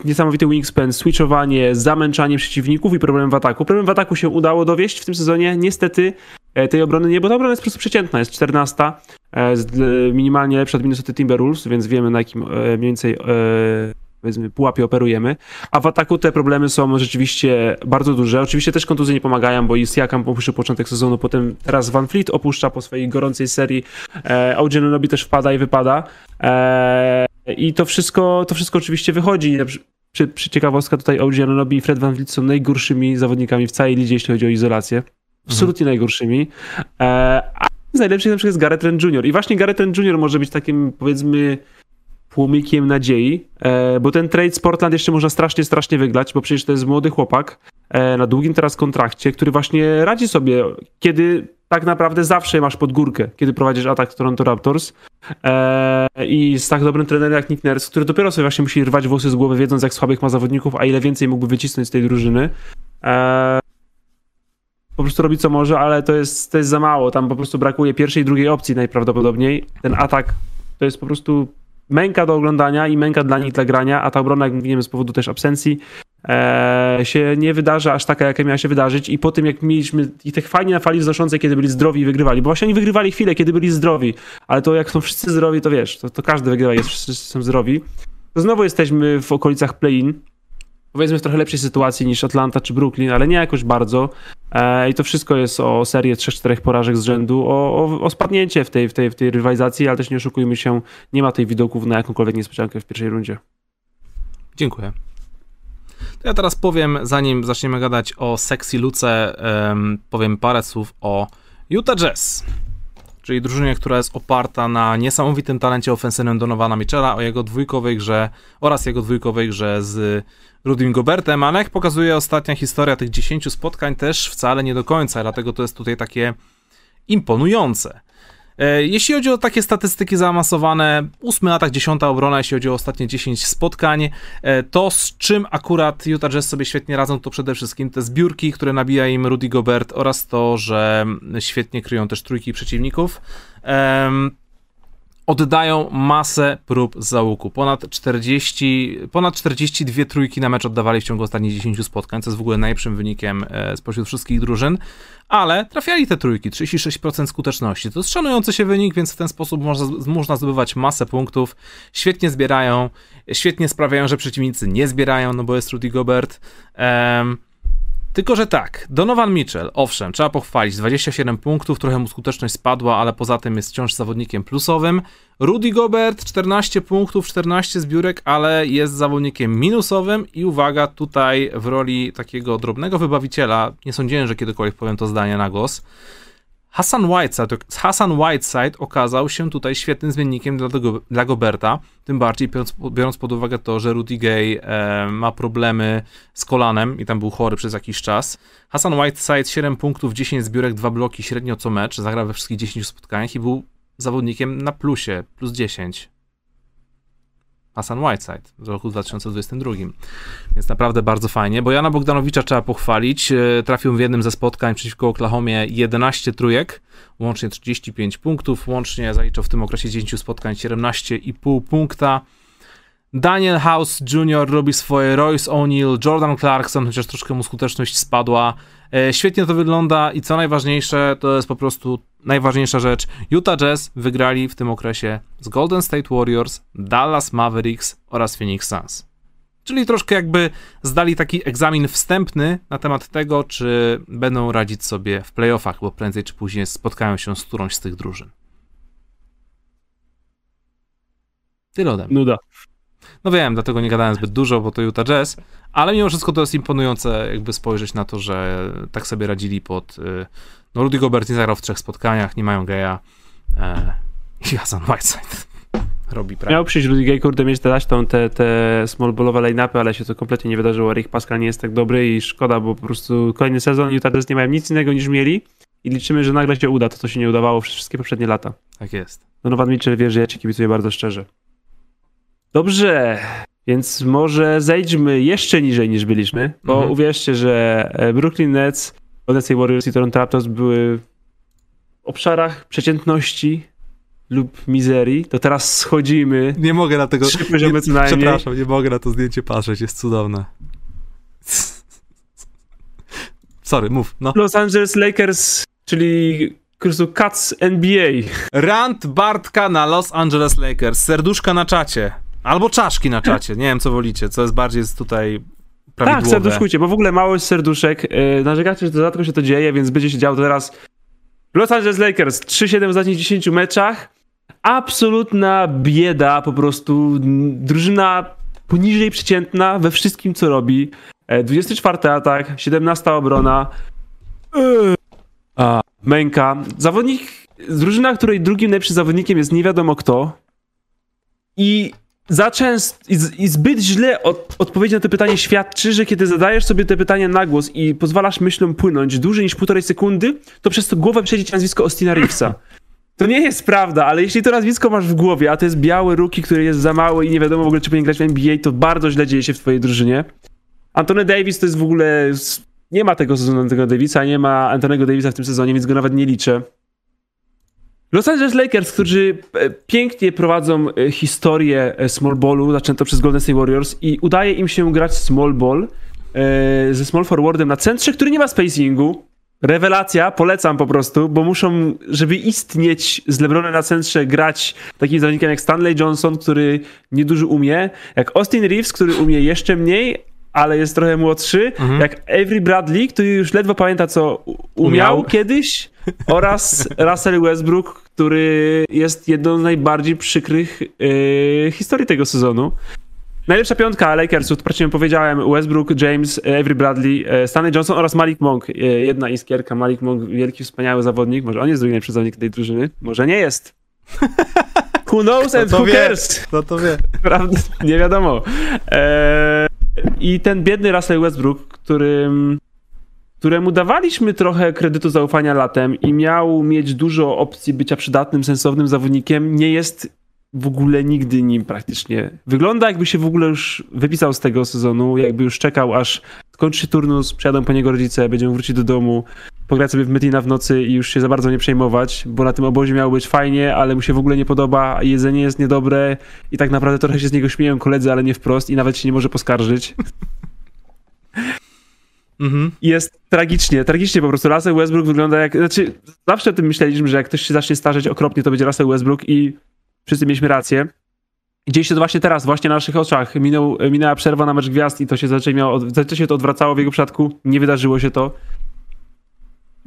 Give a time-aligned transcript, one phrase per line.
[0.06, 3.66] niesamowity wingspan, switchowanie, zamęczanie przeciwników i problem w ataku.
[3.66, 5.58] Problem w ataku się udało dowieść w tym sezonie.
[5.58, 6.14] Niestety
[6.70, 8.93] tej obrony nie, bo ta obrona jest po prostu przeciętna, jest 14, e,
[9.38, 9.56] e,
[10.14, 13.18] minimalnie lepsza od Minnesota Timberwolves, więc wiemy na jakim e, mniej więcej e,
[14.22, 15.36] powiedzmy pułapie operujemy,
[15.72, 18.41] a w ataku te problemy są rzeczywiście bardzo duże.
[18.41, 22.30] Oczywiście też kontuzje nie pomagają, bo jest Jakam opuszcza początek sezonu, potem teraz Van Fleet
[22.30, 23.84] opuszcza po swojej gorącej serii,
[24.26, 24.72] e, OG
[25.10, 26.04] też wpada i wypada
[26.43, 27.26] e,
[27.58, 29.58] i to wszystko, to wszystko oczywiście wychodzi.
[30.12, 31.34] Przy, przy ciekawostka tutaj OG
[31.72, 35.04] i Fred Van Fleet są najgorszymi zawodnikami w całej lidzie, jeśli chodzi o izolację.
[35.48, 35.95] Absolutnie mhm.
[35.95, 36.48] najgorszymi.
[37.00, 39.26] E, a z najlepszych na przykład jest Gareth Trent Jr.
[39.26, 40.18] I właśnie Gareth Trent Jr.
[40.18, 41.58] może być takim, powiedzmy,
[42.30, 46.66] płomikiem nadziei, e, bo ten trade z Portland jeszcze można strasznie, strasznie wygrać, bo przecież
[46.66, 50.64] to jest młody chłopak e, na długim teraz kontrakcie, który właśnie radzi sobie,
[51.00, 54.93] kiedy tak naprawdę zawsze masz pod górkę, kiedy prowadzisz atak Toronto Raptors
[56.28, 59.30] i z tak dobrym trenerem jak Nick Nurse, który dopiero sobie właśnie musi rwać włosy
[59.30, 62.50] z głowy, wiedząc jak słabych ma zawodników, a ile więcej mógłby wycisnąć z tej drużyny.
[64.98, 67.12] Po prostu robi co może, ale to jest, to jest za mało.
[67.12, 69.66] Tam po prostu brakuje pierwszej i drugiej opcji najprawdopodobniej.
[69.82, 70.34] Ten atak
[70.80, 71.48] to jest po prostu
[71.89, 74.89] męka do oglądania i męka dla nich dla grania, a ta obrona, jak mówiłem, z
[74.89, 75.80] powodu też absencji
[76.30, 80.10] e, się nie wydarza aż taka, jaka miała się wydarzyć i po tym, jak mieliśmy
[80.26, 83.12] ich tak fajnie na fali wznoszącej, kiedy byli zdrowi i wygrywali, bo właśnie oni wygrywali
[83.12, 84.14] chwilę, kiedy byli zdrowi,
[84.48, 87.41] ale to jak są wszyscy zdrowi, to wiesz, to, to każdy wygrywa, jest wszyscy są
[87.41, 87.82] zdrowi,
[88.34, 90.14] to znowu jesteśmy w okolicach play-in,
[90.98, 94.10] powiedzmy w trochę lepszej sytuacji niż Atlanta czy Brooklyn, ale nie jakoś bardzo.
[94.52, 98.64] E, I to wszystko jest o serię 3-4 porażek z rzędu, o, o, o, spadnięcie
[98.64, 100.82] w tej, w, tej, w tej rywalizacji, ale też nie oszukujmy się,
[101.14, 103.38] nie ma tej widoków na jakąkolwiek niespodziankę w pierwszej rundzie.
[104.56, 104.91] Dziękuję.
[106.22, 109.36] To ja teraz powiem, zanim zaczniemy gadać o sexy Luce,
[109.70, 111.28] um, powiem parę słów o
[111.70, 112.43] Utah Jazz
[113.28, 118.30] czyli drużynie, która jest oparta na niesamowitym talencie ofensywnym Donowana Mitchella, o jego dwójkowej grze
[118.61, 120.25] oraz jego dwójkowej grze z
[120.65, 125.21] Rudim Gobertem, ale jak pokazuje ostatnia historia tych 10 spotkań też wcale nie do końca,
[125.21, 126.34] dlatego to jest tutaj takie
[127.07, 127.99] imponujące.
[128.58, 133.08] E, jeśli chodzi o takie statystyki zaawansowane, ósmy atak, dziesiąta obrona, jeśli chodzi o ostatnie
[133.08, 134.10] 10 spotkań,
[134.41, 138.51] e, to z czym akurat Utah Jazz sobie świetnie radzą, to przede wszystkim te zbiórki,
[138.51, 141.05] które nabija im Rudy Gobert oraz to, że
[141.39, 143.22] świetnie kryją też trójki przeciwników.
[145.28, 147.49] Oddają masę prób z załuku.
[147.49, 152.38] Ponad 40, ponad 42 trójki na mecz oddawali w ciągu ostatnich 10 spotkań, co jest
[152.38, 154.78] w ogóle najlepszym wynikiem e, spośród wszystkich drużyn,
[155.30, 157.91] ale trafiali te trójki, 36% skuteczności.
[157.91, 161.55] To jest szanujący się wynik, więc w ten sposób można, można zdobywać masę punktów.
[161.93, 162.89] Świetnie zbierają,
[163.34, 166.41] świetnie sprawiają, że przeciwnicy nie zbierają, no bo jest Rudy Gobert.
[166.78, 167.38] Um,
[168.14, 173.14] tylko, że tak, Donovan Mitchell, owszem, trzeba pochwalić, 27 punktów, trochę mu skuteczność spadła, ale
[173.14, 175.01] poza tym jest wciąż zawodnikiem plusowym.
[175.39, 182.14] Rudy Gobert, 14 punktów, 14 zbiórek, ale jest zawodnikiem minusowym i uwaga, tutaj w roli
[182.14, 185.82] takiego drobnego wybawiciela, nie sądziłem, że kiedykolwiek powiem to zdanie na głos,
[186.70, 190.68] Hassan Whiteside, Hassan Whiteside okazał się tutaj świetnym zmiennikiem dla,
[191.11, 196.03] dla Goberta, tym bardziej biorąc, biorąc, pod uwagę to, że Rudy Gay e, ma problemy
[196.34, 198.38] z kolanem i tam był chory przez jakiś czas.
[198.70, 202.88] Hassan Whiteside 7 punktów, 10 zbiórek, 2 bloki średnio co mecz, zagrał we wszystkich 10
[202.88, 203.63] spotkaniach i był
[203.97, 206.09] zawodnikiem na plusie, plus 10.
[207.78, 209.71] Hassan Whiteside w roku 2022.
[210.55, 213.32] Więc naprawdę bardzo fajnie, bo Jana Bogdanowicza trzeba pochwalić.
[213.32, 216.82] E, trafił w jednym ze spotkań przeciwko Oklahomie 11 trójek,
[217.19, 222.21] łącznie 35 punktów, łącznie zaliczał w tym okresie 10 spotkań 17,5 punkta.
[223.13, 224.49] Daniel House Jr.
[224.49, 228.53] robi swoje, Royce O'Neal, Jordan Clarkson, chociaż troszkę mu skuteczność spadła.
[228.93, 233.07] E, świetnie to wygląda i co najważniejsze, to jest po prostu najważniejsza rzecz.
[233.31, 239.07] Utah Jazz wygrali w tym okresie z Golden State Warriors, Dallas Mavericks oraz Phoenix Suns.
[239.63, 240.49] Czyli troszkę jakby
[240.81, 246.23] zdali taki egzamin wstępny na temat tego, czy będą radzić sobie w playoffach, bo prędzej
[246.23, 248.29] czy później spotkają się z którąś z tych drużyn.
[251.73, 252.15] Tyle ode mnie.
[252.15, 252.38] Nuda.
[253.24, 255.38] No wiem, dlatego nie gadałem zbyt dużo, bo to Utah Jazz,
[255.74, 259.97] ale mimo wszystko to jest imponujące, jakby spojrzeć na to, że tak sobie radzili pod.
[259.99, 260.26] Y,
[260.76, 262.99] no, Rudy Gobert nie zagrał w trzech spotkaniach, nie mają geja.
[263.57, 263.93] E,
[264.51, 265.47] I Hassan Whiteside
[266.11, 266.55] robi prawie.
[266.55, 270.05] Miał przyjść Rudy Gay, kurde, mieć dać tą, te, te small ballowe line-upy, ale się
[270.05, 270.93] to kompletnie nie wydarzyło.
[270.93, 274.30] Rick Pascal nie jest tak dobry i szkoda, bo po prostu kolejny sezon Utah Jazz
[274.30, 275.41] nie mają nic innego niż mieli
[275.84, 278.53] i liczymy, że nagle się uda to, co się nie udawało przez wszystkie poprzednie lata.
[278.80, 279.26] Tak jest.
[279.43, 281.26] Donovan Mitchell wie, że ja ci kibicuję bardzo szczerze.
[282.54, 283.20] Dobrze,
[283.68, 286.91] więc może zejdźmy jeszcze niżej niż byliśmy, bo mhm.
[286.91, 288.93] uwierzcie, że e, Brooklyn Nets,
[289.28, 291.02] Golden Warriors i Toronto Raptors były w
[292.04, 293.64] obszarach przeciętności
[294.30, 296.56] lub mizerii, to teraz schodzimy.
[296.58, 297.26] Nie mogę na tego.
[297.26, 298.18] Trzy poziomy co najmniej.
[298.18, 300.45] Przepraszam, nie mogę na to zdjęcie patrzeć, jest cudowne.
[303.64, 304.16] Sorry, mów.
[304.20, 304.34] No.
[304.36, 308.12] Los Angeles Lakers, czyli prostu Cats NBA.
[308.54, 311.00] Rant Bartka na Los Angeles Lakers.
[311.00, 312.26] Serduszka na czacie.
[312.48, 315.41] Albo czaszki na czacie, nie wiem co wolicie, co jest bardziej jest tutaj
[315.95, 316.22] prawidłowe.
[316.22, 318.12] Tak, serduszkujcie, bo w ogóle mało jest serduszek.
[318.12, 320.72] Yy, narzekacie, że to rzadko się to dzieje, więc będzie się działo teraz.
[321.54, 324.10] Los Angeles Lakers, 3-7 w ostatnich 10 meczach.
[324.62, 327.18] Absolutna bieda, po prostu
[327.52, 328.26] drużyna
[328.68, 330.91] poniżej przeciętna we wszystkim, co robi.
[331.43, 333.68] 24 e, atak, 17 obrona.
[334.56, 334.95] Yy.
[335.56, 336.56] A, męka.
[336.78, 337.22] Zawodnik,
[337.70, 340.38] drużyna, której drugim najlepszym zawodnikiem jest nie wiadomo kto.
[341.58, 341.93] I
[342.30, 342.97] za często
[343.38, 347.28] i, zbyt źle od, odpowiedź na to pytanie świadczy, że kiedy zadajesz sobie te pytania
[347.28, 351.45] na głos i pozwalasz myślom płynąć dłużej niż półtorej sekundy, to przez to głowę przejdzie
[351.45, 352.55] ci nazwisko Austina Reevesa.
[353.17, 356.15] To nie jest prawda, ale jeśli to nazwisko masz w głowie, a to jest biały
[356.15, 358.57] ruki, który jest za mały i nie wiadomo w ogóle, czy powinien grać w NBA,
[358.63, 360.25] to bardzo źle dzieje się w twojej drużynie.
[360.93, 362.32] Antony Davis to jest w ogóle...
[362.91, 365.93] Nie ma tego sezonu Antonego Davisa, nie ma Antonego Davisa w tym sezonie, więc go
[365.93, 366.61] nawet nie liczę.
[368.12, 373.41] Los Angeles Lakers, którzy e, pięknie prowadzą e, historię e, small ballu, zaczęto przez Golden
[373.41, 375.88] State Warriors i udaje im się grać small ball
[376.91, 379.24] ze small forwardem na centrze, który nie ma spacingu.
[379.62, 385.49] Rewelacja, polecam po prostu, bo muszą, żeby istnieć z LeBronem na centrze, grać takim zawodnikiem
[385.49, 386.80] jak Stanley Johnson, który
[387.12, 390.18] niedużo umie, jak Austin Reeves, który umie jeszcze mniej,
[390.53, 392.01] ale jest trochę młodszy, mhm.
[392.01, 395.24] jak Avery Bradley, który już ledwo pamięta, co umiał, umiał.
[395.24, 395.89] kiedyś,
[396.28, 402.72] oraz Russell Westbrook, który jest jedną z najbardziej przykrych yy, historii tego sezonu.
[403.47, 408.70] Najlepsza piątka Lakersów, to powiedziałem, Westbrook, James, Avery Bradley, e, Stanley Johnson oraz Malik Monk.
[408.70, 411.45] E, jedna iskierka, Malik Monk, wielki, wspaniały zawodnik.
[411.45, 413.74] Może on jest drugi najlepszy zawodnik tej drużyny, może nie jest.
[415.12, 416.39] Who knows and who cares?
[416.39, 416.97] Kto to wie?
[417.24, 417.60] Prawda?
[417.84, 418.41] Nie wiadomo.
[418.91, 419.68] Eee,
[420.20, 422.60] I ten biedny Russell Westbrook, którym
[423.39, 429.55] któremu dawaliśmy trochę kredytu zaufania latem i miał mieć dużo opcji bycia przydatnym, sensownym zawodnikiem,
[429.55, 430.17] nie jest
[430.53, 432.30] w ogóle nigdy nim praktycznie.
[432.47, 436.22] Wygląda jakby się w ogóle już wypisał z tego sezonu, jakby już czekał aż
[436.53, 439.23] skończy się turnus, przyjadą po niego rodzice, będziemy wrócić do domu
[439.68, 442.53] pograć sobie w Metina w nocy i już się za bardzo nie przejmować, bo na
[442.53, 446.18] tym obozie miało być fajnie, ale mu się w ogóle nie podoba, jedzenie jest niedobre
[446.51, 449.07] i tak naprawdę trochę się z niego śmieją koledzy, ale nie wprost i nawet się
[449.07, 449.95] nie może poskarżyć.
[452.39, 452.72] Mhm.
[452.81, 454.49] Jest tragicznie, tragicznie po prostu.
[454.49, 455.57] Russell Westbrook wygląda jak.
[455.57, 455.93] Znaczy,
[456.27, 459.30] zawsze o tym myśleliśmy, że jak ktoś się zacznie starzeć okropnie, to będzie Russell Westbrook
[459.30, 459.57] i
[460.05, 460.88] wszyscy mieliśmy rację.
[461.69, 463.35] Dzieje się to właśnie teraz, właśnie na naszych oczach.
[463.35, 465.80] Minął, minęła przerwa na mecz gwiazd i to się zaczęło, miało,
[466.14, 467.39] się to odwracało w jego przypadku.
[467.45, 468.34] Nie wydarzyło się to.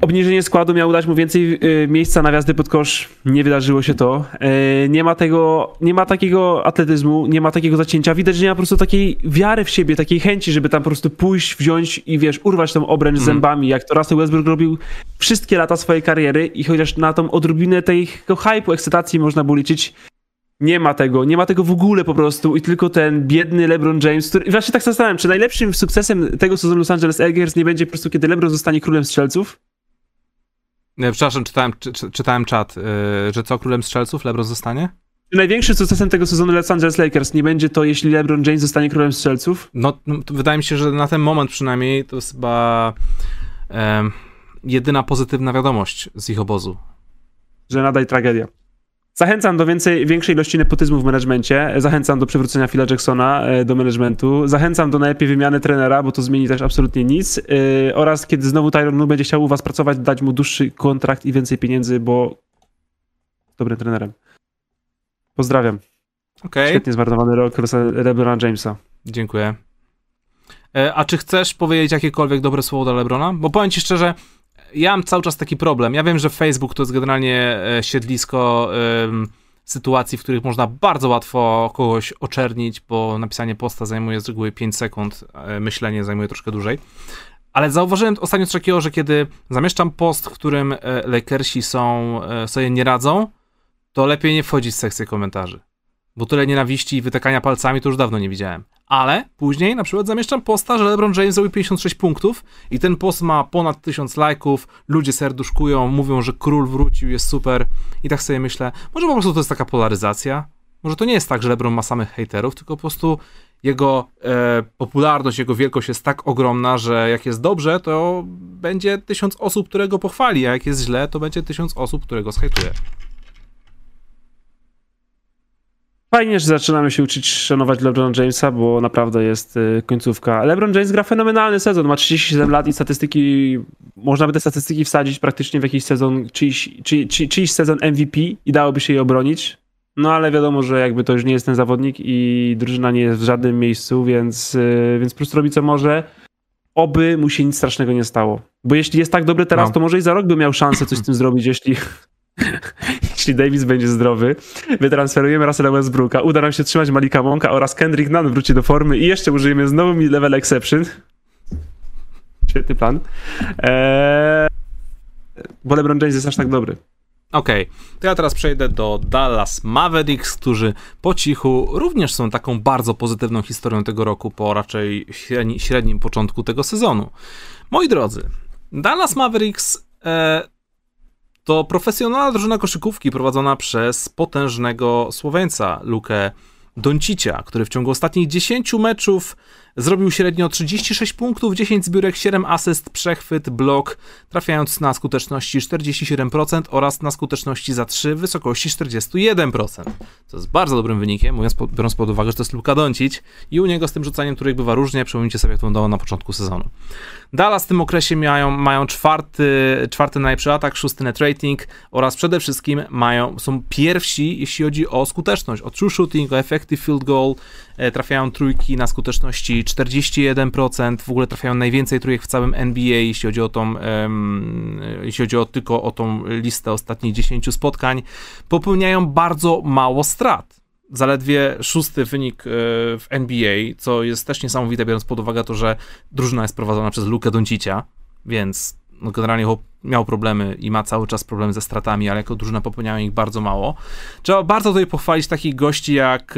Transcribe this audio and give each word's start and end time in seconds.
Obniżenie 0.00 0.42
składu 0.42 0.74
miało 0.74 0.92
dać 0.92 1.06
mu 1.06 1.14
więcej 1.14 1.58
y, 1.64 1.88
miejsca 1.88 2.22
na 2.22 2.30
wjazdy 2.30 2.54
pod 2.54 2.68
kosz. 2.68 3.08
Nie 3.24 3.44
wydarzyło 3.44 3.82
się 3.82 3.94
to. 3.94 4.24
Y, 4.84 4.88
nie 4.88 5.04
ma 5.04 5.14
tego, 5.14 5.72
nie 5.80 5.94
ma 5.94 6.06
takiego 6.06 6.66
atletyzmu, 6.66 7.26
nie 7.26 7.40
ma 7.40 7.50
takiego 7.50 7.76
zacięcia. 7.76 8.14
Widać, 8.14 8.36
że 8.36 8.42
nie 8.42 8.48
ma 8.48 8.54
po 8.54 8.58
prostu 8.58 8.76
takiej 8.76 9.18
wiary 9.24 9.64
w 9.64 9.70
siebie, 9.70 9.96
takiej 9.96 10.20
chęci, 10.20 10.52
żeby 10.52 10.68
tam 10.68 10.82
po 10.82 10.90
prostu 10.90 11.10
pójść, 11.10 11.56
wziąć 11.56 12.02
i 12.06 12.18
wiesz, 12.18 12.40
urwać 12.44 12.72
tą 12.72 12.86
obręcz 12.86 13.18
mm. 13.18 13.26
zębami, 13.26 13.68
jak 13.68 13.84
to 13.84 13.94
Russell 13.94 14.18
Westbrook 14.18 14.46
robił 14.46 14.78
wszystkie 15.18 15.58
lata 15.58 15.76
swojej 15.76 16.02
kariery 16.02 16.46
i 16.46 16.64
chociaż 16.64 16.96
na 16.96 17.12
tą 17.12 17.30
odrobinę 17.30 17.82
tego 17.82 18.34
hype'u, 18.34 18.72
ekscytacji 18.72 19.18
można 19.18 19.44
było 19.44 19.56
liczyć, 19.56 19.94
nie 20.60 20.80
ma 20.80 20.94
tego, 20.94 21.24
nie 21.24 21.36
ma 21.36 21.46
tego 21.46 21.64
w 21.64 21.70
ogóle 21.70 22.04
po 22.04 22.14
prostu 22.14 22.56
i 22.56 22.60
tylko 22.60 22.90
ten 22.90 23.26
biedny 23.26 23.68
LeBron 23.68 24.00
James, 24.02 24.28
który... 24.28 24.50
Właśnie 24.50 24.72
tak 24.72 24.82
zastanawiam, 24.82 25.16
czy 25.16 25.28
najlepszym 25.28 25.74
sukcesem 25.74 26.38
tego 26.38 26.56
sezonu 26.56 26.78
Los 26.78 26.90
Angeles 26.90 27.18
Lakers 27.18 27.56
nie 27.56 27.64
będzie 27.64 27.86
po 27.86 27.90
prostu, 27.90 28.10
kiedy 28.10 28.28
LeBron 28.28 28.50
zostanie 28.50 28.80
królem 28.80 29.04
strzelców? 29.04 29.69
Nie, 31.00 31.12
przepraszam, 31.12 31.44
czytałem, 31.44 31.72
czy, 31.78 32.10
czytałem 32.10 32.44
czat, 32.44 32.76
yy, 32.76 32.82
że 33.34 33.42
co, 33.42 33.58
królem 33.58 33.82
strzelców 33.82 34.24
LeBron 34.24 34.44
zostanie? 34.44 34.88
Czy 35.30 35.36
największym 35.36 35.76
sukcesem 35.76 36.08
tego 36.08 36.26
sezonu 36.26 36.52
Los 36.52 36.70
Angeles 36.70 36.98
Lakers 36.98 37.34
nie 37.34 37.42
będzie 37.42 37.68
to, 37.68 37.84
jeśli 37.84 38.10
LeBron 38.10 38.42
James 38.46 38.60
zostanie 38.60 38.90
królem 38.90 39.12
strzelców? 39.12 39.70
No, 39.74 39.98
no 40.06 40.18
wydaje 40.30 40.58
mi 40.58 40.64
się, 40.64 40.76
że 40.76 40.92
na 40.92 41.08
ten 41.08 41.20
moment 41.20 41.50
przynajmniej 41.50 42.04
to 42.04 42.16
jest 42.16 42.32
chyba 42.32 42.92
jedyna 44.64 45.02
pozytywna 45.02 45.52
wiadomość 45.52 46.10
z 46.14 46.30
ich 46.30 46.40
obozu. 46.40 46.76
Że 47.70 47.82
nadal 47.82 48.06
tragedia. 48.06 48.46
Zachęcam 49.20 49.56
do 49.56 49.66
więcej, 49.66 50.06
większej 50.06 50.34
ilości 50.34 50.58
nepotyzmu 50.58 51.00
w 51.00 51.04
menedżmencie. 51.04 51.74
Zachęcam 51.76 52.18
do 52.18 52.26
przywrócenia 52.26 52.68
Phila 52.68 52.84
Jacksona 52.90 53.46
e, 53.46 53.64
do 53.64 53.74
managementu. 53.74 54.48
Zachęcam 54.48 54.90
do 54.90 54.98
najlepiej 54.98 55.28
wymiany 55.28 55.60
trenera, 55.60 56.02
bo 56.02 56.12
to 56.12 56.22
zmieni 56.22 56.48
też 56.48 56.62
absolutnie 56.62 57.04
nic. 57.04 57.36
Yy, 57.36 57.94
oraz 57.94 58.26
kiedy 58.26 58.48
znowu 58.48 58.70
Tyron 58.70 59.06
będzie 59.06 59.24
chciał 59.24 59.42
u 59.42 59.48
was 59.48 59.62
pracować, 59.62 59.98
dać 59.98 60.22
mu 60.22 60.32
dłuższy 60.32 60.70
kontrakt 60.70 61.26
i 61.26 61.32
więcej 61.32 61.58
pieniędzy, 61.58 62.00
bo 62.00 62.36
dobrym 63.58 63.78
trenerem. 63.78 64.12
Pozdrawiam. 65.34 65.78
Okay. 66.44 66.68
Świetnie 66.68 66.92
zmarnowany 66.92 67.36
rok 67.36 67.54
LeBrona 67.92 68.36
Jamesa. 68.42 68.76
Dziękuję. 69.06 69.54
E, 70.76 70.94
a 70.94 71.04
czy 71.04 71.18
chcesz 71.18 71.54
powiedzieć 71.54 71.92
jakiekolwiek 71.92 72.40
dobre 72.40 72.62
słowo 72.62 72.84
do 72.84 72.94
LeBrona? 72.94 73.32
Bo 73.32 73.50
powiem 73.50 73.70
ci 73.70 73.80
szczerze, 73.80 74.14
ja 74.74 74.90
mam 74.90 75.04
cały 75.04 75.22
czas 75.22 75.36
taki 75.36 75.56
problem. 75.56 75.94
Ja 75.94 76.02
wiem, 76.02 76.18
że 76.18 76.30
Facebook 76.30 76.74
to 76.74 76.82
jest 76.82 76.92
generalnie 76.92 77.60
e, 77.78 77.82
siedlisko 77.82 78.70
sytuacji, 79.64 80.18
w 80.18 80.22
których 80.22 80.44
można 80.44 80.66
bardzo 80.66 81.08
łatwo 81.08 81.70
kogoś 81.74 82.12
oczernić, 82.12 82.80
bo 82.80 83.18
napisanie 83.18 83.54
posta 83.54 83.86
zajmuje 83.86 84.20
z 84.20 84.28
reguły 84.28 84.52
5 84.52 84.76
sekund, 84.76 85.24
myślenie 85.60 86.04
zajmuje 86.04 86.28
troszkę 86.28 86.50
dłużej. 86.50 86.78
Ale 87.52 87.70
zauważyłem 87.70 88.16
ostatnio 88.20 88.46
coś 88.46 88.52
takiego, 88.52 88.80
że 88.80 88.90
kiedy 88.90 89.26
zamieszczam 89.50 89.90
post, 89.90 90.26
w 90.26 90.30
którym 90.30 90.72
e, 90.72 90.78
Lakersi 91.06 91.62
są, 91.62 92.20
e, 92.24 92.48
sobie 92.48 92.70
nie 92.70 92.84
radzą, 92.84 93.26
to 93.92 94.06
lepiej 94.06 94.34
nie 94.34 94.42
wchodzić 94.42 94.74
w 94.74 94.78
sekcję 94.78 95.06
komentarzy. 95.06 95.60
Bo 96.16 96.26
tyle 96.26 96.46
nienawiści 96.46 96.96
i 96.96 97.02
wytykania 97.02 97.40
palcami 97.40 97.80
to 97.80 97.88
już 97.88 97.96
dawno 97.96 98.18
nie 98.18 98.28
widziałem 98.28 98.64
ale 98.90 99.24
później 99.36 99.76
na 99.76 99.84
przykład 99.84 100.06
zamieszczam 100.06 100.42
posta, 100.42 100.78
że 100.78 100.84
LeBron 100.84 101.12
James 101.16 101.34
zrobił 101.34 101.50
56 101.50 101.94
punktów 101.94 102.44
i 102.70 102.78
ten 102.78 102.96
post 102.96 103.22
ma 103.22 103.44
ponad 103.44 103.80
1000 103.82 104.16
lajków, 104.16 104.68
ludzie 104.88 105.12
serduszkują, 105.12 105.88
mówią, 105.88 106.22
że 106.22 106.32
król 106.38 106.66
wrócił, 106.66 107.10
jest 107.10 107.28
super 107.28 107.66
i 108.02 108.08
tak 108.08 108.22
sobie 108.22 108.40
myślę, 108.40 108.72
może 108.94 109.06
po 109.06 109.12
prostu 109.12 109.32
to 109.32 109.40
jest 109.40 109.48
taka 109.48 109.64
polaryzacja, 109.64 110.46
może 110.82 110.96
to 110.96 111.04
nie 111.04 111.12
jest 111.12 111.28
tak, 111.28 111.42
że 111.42 111.48
LeBron 111.48 111.74
ma 111.74 111.82
samych 111.82 112.10
haterów, 112.12 112.54
tylko 112.54 112.76
po 112.76 112.80
prostu 112.80 113.18
jego 113.62 114.08
e, 114.24 114.62
popularność, 114.78 115.38
jego 115.38 115.54
wielkość 115.54 115.88
jest 115.88 116.04
tak 116.04 116.28
ogromna, 116.28 116.78
że 116.78 117.10
jak 117.10 117.26
jest 117.26 117.40
dobrze, 117.40 117.80
to 117.80 118.24
będzie 118.40 118.98
tysiąc 118.98 119.36
osób, 119.38 119.68
które 119.68 119.88
go 119.88 119.98
pochwali, 119.98 120.46
a 120.46 120.52
jak 120.52 120.66
jest 120.66 120.80
źle, 120.84 121.08
to 121.08 121.20
będzie 121.20 121.42
tysiąc 121.42 121.76
osób, 121.76 122.02
które 122.02 122.22
go 122.22 122.32
zhejtuje. 122.32 122.70
Fajnie, 126.14 126.40
że 126.40 126.46
zaczynamy 126.46 126.90
się 126.90 127.02
uczyć 127.02 127.32
szanować 127.32 127.80
LeBron 127.80 128.12
Jamesa, 128.16 128.50
bo 128.50 128.80
naprawdę 128.80 129.24
jest 129.24 129.56
y, 129.56 129.82
końcówka. 129.86 130.44
LeBron 130.44 130.74
James 130.74 130.92
gra 130.92 131.02
fenomenalny 131.02 131.60
sezon, 131.60 131.86
ma 131.86 131.96
37 131.96 132.50
lat 132.50 132.66
i 132.66 132.72
statystyki, 132.72 133.58
można 133.96 134.26
by 134.26 134.32
te 134.32 134.40
statystyki 134.40 134.84
wsadzić 134.84 135.18
praktycznie 135.18 135.60
w 135.60 135.62
jakiś 135.62 135.84
sezon, 135.84 136.28
czyjś, 136.32 136.68
czy, 136.84 137.06
czy, 137.06 137.28
czyjś 137.28 137.52
sezon 137.52 137.78
MVP 137.82 138.20
i 138.46 138.52
dałoby 138.52 138.80
się 138.80 138.92
je 138.92 139.02
obronić. 139.02 139.58
No 139.96 140.12
ale 140.12 140.30
wiadomo, 140.30 140.62
że 140.62 140.80
jakby 140.80 141.04
to 141.04 141.12
już 141.12 141.24
nie 141.24 141.32
jest 141.32 141.46
ten 141.46 141.54
zawodnik 141.54 141.96
i 141.98 142.54
drużyna 142.58 142.90
nie 142.90 143.00
jest 143.00 143.20
w 143.20 143.24
żadnym 143.24 143.58
miejscu, 143.58 144.04
więc, 144.04 144.54
y, 144.54 144.98
więc 145.00 145.14
po 145.14 145.16
prostu 145.16 145.36
robi 145.36 145.50
co 145.50 145.62
może. 145.62 146.04
Oby 146.74 147.18
mu 147.18 147.28
się 147.28 147.44
nic 147.44 147.56
strasznego 147.56 147.92
nie 147.92 148.04
stało. 148.04 148.40
Bo 148.64 148.74
jeśli 148.74 148.98
jest 148.98 149.12
tak 149.12 149.24
dobry 149.24 149.46
teraz, 149.46 149.68
no. 149.68 149.72
to 149.72 149.80
może 149.80 149.98
i 149.98 150.00
za 150.00 150.14
rok 150.14 150.26
by 150.26 150.36
miał 150.36 150.52
szansę 150.52 150.86
coś 150.86 150.98
z 150.98 151.02
tym 151.02 151.14
zrobić, 151.14 151.46
jeśli, 151.46 151.76
jeśli 153.20 153.34
Davis 153.34 153.64
będzie 153.64 153.88
zdrowy, 153.88 154.36
wytransferujemy 154.80 155.46
Russella 155.46 155.70
Westbrooka, 155.70 156.20
uda 156.20 156.40
nam 156.40 156.52
się 156.52 156.64
trzymać 156.64 156.90
Malika 156.90 157.22
Monka 157.22 157.50
oraz 157.50 157.74
Kendrick 157.74 158.10
Nunn 158.10 158.28
wróci 158.28 158.54
do 158.54 158.62
formy 158.62 158.98
i 158.98 159.06
jeszcze 159.06 159.32
użyjemy 159.32 159.68
znowu 159.68 159.94
mi 159.94 160.08
level 160.08 160.34
exception. 160.34 160.84
Świetny 162.50 162.74
plan. 162.74 163.00
Eee, 163.58 164.48
bo 165.64 165.74
LeBron 165.74 165.98
James 165.98 166.14
jest 166.14 166.26
aż 166.26 166.36
tak 166.36 166.48
dobry. 166.48 166.76
Okej, 167.32 167.62
okay. 167.62 167.74
to 168.00 168.06
ja 168.06 168.14
teraz 168.14 168.34
przejdę 168.34 168.68
do 168.68 169.00
Dallas 169.06 169.64
Mavericks, 169.64 170.36
którzy 170.36 170.74
po 171.00 171.14
cichu 171.14 171.68
również 171.72 172.14
są 172.14 172.30
taką 172.30 172.60
bardzo 172.60 172.94
pozytywną 172.94 173.42
historią 173.42 173.84
tego 173.84 174.04
roku 174.04 174.30
po 174.30 174.54
raczej 174.54 175.06
średni, 175.10 175.60
średnim 175.60 175.98
początku 175.98 176.42
tego 176.42 176.62
sezonu. 176.62 177.10
Moi 177.70 177.88
drodzy, 177.88 178.28
Dallas 178.72 179.16
Mavericks 179.16 179.86
e, 180.04 180.48
to 181.44 181.64
profesjonalna 181.64 182.32
drużyna 182.32 182.58
koszykówki 182.58 183.10
prowadzona 183.10 183.56
przez 183.56 184.08
potężnego 184.08 185.08
Słoweńca 185.12 185.80
Lukę 185.82 186.30
Doncicia, 186.76 187.42
który 187.46 187.64
w 187.64 187.68
ciągu 187.68 187.90
ostatnich 187.90 188.28
10 188.28 188.72
meczów 188.72 189.36
Zrobił 189.76 190.10
średnio 190.10 190.48
36 190.48 191.12
punktów, 191.12 191.54
10 191.54 191.84
zbiórek, 191.84 192.16
7 192.16 192.44
asyst, 192.44 192.90
przechwyt, 192.90 193.50
blok, 193.50 193.98
trafiając 194.28 194.80
na 194.80 194.94
skuteczności 194.94 195.58
47% 195.58 196.62
oraz 196.70 197.02
na 197.02 197.10
skuteczności 197.10 197.72
za 197.72 197.84
3 197.84 198.14
w 198.14 198.18
wysokości 198.20 198.68
41%. 198.68 199.84
Co 200.26 200.36
jest 200.36 200.50
bardzo 200.50 200.76
dobrym 200.76 201.00
wynikiem, 201.00 201.34
mówiąc, 201.34 201.56
biorąc 201.74 201.94
pod 201.94 202.10
uwagę, 202.10 202.30
że 202.30 202.36
to 202.36 202.42
jest 202.42 202.52
Luka 202.52 202.74
Doncic 202.74 203.22
i 203.50 203.60
u 203.60 203.66
niego 203.66 203.88
z 203.88 203.92
tym 203.92 204.04
rzucaniem 204.04 204.34
których 204.34 204.56
bywa 204.56 204.74
różnie, 204.74 205.04
przypomnijcie 205.04 205.38
sobie, 205.38 205.52
jak 205.52 205.60
to 205.60 205.66
wyglądało 205.66 205.88
na 205.88 205.98
początku 205.98 206.32
sezonu. 206.32 206.64
Dallas 207.32 207.64
w 207.64 207.68
tym 207.68 207.80
okresie 207.80 208.16
mają, 208.16 208.50
mają 208.50 208.86
czwarty, 208.86 209.44
czwarty 209.90 210.20
najlepszy 210.20 210.52
atak, 210.52 210.76
szósty 210.76 211.04
net 211.04 211.18
rating 211.18 211.66
oraz 211.90 212.16
przede 212.16 212.40
wszystkim 212.40 212.82
mają, 212.90 213.38
są 213.38 213.62
pierwsi, 213.68 214.40
jeśli 214.40 214.64
chodzi 214.64 214.88
o 214.88 215.06
skuteczność, 215.06 215.62
o 215.62 215.70
true 215.70 215.90
shooting, 215.90 216.32
o 216.32 216.38
effective 216.38 216.80
field 216.80 217.04
goal, 217.04 217.34
trafiają 217.92 218.30
trójki 218.30 218.76
na 218.76 218.86
skuteczności 218.86 219.64
41%, 219.64 221.00
w 221.00 221.10
ogóle 221.10 221.26
trafiają 221.26 221.54
najwięcej 221.54 222.00
trójek 222.00 222.22
w 222.22 222.26
całym 222.26 222.54
NBA, 222.54 222.98
jeśli 222.98 223.26
chodzi 223.26 223.40
o 223.40 223.48
tą, 223.48 223.74
um, 223.74 224.80
jeśli 225.02 225.24
chodzi 225.24 225.36
o 225.36 225.44
tylko 225.44 225.82
o 225.82 225.90
tą 225.90 226.26
listę 226.26 226.72
ostatnich 226.72 227.14
10 227.14 227.54
spotkań, 227.54 228.02
popełniają 228.48 229.06
bardzo 229.06 229.62
mało 229.64 230.04
strat. 230.04 230.60
Zaledwie 230.92 231.56
szósty 231.62 232.04
wynik 232.04 232.42
e, 232.42 232.50
w 232.98 233.06
NBA, 233.10 233.74
co 233.78 234.02
jest 234.02 234.26
też 234.26 234.42
niesamowite, 234.42 234.86
biorąc 234.86 235.04
pod 235.04 235.20
uwagę 235.20 235.44
to, 235.44 235.54
że 235.54 235.76
drużyna 236.12 236.42
jest 236.42 236.56
prowadzona 236.56 236.90
przez 236.90 237.06
Lukę 237.06 237.30
Doncicia, 237.30 237.84
więc 238.26 238.78
no 239.00 239.10
generalnie 239.10 239.44
miał 239.84 240.04
problemy 240.04 240.56
i 240.58 240.70
ma 240.70 240.82
cały 240.82 241.06
czas 241.06 241.24
problemy 241.24 241.52
ze 241.52 241.60
stratami, 241.60 242.08
ale 242.08 242.20
jako 242.20 242.36
drużyna 242.36 242.60
popełniała 242.60 243.00
ich 243.00 243.10
bardzo 243.10 243.40
mało. 243.40 243.74
Trzeba 244.22 244.42
bardzo 244.42 244.70
tutaj 244.70 244.86
pochwalić 244.86 245.26
takich 245.26 245.54
gości 245.54 245.94
jak, 245.94 246.34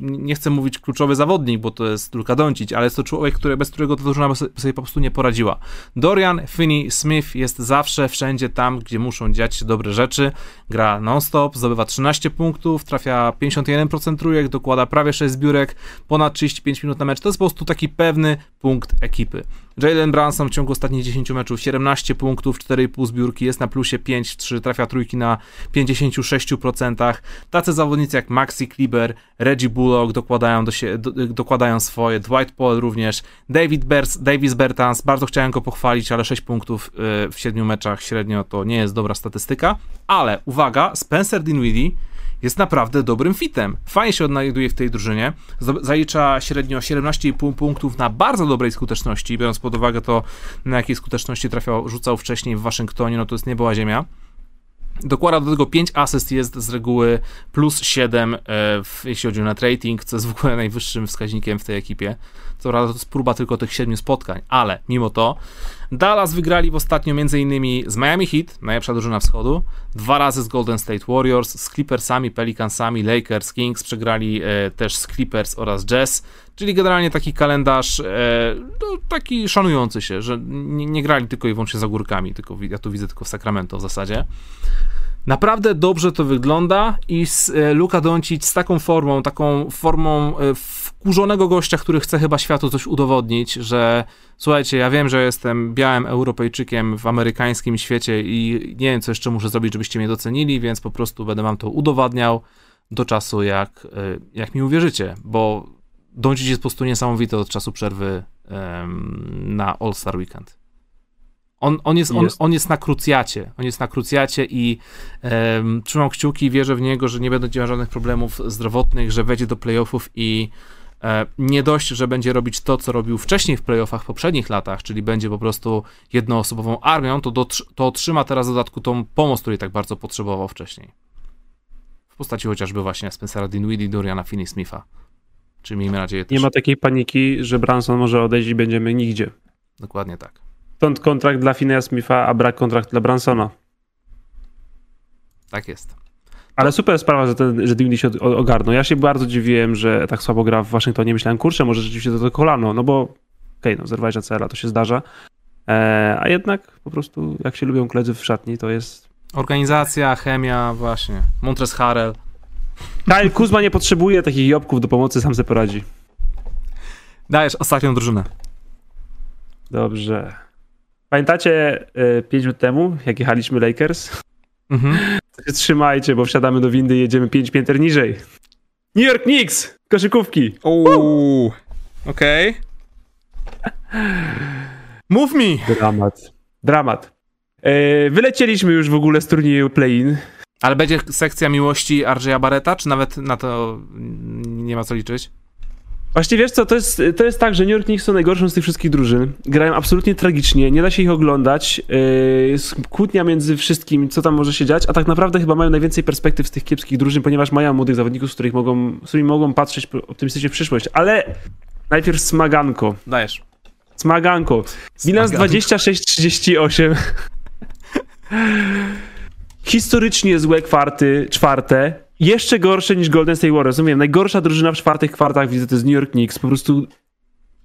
nie 0.00 0.34
chcę 0.34 0.50
mówić 0.50 0.78
kluczowy 0.78 1.16
zawodnik, 1.16 1.60
bo 1.60 1.70
to 1.70 1.86
jest 1.86 2.14
Luka 2.14 2.36
Doncic, 2.36 2.72
ale 2.72 2.84
jest 2.84 2.96
to 2.96 3.02
człowiek, 3.02 3.34
który, 3.34 3.56
bez 3.56 3.70
którego 3.70 3.96
ta 3.96 4.02
drużyna 4.02 4.34
sobie 4.34 4.74
po 4.74 4.82
prostu 4.82 5.00
nie 5.00 5.10
poradziła. 5.10 5.58
Dorian 5.96 6.40
Finney-Smith 6.40 7.36
jest 7.36 7.58
zawsze 7.58 8.08
wszędzie 8.08 8.48
tam, 8.48 8.78
gdzie 8.78 8.98
muszą 8.98 9.32
dziać 9.32 9.56
się 9.56 9.64
dobre 9.64 9.92
rzeczy. 9.92 10.32
Gra 10.70 11.00
non-stop, 11.00 11.56
zdobywa 11.56 11.84
13 11.84 12.30
punktów, 12.30 12.84
trafia 12.84 13.32
51% 13.42 14.16
trójek, 14.16 14.48
dokłada 14.48 14.86
prawie 14.86 15.12
6 15.12 15.34
zbiórek, 15.34 15.76
ponad 16.08 16.32
35 16.32 16.82
minut 16.82 16.98
na 16.98 17.04
mecz. 17.04 17.20
To 17.20 17.28
jest 17.28 17.38
po 17.38 17.44
prostu 17.44 17.64
taki 17.64 17.88
pewny 17.88 18.36
punkt 18.60 18.94
ekipy. 19.00 19.44
Jalen 19.82 20.10
Branson 20.10 20.48
w 20.48 20.50
ciągu 20.50 20.72
ostatnich 20.72 21.04
10 21.04 21.30
meczów 21.30 21.60
17 21.60 22.14
punktów, 22.14 22.58
4,5 22.58 23.06
zbiórki, 23.06 23.44
jest 23.44 23.60
na 23.60 23.68
plusie 23.68 23.98
5-3, 23.98 24.60
trafia 24.60 24.86
trójki 24.86 25.16
na 25.16 25.38
56%. 25.74 27.14
Tacy 27.50 27.72
zawodnicy 27.72 28.16
jak 28.16 28.30
Maxi 28.30 28.68
Kleber, 28.68 29.14
Reggie 29.38 29.68
Bullock 29.68 30.12
dokładają, 30.12 30.64
do 30.64 30.70
się, 30.70 30.98
do, 30.98 31.10
dokładają 31.12 31.80
swoje, 31.80 32.20
Dwight 32.20 32.52
Paul 32.52 32.80
również, 32.80 33.22
David 33.48 33.84
Bers, 33.84 34.18
Davis 34.22 34.54
Bertans, 34.54 35.02
bardzo 35.02 35.26
chciałem 35.26 35.50
go 35.50 35.60
pochwalić, 35.60 36.12
ale 36.12 36.24
6 36.24 36.42
punktów 36.42 36.90
y, 37.26 37.32
w 37.32 37.38
7 37.38 37.66
meczach 37.66 38.02
średnio 38.02 38.44
to 38.44 38.64
nie 38.64 38.76
jest 38.76 38.94
dobra 38.94 39.14
statystyka, 39.14 39.76
ale 40.06 40.42
uwaga, 40.44 40.96
Spencer 40.96 41.42
Dinwiddie 41.42 41.90
jest 42.42 42.58
naprawdę 42.58 43.02
dobrym 43.02 43.34
fitem. 43.34 43.76
Fajnie 43.84 44.12
się 44.12 44.24
odnajduje 44.24 44.68
w 44.68 44.74
tej 44.74 44.90
drużynie. 44.90 45.32
Zalicza 45.80 46.40
średnio 46.40 46.78
17,5 46.78 47.54
punktów 47.54 47.98
na 47.98 48.10
bardzo 48.10 48.46
dobrej 48.46 48.72
skuteczności, 48.72 49.38
biorąc 49.38 49.58
pod 49.58 49.74
uwagę 49.74 50.00
to, 50.00 50.22
na 50.64 50.76
jakiej 50.76 50.96
skuteczności 50.96 51.50
trafiał, 51.50 51.88
rzucał 51.88 52.16
wcześniej 52.16 52.56
w 52.56 52.60
Waszyngtonie, 52.60 53.16
no 53.16 53.26
to 53.26 53.34
jest 53.34 53.46
nie 53.46 53.56
była 53.56 53.74
ziemia. 53.74 54.04
Dokłada 55.00 55.40
do 55.40 55.50
tego 55.50 55.66
5 55.66 55.90
asyst, 55.94 56.32
jest 56.32 56.56
z 56.56 56.70
reguły 56.70 57.18
plus 57.52 57.82
7, 57.82 58.34
e, 58.34 58.38
w, 58.84 59.02
jeśli 59.04 59.28
chodzi 59.28 59.40
o 59.40 59.44
net 59.44 59.62
rating, 59.62 60.04
co 60.04 60.16
jest 60.16 60.26
w 60.26 60.38
ogóle 60.38 60.56
najwyższym 60.56 61.06
wskaźnikiem 61.06 61.58
w 61.58 61.64
tej 61.64 61.76
ekipie. 61.76 62.16
Co 62.58 62.70
prawda 62.70 62.92
to 62.92 62.98
jest 62.98 63.10
próba 63.10 63.34
tylko 63.34 63.56
tych 63.56 63.72
7 63.72 63.96
spotkań, 63.96 64.40
ale 64.48 64.78
mimo 64.88 65.10
to 65.10 65.36
Dallas 65.92 66.34
wygrali 66.34 66.70
w 66.70 66.74
ostatnio 66.74 67.14
m.in. 67.14 67.90
z 67.90 67.96
Miami 67.96 68.26
Heat, 68.26 68.62
najlepsza 68.62 68.92
drużyna 68.92 69.20
wschodu, 69.20 69.62
dwa 69.94 70.18
razy 70.18 70.42
z 70.42 70.48
Golden 70.48 70.78
State 70.78 71.04
Warriors, 71.08 71.60
z 71.60 71.70
Clippersami, 71.70 72.30
Pelicansami, 72.30 73.02
Lakers, 73.02 73.52
Kings, 73.52 73.84
przegrali 73.84 74.42
e, 74.42 74.70
też 74.70 74.96
z 74.96 75.06
Clippers 75.06 75.58
oraz 75.58 75.86
Jazz, 75.86 76.22
czyli 76.56 76.74
generalnie 76.74 77.10
taki 77.10 77.32
kalendarz 77.32 78.00
e, 78.00 78.54
no, 78.58 78.86
taki 79.08 79.48
szanujący 79.48 80.02
się, 80.02 80.22
że 80.22 80.38
nie, 80.48 80.86
nie, 80.86 81.02
grali 81.02 81.28
tylko 81.28 81.48
i 81.48 81.54
wyłącznie 81.54 81.80
za 81.80 81.88
górkami, 81.88 82.34
tylko 82.34 82.58
ja 82.60 82.78
tu 82.78 82.90
widzę 82.90 83.06
tylko 83.06 83.24
w 83.24 83.28
Sacramento 83.28 83.76
w 83.76 83.80
zasadzie. 83.80 84.24
Naprawdę 85.28 85.74
dobrze 85.74 86.12
to 86.12 86.24
wygląda 86.24 86.98
i 87.08 87.26
e, 87.54 87.74
Luka 87.74 88.00
Doncic 88.00 88.44
z 88.44 88.52
taką 88.52 88.78
formą, 88.78 89.22
taką 89.22 89.70
formą 89.70 90.38
e, 90.38 90.54
wkurzonego 90.54 91.48
gościa, 91.48 91.78
który 91.78 92.00
chce 92.00 92.18
chyba 92.18 92.38
światu 92.38 92.70
coś 92.70 92.86
udowodnić, 92.86 93.52
że 93.52 94.04
słuchajcie, 94.36 94.76
ja 94.76 94.90
wiem, 94.90 95.08
że 95.08 95.24
jestem 95.24 95.74
białym 95.74 96.06
Europejczykiem 96.06 96.98
w 96.98 97.06
amerykańskim 97.06 97.78
świecie 97.78 98.22
i 98.22 98.60
nie 98.78 98.90
wiem, 98.90 99.00
co 99.00 99.10
jeszcze 99.10 99.30
muszę 99.30 99.48
zrobić, 99.48 99.72
żebyście 99.72 99.98
mnie 99.98 100.08
docenili, 100.08 100.60
więc 100.60 100.80
po 100.80 100.90
prostu 100.90 101.24
będę 101.24 101.42
wam 101.42 101.56
to 101.56 101.70
udowadniał 101.70 102.42
do 102.90 103.04
czasu, 103.04 103.42
jak, 103.42 103.86
e, 103.92 104.18
jak 104.34 104.54
mi 104.54 104.62
uwierzycie, 104.62 105.14
bo 105.24 105.66
Doncic 106.12 106.46
jest 106.46 106.60
po 106.60 106.68
prostu 106.68 106.84
niesamowity 106.84 107.36
od 107.36 107.48
czasu 107.48 107.72
przerwy 107.72 108.24
na 109.44 109.78
All-Star 109.78 110.16
Weekend. 110.16 110.58
On, 111.60 111.78
on, 111.84 111.96
jest, 111.96 112.10
on, 112.10 112.24
jest. 112.24 112.36
on 112.38 112.52
jest 112.52 112.68
na 112.68 112.76
krucjacie. 112.76 113.52
On 113.58 113.64
jest 113.64 113.80
na 113.80 113.88
krucjacie 113.88 114.44
i 114.44 114.78
um, 115.22 115.82
trzymam 115.82 116.08
kciuki 116.08 116.46
i 116.46 116.50
wierzę 116.50 116.76
w 116.76 116.80
niego, 116.80 117.08
że 117.08 117.20
nie 117.20 117.30
będzie 117.30 117.60
miał 117.60 117.66
żadnych 117.66 117.88
problemów 117.88 118.40
zdrowotnych, 118.46 119.12
że 119.12 119.24
wejdzie 119.24 119.46
do 119.46 119.56
playoffów 119.56 120.10
i 120.14 120.50
e, 121.04 121.26
nie 121.38 121.62
dość, 121.62 121.88
że 121.88 122.08
będzie 122.08 122.32
robić 122.32 122.60
to, 122.60 122.76
co 122.76 122.92
robił 122.92 123.18
wcześniej 123.18 123.56
w 123.56 123.62
playoffach 123.62 124.02
w 124.02 124.06
poprzednich 124.06 124.50
latach, 124.50 124.82
czyli 124.82 125.02
będzie 125.02 125.28
po 125.28 125.38
prostu 125.38 125.82
jednoosobową 126.12 126.80
armią, 126.80 127.20
to, 127.20 127.30
do, 127.30 127.46
to 127.74 127.86
otrzyma 127.86 128.24
teraz 128.24 128.46
w 128.46 128.50
dodatku 128.50 128.80
tą 128.80 129.04
pomoc, 129.04 129.40
której 129.40 129.58
tak 129.58 129.70
bardzo 129.70 129.96
potrzebował 129.96 130.48
wcześniej. 130.48 130.90
W 132.08 132.16
postaci 132.16 132.48
chociażby 132.48 132.82
właśnie 132.82 133.10
Spencera 133.10 133.48
Dinwiddie, 133.48 133.88
Doriana 133.88 134.22
Finney-Smitha. 134.22 134.80
Czyli 135.62 135.80
miejmy 135.80 135.98
nadzieję 135.98 136.24
też... 136.24 136.36
Nie 136.36 136.40
ma 136.40 136.50
takiej 136.50 136.76
paniki, 136.76 137.44
że 137.44 137.58
Branson 137.58 137.98
może 137.98 138.22
odejść 138.22 138.48
i 138.48 138.54
będziemy 138.54 138.94
nigdzie. 138.94 139.30
Dokładnie 139.78 140.16
tak. 140.16 140.47
Stąd 140.78 141.00
kontrakt 141.00 141.40
dla 141.40 141.54
Finnea 141.54 141.82
Smitha, 141.82 142.26
a 142.26 142.34
brak 142.34 142.56
kontrakt 142.56 142.90
dla 142.90 143.00
Bransona. 143.00 143.50
Tak 145.50 145.68
jest. 145.68 145.96
Ale 146.56 146.72
super 146.72 146.98
sprawa, 146.98 147.26
że, 147.26 147.34
ten, 147.34 147.66
że 147.66 147.74
Dinwiddie 147.74 147.98
się 147.98 148.20
ogarnął. 148.20 148.74
Ja 148.74 148.84
się 148.84 148.96
bardzo 148.96 149.26
dziwiłem, 149.26 149.74
że 149.74 150.06
tak 150.06 150.22
słabo 150.22 150.44
gra 150.44 150.62
w 150.62 150.68
Waszyngtonie. 150.68 151.12
Myślałem, 151.12 151.38
kurczę, 151.38 151.64
może 151.64 151.82
rzeczywiście 151.82 152.10
to, 152.10 152.18
to 152.18 152.30
kolano, 152.30 152.74
no 152.74 152.84
bo 152.84 153.00
okej, 153.02 153.14
okay, 153.60 153.76
no 153.78 153.86
zerwałeś 153.86 154.16
ACL-a, 154.16 154.48
to 154.48 154.56
się 154.56 154.68
zdarza. 154.68 155.02
Eee, 155.66 156.18
a 156.20 156.28
jednak 156.28 156.80
po 156.84 156.90
prostu, 156.90 157.36
jak 157.44 157.56
się 157.56 157.66
lubią 157.66 157.88
koledzy 157.88 158.14
w 158.14 158.24
szatni, 158.24 158.58
to 158.58 158.70
jest... 158.70 159.08
Organizacja, 159.34 160.16
chemia, 160.16 160.74
właśnie. 160.74 161.22
Montres 161.42 161.72
Harrell. 161.72 162.12
Kyle 163.04 163.30
Kuzma 163.30 163.60
nie 163.60 163.70
potrzebuje 163.70 164.22
takich 164.22 164.48
jobków 164.48 164.80
do 164.80 164.88
pomocy, 164.88 165.20
sam 165.20 165.34
sobie 165.34 165.46
poradzi. 165.46 165.84
Dajesz 167.30 167.54
ostatnią 167.54 167.94
drużynę. 167.94 168.24
Dobrze. 169.70 170.47
Pamiętacie 171.08 171.84
y, 172.18 172.22
5 172.22 172.44
minut 172.44 172.58
temu, 172.58 172.96
jak 173.06 173.20
jechaliśmy 173.20 173.60
Lakers? 173.60 174.22
Mhm. 174.70 174.98
trzymajcie, 175.54 176.16
bo 176.16 176.24
wsiadamy 176.24 176.60
do 176.60 176.70
windy 176.70 176.96
i 176.96 177.00
jedziemy 177.00 177.28
5 177.28 177.50
pięter 177.50 177.80
niżej. 177.80 178.16
New 178.94 179.06
York 179.06 179.22
Knicks! 179.22 179.78
Koszykówki! 179.88 180.54
Uuu, 180.64 181.52
okej. 182.06 182.50
Okay. 182.50 182.68
Move 185.08 185.32
me! 185.32 185.74
Dramat. 185.74 186.32
Dramat. 186.62 187.12
E, 187.62 188.10
wylecieliśmy 188.10 188.72
już 188.72 188.90
w 188.90 188.94
ogóle 188.94 189.20
z 189.20 189.26
turnieju 189.26 189.70
play-in. 189.70 190.16
Ale 190.62 190.76
będzie 190.76 190.98
sekcja 191.10 191.48
miłości 191.48 192.04
RJ'a 192.04 192.40
Barreta, 192.40 192.76
czy 192.76 192.88
nawet 192.88 193.16
na 193.16 193.36
to 193.36 193.80
nie 194.46 194.76
ma 194.76 194.84
co 194.84 194.94
liczyć? 194.94 195.30
Właśnie 196.12 196.38
wiesz 196.38 196.50
co, 196.50 196.66
to 196.66 196.74
jest, 196.74 197.02
to 197.16 197.24
jest 197.24 197.40
tak, 197.40 197.54
że 197.54 197.64
New 197.64 197.70
York 197.70 197.84
Knicks 197.84 198.04
są 198.04 198.12
najgorszą 198.12 198.48
z 198.48 198.54
tych 198.54 198.62
wszystkich 198.62 198.90
drużyn. 198.90 199.32
Grają 199.44 199.74
absolutnie 199.74 200.14
tragicznie, 200.14 200.70
nie 200.70 200.82
da 200.82 200.90
się 200.90 201.02
ich 201.02 201.10
oglądać. 201.10 201.82
Jest 202.48 202.74
kłótnia 202.90 203.24
między 203.24 203.56
wszystkim, 203.56 204.08
co 204.08 204.22
tam 204.22 204.34
może 204.34 204.52
się 204.52 204.64
dziać, 204.64 204.84
a 204.88 204.92
tak 204.92 205.06
naprawdę 205.06 205.40
chyba 205.40 205.54
mają 205.54 205.70
najwięcej 205.70 206.04
perspektyw 206.04 206.46
z 206.46 206.50
tych 206.50 206.64
kiepskich 206.64 206.98
drużyn, 206.98 207.22
ponieważ 207.22 207.52
mają 207.52 207.72
młodych 207.72 207.96
zawodników, 207.96 208.30
z, 208.30 208.34
których 208.34 208.52
mogą, 208.52 208.98
z 209.04 209.08
którymi 209.08 209.28
mogą 209.28 209.54
patrzeć 209.54 209.86
optymistycznie 210.08 210.48
w 210.48 210.52
przyszłość. 210.52 210.88
Ale 210.92 211.34
najpierw 211.90 212.20
smaganko. 212.20 212.94
Dajesz. 213.06 213.42
Smaganko. 213.96 214.64
Bilans 215.06 215.32
26-38. 215.32 216.94
Historycznie 219.62 220.38
złe 220.38 220.62
kwarty, 220.62 221.26
czwarte 221.30 222.07
jeszcze 222.20 222.58
gorsze 222.58 222.96
niż 222.96 223.08
Golden 223.08 223.36
State 223.36 223.52
Warriors. 223.52 223.66
Rozumiem, 223.66 223.98
najgorsza 223.98 224.40
drużyna 224.40 224.72
w 224.72 224.76
czwartych 224.76 225.10
kwartach 225.10 225.50
widzę 225.50 225.66
to 225.66 225.74
jest 225.74 225.84
New 225.84 225.94
York 225.94 226.10
Knicks. 226.10 226.38
Po 226.38 226.48
prostu 226.48 226.86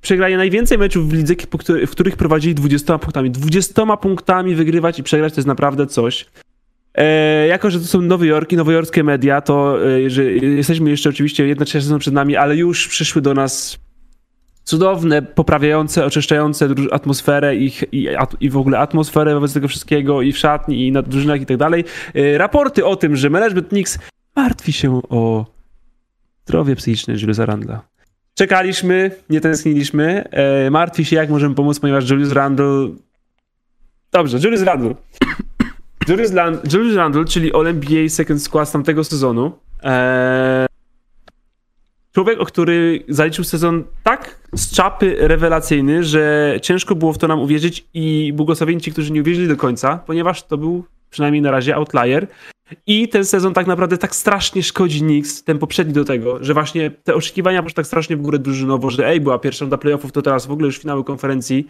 przegrali 0.01 0.35
najwięcej 0.35 0.77
meczów 0.77 1.09
w 1.09 1.13
lidze, 1.13 1.35
w 1.88 1.91
których 1.91 2.15
prowadzili 2.15 2.55
20 2.55 2.97
punktami. 2.97 3.31
20 3.31 3.97
punktami 3.97 4.55
wygrywać 4.55 4.99
i 4.99 5.03
przegrać 5.03 5.34
to 5.34 5.39
jest 5.39 5.47
naprawdę 5.47 5.88
coś. 5.88 6.25
E, 6.95 7.47
jako, 7.47 7.71
że 7.71 7.80
to 7.80 7.85
są 7.85 8.01
Nowy 8.01 8.27
Jork 8.27 8.51
i 8.51 8.57
nowojorskie 8.57 9.03
media, 9.03 9.41
to 9.41 9.77
e, 10.05 10.09
że 10.09 10.23
jesteśmy 10.34 10.89
jeszcze 10.89 11.09
oczywiście 11.09 11.55
trzecia 11.55 11.81
sezon 11.81 11.99
przed 11.99 12.13
nami, 12.13 12.35
ale 12.35 12.55
już 12.55 12.88
przyszły 12.88 13.21
do 13.21 13.34
nas 13.34 13.80
cudowne, 14.63 15.21
poprawiające, 15.21 16.05
oczyszczające 16.05 16.69
atmosferę 16.91 17.55
i, 17.55 17.71
i, 17.91 18.07
i 18.39 18.49
w 18.49 18.57
ogóle 18.57 18.80
atmosferę 18.80 19.34
wobec 19.34 19.53
tego 19.53 19.67
wszystkiego 19.67 20.21
i 20.21 20.31
w 20.31 20.38
szatni 20.38 20.88
i 20.88 20.91
na 20.91 21.01
drużynach 21.01 21.41
i 21.41 21.45
tak 21.45 21.57
dalej. 21.57 21.84
E, 22.15 22.38
raporty 22.38 22.85
o 22.85 22.95
tym, 22.95 23.15
że 23.15 23.30
management 23.30 23.69
Knicks 23.69 23.99
martwi 24.35 24.73
się 24.73 25.01
o 25.10 25.45
zdrowie 26.45 26.76
psychiczne 26.76 27.14
Juliusa 27.14 27.45
Randla. 27.45 27.81
Czekaliśmy, 28.34 29.11
nie 29.30 29.41
tęskniliśmy. 29.41 30.23
E, 30.31 30.69
martwi 30.72 31.05
się, 31.05 31.15
jak 31.15 31.30
możemy 31.30 31.55
pomóc, 31.55 31.80
ponieważ 31.80 32.10
Julius 32.10 32.31
Randle... 32.31 32.89
Dobrze, 34.11 34.38
Julius 34.38 34.61
Randle. 34.61 34.95
Julius, 36.07 36.31
Land... 36.31 36.73
Julius 36.73 36.95
Randle, 36.95 37.26
czyli 37.26 37.53
All-NBA 37.53 38.10
Second 38.10 38.43
Squad 38.43 38.69
z 38.69 38.72
tamtego 38.72 39.03
sezonu. 39.03 39.51
E... 39.84 40.65
Człowiek, 42.11 42.39
o 42.39 42.45
który 42.45 43.03
zaliczył 43.10 43.43
sezon 43.43 43.84
tak 44.03 44.39
z 44.53 44.76
czapy 44.76 45.15
rewelacyjny, 45.19 46.03
że 46.03 46.53
ciężko 46.61 46.95
było 46.95 47.14
w 47.14 47.18
to 47.18 47.27
nam 47.27 47.39
uwierzyć 47.39 47.85
i 47.93 48.34
błogosławieni 48.35 48.81
ci, 48.81 48.91
którzy 48.91 49.11
nie 49.11 49.22
uwierzyli 49.22 49.47
do 49.47 49.55
końca, 49.55 49.97
ponieważ 49.97 50.43
to 50.43 50.57
był 50.57 50.85
przynajmniej 51.10 51.41
na 51.41 51.51
razie 51.51 51.76
outlier. 51.76 52.27
I 52.87 53.07
ten 53.07 53.25
sezon 53.25 53.53
tak 53.53 53.67
naprawdę 53.67 53.97
tak 53.97 54.15
strasznie 54.15 54.63
szkodzi 54.63 54.99
Knicks, 54.99 55.43
ten 55.43 55.59
poprzedni 55.59 55.93
do 55.93 56.05
tego, 56.05 56.43
że 56.43 56.53
właśnie 56.53 56.91
te 56.91 57.15
oczekiwania 57.15 57.63
poszły 57.63 57.75
tak 57.75 57.87
strasznie 57.87 58.17
w 58.17 58.21
górę 58.21 58.39
drużynowo, 58.39 58.89
że 58.89 59.07
ej, 59.07 59.21
była 59.21 59.39
pierwsza 59.39 59.65
do 59.65 59.77
playoffów, 59.77 60.11
to 60.11 60.21
teraz 60.21 60.45
w 60.45 60.51
ogóle 60.51 60.65
już 60.65 60.77
finały 60.77 61.03
konferencji, 61.03 61.67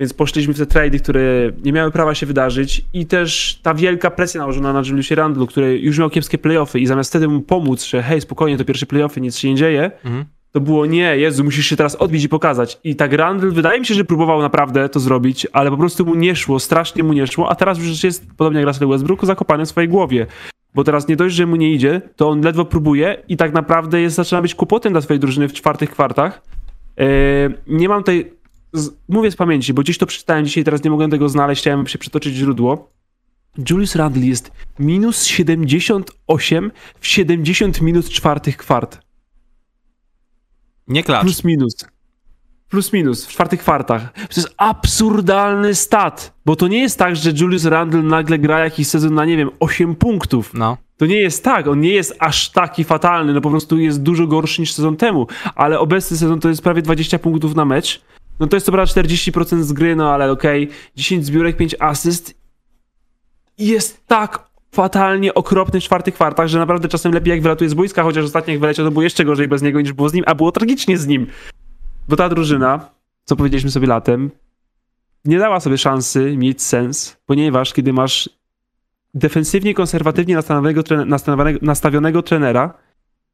więc 0.00 0.12
poszliśmy 0.12 0.54
w 0.54 0.58
te 0.58 0.66
trady, 0.66 0.98
które 0.98 1.52
nie 1.64 1.72
miały 1.72 1.90
prawa 1.90 2.14
się 2.14 2.26
wydarzyć. 2.26 2.84
I 2.92 3.06
też 3.06 3.60
ta 3.62 3.74
wielka 3.74 4.10
presja 4.10 4.40
nałożona 4.40 4.72
na 4.72 4.82
Juliusie 4.86 5.14
Randlu, 5.14 5.46
który 5.46 5.78
już 5.78 5.98
miał 5.98 6.10
kiepskie 6.10 6.38
playoffy 6.38 6.80
i 6.80 6.86
zamiast 6.86 7.10
wtedy 7.10 7.28
mu 7.28 7.40
pomóc, 7.40 7.84
że 7.84 8.02
hej, 8.02 8.20
spokojnie, 8.20 8.58
to 8.58 8.64
pierwsze 8.64 8.86
playoffy, 8.86 9.20
nic 9.20 9.38
się 9.38 9.48
nie 9.48 9.54
dzieje, 9.54 9.90
mhm 10.04 10.35
to 10.56 10.60
było 10.60 10.86
nie, 10.86 11.16
Jezu, 11.16 11.44
musisz 11.44 11.66
się 11.66 11.76
teraz 11.76 11.96
odbić 11.96 12.24
i 12.24 12.28
pokazać. 12.28 12.80
I 12.84 12.96
tak 12.96 13.12
Randall 13.12 13.50
wydaje 13.50 13.80
mi 13.80 13.86
się, 13.86 13.94
że 13.94 14.04
próbował 14.04 14.42
naprawdę 14.42 14.88
to 14.88 15.00
zrobić, 15.00 15.46
ale 15.52 15.70
po 15.70 15.76
prostu 15.76 16.06
mu 16.06 16.14
nie 16.14 16.36
szło, 16.36 16.60
strasznie 16.60 17.02
mu 17.02 17.12
nie 17.12 17.26
szło, 17.26 17.48
a 17.50 17.54
teraz 17.54 17.78
już 17.78 18.04
jest, 18.04 18.26
podobnie 18.36 18.60
jak 18.60 18.68
Russell 18.68 18.88
Westbrook, 18.88 19.24
zakopany 19.24 19.66
w 19.66 19.68
swojej 19.68 19.88
głowie. 19.88 20.26
Bo 20.74 20.84
teraz 20.84 21.08
nie 21.08 21.16
dość, 21.16 21.34
że 21.34 21.46
mu 21.46 21.56
nie 21.56 21.72
idzie, 21.72 22.00
to 22.16 22.28
on 22.28 22.40
ledwo 22.40 22.64
próbuje 22.64 23.22
i 23.28 23.36
tak 23.36 23.52
naprawdę 23.52 24.00
jest, 24.00 24.16
zaczyna 24.16 24.42
być 24.42 24.54
kłopotem 24.54 24.92
dla 24.92 25.00
swojej 25.00 25.20
drużyny 25.20 25.48
w 25.48 25.52
czwartych 25.52 25.90
kwartach. 25.90 26.42
Yy, 26.96 27.06
nie 27.66 27.88
mam 27.88 28.00
tutaj 28.00 28.32
z, 28.72 28.90
mówię 29.08 29.30
z 29.30 29.36
pamięci, 29.36 29.74
bo 29.74 29.82
gdzieś 29.82 29.98
to 29.98 30.06
przeczytałem 30.06 30.44
dzisiaj, 30.44 30.64
teraz 30.64 30.84
nie 30.84 30.90
mogłem 30.90 31.10
tego 31.10 31.28
znaleźć, 31.28 31.62
chciałem 31.62 31.86
się 31.86 31.98
przytoczyć 31.98 32.34
źródło. 32.34 32.90
Julius 33.70 33.96
Randle 33.96 34.26
jest 34.26 34.52
minus 34.78 35.24
78 35.24 36.72
w 37.00 37.06
70 37.06 37.80
minut 37.80 38.08
czwartych 38.08 38.56
kwart. 38.56 39.05
Nie 40.88 41.02
klacz. 41.02 41.22
Plus 41.22 41.44
minus. 41.44 41.74
Plus 42.68 42.92
minus 42.92 43.26
w 43.26 43.28
czwartych 43.28 43.60
kwartach. 43.60 44.12
To 44.12 44.40
jest 44.40 44.54
absurdalny 44.56 45.74
stat, 45.74 46.34
bo 46.46 46.56
to 46.56 46.68
nie 46.68 46.80
jest 46.80 46.98
tak, 46.98 47.16
że 47.16 47.30
Julius 47.30 47.64
Randle 47.64 48.02
nagle 48.02 48.38
gra 48.38 48.64
jakiś 48.64 48.88
sezon 48.88 49.14
na, 49.14 49.24
nie 49.24 49.36
wiem, 49.36 49.50
8 49.60 49.94
punktów. 49.94 50.54
No. 50.54 50.76
To 50.96 51.06
nie 51.06 51.16
jest 51.16 51.44
tak, 51.44 51.66
on 51.66 51.80
nie 51.80 51.92
jest 51.92 52.16
aż 52.18 52.50
taki 52.50 52.84
fatalny, 52.84 53.32
no 53.32 53.40
po 53.40 53.50
prostu 53.50 53.78
jest 53.78 54.02
dużo 54.02 54.26
gorszy 54.26 54.60
niż 54.60 54.72
sezon 54.72 54.96
temu, 54.96 55.26
ale 55.54 55.78
obecny 55.78 56.16
sezon 56.16 56.40
to 56.40 56.48
jest 56.48 56.62
prawie 56.62 56.82
20 56.82 57.18
punktów 57.18 57.54
na 57.54 57.64
mecz. 57.64 58.02
No 58.40 58.46
to 58.46 58.56
jest 58.56 58.66
to 58.66 58.72
prawda 58.72 59.02
40% 59.02 59.62
z 59.62 59.72
gry, 59.72 59.96
no 59.96 60.12
ale 60.12 60.30
okej, 60.30 60.64
okay. 60.64 60.76
10 60.96 61.26
zbiórek, 61.26 61.56
5 61.56 61.74
asyst. 61.78 62.34
Jest 63.58 64.06
tak 64.06 64.45
fatalnie 64.76 65.34
okropny 65.34 65.80
w 65.80 65.84
czwartych 65.84 66.14
kwartach, 66.14 66.48
że 66.48 66.58
naprawdę 66.58 66.88
czasem 66.88 67.12
lepiej 67.12 67.30
jak 67.30 67.42
wylatuje 67.42 67.70
z 67.70 67.74
boiska, 67.74 68.02
chociaż 68.02 68.24
ostatnio 68.24 68.52
jak 68.52 68.60
wyleciał 68.60 68.84
to 68.84 68.90
było 68.90 69.02
jeszcze 69.02 69.24
gorzej 69.24 69.48
bez 69.48 69.62
niego 69.62 69.80
niż 69.80 69.92
było 69.92 70.08
z 70.08 70.12
nim, 70.12 70.24
a 70.26 70.34
było 70.34 70.52
tragicznie 70.52 70.98
z 70.98 71.06
nim. 71.06 71.26
Bo 72.08 72.16
ta 72.16 72.28
drużyna, 72.28 72.88
co 73.24 73.36
powiedzieliśmy 73.36 73.70
sobie 73.70 73.86
latem, 73.86 74.30
nie 75.24 75.38
dała 75.38 75.60
sobie 75.60 75.78
szansy 75.78 76.36
mieć 76.36 76.62
sens, 76.62 77.16
ponieważ 77.26 77.72
kiedy 77.72 77.92
masz 77.92 78.30
defensywnie, 79.14 79.74
konserwatywnie 79.74 80.34
nastawionego, 80.34 80.82
nastawionego, 81.06 81.58
nastawionego 81.62 82.22
trenera 82.22 82.74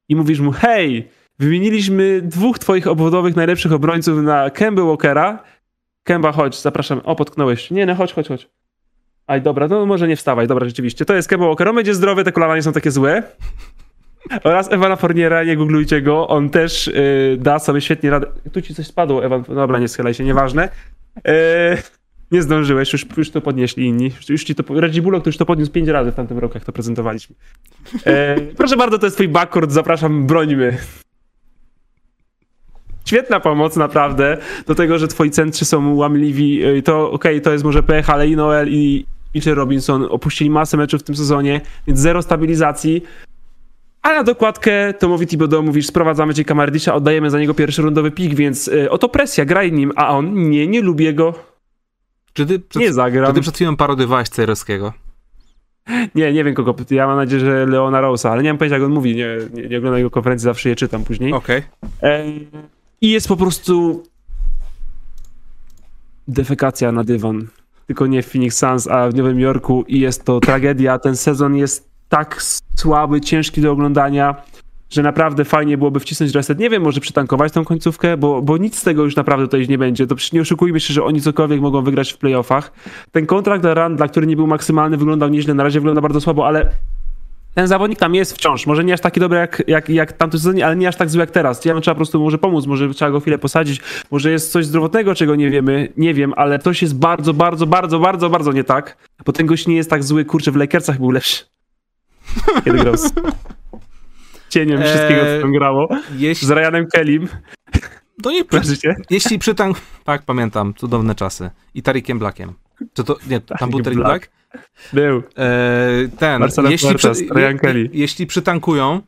i 0.09 0.17
mówisz 0.17 0.41
mu, 0.41 0.53
hej, 0.53 1.09
wymieniliśmy 1.39 2.21
dwóch 2.23 2.59
twoich 2.59 2.87
obwodowych 2.87 3.37
najlepszych 3.37 3.73
obrońców 3.73 4.23
na 4.23 4.51
Kemba 4.51 4.83
Walkera. 4.83 5.43
Kemba, 6.05 6.33
chodź, 6.33 6.61
zapraszam. 6.61 7.01
O, 7.05 7.17
potknąłeś. 7.17 7.71
Nie, 7.71 7.87
no 7.87 7.95
chodź, 7.95 8.13
chodź, 8.13 8.29
chodź. 8.29 8.49
Aj, 9.33 9.43
dobra, 9.43 9.69
no 9.69 9.87
może 9.87 10.09
nie 10.09 10.17
wstawaj, 10.17 10.47
dobra, 10.47 10.67
rzeczywiście. 10.67 11.05
To 11.05 11.15
jest 11.15 11.29
Kemba 11.29 11.47
Walker, 11.47 11.69
on 11.69 11.77
będzie 11.77 11.95
zdrowy, 11.95 12.25
te 12.25 12.33
kolana 12.33 12.57
nie 12.57 12.63
są 12.63 12.73
takie 12.73 12.91
złe. 12.91 13.23
Oraz 14.45 14.73
Ewana 14.73 14.97
Forniera, 14.97 15.45
nie 15.45 15.57
googlujcie 15.57 16.03
go, 16.03 16.29
on 16.29 16.51
też 16.51 16.87
yy, 16.87 17.37
da 17.41 17.59
sobie 17.59 17.81
świetnie 17.81 18.11
radę. 18.11 18.27
Tu 18.53 18.63
ci 18.63 18.75
coś 18.75 18.87
spadło, 18.87 19.25
Ewan, 19.25 19.43
dobra, 19.49 19.79
nie 19.79 19.89
schylaj 19.89 20.15
się, 20.15 20.25
nieważne. 20.25 20.69
Yy, 21.25 21.33
nie 22.33 22.43
zdążyłeś, 22.43 22.93
już, 22.93 23.07
już 23.17 23.31
to 23.31 23.41
podnieśli 23.41 23.87
inni. 23.87 24.11
Już 24.29 24.45
ci 24.45 24.55
to, 24.55 24.81
Reggie 24.81 25.03
Bullock 25.03 25.27
już 25.27 25.37
to 25.37 25.47
podniósł 25.47 25.73
pięć 25.73 25.89
razy 25.89 26.13
w 26.13 26.15
tamtym 26.15 26.39
roku, 26.39 26.55
jak 26.55 26.65
to 26.65 26.73
prezentowaliśmy. 26.73 27.37
E, 28.07 28.37
proszę 28.59 28.77
bardzo, 28.77 28.99
to 28.99 29.07
jest 29.07 29.17
twój 29.17 29.29
backcourt, 29.29 29.71
zapraszam, 29.71 30.27
brońmy. 30.27 30.79
Świetna 33.05 33.41
pomoc, 33.41 33.77
naprawdę, 33.77 34.39
do 34.67 34.75
tego, 34.75 34.99
że 34.99 35.09
twoi 35.09 35.31
centrzy 35.31 35.65
są 35.65 35.95
łamliwi. 35.95 36.83
To 36.83 37.11
okej, 37.11 37.33
okay, 37.33 37.41
to 37.41 37.53
jest 37.53 37.65
może 37.65 37.83
pech, 37.83 38.11
ale 38.11 38.29
i 38.29 38.37
Noel 38.37 38.69
i 38.71 39.12
Mitchell 39.35 39.55
Robinson 39.55 40.07
opuścili 40.11 40.51
masę 40.51 40.77
meczów 40.77 41.01
w 41.01 41.05
tym 41.05 41.17
sezonie, 41.17 41.61
więc 41.87 42.01
zero 42.01 42.23
stabilizacji. 42.23 43.03
A 44.03 44.09
na 44.09 44.23
dokładkę 44.23 44.95
Tomowi 44.95 45.27
Thibodeau 45.27 45.63
mówisz, 45.63 45.87
sprowadzamy 45.87 46.35
cię 46.35 46.45
Kamardisza, 46.45 46.95
oddajemy 46.95 47.31
za 47.31 47.39
niego 47.39 47.55
pierwszy 47.55 47.83
rundowy 47.83 48.11
pik, 48.11 48.35
więc 48.35 48.69
y, 48.69 48.91
oto 48.91 49.09
presja, 49.09 49.45
graj 49.45 49.73
nim, 49.73 49.93
a 49.97 50.17
on 50.17 50.51
nie, 50.51 50.67
nie 50.67 50.81
lubię 50.81 51.15
go. 51.15 51.35
Czy 52.33 52.47
ty 52.47 52.59
przed, 52.59 52.83
nie 52.83 52.93
zagram. 52.93 53.27
Czy 53.27 53.35
ty 53.35 53.41
przed 53.41 53.55
chwilą 53.55 53.77
parodywałeś 53.77 54.29
Cejrowskiego? 54.29 54.93
Nie, 56.15 56.33
nie 56.33 56.45
wiem 56.45 56.55
kogo. 56.55 56.75
Ja 56.91 57.07
mam 57.07 57.17
nadzieję, 57.17 57.41
że 57.41 57.67
Leona 57.67 58.01
Rosa, 58.01 58.31
ale 58.31 58.43
nie 58.43 58.49
mam 58.49 58.59
pojęcia, 58.59 58.77
jak 58.77 58.85
on 58.85 58.93
mówi. 58.93 59.17
Nie, 59.17 59.39
nie, 59.53 59.69
nie 59.69 59.79
oglądam 59.79 59.99
jego 59.99 60.11
konferencji, 60.11 60.45
zawsze 60.45 60.69
je 60.69 60.77
czytam 60.77 61.05
później. 61.05 61.33
Okej. 61.33 61.63
Okay. 61.99 62.47
I 63.01 63.11
jest 63.11 63.29
po 63.29 63.37
prostu 63.37 64.03
defekacja 66.29 66.93
na 66.93 67.05
dywan. 67.05 67.47
Tylko 67.93 68.07
nie 68.07 68.23
w 68.23 68.27
Phoenix 68.27 68.59
Suns, 68.59 68.89
a 68.89 69.09
w 69.09 69.15
Nowym 69.15 69.41
Jorku 69.41 69.85
i 69.89 70.01
jest 70.01 70.25
to 70.25 70.41
tragedia. 70.41 70.99
Ten 70.99 71.17
sezon 71.17 71.57
jest 71.57 71.89
tak 72.09 72.43
słaby, 72.77 73.21
ciężki 73.21 73.61
do 73.61 73.73
oglądania 73.73 74.37
że 74.91 75.03
naprawdę 75.03 75.45
fajnie 75.45 75.79
byłoby 75.79 76.01
wcisnąć 76.01 76.35
reset. 76.35 76.59
Nie 76.59 76.71
wiem, 76.71 76.83
może 76.83 77.01
przytankować 77.01 77.53
tą 77.53 77.65
końcówkę, 77.65 78.17
bo, 78.17 78.43
bo 78.43 78.57
nic 78.57 78.79
z 78.79 78.83
tego 78.83 79.05
już 79.05 79.17
naprawdę 79.17 79.47
tutaj 79.47 79.69
nie 79.69 79.79
będzie. 79.79 80.07
To 80.07 80.15
przecież 80.15 80.33
nie 80.33 80.41
oszukujmy 80.41 80.81
się, 80.81 80.95
że 80.95 81.05
oni 81.05 81.21
cokolwiek 81.21 81.61
mogą 81.61 81.83
wygrać 81.83 82.13
w 82.13 82.19
playoffach. 82.19 82.73
Ten 83.13 83.27
kontrakt 83.27 83.63
dla 83.63 83.75
Randla, 83.75 84.09
który 84.09 84.27
nie 84.27 84.37
był 84.37 84.47
maksymalny, 84.47 84.97
wyglądał 84.97 85.29
nieźle, 85.29 85.55
na 85.55 85.63
razie 85.63 85.81
wygląda 85.81 86.01
bardzo 86.01 86.21
słabo, 86.21 86.47
ale 86.47 86.73
ten 87.55 87.67
zawodnik 87.67 87.99
tam 87.99 88.15
jest 88.15 88.35
wciąż. 88.35 88.67
Może 88.67 88.85
nie 88.85 88.95
aż 88.95 89.01
taki 89.01 89.21
dobry 89.21 89.39
jak, 89.39 89.63
jak, 89.67 89.89
jak 89.89 90.13
tamty 90.13 90.39
sezonie, 90.39 90.67
ale 90.67 90.77
nie 90.77 90.89
aż 90.89 90.97
tak 90.97 91.11
zły 91.11 91.21
jak 91.21 91.31
teraz. 91.31 91.65
Ja 91.65 91.81
trzeba 91.81 91.95
po 91.95 91.99
prostu 91.99 92.21
może 92.21 92.39
pomóc, 92.39 92.67
może 92.67 92.95
trzeba 92.95 93.11
go 93.11 93.21
chwilę 93.21 93.39
posadzić, 93.39 93.81
może 94.11 94.31
jest 94.31 94.53
coś 94.53 94.67
zdrowotnego, 94.67 95.15
czego 95.15 95.35
nie 95.35 95.51
wiemy, 95.51 95.93
nie 95.97 96.15
wiem, 96.15 96.33
ale 96.37 96.59
coś 96.59 96.83
jest 96.83 96.99
bardzo, 96.99 97.35
bardzo, 97.35 97.67
bardzo, 97.67 97.99
bardzo, 97.99 98.31
bardzo 98.31 98.53
nie 98.53 98.65
tak, 98.65 98.97
bo 99.27 99.33
ten 99.33 99.47
gość 99.47 99.67
nie 99.67 99.77
jest 99.77 99.91
tak 99.91 100.05
zły, 100.05 100.25
kurczę, 100.25 100.51
w 100.51 100.57
Lakersach 100.57 100.99
był 100.99 101.11
lepszy. 101.11 101.45
Kiedy 102.65 102.79
grał 102.79 102.95
cieniem 104.53 104.83
wszystkiego, 104.83 105.23
co 105.25 105.41
tam 105.41 105.53
grało. 105.53 105.89
Jeśli... 106.17 106.49
Z 106.49 106.51
Ryanem 106.51 106.87
Kellim. 106.87 107.29
To 108.23 108.31
nie 108.31 108.45
Jeśli 109.11 109.39
przytank... 109.39 109.77
Tak, 110.05 110.23
pamiętam. 110.23 110.75
Cudowne 110.75 111.15
czasy. 111.15 111.51
I 111.75 111.83
Tarikiem 111.83 112.19
Blackiem. 112.19 112.53
Czy 112.93 113.05
to... 113.05 113.17
Nie, 113.27 113.41
tam 113.41 113.71
był 113.71 113.81
Tarik 113.81 113.99
Black? 113.99 114.31
Był. 114.93 115.23
E, 115.37 116.09
ten. 116.19 116.41
Marcelo 116.41 116.71
jeśli, 116.71 116.95
przy... 116.95 117.09
Ryan 117.09 117.59
Kelly. 117.59 117.89
jeśli 117.93 118.27
przytankują, 118.27 119.01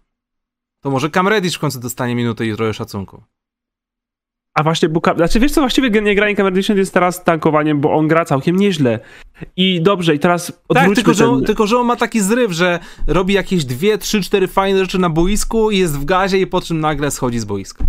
to 0.80 0.90
może 0.90 1.10
Cam 1.10 1.28
Reddish 1.28 1.54
w 1.56 1.58
końcu 1.58 1.80
dostanie 1.80 2.14
minutę 2.14 2.46
i 2.46 2.56
trochę 2.56 2.74
szacunku. 2.74 3.22
A 4.54 4.62
właśnie, 4.62 4.88
bo, 4.88 5.00
znaczy 5.16 5.40
wiesz 5.40 5.52
co, 5.52 5.60
właściwie 5.60 5.90
nie 6.00 6.14
granie 6.14 6.36
Cam 6.36 6.46
Reddish 6.46 6.68
jest 6.68 6.94
teraz 6.94 7.24
tankowaniem, 7.24 7.80
bo 7.80 7.94
on 7.94 8.08
gra 8.08 8.24
całkiem 8.24 8.56
nieźle. 8.56 8.98
I 9.56 9.82
dobrze, 9.82 10.14
i 10.14 10.18
teraz 10.18 10.52
tak, 10.74 10.94
tylko, 10.94 11.02
ten... 11.02 11.14
że 11.14 11.28
on, 11.28 11.44
tylko, 11.44 11.66
że 11.66 11.78
on 11.78 11.86
ma 11.86 11.96
taki 11.96 12.20
zryw, 12.20 12.52
że 12.52 12.80
robi 13.06 13.34
jakieś 13.34 13.64
dwie, 13.64 13.98
trzy, 13.98 14.22
cztery 14.22 14.48
fajne 14.48 14.78
rzeczy 14.78 14.98
na 14.98 15.10
boisku, 15.10 15.70
jest 15.70 15.98
w 15.98 16.04
gazie 16.04 16.38
i 16.38 16.46
po 16.46 16.60
czym 16.60 16.80
nagle 16.80 17.10
schodzi 17.10 17.38
z 17.38 17.44
boiska. 17.44 17.84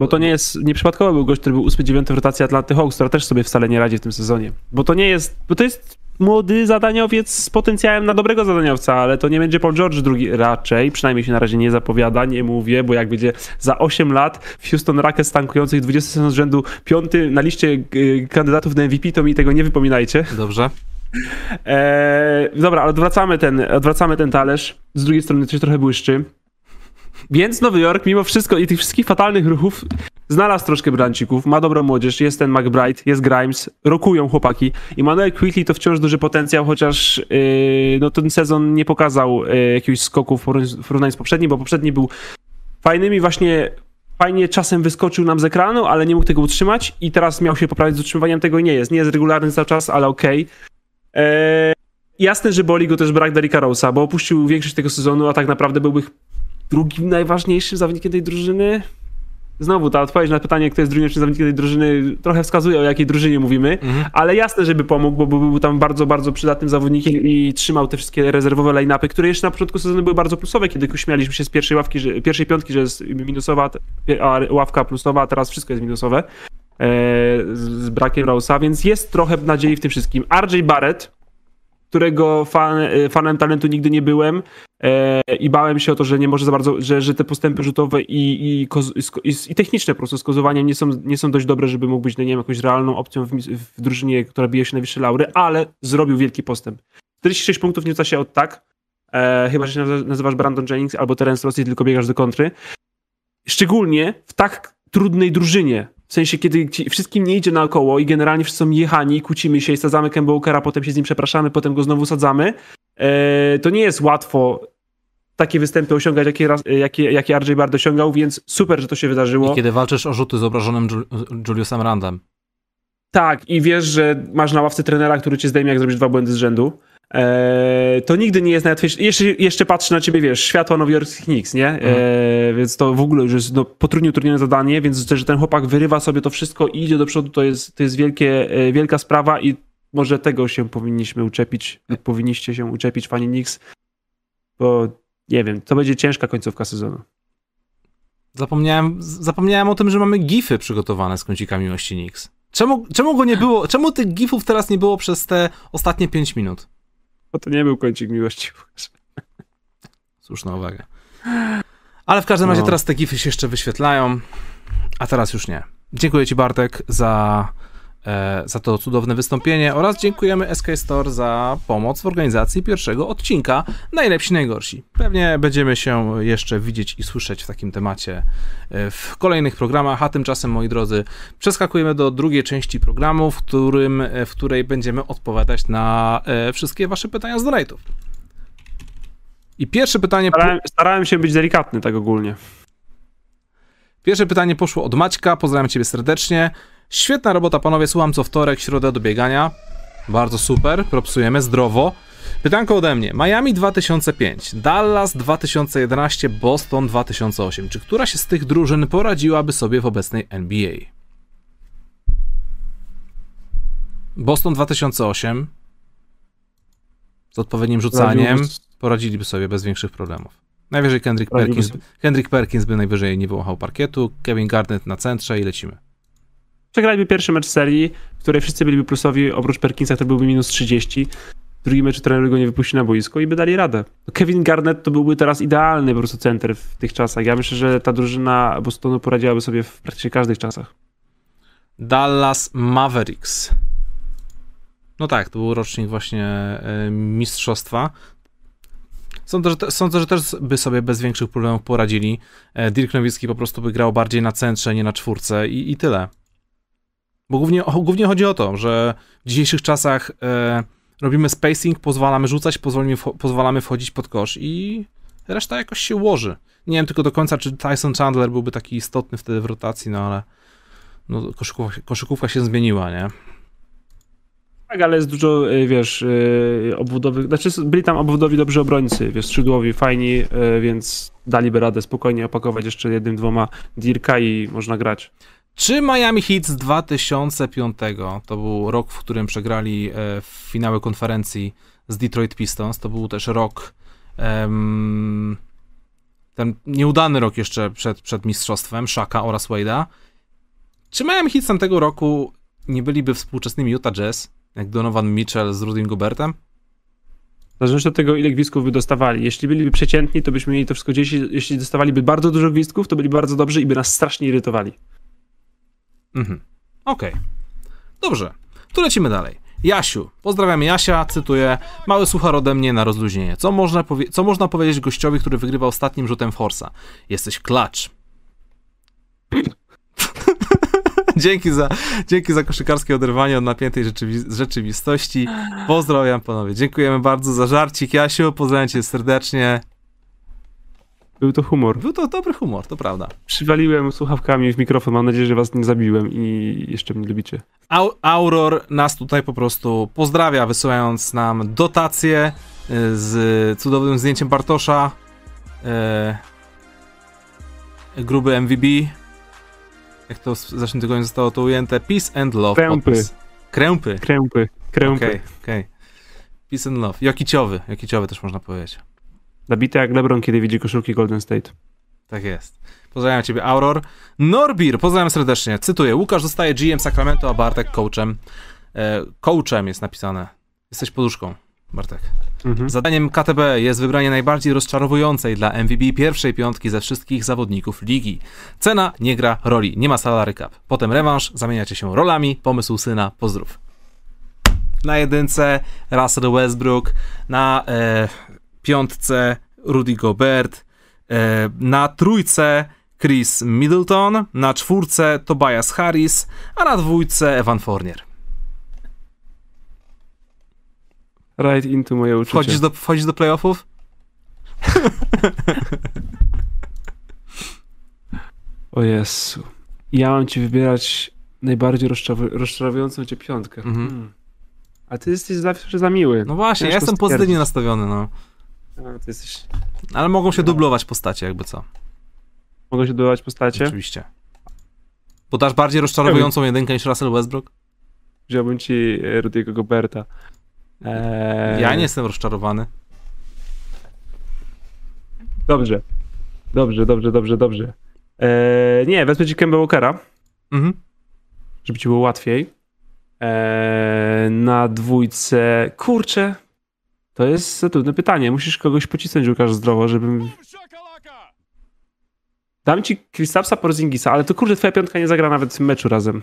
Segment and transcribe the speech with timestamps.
[0.00, 3.08] Bo to nie jest, nieprzypadkowo był gość, który był 8-9 w rotacji Atlanty Hawks, która
[3.08, 4.52] też sobie wcale nie radzi w tym sezonie.
[4.72, 9.18] Bo to nie jest, bo to jest młody zadaniowiec z potencjałem na dobrego zadaniowca, ale
[9.18, 12.84] to nie będzie Paul George drugi raczej, przynajmniej się na razie nie zapowiada, nie mówię,
[12.84, 17.30] bo jak będzie za 8 lat w Houston Rockets tankujących 20 sezon z rzędu piąty
[17.30, 20.24] na liście y, kandydatów na MVP, to mi tego nie wypominajcie.
[20.36, 20.70] Dobrze.
[21.64, 24.78] Eee, dobra, ale odwracamy ten, odwracamy ten talerz.
[24.94, 26.24] Z drugiej strony coś trochę błyszczy.
[27.30, 29.84] Więc Nowy Jork, mimo wszystko i tych wszystkich fatalnych ruchów,
[30.28, 34.72] znalazł troszkę brancików, ma dobrą młodzież, jest ten McBride, jest Grimes, rokują chłopaki.
[34.96, 39.72] I Manuel Quickly to wciąż duży potencjał, chociaż yy, no, ten sezon nie pokazał yy,
[39.74, 40.44] jakiegoś skoku w
[40.88, 42.08] porównaniu z poprzednim, bo poprzedni był
[42.80, 43.70] fajnymi właśnie
[44.18, 47.68] fajnie czasem wyskoczył nam z ekranu, ale nie mógł tego utrzymać i teraz miał się
[47.68, 48.90] poprawić z utrzymywaniem tego i nie jest.
[48.90, 50.42] Nie jest regularny cały czas, ale okej.
[50.42, 51.24] Okay.
[51.24, 51.74] Eee,
[52.18, 55.46] jasne, że boli go też brak Derricka Rose'a, bo opuścił większość tego sezonu, a tak
[55.46, 56.02] naprawdę byłby
[56.70, 58.82] drugim najważniejszym zawodnikiem tej drużyny.
[59.60, 63.06] Znowu ta odpowiedź na pytanie, kto jest drugim zawodnikiem tej drużyny, trochę wskazuje, o jakiej
[63.06, 64.04] drużynie mówimy, mhm.
[64.12, 68.30] ale jasne, żeby pomógł, bo był tam bardzo, bardzo przydatnym zawodnikiem i trzymał te wszystkie
[68.30, 71.76] rezerwowe line-upy, które jeszcze na początku sezonu były bardzo plusowe, kiedy śmialiśmy się z pierwszej
[71.76, 73.70] ławki, że, pierwszej piątki, że jest minusowa,
[74.20, 76.24] a ławka plusowa, a teraz wszystko jest minusowe e,
[77.52, 80.24] z brakiem Rose'a, więc jest trochę nadziei w tym wszystkim.
[80.42, 81.19] RJ Barrett,
[81.90, 84.42] którego fan, e, fanem talentu nigdy nie byłem
[84.82, 87.62] e, i bałem się o to, że nie może za bardzo, że, że te postępy
[87.62, 88.68] rzutowe i, i,
[89.24, 92.02] i, i techniczne po prostu z kozowaniem nie są, nie są dość dobre, żeby mógł
[92.02, 93.30] być, no nie wiem, jakąś realną opcją w,
[93.76, 96.82] w drużynie, która bije się na wyższe laury, ale zrobił wielki postęp.
[97.20, 98.64] 46 punktów nie się od tak,
[99.12, 102.50] e, chyba, że się nazywasz Brandon Jennings albo Terence Rossi, tylko biegasz do kontry.
[103.48, 108.58] Szczególnie w tak trudnej drużynie, W sensie, kiedy wszystkim nie idzie naokoło i generalnie wszyscy
[108.58, 111.82] są jechani, kłócimy się i sadzamy Kemba Walkera, potem się z nim przepraszamy, potem go
[111.82, 112.54] znowu sadzamy,
[112.96, 114.60] e, to nie jest łatwo
[115.36, 119.52] takie występy osiągać, jakie, jakie, jakie RJ Bard osiągał, więc super, że to się wydarzyło.
[119.52, 120.88] I kiedy walczysz o rzuty z obrażonym
[121.48, 122.20] Juliusem Randem.
[123.10, 126.32] Tak, i wiesz, że masz na ławce trenera, który cię zdejmie, jak zrobisz dwa błędy
[126.32, 126.78] z rzędu.
[127.14, 129.02] Eee, to nigdy nie jest najłatwiejsze.
[129.02, 131.68] Jeszcze, jeszcze patrzy na ciebie, wiesz, światło nowojorskich Knicks, nie?
[131.68, 135.66] Eee, więc to w ogóle już jest no, potrudnie utrudnione zadanie, więc że ten chłopak
[135.66, 138.98] wyrywa sobie to wszystko i idzie do przodu, to jest, to jest wielkie, e, wielka
[138.98, 139.56] sprawa i
[139.92, 143.60] może tego się powinniśmy uczepić, powinniście się uczepić, fani Knicks,
[144.58, 144.88] bo
[145.28, 147.00] nie wiem, to będzie ciężka końcówka sezonu.
[148.34, 152.30] Zapomniałem, zapomniałem o tym, że mamy gify przygotowane z kącikami miłości Knicks.
[152.50, 156.36] Czemu, czemu go nie było, czemu tych gifów teraz nie było przez te ostatnie 5
[156.36, 156.68] minut?
[157.32, 158.50] Bo to nie był kącik miłości.
[160.20, 160.86] Słuszna uwaga.
[162.06, 162.66] Ale w każdym razie no.
[162.66, 164.20] teraz te gify się jeszcze wyświetlają,
[164.98, 165.62] a teraz już nie.
[165.92, 167.48] Dziękuję ci Bartek za
[168.44, 174.32] za to cudowne wystąpienie oraz dziękujemy SK Store za pomoc w organizacji pierwszego odcinka Najlepsi
[174.32, 174.84] Najgorsi.
[174.92, 178.22] Pewnie będziemy się jeszcze widzieć i słyszeć w takim temacie
[178.70, 181.04] e, w kolejnych programach, a tymczasem moi drodzy
[181.38, 186.22] przeskakujemy do drugiej części programu, w, którym, e, w której będziemy odpowiadać na
[186.52, 187.78] wszystkie wasze pytania z donate'ów.
[189.58, 190.28] I pierwsze pytanie...
[190.28, 192.34] Starałem, starałem się być delikatny tak ogólnie.
[194.02, 196.50] Pierwsze pytanie poszło od Maćka, pozdrawiam ciebie serdecznie.
[196.90, 197.86] Świetna robota, panowie.
[197.86, 199.50] Słucham co wtorek, środę do biegania.
[200.08, 201.92] Bardzo super, propsujemy, zdrowo.
[202.42, 203.12] Pytanko ode mnie.
[203.14, 207.68] Miami 2005, Dallas 2011, Boston 2008.
[207.68, 210.72] Czy któraś z tych drużyn poradziłaby sobie w obecnej NBA?
[214.16, 215.46] Boston 2008
[217.30, 218.38] z odpowiednim rzucaniem
[218.78, 220.40] poradziliby sobie bez większych problemów.
[220.70, 225.42] Najwyżej Kendrick Perkins, Kendrick Perkins by najwyżej nie wyłąchał parkietu, Kevin Garnett na centrze i
[225.42, 225.89] lecimy.
[226.72, 231.06] Przegraliby pierwszy mecz serii, w której wszyscy byliby plusowi, oprócz Perkinsa to byłby minus 30.
[231.64, 233.84] Drugi mecz trener go nie wypuści na boisko i by dali radę.
[234.12, 237.26] Kevin Garnett to byłby teraz idealny po prostu center w tych czasach.
[237.26, 240.74] Ja myślę, że ta drużyna Bostonu poradziłaby sobie w praktycznie każdych czasach.
[241.78, 243.50] Dallas Mavericks.
[244.98, 247.90] No tak, to był rocznik właśnie e, mistrzostwa.
[249.24, 252.18] Sądzę że, te, sądzę, że też by sobie bez większych problemów poradzili.
[252.54, 255.76] E, Dirk Nowicki po prostu by grał bardziej na centrze, nie na czwórce i, i
[255.76, 256.08] tyle.
[257.30, 258.94] Bo głównie, głównie chodzi o to, że
[259.26, 260.62] w dzisiejszych czasach e,
[261.02, 264.84] robimy spacing, pozwalamy rzucać, pozwalamy, pozwalamy wchodzić pod kosz i
[265.28, 266.36] reszta jakoś się ułoży.
[266.66, 269.98] Nie wiem tylko do końca, czy Tyson Chandler byłby taki istotny wtedy w rotacji, no
[269.98, 270.22] ale
[271.08, 273.08] no, koszykówka, koszykówka się zmieniła, nie?
[274.68, 276.04] Tak, ale jest dużo, e, wiesz,
[276.72, 281.82] e, obwodowych, znaczy byli tam obwodowi dobrzy obrońcy, wiesz, skrzydłowi, fajni, e, więc daliby radę
[281.82, 285.10] spokojnie opakować jeszcze jednym, dwoma Dirka i można grać.
[285.54, 287.78] Czy Miami Heat z 2005,
[288.26, 291.54] to był rok, w którym przegrali e, finały konferencji
[291.88, 293.74] z Detroit Pistons, to był też rok,
[296.34, 299.86] ten nieudany rok jeszcze przed, przed mistrzostwem Shaka oraz Wade'a.
[300.90, 302.32] Czy Miami Heat z tamtego roku
[302.68, 306.34] nie byliby współczesnymi Utah Jazz, jak Donovan Mitchell z Rudym Gobertem?
[307.54, 309.24] W zależności od tego, ile gwizdków by dostawali.
[309.24, 311.12] Jeśli byliby przeciętni, to byśmy mieli to wszystko gdzieś.
[311.12, 314.72] Jeśli dostawaliby bardzo dużo gwizdków, to byli bardzo dobrzy i by nas strasznie irytowali.
[316.14, 316.40] Mhm.
[316.84, 317.10] Okej.
[317.10, 317.22] Okay.
[318.00, 318.34] Dobrze.
[318.72, 319.40] To lecimy dalej.
[319.64, 320.10] Jasiu.
[320.22, 321.58] Pozdrawiam Jasia, cytuję.
[321.86, 323.36] Mały suchar ode mnie na rozluźnienie.
[323.36, 326.70] Co można, co można powiedzieć gościowi, który wygrywa ostatnim rzutem Forsa?
[327.08, 327.90] Jesteś klacz.
[331.16, 331.68] dzięki, za,
[332.06, 335.26] dzięki za koszykarskie oderwanie od napiętej rzeczywi- rzeczywistości.
[335.66, 336.54] Pozdrawiam panowie.
[336.54, 338.32] Dziękujemy bardzo za żarcik, Jasiu.
[338.32, 339.60] Pozdrawiam cię serdecznie.
[341.20, 341.78] Był to humor.
[341.78, 343.08] Był to dobry humor, to prawda.
[343.26, 347.40] Przywaliłem słuchawkami w mikrofon, mam nadzieję, że was nie zabiłem i jeszcze mnie lubicie.
[348.02, 352.32] Auror nas tutaj po prostu pozdrawia, wysyłając nam dotację
[352.70, 354.90] y, z cudownym zdjęciem Bartosza.
[355.64, 356.18] E,
[357.96, 358.64] gruby MVB.
[360.08, 361.80] Jak to w zeszłym tygodniu zostało to ujęte?
[361.80, 362.54] Peace and love.
[362.54, 362.90] Krępy.
[362.90, 363.14] Podpis.
[363.50, 363.98] Krępy.
[363.98, 364.48] Krępy.
[364.70, 365.06] Krępy.
[365.06, 365.64] Okej, okay, okay.
[366.50, 366.98] Peace and love.
[367.00, 367.60] Jokiciowy.
[367.68, 368.78] Jokiciowy też można powiedzieć.
[369.48, 371.50] Zabity jak LeBron, kiedy widzi koszulki Golden State.
[372.08, 372.60] Tak jest.
[372.92, 373.82] Pozdrawiam ciebie, Auror.
[374.18, 375.58] Norbir, pozdrawiam serdecznie.
[375.58, 378.16] Cytuję, Łukasz zostaje GM Sacramento, a Bartek coachem.
[378.74, 380.28] E, coachem jest napisane.
[380.70, 381.34] Jesteś poduszką,
[381.72, 382.00] Bartek.
[382.44, 382.70] Mhm.
[382.70, 388.18] Zadaniem KTB jest wybranie najbardziej rozczarowującej dla MVP pierwszej piątki ze wszystkich zawodników ligi.
[388.58, 390.54] Cena nie gra roli, nie ma salary cap.
[390.68, 393.58] Potem rewanż, zamieniacie się rolami, pomysł syna, pozdrów.
[394.84, 395.60] Na jedynce
[395.90, 396.94] Russell Westbrook,
[397.28, 398.08] na e,
[398.62, 400.64] piątce Rudy Gobert,
[401.10, 402.64] e, na trójce
[402.98, 408.02] Chris Middleton, na czwórce Tobias Harris, a na dwójce Evan Fournier.
[411.38, 412.30] Right into moje uczucie.
[412.30, 413.66] Wchodzisz do, wchodzisz do playoffów?
[418.72, 419.42] O Jezu.
[419.92, 421.10] Ja mam ci wybierać
[421.42, 421.88] najbardziej
[422.32, 423.62] rozczarowującą cię piątkę.
[423.62, 423.88] Mhm.
[423.88, 424.12] Hmm.
[424.88, 426.24] A ty jesteś zawsze za miły.
[426.26, 428.08] No właśnie, ja jestem pozytywnie nastawiony, no.
[428.78, 429.44] A, ty jesteś...
[429.94, 431.64] Ale mogą się dublować postacie, jakby co.
[432.70, 433.64] Mogą się dodawać postacie?
[433.66, 434.04] Oczywiście.
[435.30, 437.52] Bo dasz bardziej rozczarowującą jedynkę niż Russell Westbrook?
[438.28, 440.04] Wziąłbym ci e, Rudiego Goberta.
[440.84, 442.66] Eee, Ja nie jestem rozczarowany.
[445.46, 445.80] Dobrze.
[446.54, 447.72] Dobrze, dobrze, dobrze, dobrze.
[448.18, 449.98] Eee, nie, wezmę ci Kemba Walkera,
[450.52, 450.72] Mhm.
[451.64, 452.50] żeby ci było łatwiej.
[453.20, 455.70] Eee, na dwójce...
[455.76, 456.34] Kurczę.
[457.20, 458.30] To jest trudne pytanie.
[458.30, 460.30] Musisz kogoś pocisnąć, Łukasz, zdrowo, żebym...
[462.64, 466.22] Dam ci Kristapsa Porzingisa, ale to kurde, twoja piątka nie zagra nawet w meczu razem.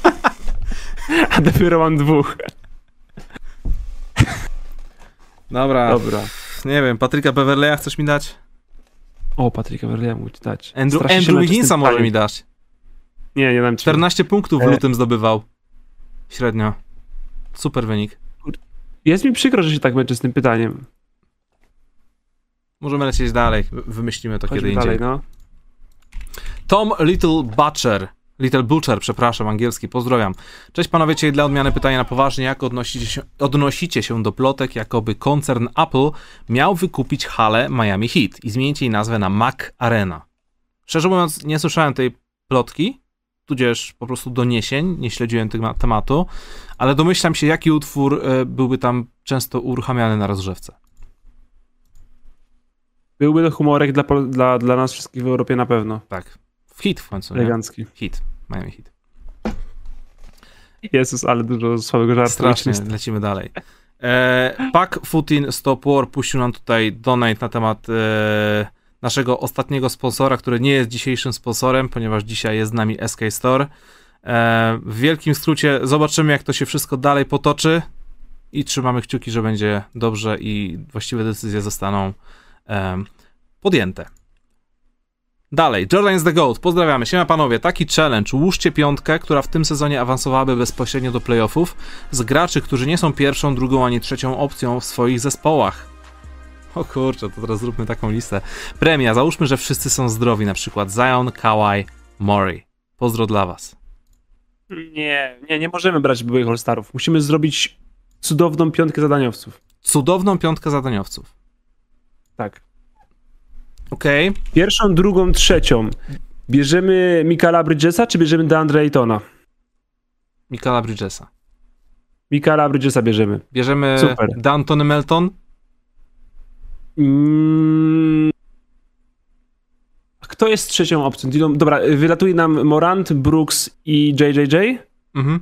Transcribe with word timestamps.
A 1.30 1.40
dopiero 1.40 1.78
mam 1.78 1.96
dwóch. 1.96 2.36
Dobra, 5.50 5.90
Dobra. 5.90 6.20
nie 6.64 6.82
wiem, 6.82 6.98
Patryka 6.98 7.32
Beverleya 7.32 7.76
chcesz 7.76 7.98
mi 7.98 8.04
dać? 8.04 8.34
O, 9.36 9.50
Patryka 9.50 9.86
Verleya 9.86 10.14
mógł 10.14 10.30
ci 10.30 10.40
dać. 10.40 10.72
Andrew, 10.76 11.02
Strasznie 11.02 11.18
Andrew 11.18 11.40
Wigginsa 11.40 11.76
może 11.76 12.00
mi 12.00 12.12
dać. 12.12 12.46
Nie, 13.36 13.54
nie 13.54 13.62
dam 13.62 13.76
ci. 13.76 13.82
14 13.82 14.24
punktów 14.24 14.62
w 14.62 14.64
E. 14.64 14.70
lutym 14.70 14.94
zdobywał. 14.94 15.42
Średnio. 16.28 16.72
Super 17.54 17.86
wynik. 17.86 18.27
Jest 19.08 19.24
mi 19.24 19.32
przykro, 19.32 19.62
że 19.62 19.70
się 19.70 19.80
tak 19.80 19.94
męczę 19.94 20.16
z 20.16 20.20
tym 20.20 20.32
pytaniem. 20.32 20.84
Możemy 22.80 23.04
lecieć 23.04 23.32
dalej. 23.32 23.62
Wy- 23.72 23.82
Wymyślimy 23.82 24.38
to 24.38 24.46
Chodźmy 24.48 24.56
kiedy 24.60 24.68
indziej. 24.72 24.98
dalej, 24.98 25.00
no. 25.00 25.20
Tom 26.66 26.92
Little 27.00 27.42
Butcher. 27.56 28.08
Little 28.38 28.62
Butcher, 28.62 29.00
przepraszam, 29.00 29.48
angielski, 29.48 29.88
pozdrawiam. 29.88 30.34
Cześć 30.72 30.88
panowie, 30.90 31.14
dzisiaj 31.14 31.32
dla 31.32 31.44
odmiany 31.44 31.72
pytania 31.72 31.98
na 31.98 32.04
poważnie. 32.04 32.44
Jak 32.44 32.62
odnosicie 32.62 33.06
się, 33.06 33.22
odnosicie 33.38 34.02
się 34.02 34.22
do 34.22 34.32
plotek, 34.32 34.76
jakoby 34.76 35.14
koncern 35.14 35.68
Apple 35.76 36.10
miał 36.48 36.74
wykupić 36.74 37.26
halę 37.26 37.68
Miami 37.70 38.08
Heat 38.08 38.44
i 38.44 38.50
zmienić 38.50 38.80
jej 38.80 38.90
nazwę 38.90 39.18
na 39.18 39.28
Mac 39.28 39.56
Arena? 39.78 40.26
Szczerze 40.86 41.08
mówiąc, 41.08 41.44
nie 41.44 41.58
słyszałem 41.58 41.94
tej 41.94 42.16
plotki, 42.48 43.00
tudzież 43.48 43.92
po 43.98 44.06
prostu 44.06 44.30
doniesień, 44.30 44.96
nie 44.98 45.10
śledziłem 45.10 45.48
tego 45.48 45.74
tematu, 45.74 46.26
ale 46.78 46.94
domyślam 46.94 47.34
się, 47.34 47.46
jaki 47.46 47.70
utwór 47.70 48.20
e, 48.24 48.44
byłby 48.44 48.78
tam 48.78 49.06
często 49.24 49.60
uruchamiany 49.60 50.16
na 50.16 50.26
rozgrzewce. 50.26 50.74
Byłby 53.18 53.42
to 53.42 53.50
humorek 53.50 53.92
dla, 53.92 54.04
dla, 54.28 54.58
dla 54.58 54.76
nas 54.76 54.92
wszystkich 54.92 55.22
w 55.22 55.26
Europie 55.26 55.56
na 55.56 55.66
pewno. 55.66 56.00
Tak. 56.08 56.38
W 56.66 56.82
hit 56.82 57.00
w 57.00 57.08
końcu, 57.08 57.34
nie? 57.34 57.40
Elegancki. 57.40 57.86
Hit. 57.94 58.22
Miami 58.50 58.70
Heat. 58.70 58.92
Jezus, 60.92 61.24
ale 61.24 61.44
dużo 61.44 61.78
słabego 61.78 62.14
żartu. 62.14 62.32
Strasznie, 62.32 62.72
lecimy 62.90 63.20
dalej. 63.20 63.50
E, 64.02 64.70
Pak 64.72 65.00
Futin 65.06 65.52
Stop 65.52 65.84
War 65.86 66.08
puścił 66.08 66.40
nam 66.40 66.52
tutaj 66.52 66.92
donate 66.92 67.36
na 67.40 67.48
temat 67.48 67.86
e, 67.88 68.77
naszego 69.02 69.40
ostatniego 69.40 69.88
sponsora, 69.88 70.36
który 70.36 70.60
nie 70.60 70.70
jest 70.70 70.88
dzisiejszym 70.88 71.32
sponsorem, 71.32 71.88
ponieważ 71.88 72.24
dzisiaj 72.24 72.56
jest 72.56 72.70
z 72.70 72.74
nami 72.74 72.96
SK 73.06 73.20
Store. 73.30 73.66
E, 74.24 74.78
w 74.82 74.98
wielkim 74.98 75.34
skrócie 75.34 75.80
zobaczymy, 75.82 76.32
jak 76.32 76.42
to 76.42 76.52
się 76.52 76.66
wszystko 76.66 76.96
dalej 76.96 77.24
potoczy 77.24 77.82
i 78.52 78.64
trzymamy 78.64 79.02
kciuki, 79.02 79.30
że 79.30 79.42
będzie 79.42 79.82
dobrze 79.94 80.36
i 80.40 80.78
właściwe 80.92 81.24
decyzje 81.24 81.62
zostaną 81.62 82.12
podjęte. 83.60 84.06
Dalej, 85.52 85.86
Jordan 85.92 86.24
the 86.24 86.32
GOAT, 86.32 86.58
pozdrawiamy. 86.58 87.06
Siema 87.06 87.24
panowie, 87.24 87.58
taki 87.58 87.86
challenge, 87.86 88.30
łóżcie 88.32 88.72
piątkę, 88.72 89.18
która 89.18 89.42
w 89.42 89.48
tym 89.48 89.64
sezonie 89.64 90.00
awansowałaby 90.00 90.56
bezpośrednio 90.56 91.12
do 91.12 91.20
playoffów 91.20 91.76
z 92.10 92.22
graczy, 92.22 92.60
którzy 92.60 92.86
nie 92.86 92.98
są 92.98 93.12
pierwszą, 93.12 93.54
drugą 93.54 93.86
ani 93.86 94.00
trzecią 94.00 94.38
opcją 94.38 94.80
w 94.80 94.84
swoich 94.84 95.20
zespołach. 95.20 95.97
O 96.78 96.84
kurczę, 96.84 97.30
to 97.30 97.40
teraz 97.40 97.60
zróbmy 97.60 97.86
taką 97.86 98.10
listę. 98.10 98.40
Premia, 98.78 99.14
załóżmy, 99.14 99.46
że 99.46 99.56
wszyscy 99.56 99.90
są 99.90 100.08
zdrowi, 100.08 100.46
na 100.46 100.54
przykład 100.54 100.90
Zion, 100.90 101.32
Kawhi, 101.32 101.84
Murray. 102.18 102.66
Pozdro 102.96 103.26
dla 103.26 103.46
was. 103.46 103.76
Nie, 104.92 105.38
nie, 105.50 105.58
nie 105.58 105.68
możemy 105.68 106.00
brać 106.00 106.24
byłych 106.24 106.48
All-Starów. 106.48 106.94
Musimy 106.94 107.20
zrobić 107.20 107.78
cudowną 108.20 108.70
piątkę 108.70 109.00
zadaniowców. 109.00 109.60
Cudowną 109.80 110.38
piątkę 110.38 110.70
zadaniowców. 110.70 111.34
Tak. 112.36 112.60
Okej, 113.90 114.32
Pierwszą, 114.54 114.94
drugą, 114.94 115.32
trzecią. 115.32 115.90
Bierzemy 116.50 117.22
Mikala 117.26 117.64
Bridgesa, 117.64 118.06
czy 118.06 118.18
bierzemy 118.18 118.44
DeAndre 118.44 118.80
Aytona? 118.80 119.20
Mikala 120.50 120.82
Bridgesa. 120.82 121.28
Mikala 122.30 122.68
Bridgesa 122.68 123.02
bierzemy. 123.02 123.40
Bierzemy 123.52 123.96
Super. 123.98 124.28
D'Antony 124.36 124.84
Melton. 124.84 125.30
Mm. 126.98 128.30
A 130.20 130.26
Kto 130.26 130.48
jest 130.48 130.70
trzecią 130.70 131.04
opcją? 131.04 131.30
Dobra, 131.52 131.80
wylatuje 131.96 132.34
nam 132.34 132.64
Morant, 132.64 133.12
Brooks 133.12 133.70
i 133.84 134.08
JJJ. 134.20 134.78
Mhm. 135.14 135.40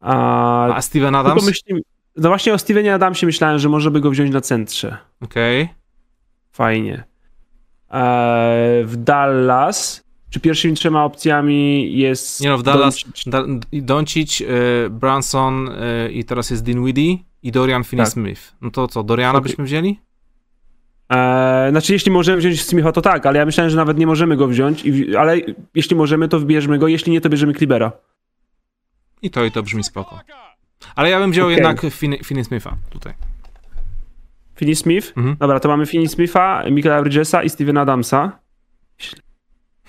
A, 0.00 0.74
A 0.74 0.82
Steven 0.82 1.14
Adams. 1.14 1.46
myślimy, 1.46 1.80
no 2.16 2.28
właśnie 2.28 2.54
o 2.54 2.58
Stevenie 2.58 2.94
Adamsie 2.94 3.26
myślałem, 3.26 3.58
że 3.58 3.68
może 3.68 3.90
by 3.90 4.00
go 4.00 4.10
wziąć 4.10 4.30
na 4.32 4.40
centrze. 4.40 4.96
Okej. 5.20 5.68
Fajnie. 6.52 7.04
Eee, 7.90 8.84
w 8.84 8.96
Dallas, 8.96 10.04
czy 10.30 10.40
pierwszymi 10.40 10.74
trzema 10.76 11.04
opcjami 11.04 11.92
jest... 11.98 12.40
Nie 12.40 12.48
no, 12.48 12.58
w 12.58 12.62
Dallas 12.62 13.04
Doncic? 13.72 14.40
Da- 14.42 14.46
y, 14.86 14.90
Branson 14.90 15.68
y, 15.68 16.12
i 16.12 16.24
teraz 16.24 16.50
jest 16.50 16.64
Dinwiddie 16.64 17.16
i 17.42 17.52
Dorian 17.52 17.82
Finney-Smith. 17.82 18.52
No 18.60 18.70
to 18.70 18.88
co, 18.88 19.02
Doriana 19.02 19.38
Okej. 19.38 19.50
byśmy 19.50 19.64
wzięli? 19.64 19.98
Eee, 21.10 21.70
znaczy, 21.70 21.92
jeśli 21.92 22.12
możemy 22.12 22.38
wziąć 22.38 22.64
Smitha, 22.64 22.92
to 22.92 23.02
tak, 23.02 23.26
ale 23.26 23.38
ja 23.38 23.44
myślałem, 23.46 23.70
że 23.70 23.76
nawet 23.76 23.98
nie 23.98 24.06
możemy 24.06 24.36
go 24.36 24.48
wziąć, 24.48 24.84
i, 24.84 25.16
ale 25.16 25.36
jeśli 25.74 25.96
możemy, 25.96 26.28
to 26.28 26.40
wybierzmy 26.40 26.78
go, 26.78 26.88
jeśli 26.88 27.12
nie, 27.12 27.20
to 27.20 27.28
bierzemy 27.28 27.54
Klibera. 27.54 27.92
I 29.22 29.30
to 29.30 29.44
i 29.44 29.50
to 29.50 29.62
brzmi 29.62 29.84
spoko. 29.84 30.20
Ale 30.96 31.10
ja 31.10 31.18
bym 31.18 31.30
wziął 31.30 31.46
Okej. 31.46 31.56
jednak 31.56 31.82
Finney- 31.82 32.22
Finney-Smitha 32.24 32.70
tutaj. 32.90 33.14
Finney 34.56 34.76
Smith. 34.76 35.12
Mhm. 35.16 35.36
Dobra, 35.40 35.60
to 35.60 35.68
mamy 35.68 35.86
Finney 35.86 36.08
Smitha, 36.08 36.62
Michaela 36.70 37.02
Bridgesa 37.02 37.42
i 37.42 37.50
Stevena 37.50 37.80
Adamsa. 37.80 38.38
Źle. 39.00 39.18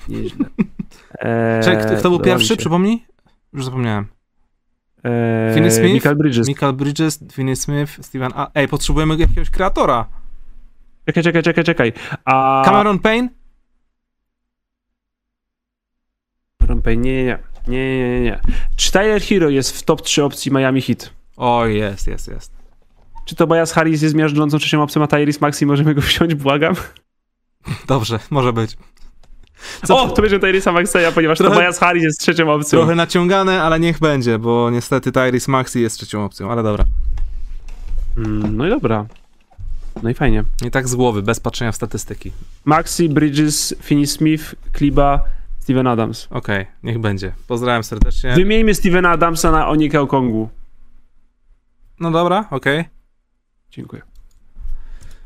Nieźle. 0.09 0.45
Eee, 1.19 1.63
Czekaj, 1.65 1.85
kto, 1.85 1.95
kto 1.95 2.09
był 2.09 2.19
mi 2.19 2.25
pierwszy? 2.25 2.47
się. 2.47 2.57
Przypomnij? 2.57 3.05
Już 3.53 3.65
zapomniałem. 3.65 4.05
Eee, 5.03 5.53
Finney 5.55 5.71
Smith? 5.71 5.93
Michael 5.93 6.15
Bridges. 6.15 6.47
Michael 6.47 6.73
Bridges, 6.73 7.23
Finney-Smith, 7.23 8.03
Steven... 8.03 8.31
A, 8.35 8.47
ej, 8.55 8.67
potrzebujemy 8.67 9.15
jakiegoś 9.17 9.49
kreatora. 9.49 10.05
Czekaj, 11.07 11.23
czekaj, 11.23 11.43
czekaj, 11.43 11.63
czekaj. 11.63 11.93
A... 12.25 12.61
Cameron 12.65 12.99
Payne? 12.99 13.29
Cameron 16.59 16.81
Payne, 16.81 17.01
nie, 17.01 17.13
nie, 17.15 17.23
nie. 17.25 17.37
Nie, 17.67 17.97
nie, 17.97 18.09
nie, 18.09 18.21
nie. 18.21 18.39
Czy 18.75 18.91
Tyler 18.91 19.21
Hero 19.21 19.49
jest 19.49 19.77
w 19.77 19.83
top 19.83 20.01
3 20.01 20.23
opcji 20.23 20.51
Miami 20.51 20.81
Heat? 20.81 21.09
O, 21.37 21.65
jest, 21.65 22.07
jest, 22.07 22.27
jest. 22.27 22.51
Czy 23.25 23.35
Tobias 23.35 23.71
Harris 23.71 24.01
jest 24.01 24.15
miażdżącą 24.15 24.57
trzecią 24.57 24.83
opcją, 24.83 25.03
a 25.03 25.07
Tyrese 25.07 25.37
Maxi 25.41 25.65
możemy 25.65 25.95
go 25.95 26.01
wziąć? 26.11 26.35
Błagam. 26.35 26.75
Dobrze, 27.87 28.19
może 28.29 28.53
być. 28.53 28.77
O, 29.89 30.07
to 30.09 30.21
będzie 30.21 30.39
Tyrese 30.39 30.71
Maxeya, 30.71 31.11
ponieważ 31.15 31.37
Trochę- 31.37 31.55
Tobias 31.55 31.79
Harris 31.79 32.03
jest 32.03 32.19
trzecią 32.19 32.51
opcją. 32.53 32.79
Trochę 32.79 32.95
naciągane, 32.95 33.63
ale 33.63 33.79
niech 33.79 33.99
będzie, 33.99 34.39
bo 34.39 34.69
niestety 34.69 35.11
Tyrese 35.11 35.51
Maxi 35.51 35.81
jest 35.81 35.97
trzecią 35.97 36.25
opcją, 36.25 36.51
ale 36.51 36.63
dobra. 36.63 36.85
Mm, 38.17 38.57
no 38.57 38.67
i 38.67 38.69
dobra. 38.69 39.05
No 40.03 40.09
i 40.09 40.13
fajnie. 40.13 40.43
I 40.65 40.71
tak 40.71 40.87
z 40.87 40.95
głowy, 40.95 41.21
bez 41.21 41.39
patrzenia 41.39 41.71
w 41.71 41.75
statystyki. 41.75 42.31
Maxi, 42.65 43.09
Bridges, 43.09 43.75
Finney 43.81 44.07
Smith, 44.07 44.55
Kliba, 44.71 45.23
Steven 45.59 45.87
Adams. 45.87 46.27
Okej, 46.31 46.65
niech 46.83 46.99
będzie. 46.99 47.31
Pozdrawiam 47.47 47.83
serdecznie. 47.83 48.33
Wymieńmy 48.35 48.75
Stevena 48.75 49.09
Adamsa 49.09 49.51
na 49.51 49.67
Onikę 49.67 50.01
Okongu. 50.01 50.49
No 51.99 52.11
dobra, 52.11 52.45
okej. 52.51 52.85
Dziękuję. 53.71 54.01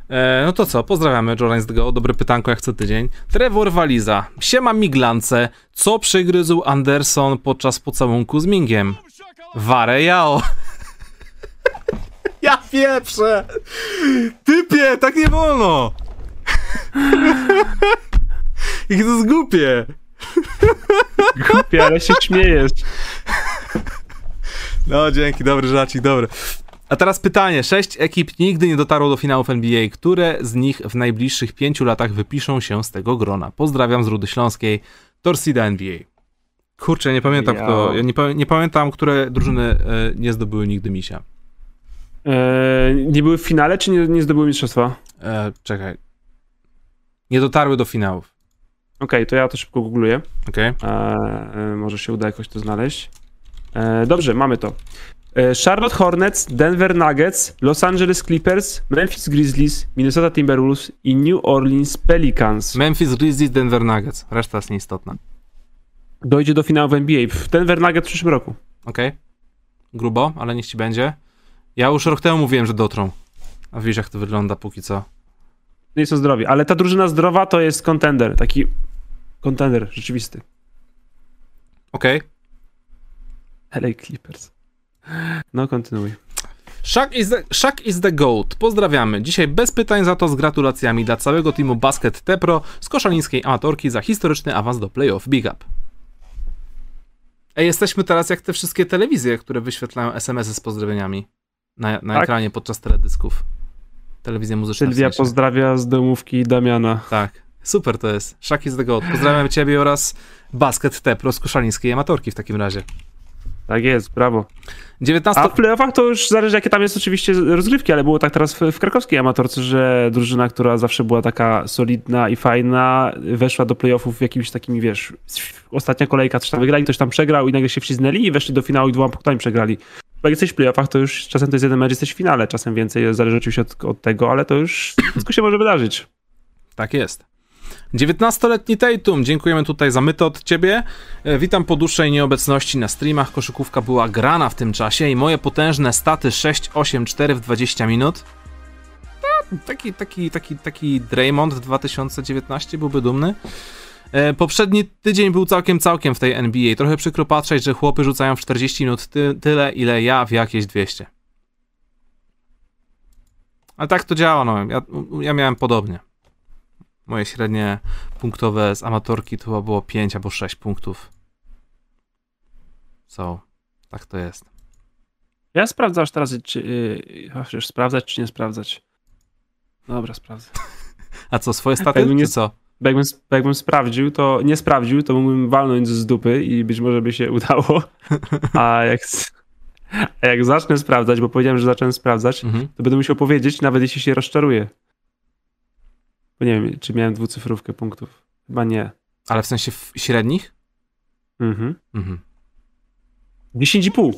E, 0.09 0.43
no 0.45 0.53
to 0.53 0.65
co, 0.65 0.83
pozdrawiamy 0.83 1.35
Jorans 1.39 1.65
Go, 1.65 1.91
dobre 1.91 2.13
pytanko 2.13 2.51
jak 2.51 2.61
co 2.61 2.73
tydzień. 2.73 3.09
Trevor 3.31 3.71
Waliza, 3.71 4.25
siema 4.39 4.73
miglance, 4.73 5.49
co 5.73 5.99
przygryzł 5.99 6.61
Anderson 6.65 7.37
podczas 7.37 7.79
pocałunku 7.79 8.39
z 8.39 8.45
Mingiem? 8.45 8.95
Warę 9.55 10.03
jao. 10.03 10.41
ja 12.47 12.57
pieprzę! 12.71 13.45
Typie, 14.43 14.97
tak 14.97 15.15
nie 15.15 15.27
wolno! 15.27 15.93
Jak 18.89 18.99
to 18.99 19.15
jest 19.15 19.27
głupie! 19.27 19.85
Głupie, 21.51 21.85
ale 21.85 21.99
się 21.99 22.13
śmiejesz. 22.21 22.71
No, 24.87 25.11
dzięki, 25.11 25.43
dobry 25.43 25.67
żarcik, 25.67 26.01
dobry. 26.01 26.27
A 26.89 26.95
teraz 26.95 27.19
pytanie. 27.19 27.63
Sześć 27.63 27.97
ekip 27.99 28.39
nigdy 28.39 28.67
nie 28.67 28.75
dotarło 28.77 29.09
do 29.09 29.17
finałów 29.17 29.49
NBA. 29.49 29.89
Które 29.89 30.37
z 30.41 30.55
nich 30.55 30.77
w 30.89 30.95
najbliższych 30.95 31.53
pięciu 31.53 31.85
latach 31.85 32.13
wypiszą 32.13 32.59
się 32.59 32.83
z 32.83 32.91
tego 32.91 33.17
grona? 33.17 33.51
Pozdrawiam 33.51 34.03
z 34.03 34.07
Rudy 34.07 34.27
Śląskiej, 34.27 34.81
Torsida 35.21 35.65
NBA. 35.65 35.97
Kurczę, 36.79 37.13
nie 37.13 37.21
pamiętam 37.21 37.55
Ja- 37.55 37.63
kto, 37.63 37.93
ja 37.93 38.01
nie, 38.01 38.13
nie 38.35 38.45
pamiętam, 38.45 38.91
które 38.91 39.31
drużyny 39.31 39.63
e, 39.63 39.77
nie 40.15 40.33
zdobyły 40.33 40.67
nigdy 40.67 40.89
misia. 40.89 41.23
E, 42.25 42.93
nie 42.95 43.23
były 43.23 43.37
w 43.37 43.41
finale, 43.41 43.77
czy 43.77 43.91
nie, 43.91 44.07
nie 44.07 44.21
zdobyły 44.21 44.47
mistrzostwa? 44.47 44.95
E, 45.21 45.51
czekaj. 45.63 45.97
Nie 47.29 47.39
dotarły 47.39 47.77
do 47.77 47.85
finałów. 47.85 48.33
Okej, 48.99 49.25
to 49.25 49.35
ja 49.35 49.47
to 49.47 49.57
szybko 49.57 49.81
googluję. 49.81 50.21
Okej? 50.49 50.65
E, 50.65 50.87
e, 50.87 51.75
może 51.75 51.97
się 51.97 52.13
uda 52.13 52.27
jakoś 52.27 52.47
to 52.47 52.59
znaleźć. 52.59 53.11
E, 53.73 54.05
dobrze, 54.05 54.33
mamy 54.33 54.57
to. 54.57 54.73
E, 55.35 55.53
Charlotte 55.65 55.95
Hornets, 55.95 56.45
Denver 56.45 56.95
Nuggets, 56.95 57.55
Los 57.61 57.83
Angeles 57.83 58.23
Clippers, 58.23 58.81
Memphis 58.89 59.29
Grizzlies, 59.29 59.87
Minnesota 59.97 60.31
Timberwolves 60.31 60.91
i 61.03 61.15
New 61.15 61.39
Orleans 61.43 61.97
Pelicans. 61.97 62.75
Memphis 62.75 63.15
Grizzlies, 63.15 63.51
Denver 63.51 63.83
Nuggets. 63.83 64.25
Reszta 64.31 64.57
jest 64.57 64.69
nieistotna. 64.69 65.15
Dojdzie 66.21 66.53
do 66.53 66.63
finału 66.63 66.89
w 66.89 66.93
NBA. 66.93 67.27
W 67.29 67.47
Denver 67.47 67.81
Nuggets 67.81 68.07
w 68.07 68.09
przyszłym 68.09 68.31
roku. 68.31 68.53
Okej? 68.85 69.11
Grubo, 69.93 70.33
ale 70.35 70.55
niech 70.55 70.65
ci 70.65 70.77
będzie. 70.77 71.13
Ja 71.75 71.87
już 71.87 72.05
rok 72.05 72.21
temu 72.21 72.37
mówiłem, 72.37 72.65
że 72.65 72.73
dotrą. 72.73 73.11
A 73.71 73.79
wiesz, 73.79 73.97
jak 73.97 74.09
to 74.09 74.19
wygląda 74.19 74.55
póki 74.55 74.81
co. 74.81 75.03
Nie 75.95 76.05
są 76.05 76.17
zdrowi, 76.17 76.45
ale 76.45 76.65
ta 76.65 76.75
drużyna 76.75 77.07
zdrowa 77.07 77.45
to 77.45 77.61
jest 77.61 77.81
contender, 77.81 78.35
taki 78.35 78.67
contender 79.41 79.87
rzeczywisty. 79.91 80.41
Okej? 81.91 82.21
LA 83.71 83.93
Clippers. 84.05 84.51
No, 85.53 85.67
kontynuuj. 85.67 86.13
Shaq 86.83 87.13
is, 87.13 87.29
the, 87.29 87.43
Shaq 87.53 87.81
is 87.85 88.01
the 88.01 88.11
GOAT. 88.11 88.55
Pozdrawiamy. 88.55 89.21
Dzisiaj 89.21 89.47
bez 89.47 89.71
pytań 89.71 90.05
za 90.05 90.15
to 90.15 90.27
z 90.27 90.35
gratulacjami 90.35 91.05
dla 91.05 91.17
całego 91.17 91.51
teamu 91.51 91.75
Basket 91.75 92.21
Tepro 92.21 92.61
z 92.81 92.89
koszalińskiej 92.89 93.41
amatorki 93.45 93.89
za 93.89 94.01
historyczny 94.01 94.55
awans 94.55 94.79
do 94.79 94.89
playoff. 94.89 95.27
Big 95.27 95.45
up. 95.45 95.65
Ej, 97.55 97.65
jesteśmy 97.65 98.03
teraz 98.03 98.29
jak 98.29 98.41
te 98.41 98.53
wszystkie 98.53 98.85
telewizje, 98.85 99.37
które 99.37 99.61
wyświetlają 99.61 100.13
SMS-y 100.13 100.53
z 100.53 100.59
pozdrowieniami 100.59 101.27
na, 101.77 101.99
na 102.03 102.13
Tak. 102.13 102.23
ekranie 102.23 102.49
podczas 102.49 102.79
teledysków. 102.79 103.43
Telewizja 104.23 104.57
muzyczna. 104.57 104.87
w 104.87 104.89
Sylwia 104.89 105.05
sensie. 105.05 105.17
pozdrawia 105.17 105.77
z 105.77 105.87
domówki 105.87 106.43
Damiana. 106.43 106.99
Tak. 107.09 107.31
Super 107.63 107.97
to 107.97 108.07
jest. 108.13 108.37
Shaq 108.39 108.59
is 108.65 108.75
the 108.77 108.85
GOAT. 108.85 109.03
Pozdrawiam 109.11 109.49
ciebie 109.49 109.81
oraz 109.81 110.15
Basket 110.53 111.01
Tepro 111.01 111.31
z 111.31 111.39
koszalińskiej 111.39 111.91
amatorki 111.91 112.31
w 112.31 112.35
takim 112.35 112.55
razie. 112.55 112.83
Tak 113.67 113.83
jest, 113.83 114.13
brawo. 114.13 114.45
19... 115.01 115.41
A 115.41 115.47
w 115.47 115.53
playoffach 115.53 115.91
to 115.93 116.03
już 116.03 116.27
zależy, 116.29 116.55
jakie 116.55 116.69
tam 116.69 116.81
jest 116.81 116.97
oczywiście 116.97 117.33
rozgrywki, 117.33 117.93
ale 117.93 118.03
było 118.03 118.19
tak 118.19 118.33
teraz 118.33 118.53
w, 118.53 118.71
w 118.71 118.79
krakowskiej 118.79 119.19
amatorce, 119.19 119.63
że 119.63 120.09
drużyna, 120.13 120.49
która 120.49 120.77
zawsze 120.77 121.03
była 121.03 121.21
taka 121.21 121.67
solidna 121.67 122.29
i 122.29 122.35
fajna, 122.35 123.13
weszła 123.17 123.65
do 123.65 123.75
playoffów 123.75 124.17
w 124.17 124.21
jakimś 124.21 124.51
takim, 124.51 124.79
wiesz, 124.79 125.13
ostatnia 125.71 126.07
kolejka, 126.07 126.39
coś 126.39 126.49
tam 126.49 126.59
wygrali, 126.59 126.83
ktoś 126.83 126.97
tam 126.97 127.09
przegrał 127.09 127.47
i 127.47 127.51
nagle 127.51 127.69
się 127.69 127.81
wcisnęli 127.81 128.25
i 128.25 128.31
weszli 128.31 128.53
do 128.53 128.61
finału 128.61 128.89
i 128.89 128.91
dwoma 128.91 129.09
punktami 129.09 129.37
przegrali. 129.37 129.77
Jak 130.23 130.31
jesteś 130.31 130.49
w 130.49 130.55
playoffach, 130.55 130.87
to 130.87 130.97
już 130.97 131.27
czasem 131.27 131.49
to 131.49 131.55
jest 131.55 131.63
jeden 131.63 131.79
mecz, 131.79 131.91
jesteś 131.91 132.13
w 132.13 132.17
finale, 132.17 132.47
czasem 132.47 132.75
więcej, 132.75 133.13
zależy 133.13 133.37
oczywiście 133.37 133.61
od, 133.61 133.85
od 133.85 134.01
tego, 134.01 134.31
ale 134.31 134.45
to 134.45 134.55
już 134.55 134.95
wszystko 135.11 135.33
się 135.33 135.41
może 135.41 135.57
wydarzyć. 135.57 136.07
Tak 136.75 136.93
jest. 136.93 137.25
19-letni 137.93 138.77
Tatum, 138.77 139.25
dziękujemy 139.25 139.63
tutaj 139.63 139.91
za 139.91 140.01
myto 140.01 140.25
od 140.25 140.43
ciebie. 140.43 140.83
E, 141.23 141.37
Witam 141.37 141.63
po 141.63 141.75
dłuższej 141.75 142.11
nieobecności 142.11 142.77
na 142.77 142.87
streamach. 142.87 143.31
Koszykówka 143.31 143.81
była 143.81 144.09
grana 144.09 144.49
w 144.49 144.55
tym 144.55 144.73
czasie 144.73 145.09
i 145.09 145.15
moje 145.15 145.37
potężne 145.37 145.93
staty 145.93 146.31
6, 146.31 146.69
8, 146.73 147.05
4 147.05 147.35
w 147.35 147.39
20 147.39 147.87
minut. 147.87 148.23
Taki, 149.65 149.93
taki, 149.93 150.31
taki, 150.31 150.57
taki 150.57 151.01
Draymond 151.01 151.53
2019 151.53 152.77
byłby 152.77 153.01
dumny. 153.01 153.35
E, 154.11 154.33
Poprzedni 154.33 154.85
tydzień 154.85 155.31
był 155.31 155.45
całkiem, 155.45 155.79
całkiem 155.79 156.15
w 156.15 156.19
tej 156.19 156.33
NBA. 156.33 156.75
Trochę 156.75 156.97
przykro 156.97 157.25
patrzeć, 157.25 157.63
że 157.63 157.73
chłopy 157.73 158.03
rzucają 158.03 158.35
w 158.35 158.39
40 158.39 158.83
minut 158.83 159.07
ty, 159.07 159.37
tyle, 159.41 159.71
ile 159.71 160.03
ja 160.03 160.25
w 160.25 160.31
jakieś 160.31 160.65
200. 160.65 161.05
Ale 163.77 163.87
tak 163.87 164.03
to 164.03 164.15
działa, 164.15 164.45
no. 164.45 164.65
Ja, 164.65 164.81
ja 165.21 165.33
miałem 165.33 165.55
podobnie. 165.55 165.99
Moje 167.05 167.25
średnie 167.25 167.79
punktowe 168.19 168.75
z 168.75 168.83
amatorki 168.83 169.37
to 169.37 169.45
chyba 169.45 169.61
było 169.61 169.81
5 169.81 170.15
albo 170.15 170.29
6 170.29 170.55
punktów. 170.55 171.11
So, 173.07 173.41
tak 173.89 174.05
to 174.05 174.17
jest. 174.17 174.45
Ja 175.53 175.67
sprawdzę 175.67 176.01
aż 176.01 176.11
teraz, 176.11 176.33
czy 176.43 176.61
yy, 176.61 177.45
już 177.53 177.67
sprawdzać, 177.67 178.05
czy 178.05 178.21
nie 178.21 178.27
sprawdzać. 178.27 178.81
Dobra, 179.87 180.13
sprawdzę. 180.13 180.49
A 181.31 181.39
co, 181.39 181.53
swoje 181.53 181.77
staty, 181.77 182.05
nie- 182.05 182.25
czy 182.25 182.31
co? 182.31 182.51
Bo 182.81 182.89
jakbym, 182.89 183.03
bo 183.29 183.35
jakbym 183.35 183.53
sprawdził, 183.55 184.11
to 184.11 184.39
nie 184.43 184.55
sprawdził, 184.57 185.03
to 185.03 185.13
mógłbym 185.13 185.49
walnąć 185.49 185.87
z 185.87 186.05
dupy 186.05 186.43
i 186.43 186.63
być 186.63 186.79
może 186.79 187.01
by 187.01 187.13
się 187.13 187.31
udało. 187.31 187.83
A 188.53 188.83
jak, 188.83 188.99
a 190.21 190.27
jak 190.27 190.45
zacznę 190.45 190.77
sprawdzać, 190.77 191.21
bo 191.21 191.29
powiedziałem, 191.29 191.57
że 191.59 191.65
zacząłem 191.65 191.93
sprawdzać, 191.93 192.43
Mhm. 192.43 192.67
to 192.75 192.83
będę 192.83 192.97
musiał 192.97 193.15
powiedzieć, 193.15 193.61
nawet 193.61 193.81
jeśli 193.81 194.01
się 194.01 194.13
rozczaruję. 194.13 194.67
Bo 196.39 196.45
nie 196.45 196.61
wiem, 196.61 196.79
czy 196.79 196.93
miałem 196.93 197.13
dwucyfrówkę 197.13 197.73
punktów. 197.73 198.21
Chyba 198.47 198.63
nie. 198.63 198.91
Ale 199.27 199.43
w 199.43 199.45
sensie 199.45 199.71
w 199.71 199.91
średnich? 199.95 200.53
Mhm. 201.39 201.75
Mhm. 201.93 202.19
10,5. 203.55 204.11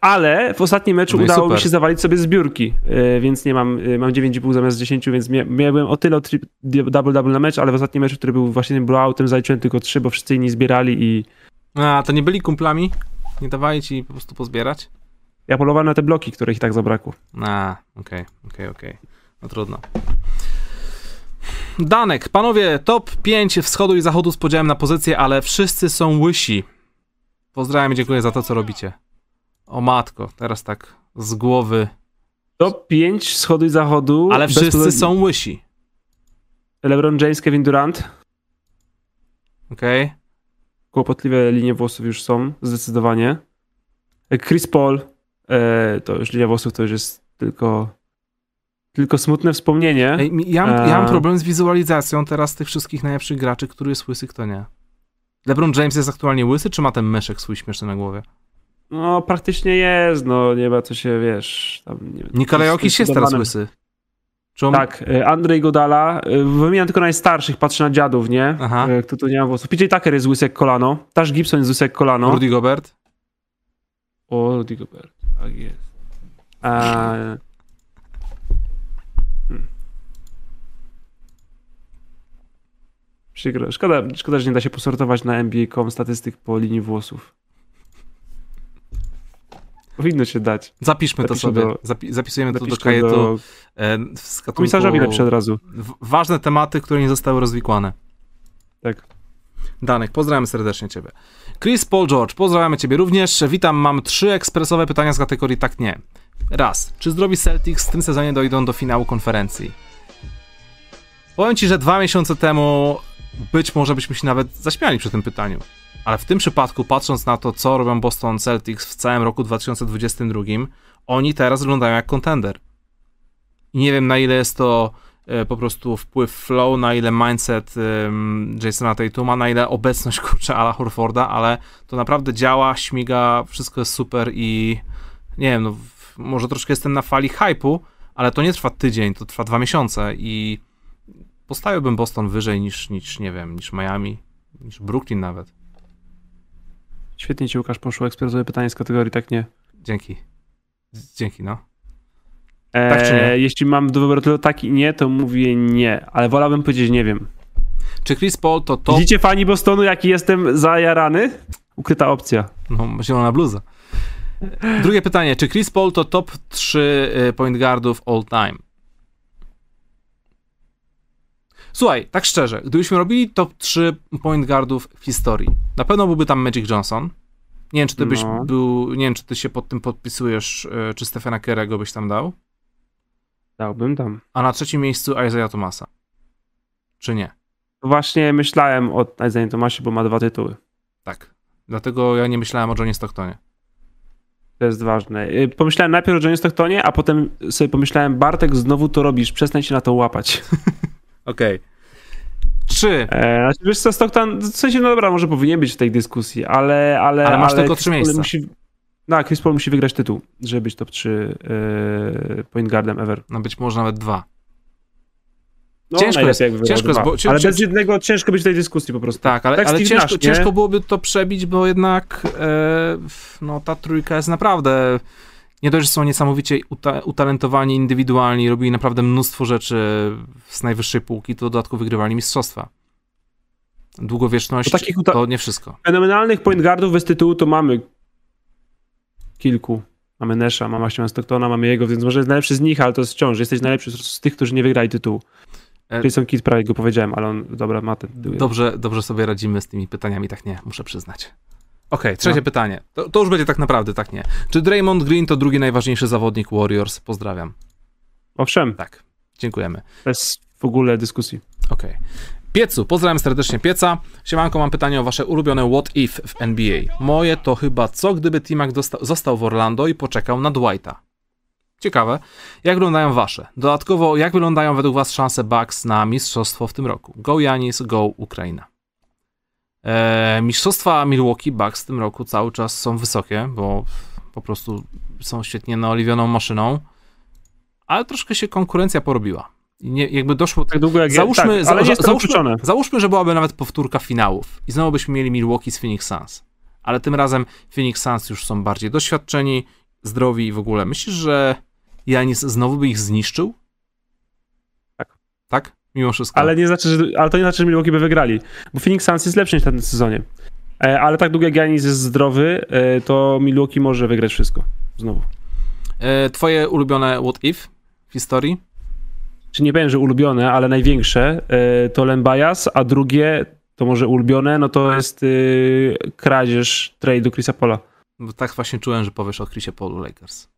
Ale 0.00 0.54
w 0.54 0.60
ostatnim 0.60 0.96
meczu 0.96 1.16
No 1.16 1.24
udało 1.24 1.46
mi 1.46 1.50
super. 1.50 1.62
się 1.62 1.68
zawalić 1.68 2.00
sobie 2.00 2.16
zbiórki, 2.16 2.74
yy, 2.86 3.20
więc 3.20 3.44
nie 3.44 3.54
mam, 3.54 3.78
yy, 3.78 3.98
mam 3.98 4.10
9,5 4.10 4.52
zamiast 4.52 4.78
10, 4.78 5.06
więc 5.10 5.28
mia 5.28 5.44
miałem 5.44 5.86
o 5.86 5.96
tyle 5.96 6.20
double-double 6.64 7.32
na 7.32 7.38
mecz, 7.38 7.58
ale 7.58 7.72
w 7.72 7.74
ostatnim 7.74 8.02
meczu, 8.02 8.16
który 8.16 8.32
był 8.32 8.52
właśnie 8.52 8.80
blowoutem, 8.80 9.28
zaliczyłem 9.28 9.60
tylko 9.60 9.80
3, 9.80 10.00
bo 10.00 10.10
wszyscy 10.10 10.34
inni 10.34 10.50
zbierali 10.50 10.96
i 11.00 11.24
A, 11.74 12.02
to 12.06 12.12
nie 12.12 12.22
byli 12.22 12.40
kumplami? 12.40 12.90
Nie 13.40 13.48
dawali 13.48 13.82
ci 13.82 14.04
po 14.04 14.12
prostu 14.12 14.34
pozbierać? 14.34 14.90
ja 15.48 15.58
polowałem 15.58 15.86
na 15.86 15.94
te 15.94 16.02
bloki, 16.02 16.32
których 16.32 16.56
i 16.56 16.60
tak 16.60 16.72
zabrakło. 16.72 17.12
A, 17.42 17.76
okej, 17.96 18.24
okej, 18.46 18.68
okej. 18.68 18.96
No 19.42 19.48
trudno. 19.48 19.78
Danek, 21.78 22.28
panowie, 22.28 22.78
top 22.78 23.16
5 23.16 23.58
wschodu 23.58 23.96
i 23.96 24.00
zachodu 24.00 24.32
z 24.32 24.36
podziałem 24.36 24.66
na 24.66 24.74
pozycje, 24.74 25.18
ale 25.18 25.42
wszyscy 25.42 25.88
są 25.88 26.20
łysi. 26.20 26.64
Pozdrawiam 27.52 27.92
i 27.92 27.96
dziękuję 27.96 28.22
za 28.22 28.30
to, 28.30 28.42
co 28.42 28.54
robicie. 28.54 28.92
O 29.72 29.80
matko, 29.80 30.28
teraz 30.36 30.62
tak 30.62 30.94
z 31.16 31.34
głowy. 31.34 31.88
Top 32.56 32.86
5 32.86 33.24
wschodu 33.24 33.66
i 33.66 33.68
zachodu. 33.68 34.28
Ale 34.32 34.46
bez 34.46 34.56
wszyscy 34.56 34.78
poza- 34.78 34.90
są 34.90 35.20
łysi. 35.20 35.62
LeBron 36.82 37.18
James, 37.20 37.40
Kevin 37.40 37.62
Durant. 37.62 38.04
Okej? 39.70 40.12
Kłopotliwe 40.90 41.52
linie 41.52 41.74
włosów 41.74 42.06
już 42.06 42.22
są, 42.22 42.52
zdecydowanie. 42.62 43.36
Chris 44.48 44.66
Paul, 44.66 45.00
e, 45.48 46.00
to 46.00 46.16
już 46.16 46.32
linia 46.32 46.46
włosów 46.46 46.72
to 46.72 46.82
już 46.82 46.92
jest 46.92 47.24
tylko, 47.36 47.88
tylko 48.92 49.18
smutne 49.18 49.52
wspomnienie. 49.52 50.14
Ej, 50.18 50.30
ja, 50.46 50.66
mam- 50.66 50.88
ja 50.88 50.94
mam 50.96 51.02
Eee. 51.04 51.10
problem 51.10 51.38
z 51.38 51.42
wizualizacją 51.42 52.24
teraz 52.24 52.54
tych 52.54 52.68
wszystkich 52.68 53.02
najlepszych 53.02 53.38
graczy, 53.38 53.68
który 53.68 53.90
jest 53.90 54.08
łysy, 54.08 54.26
kto 54.26 54.46
nie. 54.46 54.64
LeBron 55.46 55.72
James 55.76 55.96
jest 55.96 56.08
aktualnie 56.08 56.46
łysy, 56.46 56.70
czy 56.70 56.82
ma 56.82 56.92
ten 56.92 57.04
myszek 57.06 57.40
swój 57.40 57.56
śmieszny 57.56 57.86
na 57.86 57.96
głowie? 57.96 58.22
No, 58.92 59.22
praktycznie 59.22 59.76
jest, 59.76 60.26
no 60.26 60.54
nie 60.54 60.70
ma 60.70 60.82
co 60.82 60.94
się, 60.94 61.20
wiesz... 61.20 61.82
Tam, 61.84 61.98
nie, 62.14 62.24
Nikolaj 62.34 62.68
Jokic 62.68 62.98
jest 62.98 63.14
teraz 63.14 63.32
łysy. 63.32 63.68
On... 64.62 64.72
Tak, 64.72 65.04
e, 65.08 65.26
Andrzej 65.26 65.60
Godala, 65.60 66.20
e, 66.20 66.44
wymieniam 66.44 66.86
tylko 66.86 67.00
najstarszych, 67.00 67.56
patrzę 67.56 67.84
na 67.84 67.90
dziadów, 67.90 68.28
nie? 68.28 68.56
Aha. 68.60 68.88
E, 68.88 69.02
Kto 69.02 69.16
tu 69.16 69.28
nie 69.28 69.40
ma 69.40 69.46
włosów. 69.46 69.68
PJ 69.68 69.84
Tucker 69.84 70.14
jest 70.14 70.26
łysy 70.26 70.44
jak 70.44 70.52
kolano, 70.52 70.96
Tash 71.12 71.32
Gibson 71.32 71.60
jest 71.60 71.70
łysy 71.70 71.84
jak 71.84 71.92
kolano. 71.92 72.30
Rudy 72.30 72.48
Gobert? 72.48 72.94
O, 74.28 74.56
Rudy 74.56 74.76
Gobert, 74.76 75.12
tak 75.40 75.56
jest. 75.56 75.76
A... 76.62 77.12
Hmm. 79.48 79.66
Przykro. 83.32 83.72
Szkoda, 83.72 84.02
szkoda, 84.14 84.38
że 84.38 84.46
nie 84.46 84.54
da 84.54 84.60
się 84.60 84.70
posortować 84.70 85.24
na 85.24 85.36
NBA.com 85.36 85.90
statystyk 85.90 86.36
po 86.36 86.58
linii 86.58 86.80
włosów. 86.80 87.41
Powinno 89.96 90.24
się 90.24 90.40
dać. 90.40 90.74
Zapiszmy 90.80 91.24
to 91.24 91.34
sobie. 91.34 91.62
do- 91.62 91.78
Zapi 91.82 92.12
zapisujemy 92.12 92.52
to 92.58 92.66
do 92.66 92.76
kajetu. 92.76 93.08
do 93.08 93.38
e, 93.76 93.98
gatunku- 93.98 94.52
komisarzowi 94.52 95.00
napiszę 95.00 95.22
od 95.24 95.28
razu. 95.28 95.58
Ważne 96.00 96.38
tematy, 96.40 96.80
które 96.80 97.00
nie 97.00 97.08
zostały 97.08 97.40
rozwikłane. 97.40 97.92
Tak. 98.82 99.06
Danych, 99.82 100.10
pozdrawiam 100.10 100.46
serdecznie 100.46 100.88
Ciebie. 100.88 101.10
Chris 101.60 101.84
Paul 101.84 102.06
George, 102.06 102.34
pozdrawiamy 102.34 102.76
Ciebie 102.76 102.96
również. 102.96 103.44
Witam, 103.48 103.76
mam 103.76 104.02
trzy 104.02 104.32
ekspresowe 104.32 104.86
pytania 104.86 105.12
z 105.12 105.18
kategorii 105.18 105.56
tak 105.56 105.78
nie. 105.78 105.98
Raz, 106.50 106.92
czy 106.98 107.10
zdrowi 107.10 107.36
Celtics 107.36 107.88
w 107.88 107.90
tym 107.92 108.02
sezonie 108.02 108.32
dojdą 108.32 108.64
do 108.64 108.72
finału 108.72 109.04
konferencji? 109.04 109.72
Powiem 111.36 111.56
Ci, 111.56 111.68
że 111.68 111.78
dwa 111.78 111.98
miesiące 112.00 112.36
temu 112.36 112.98
być 113.52 113.74
może 113.74 113.94
byśmy 113.94 114.16
się 114.16 114.26
nawet 114.26 114.56
zaśmiali 114.56 114.98
przy 114.98 115.10
tym 115.10 115.22
pytaniu. 115.22 115.58
Ale 116.04 116.18
w 116.18 116.24
tym 116.24 116.38
przypadku, 116.38 116.84
patrząc 116.84 117.26
na 117.26 117.36
to, 117.36 117.52
co 117.52 117.78
robią 117.78 118.00
Boston 118.00 118.38
Celtics 118.38 118.92
w 118.92 118.94
całym 118.94 119.22
roku 119.22 119.42
2022, 119.42 120.42
oni 121.06 121.34
teraz 121.34 121.60
wyglądają 121.60 121.94
jak 121.94 122.06
kontender. 122.06 122.60
I 123.72 123.78
nie 123.78 123.92
wiem, 123.92 124.06
na 124.06 124.18
ile 124.18 124.34
jest 124.34 124.56
to 124.56 124.92
e, 125.26 125.46
po 125.46 125.56
prostu 125.56 125.96
wpływ 125.96 126.30
flow, 126.30 126.78
na 126.78 126.94
ile 126.94 127.10
mindset 127.12 127.74
Jasona 128.64 128.94
Tatuma, 128.94 129.36
na 129.36 129.48
ile 129.48 129.68
obecność 129.68 130.20
kurczę 130.30 130.56
Ala 130.56 130.72
Horforda, 130.72 131.28
ale 131.28 131.58
to 131.86 131.96
naprawdę 131.96 132.34
działa, 132.34 132.76
śmiga, 132.76 133.44
wszystko 133.48 133.80
jest 133.80 133.94
super 133.94 134.30
i 134.34 134.80
nie 135.38 135.50
wiem, 135.50 135.62
no, 135.62 135.76
może 136.18 136.48
troszkę 136.48 136.72
jestem 136.72 136.92
na 136.92 137.02
fali 137.02 137.28
hypu, 137.28 137.80
ale 138.14 138.30
to 138.30 138.42
nie 138.42 138.52
trwa 138.52 138.70
tydzień, 138.70 139.14
to 139.14 139.24
trwa 139.24 139.44
dwa 139.44 139.58
miesiące 139.58 140.14
i 140.14 140.58
postawiłbym 141.46 141.96
Boston 141.96 142.28
wyżej 142.28 142.60
niż, 142.60 142.90
niż 142.90 143.18
nie 143.18 143.32
wiem, 143.32 143.56
niż 143.56 143.72
Miami, 143.72 144.18
niż 144.60 144.80
Brooklyn 144.80 145.20
nawet. 145.20 145.61
Świetnie 147.16 147.48
ci 147.48 147.58
Łukasz 147.58 147.78
poszło 147.78 148.06
ekspresowe 148.06 148.44
pytanie 148.44 148.70
z 148.70 148.74
kategorii 148.74 149.10
tak 149.10 149.30
nie. 149.30 149.44
Dzięki. 149.82 150.16
Dzięki, 151.16 151.42
no. 151.42 151.58
E, 152.72 152.90
Tak 152.90 153.06
czy 153.06 153.12
nie? 153.12 153.38
Jeśli 153.38 153.66
mam 153.66 153.90
do 153.90 154.00
wyboru 154.00 154.20
tylko 154.20 154.38
tak 154.38 154.64
i 154.64 154.70
nie, 154.70 154.92
to 154.92 155.08
mówię 155.08 155.56
nie, 155.56 156.06
ale 156.12 156.28
wolałbym 156.28 156.62
powiedzieć 156.62 156.90
nie 156.90 157.04
wiem. 157.04 157.26
Czy 158.04 158.16
Chris 158.16 158.36
Paul 158.36 158.62
to 158.62 158.76
top... 158.76 158.96
Widzicie 158.96 159.18
fani 159.18 159.46
Bostonu, 159.46 159.82
jaki 159.82 160.08
jestem 160.08 160.58
zajarany? 160.58 161.30
Ukryta 161.76 162.08
opcja. 162.10 162.48
No, 162.70 162.88
zielona 163.02 163.32
bluza. 163.32 163.60
Drugie 164.82 165.02
pytanie. 165.02 165.36
Czy 165.36 165.48
Chris 165.48 165.70
Paul 165.70 165.92
to 165.92 166.04
top 166.04 166.30
3 166.48 167.12
y, 167.28 167.32
point 167.32 167.58
guardów 167.58 168.02
all 168.06 168.24
time? 168.24 168.58
Słuchaj, 171.72 172.06
tak 172.10 172.24
szczerze, 172.24 172.62
gdybyśmy 172.64 172.98
robili 172.98 173.30
top 173.30 173.54
3 173.58 173.96
point 174.22 174.46
guardów 174.46 174.88
w 174.98 175.04
historii, 175.04 175.48
na 175.76 175.84
pewno 175.84 176.06
byłby 176.06 176.26
tam 176.26 176.38
Magic 176.40 176.70
Johnson. 176.70 177.10
Nie 177.72 177.80
wiem, 177.80 177.88
czy 177.88 177.96
ty 177.96 178.06
byś 178.06 178.22
No. 178.24 178.44
był, 178.44 178.94
nie 178.94 179.04
wiem, 179.06 179.14
czy 179.14 179.24
ty 179.24 179.34
się 179.36 179.48
pod 179.48 179.68
tym 179.68 179.80
podpisujesz, 179.80 180.64
y, 180.64 180.94
czy 180.96 181.04
Stephena 181.04 181.40
Kerego 181.40 181.78
byś 181.78 181.92
tam 181.92 182.08
dał, 182.08 182.32
Dałbym 183.58 183.96
tam. 183.96 184.20
a 184.34 184.42
na 184.42 184.52
trzecim 184.52 184.80
miejscu 184.80 185.12
Isaiah 185.26 185.50
Thomasa. 185.50 185.86
Czy 186.98 187.14
nie? 187.14 187.30
Właśnie 187.82 188.32
myślałem 188.32 188.92
o 188.92 189.06
Isaiah 189.28 189.50
Tomasie, 189.50 189.82
bo 189.82 189.90
ma 189.90 190.04
dwa 190.04 190.18
tytuły. 190.20 190.56
Tak. 191.02 191.34
Dlatego 191.68 192.16
ja 192.16 192.26
nie 192.26 192.38
myślałem 192.38 192.70
o 192.70 192.74
Johnie 192.78 192.94
Stocktonie. 192.94 193.38
To 194.58 194.64
jest 194.64 194.82
ważne. 194.82 195.28
Y, 195.28 195.48
Pomyślałem 195.48 195.92
najpierw 195.92 196.18
o 196.18 196.22
Johnie 196.22 196.36
Stocktonie, 196.36 196.82
a 196.82 196.92
potem 196.92 197.30
sobie 197.50 197.68
pomyślałem, 197.68 198.18
Bartek, 198.18 198.56
znowu 198.56 198.88
to 198.88 199.02
robisz, 199.02 199.32
przestań 199.32 199.62
się 199.62 199.74
na 199.74 199.80
to 199.80 199.92
łapać. 199.92 200.42
Okej. 201.24 201.60
Trzy. 202.66 203.06
E, 203.10 203.44
znaczy, 203.44 203.58
wiesz 203.64 203.78
co, 203.78 203.92
Stockton, 203.92 204.38
w 204.38 204.56
sensie, 204.56 204.80
no 204.80 204.88
dobra, 204.88 205.10
może 205.10 205.28
powinien 205.28 205.60
być 205.60 205.72
w 205.72 205.76
tej 205.76 205.90
dyskusji, 205.90 206.44
ale... 206.44 207.00
Ale, 207.00 207.26
Ale 207.26 207.38
masz 207.38 207.54
tylko 207.54 207.74
Chris 207.74 207.80
trzy 207.80 207.90
miejsca. 207.90 208.18
Musi, 208.18 208.48
no, 209.08 209.24
Chris 209.24 209.40
Paul 209.40 209.52
musi 209.52 209.70
wygrać 209.70 209.92
tytuł, 209.92 210.20
żeby 210.40 210.60
być 210.60 210.74
top 210.74 210.90
3 210.90 211.38
e, 212.40 212.44
point 212.44 212.68
guardem 212.68 213.00
ever. 213.00 213.22
No 213.30 213.40
być 213.40 213.58
może 213.58 213.78
nawet 213.78 213.98
dwa. 213.98 214.24
No, 215.90 215.98
Ciężko 215.98 216.20
jest, 216.20 216.40
ciężko 216.40 216.88
jest, 216.88 217.00
bo- 217.04 217.16
cię- 217.16 217.30
ale 217.30 217.40
cię- 217.40 217.48
bez 217.48 217.58
jednego 217.58 217.98
ciężko 217.98 218.32
być 218.32 218.40
w 218.40 218.44
tej 218.44 218.54
dyskusji 218.54 218.94
po 218.94 219.00
prostu. 219.00 219.22
Tak, 219.22 219.46
ale, 219.46 219.56
Tak 219.56 219.66
ale 219.68 219.84
ciężko, 219.84 220.18
ciężko 220.18 220.52
byłoby 220.52 220.80
to 220.80 220.98
przebić, 220.98 221.46
bo 221.46 221.66
jednak 221.66 222.22
e, 222.40 222.98
no, 223.42 223.60
ta 223.64 223.76
trójka 223.76 224.16
jest 224.16 224.28
naprawdę. 224.28 225.00
Nie 225.62 225.70
dość, 225.70 225.86
że 225.86 225.92
są 225.92 226.04
niesamowicie 226.04 226.58
uta 226.70 227.00
utalentowani 227.00 227.76
indywidualni, 227.76 228.48
robili 228.48 228.70
naprawdę 228.70 229.02
mnóstwo 229.02 229.44
rzeczy 229.44 229.76
z 230.46 230.62
najwyższej 230.62 231.00
półki, 231.00 231.34
to 231.34 231.46
w 231.46 231.50
dodatku 231.50 231.76
wygrywali 231.76 232.14
mistrzostwa. 232.14 232.68
Długowieczność 233.98 234.70
To 234.70 234.78
takich 234.78 234.96
to 235.04 235.26
nie 235.26 235.38
wszystko. 235.38 235.76
Fenomenalnych 235.86 236.42
point 236.42 236.62
guardów 236.62 236.92
bez 236.92 237.04
tytułu 237.04 237.34
to 237.34 237.46
mamy 237.46 237.80
kilku. 239.38 239.82
Mamy 240.20 240.36
Nesha, 240.36 240.68
mamy 240.68 240.84
Ashton 240.84 241.08
Stocktona, 241.08 241.48
mamy 241.48 241.66
jego, 241.66 241.86
więc 241.86 242.04
może 242.04 242.18
jest 242.18 242.28
najlepszy 242.28 242.54
z 242.54 242.60
nich, 242.60 242.80
ale 242.80 242.92
to 242.92 243.00
jest 243.00 243.12
wciąż. 243.12 243.38
Jesteś 243.38 243.60
najlepszy 243.60 243.90
z 243.90 244.20
tych, 244.20 244.36
którzy 244.36 244.54
nie 244.54 244.62
wygrali 244.62 244.88
tytułu. 244.88 245.22
E, 245.90 246.02
Jason 246.02 246.26
Kidd 246.26 246.42
prawie 246.42 246.64
go 246.64 246.74
powiedziałem, 246.74 247.14
ale 247.14 247.26
on, 247.26 247.46
dobra, 247.50 247.80
ma 247.80 247.96
ten 247.96 248.10
tytuł. 248.10 248.34
Dobrze, 248.34 248.78
dobrze 248.78 249.02
sobie 249.02 249.26
radzimy 249.26 249.60
z 249.60 249.68
tymi 249.68 249.88
pytaniami, 249.88 250.28
tak 250.28 250.44
nie, 250.44 250.58
muszę 250.64 250.84
przyznać. 250.84 251.30
Okej, 251.92 252.16
trzecie 252.16 252.36
No. 252.40 252.42
pytanie. 252.42 252.80
To, 252.92 253.08
to 253.10 253.20
już 253.20 253.28
będzie 253.28 253.44
tak 253.46 253.58
naprawdę, 253.58 253.94
tak 253.94 254.12
nie. 254.12 254.22
Czy 254.50 254.62
Draymond 254.62 255.04
Green 255.04 255.26
to 255.26 255.36
drugi 255.36 255.58
najważniejszy 255.58 256.06
zawodnik 256.06 256.48
Warriors? 256.52 257.00
Pozdrawiam. 257.00 257.52
Owszem, 258.36 258.74
Tak, 258.74 259.02
dziękujemy. 259.38 259.82
bez 260.04 260.38
w 260.58 260.64
ogóle 260.64 260.98
dyskusji. 260.98 261.40
Okej. 261.70 261.96
Piecu, 262.52 262.84
pozdrawiam 262.86 263.18
serdecznie 263.18 263.58
Pieca. 263.58 263.98
Siemanko, 264.24 264.58
mam 264.58 264.70
pytanie 264.70 265.00
o 265.00 265.04
wasze 265.04 265.26
ulubione 265.26 265.70
what 265.70 265.96
if 265.96 266.22
w 266.26 266.42
NBA. 266.42 266.82
Moje 267.00 267.36
to 267.36 267.54
chyba 267.54 267.88
co 267.88 268.14
gdyby 268.14 268.40
Timak 268.40 268.70
został 269.00 269.36
w 269.36 269.44
Orlando 269.44 269.86
i 269.86 269.94
poczekał 269.94 270.40
na 270.40 270.50
Dwighta. 270.50 271.00
Ciekawe. 271.80 272.18
Jak 272.64 272.76
wyglądają 272.76 273.12
wasze? 273.12 273.46
Dodatkowo, 273.56 274.16
jak 274.16 274.32
wyglądają 274.32 274.74
według 274.76 274.94
was 274.94 275.12
szanse 275.12 275.44
Bucks 275.44 275.84
na 275.84 276.06
mistrzostwo 276.06 276.66
w 276.66 276.72
tym 276.72 276.86
roku? 276.86 277.12
Go 277.16 277.40
Janis, 277.40 277.82
go 277.82 278.02
Ukraina. 278.04 278.66
Eee, 279.84 280.42
mistrzostwa 280.42 281.04
Milwaukee 281.04 281.52
Bucks 281.52 281.82
w 281.82 281.86
tym 281.86 282.00
roku 282.00 282.24
cały 282.24 282.52
czas 282.52 282.80
są 282.80 282.98
wysokie, 282.98 283.48
bo 283.54 283.84
po 284.32 284.40
prostu 284.40 284.84
są 285.20 285.42
świetnie 285.42 285.76
naoliwioną 285.76 286.26
maszyną, 286.26 286.78
ale 287.86 288.04
troszkę 288.04 288.34
się 288.34 288.48
konkurencja 288.48 289.00
porobiła. 289.00 289.48
I 289.80 289.90
nie, 289.90 290.06
jakby 290.06 290.34
doszło 290.34 290.64
Tak 290.64 290.78
długo 290.78 290.98
jak 290.98 291.12
Załóżmy, 291.12 291.44
tak, 291.64 291.72
ale 291.72 291.84
za, 291.84 291.90
jest 291.90 292.02
załóżmy, 292.02 292.28
wykluczone. 292.28 292.56
załóżmy, 292.62 293.00
że 293.00 293.08
byłaby 293.08 293.34
nawet 293.34 293.52
powtórka 293.52 293.98
finałów 293.98 294.62
i 294.68 294.72
znowu 294.72 294.92
byśmy 294.92 295.14
mieli 295.14 295.30
Milwaukee 295.30 295.70
z 295.70 295.78
Phoenix 295.78 296.06
Suns. 296.06 296.44
Ale 296.82 297.00
tym 297.00 297.14
razem 297.14 297.46
Phoenix 297.74 298.02
Suns 298.02 298.30
już 298.30 298.46
są 298.46 298.64
bardziej 298.64 298.90
doświadczeni, 298.90 299.66
zdrowi 300.02 300.46
i 300.46 300.52
w 300.52 300.58
ogóle. 300.58 300.84
Myślisz, 300.84 301.16
że 301.16 301.54
Janis 302.06 302.40
znowu 302.40 302.76
by 302.76 302.88
ich 302.88 302.98
zniszczył? 302.98 303.54
Tak. 304.96 305.18
Tak? 305.48 305.72
Mimo 305.94 306.12
wszystko. 306.12 306.40
Ale, 306.40 306.56
nie 306.56 306.66
znaczy, 306.66 306.88
że, 306.88 307.04
ale 307.18 307.30
to 307.30 307.36
nie 307.38 307.44
znaczy, 307.44 307.58
że 307.58 307.66
Milwaukee 307.66 307.90
by 307.90 307.98
wygrali, 307.98 308.40
bo 308.74 308.80
Phoenix 308.80 309.04
Suns 309.04 309.26
jest 309.26 309.36
lepszy 309.36 309.56
niż 309.56 309.62
w 309.62 309.64
tym 309.64 309.82
sezonie. 309.82 310.22
E, 310.84 311.00
ale 311.00 311.18
tak 311.18 311.30
długo 311.30 311.46
jak 311.46 311.54
Giannis 311.54 311.84
jest 311.84 311.98
zdrowy, 311.98 312.64
e, 312.68 313.00
to 313.00 313.38
Milwaukee 313.42 313.80
może 313.80 314.08
wygrać 314.08 314.32
wszystko. 314.32 314.64
Znowu. 314.96 315.22
E, 315.98 316.30
twoje 316.30 316.68
ulubione 316.68 317.20
what 317.22 317.44
if 317.44 317.68
w 318.08 318.12
historii? 318.12 318.56
Czy 319.52 319.62
nie 319.62 319.72
powiem, 319.72 319.88
że 319.88 319.98
ulubione, 319.98 320.52
ale 320.52 320.68
największe 320.68 321.42
to 321.94 322.04
Len 322.04 322.22
Bias, 322.22 322.68
a 322.74 322.84
drugie 322.84 323.46
to 323.76 323.86
może 323.86 324.06
ulubione, 324.06 324.58
no 324.58 324.68
to 324.68 324.94
jest 324.94 325.20
kradzież 326.16 326.94
trade'u 327.00 327.32
Chrisa 327.32 327.52
Paula. 327.52 327.78
Bo 328.18 328.32
tak 328.32 328.54
właśnie 328.54 328.78
czułem, 328.78 329.04
że 329.04 329.10
powiesz 329.10 329.40
o 329.40 329.46
Chrisie 329.46 329.72
Paulu 329.72 329.98
Lakers. 329.98 330.48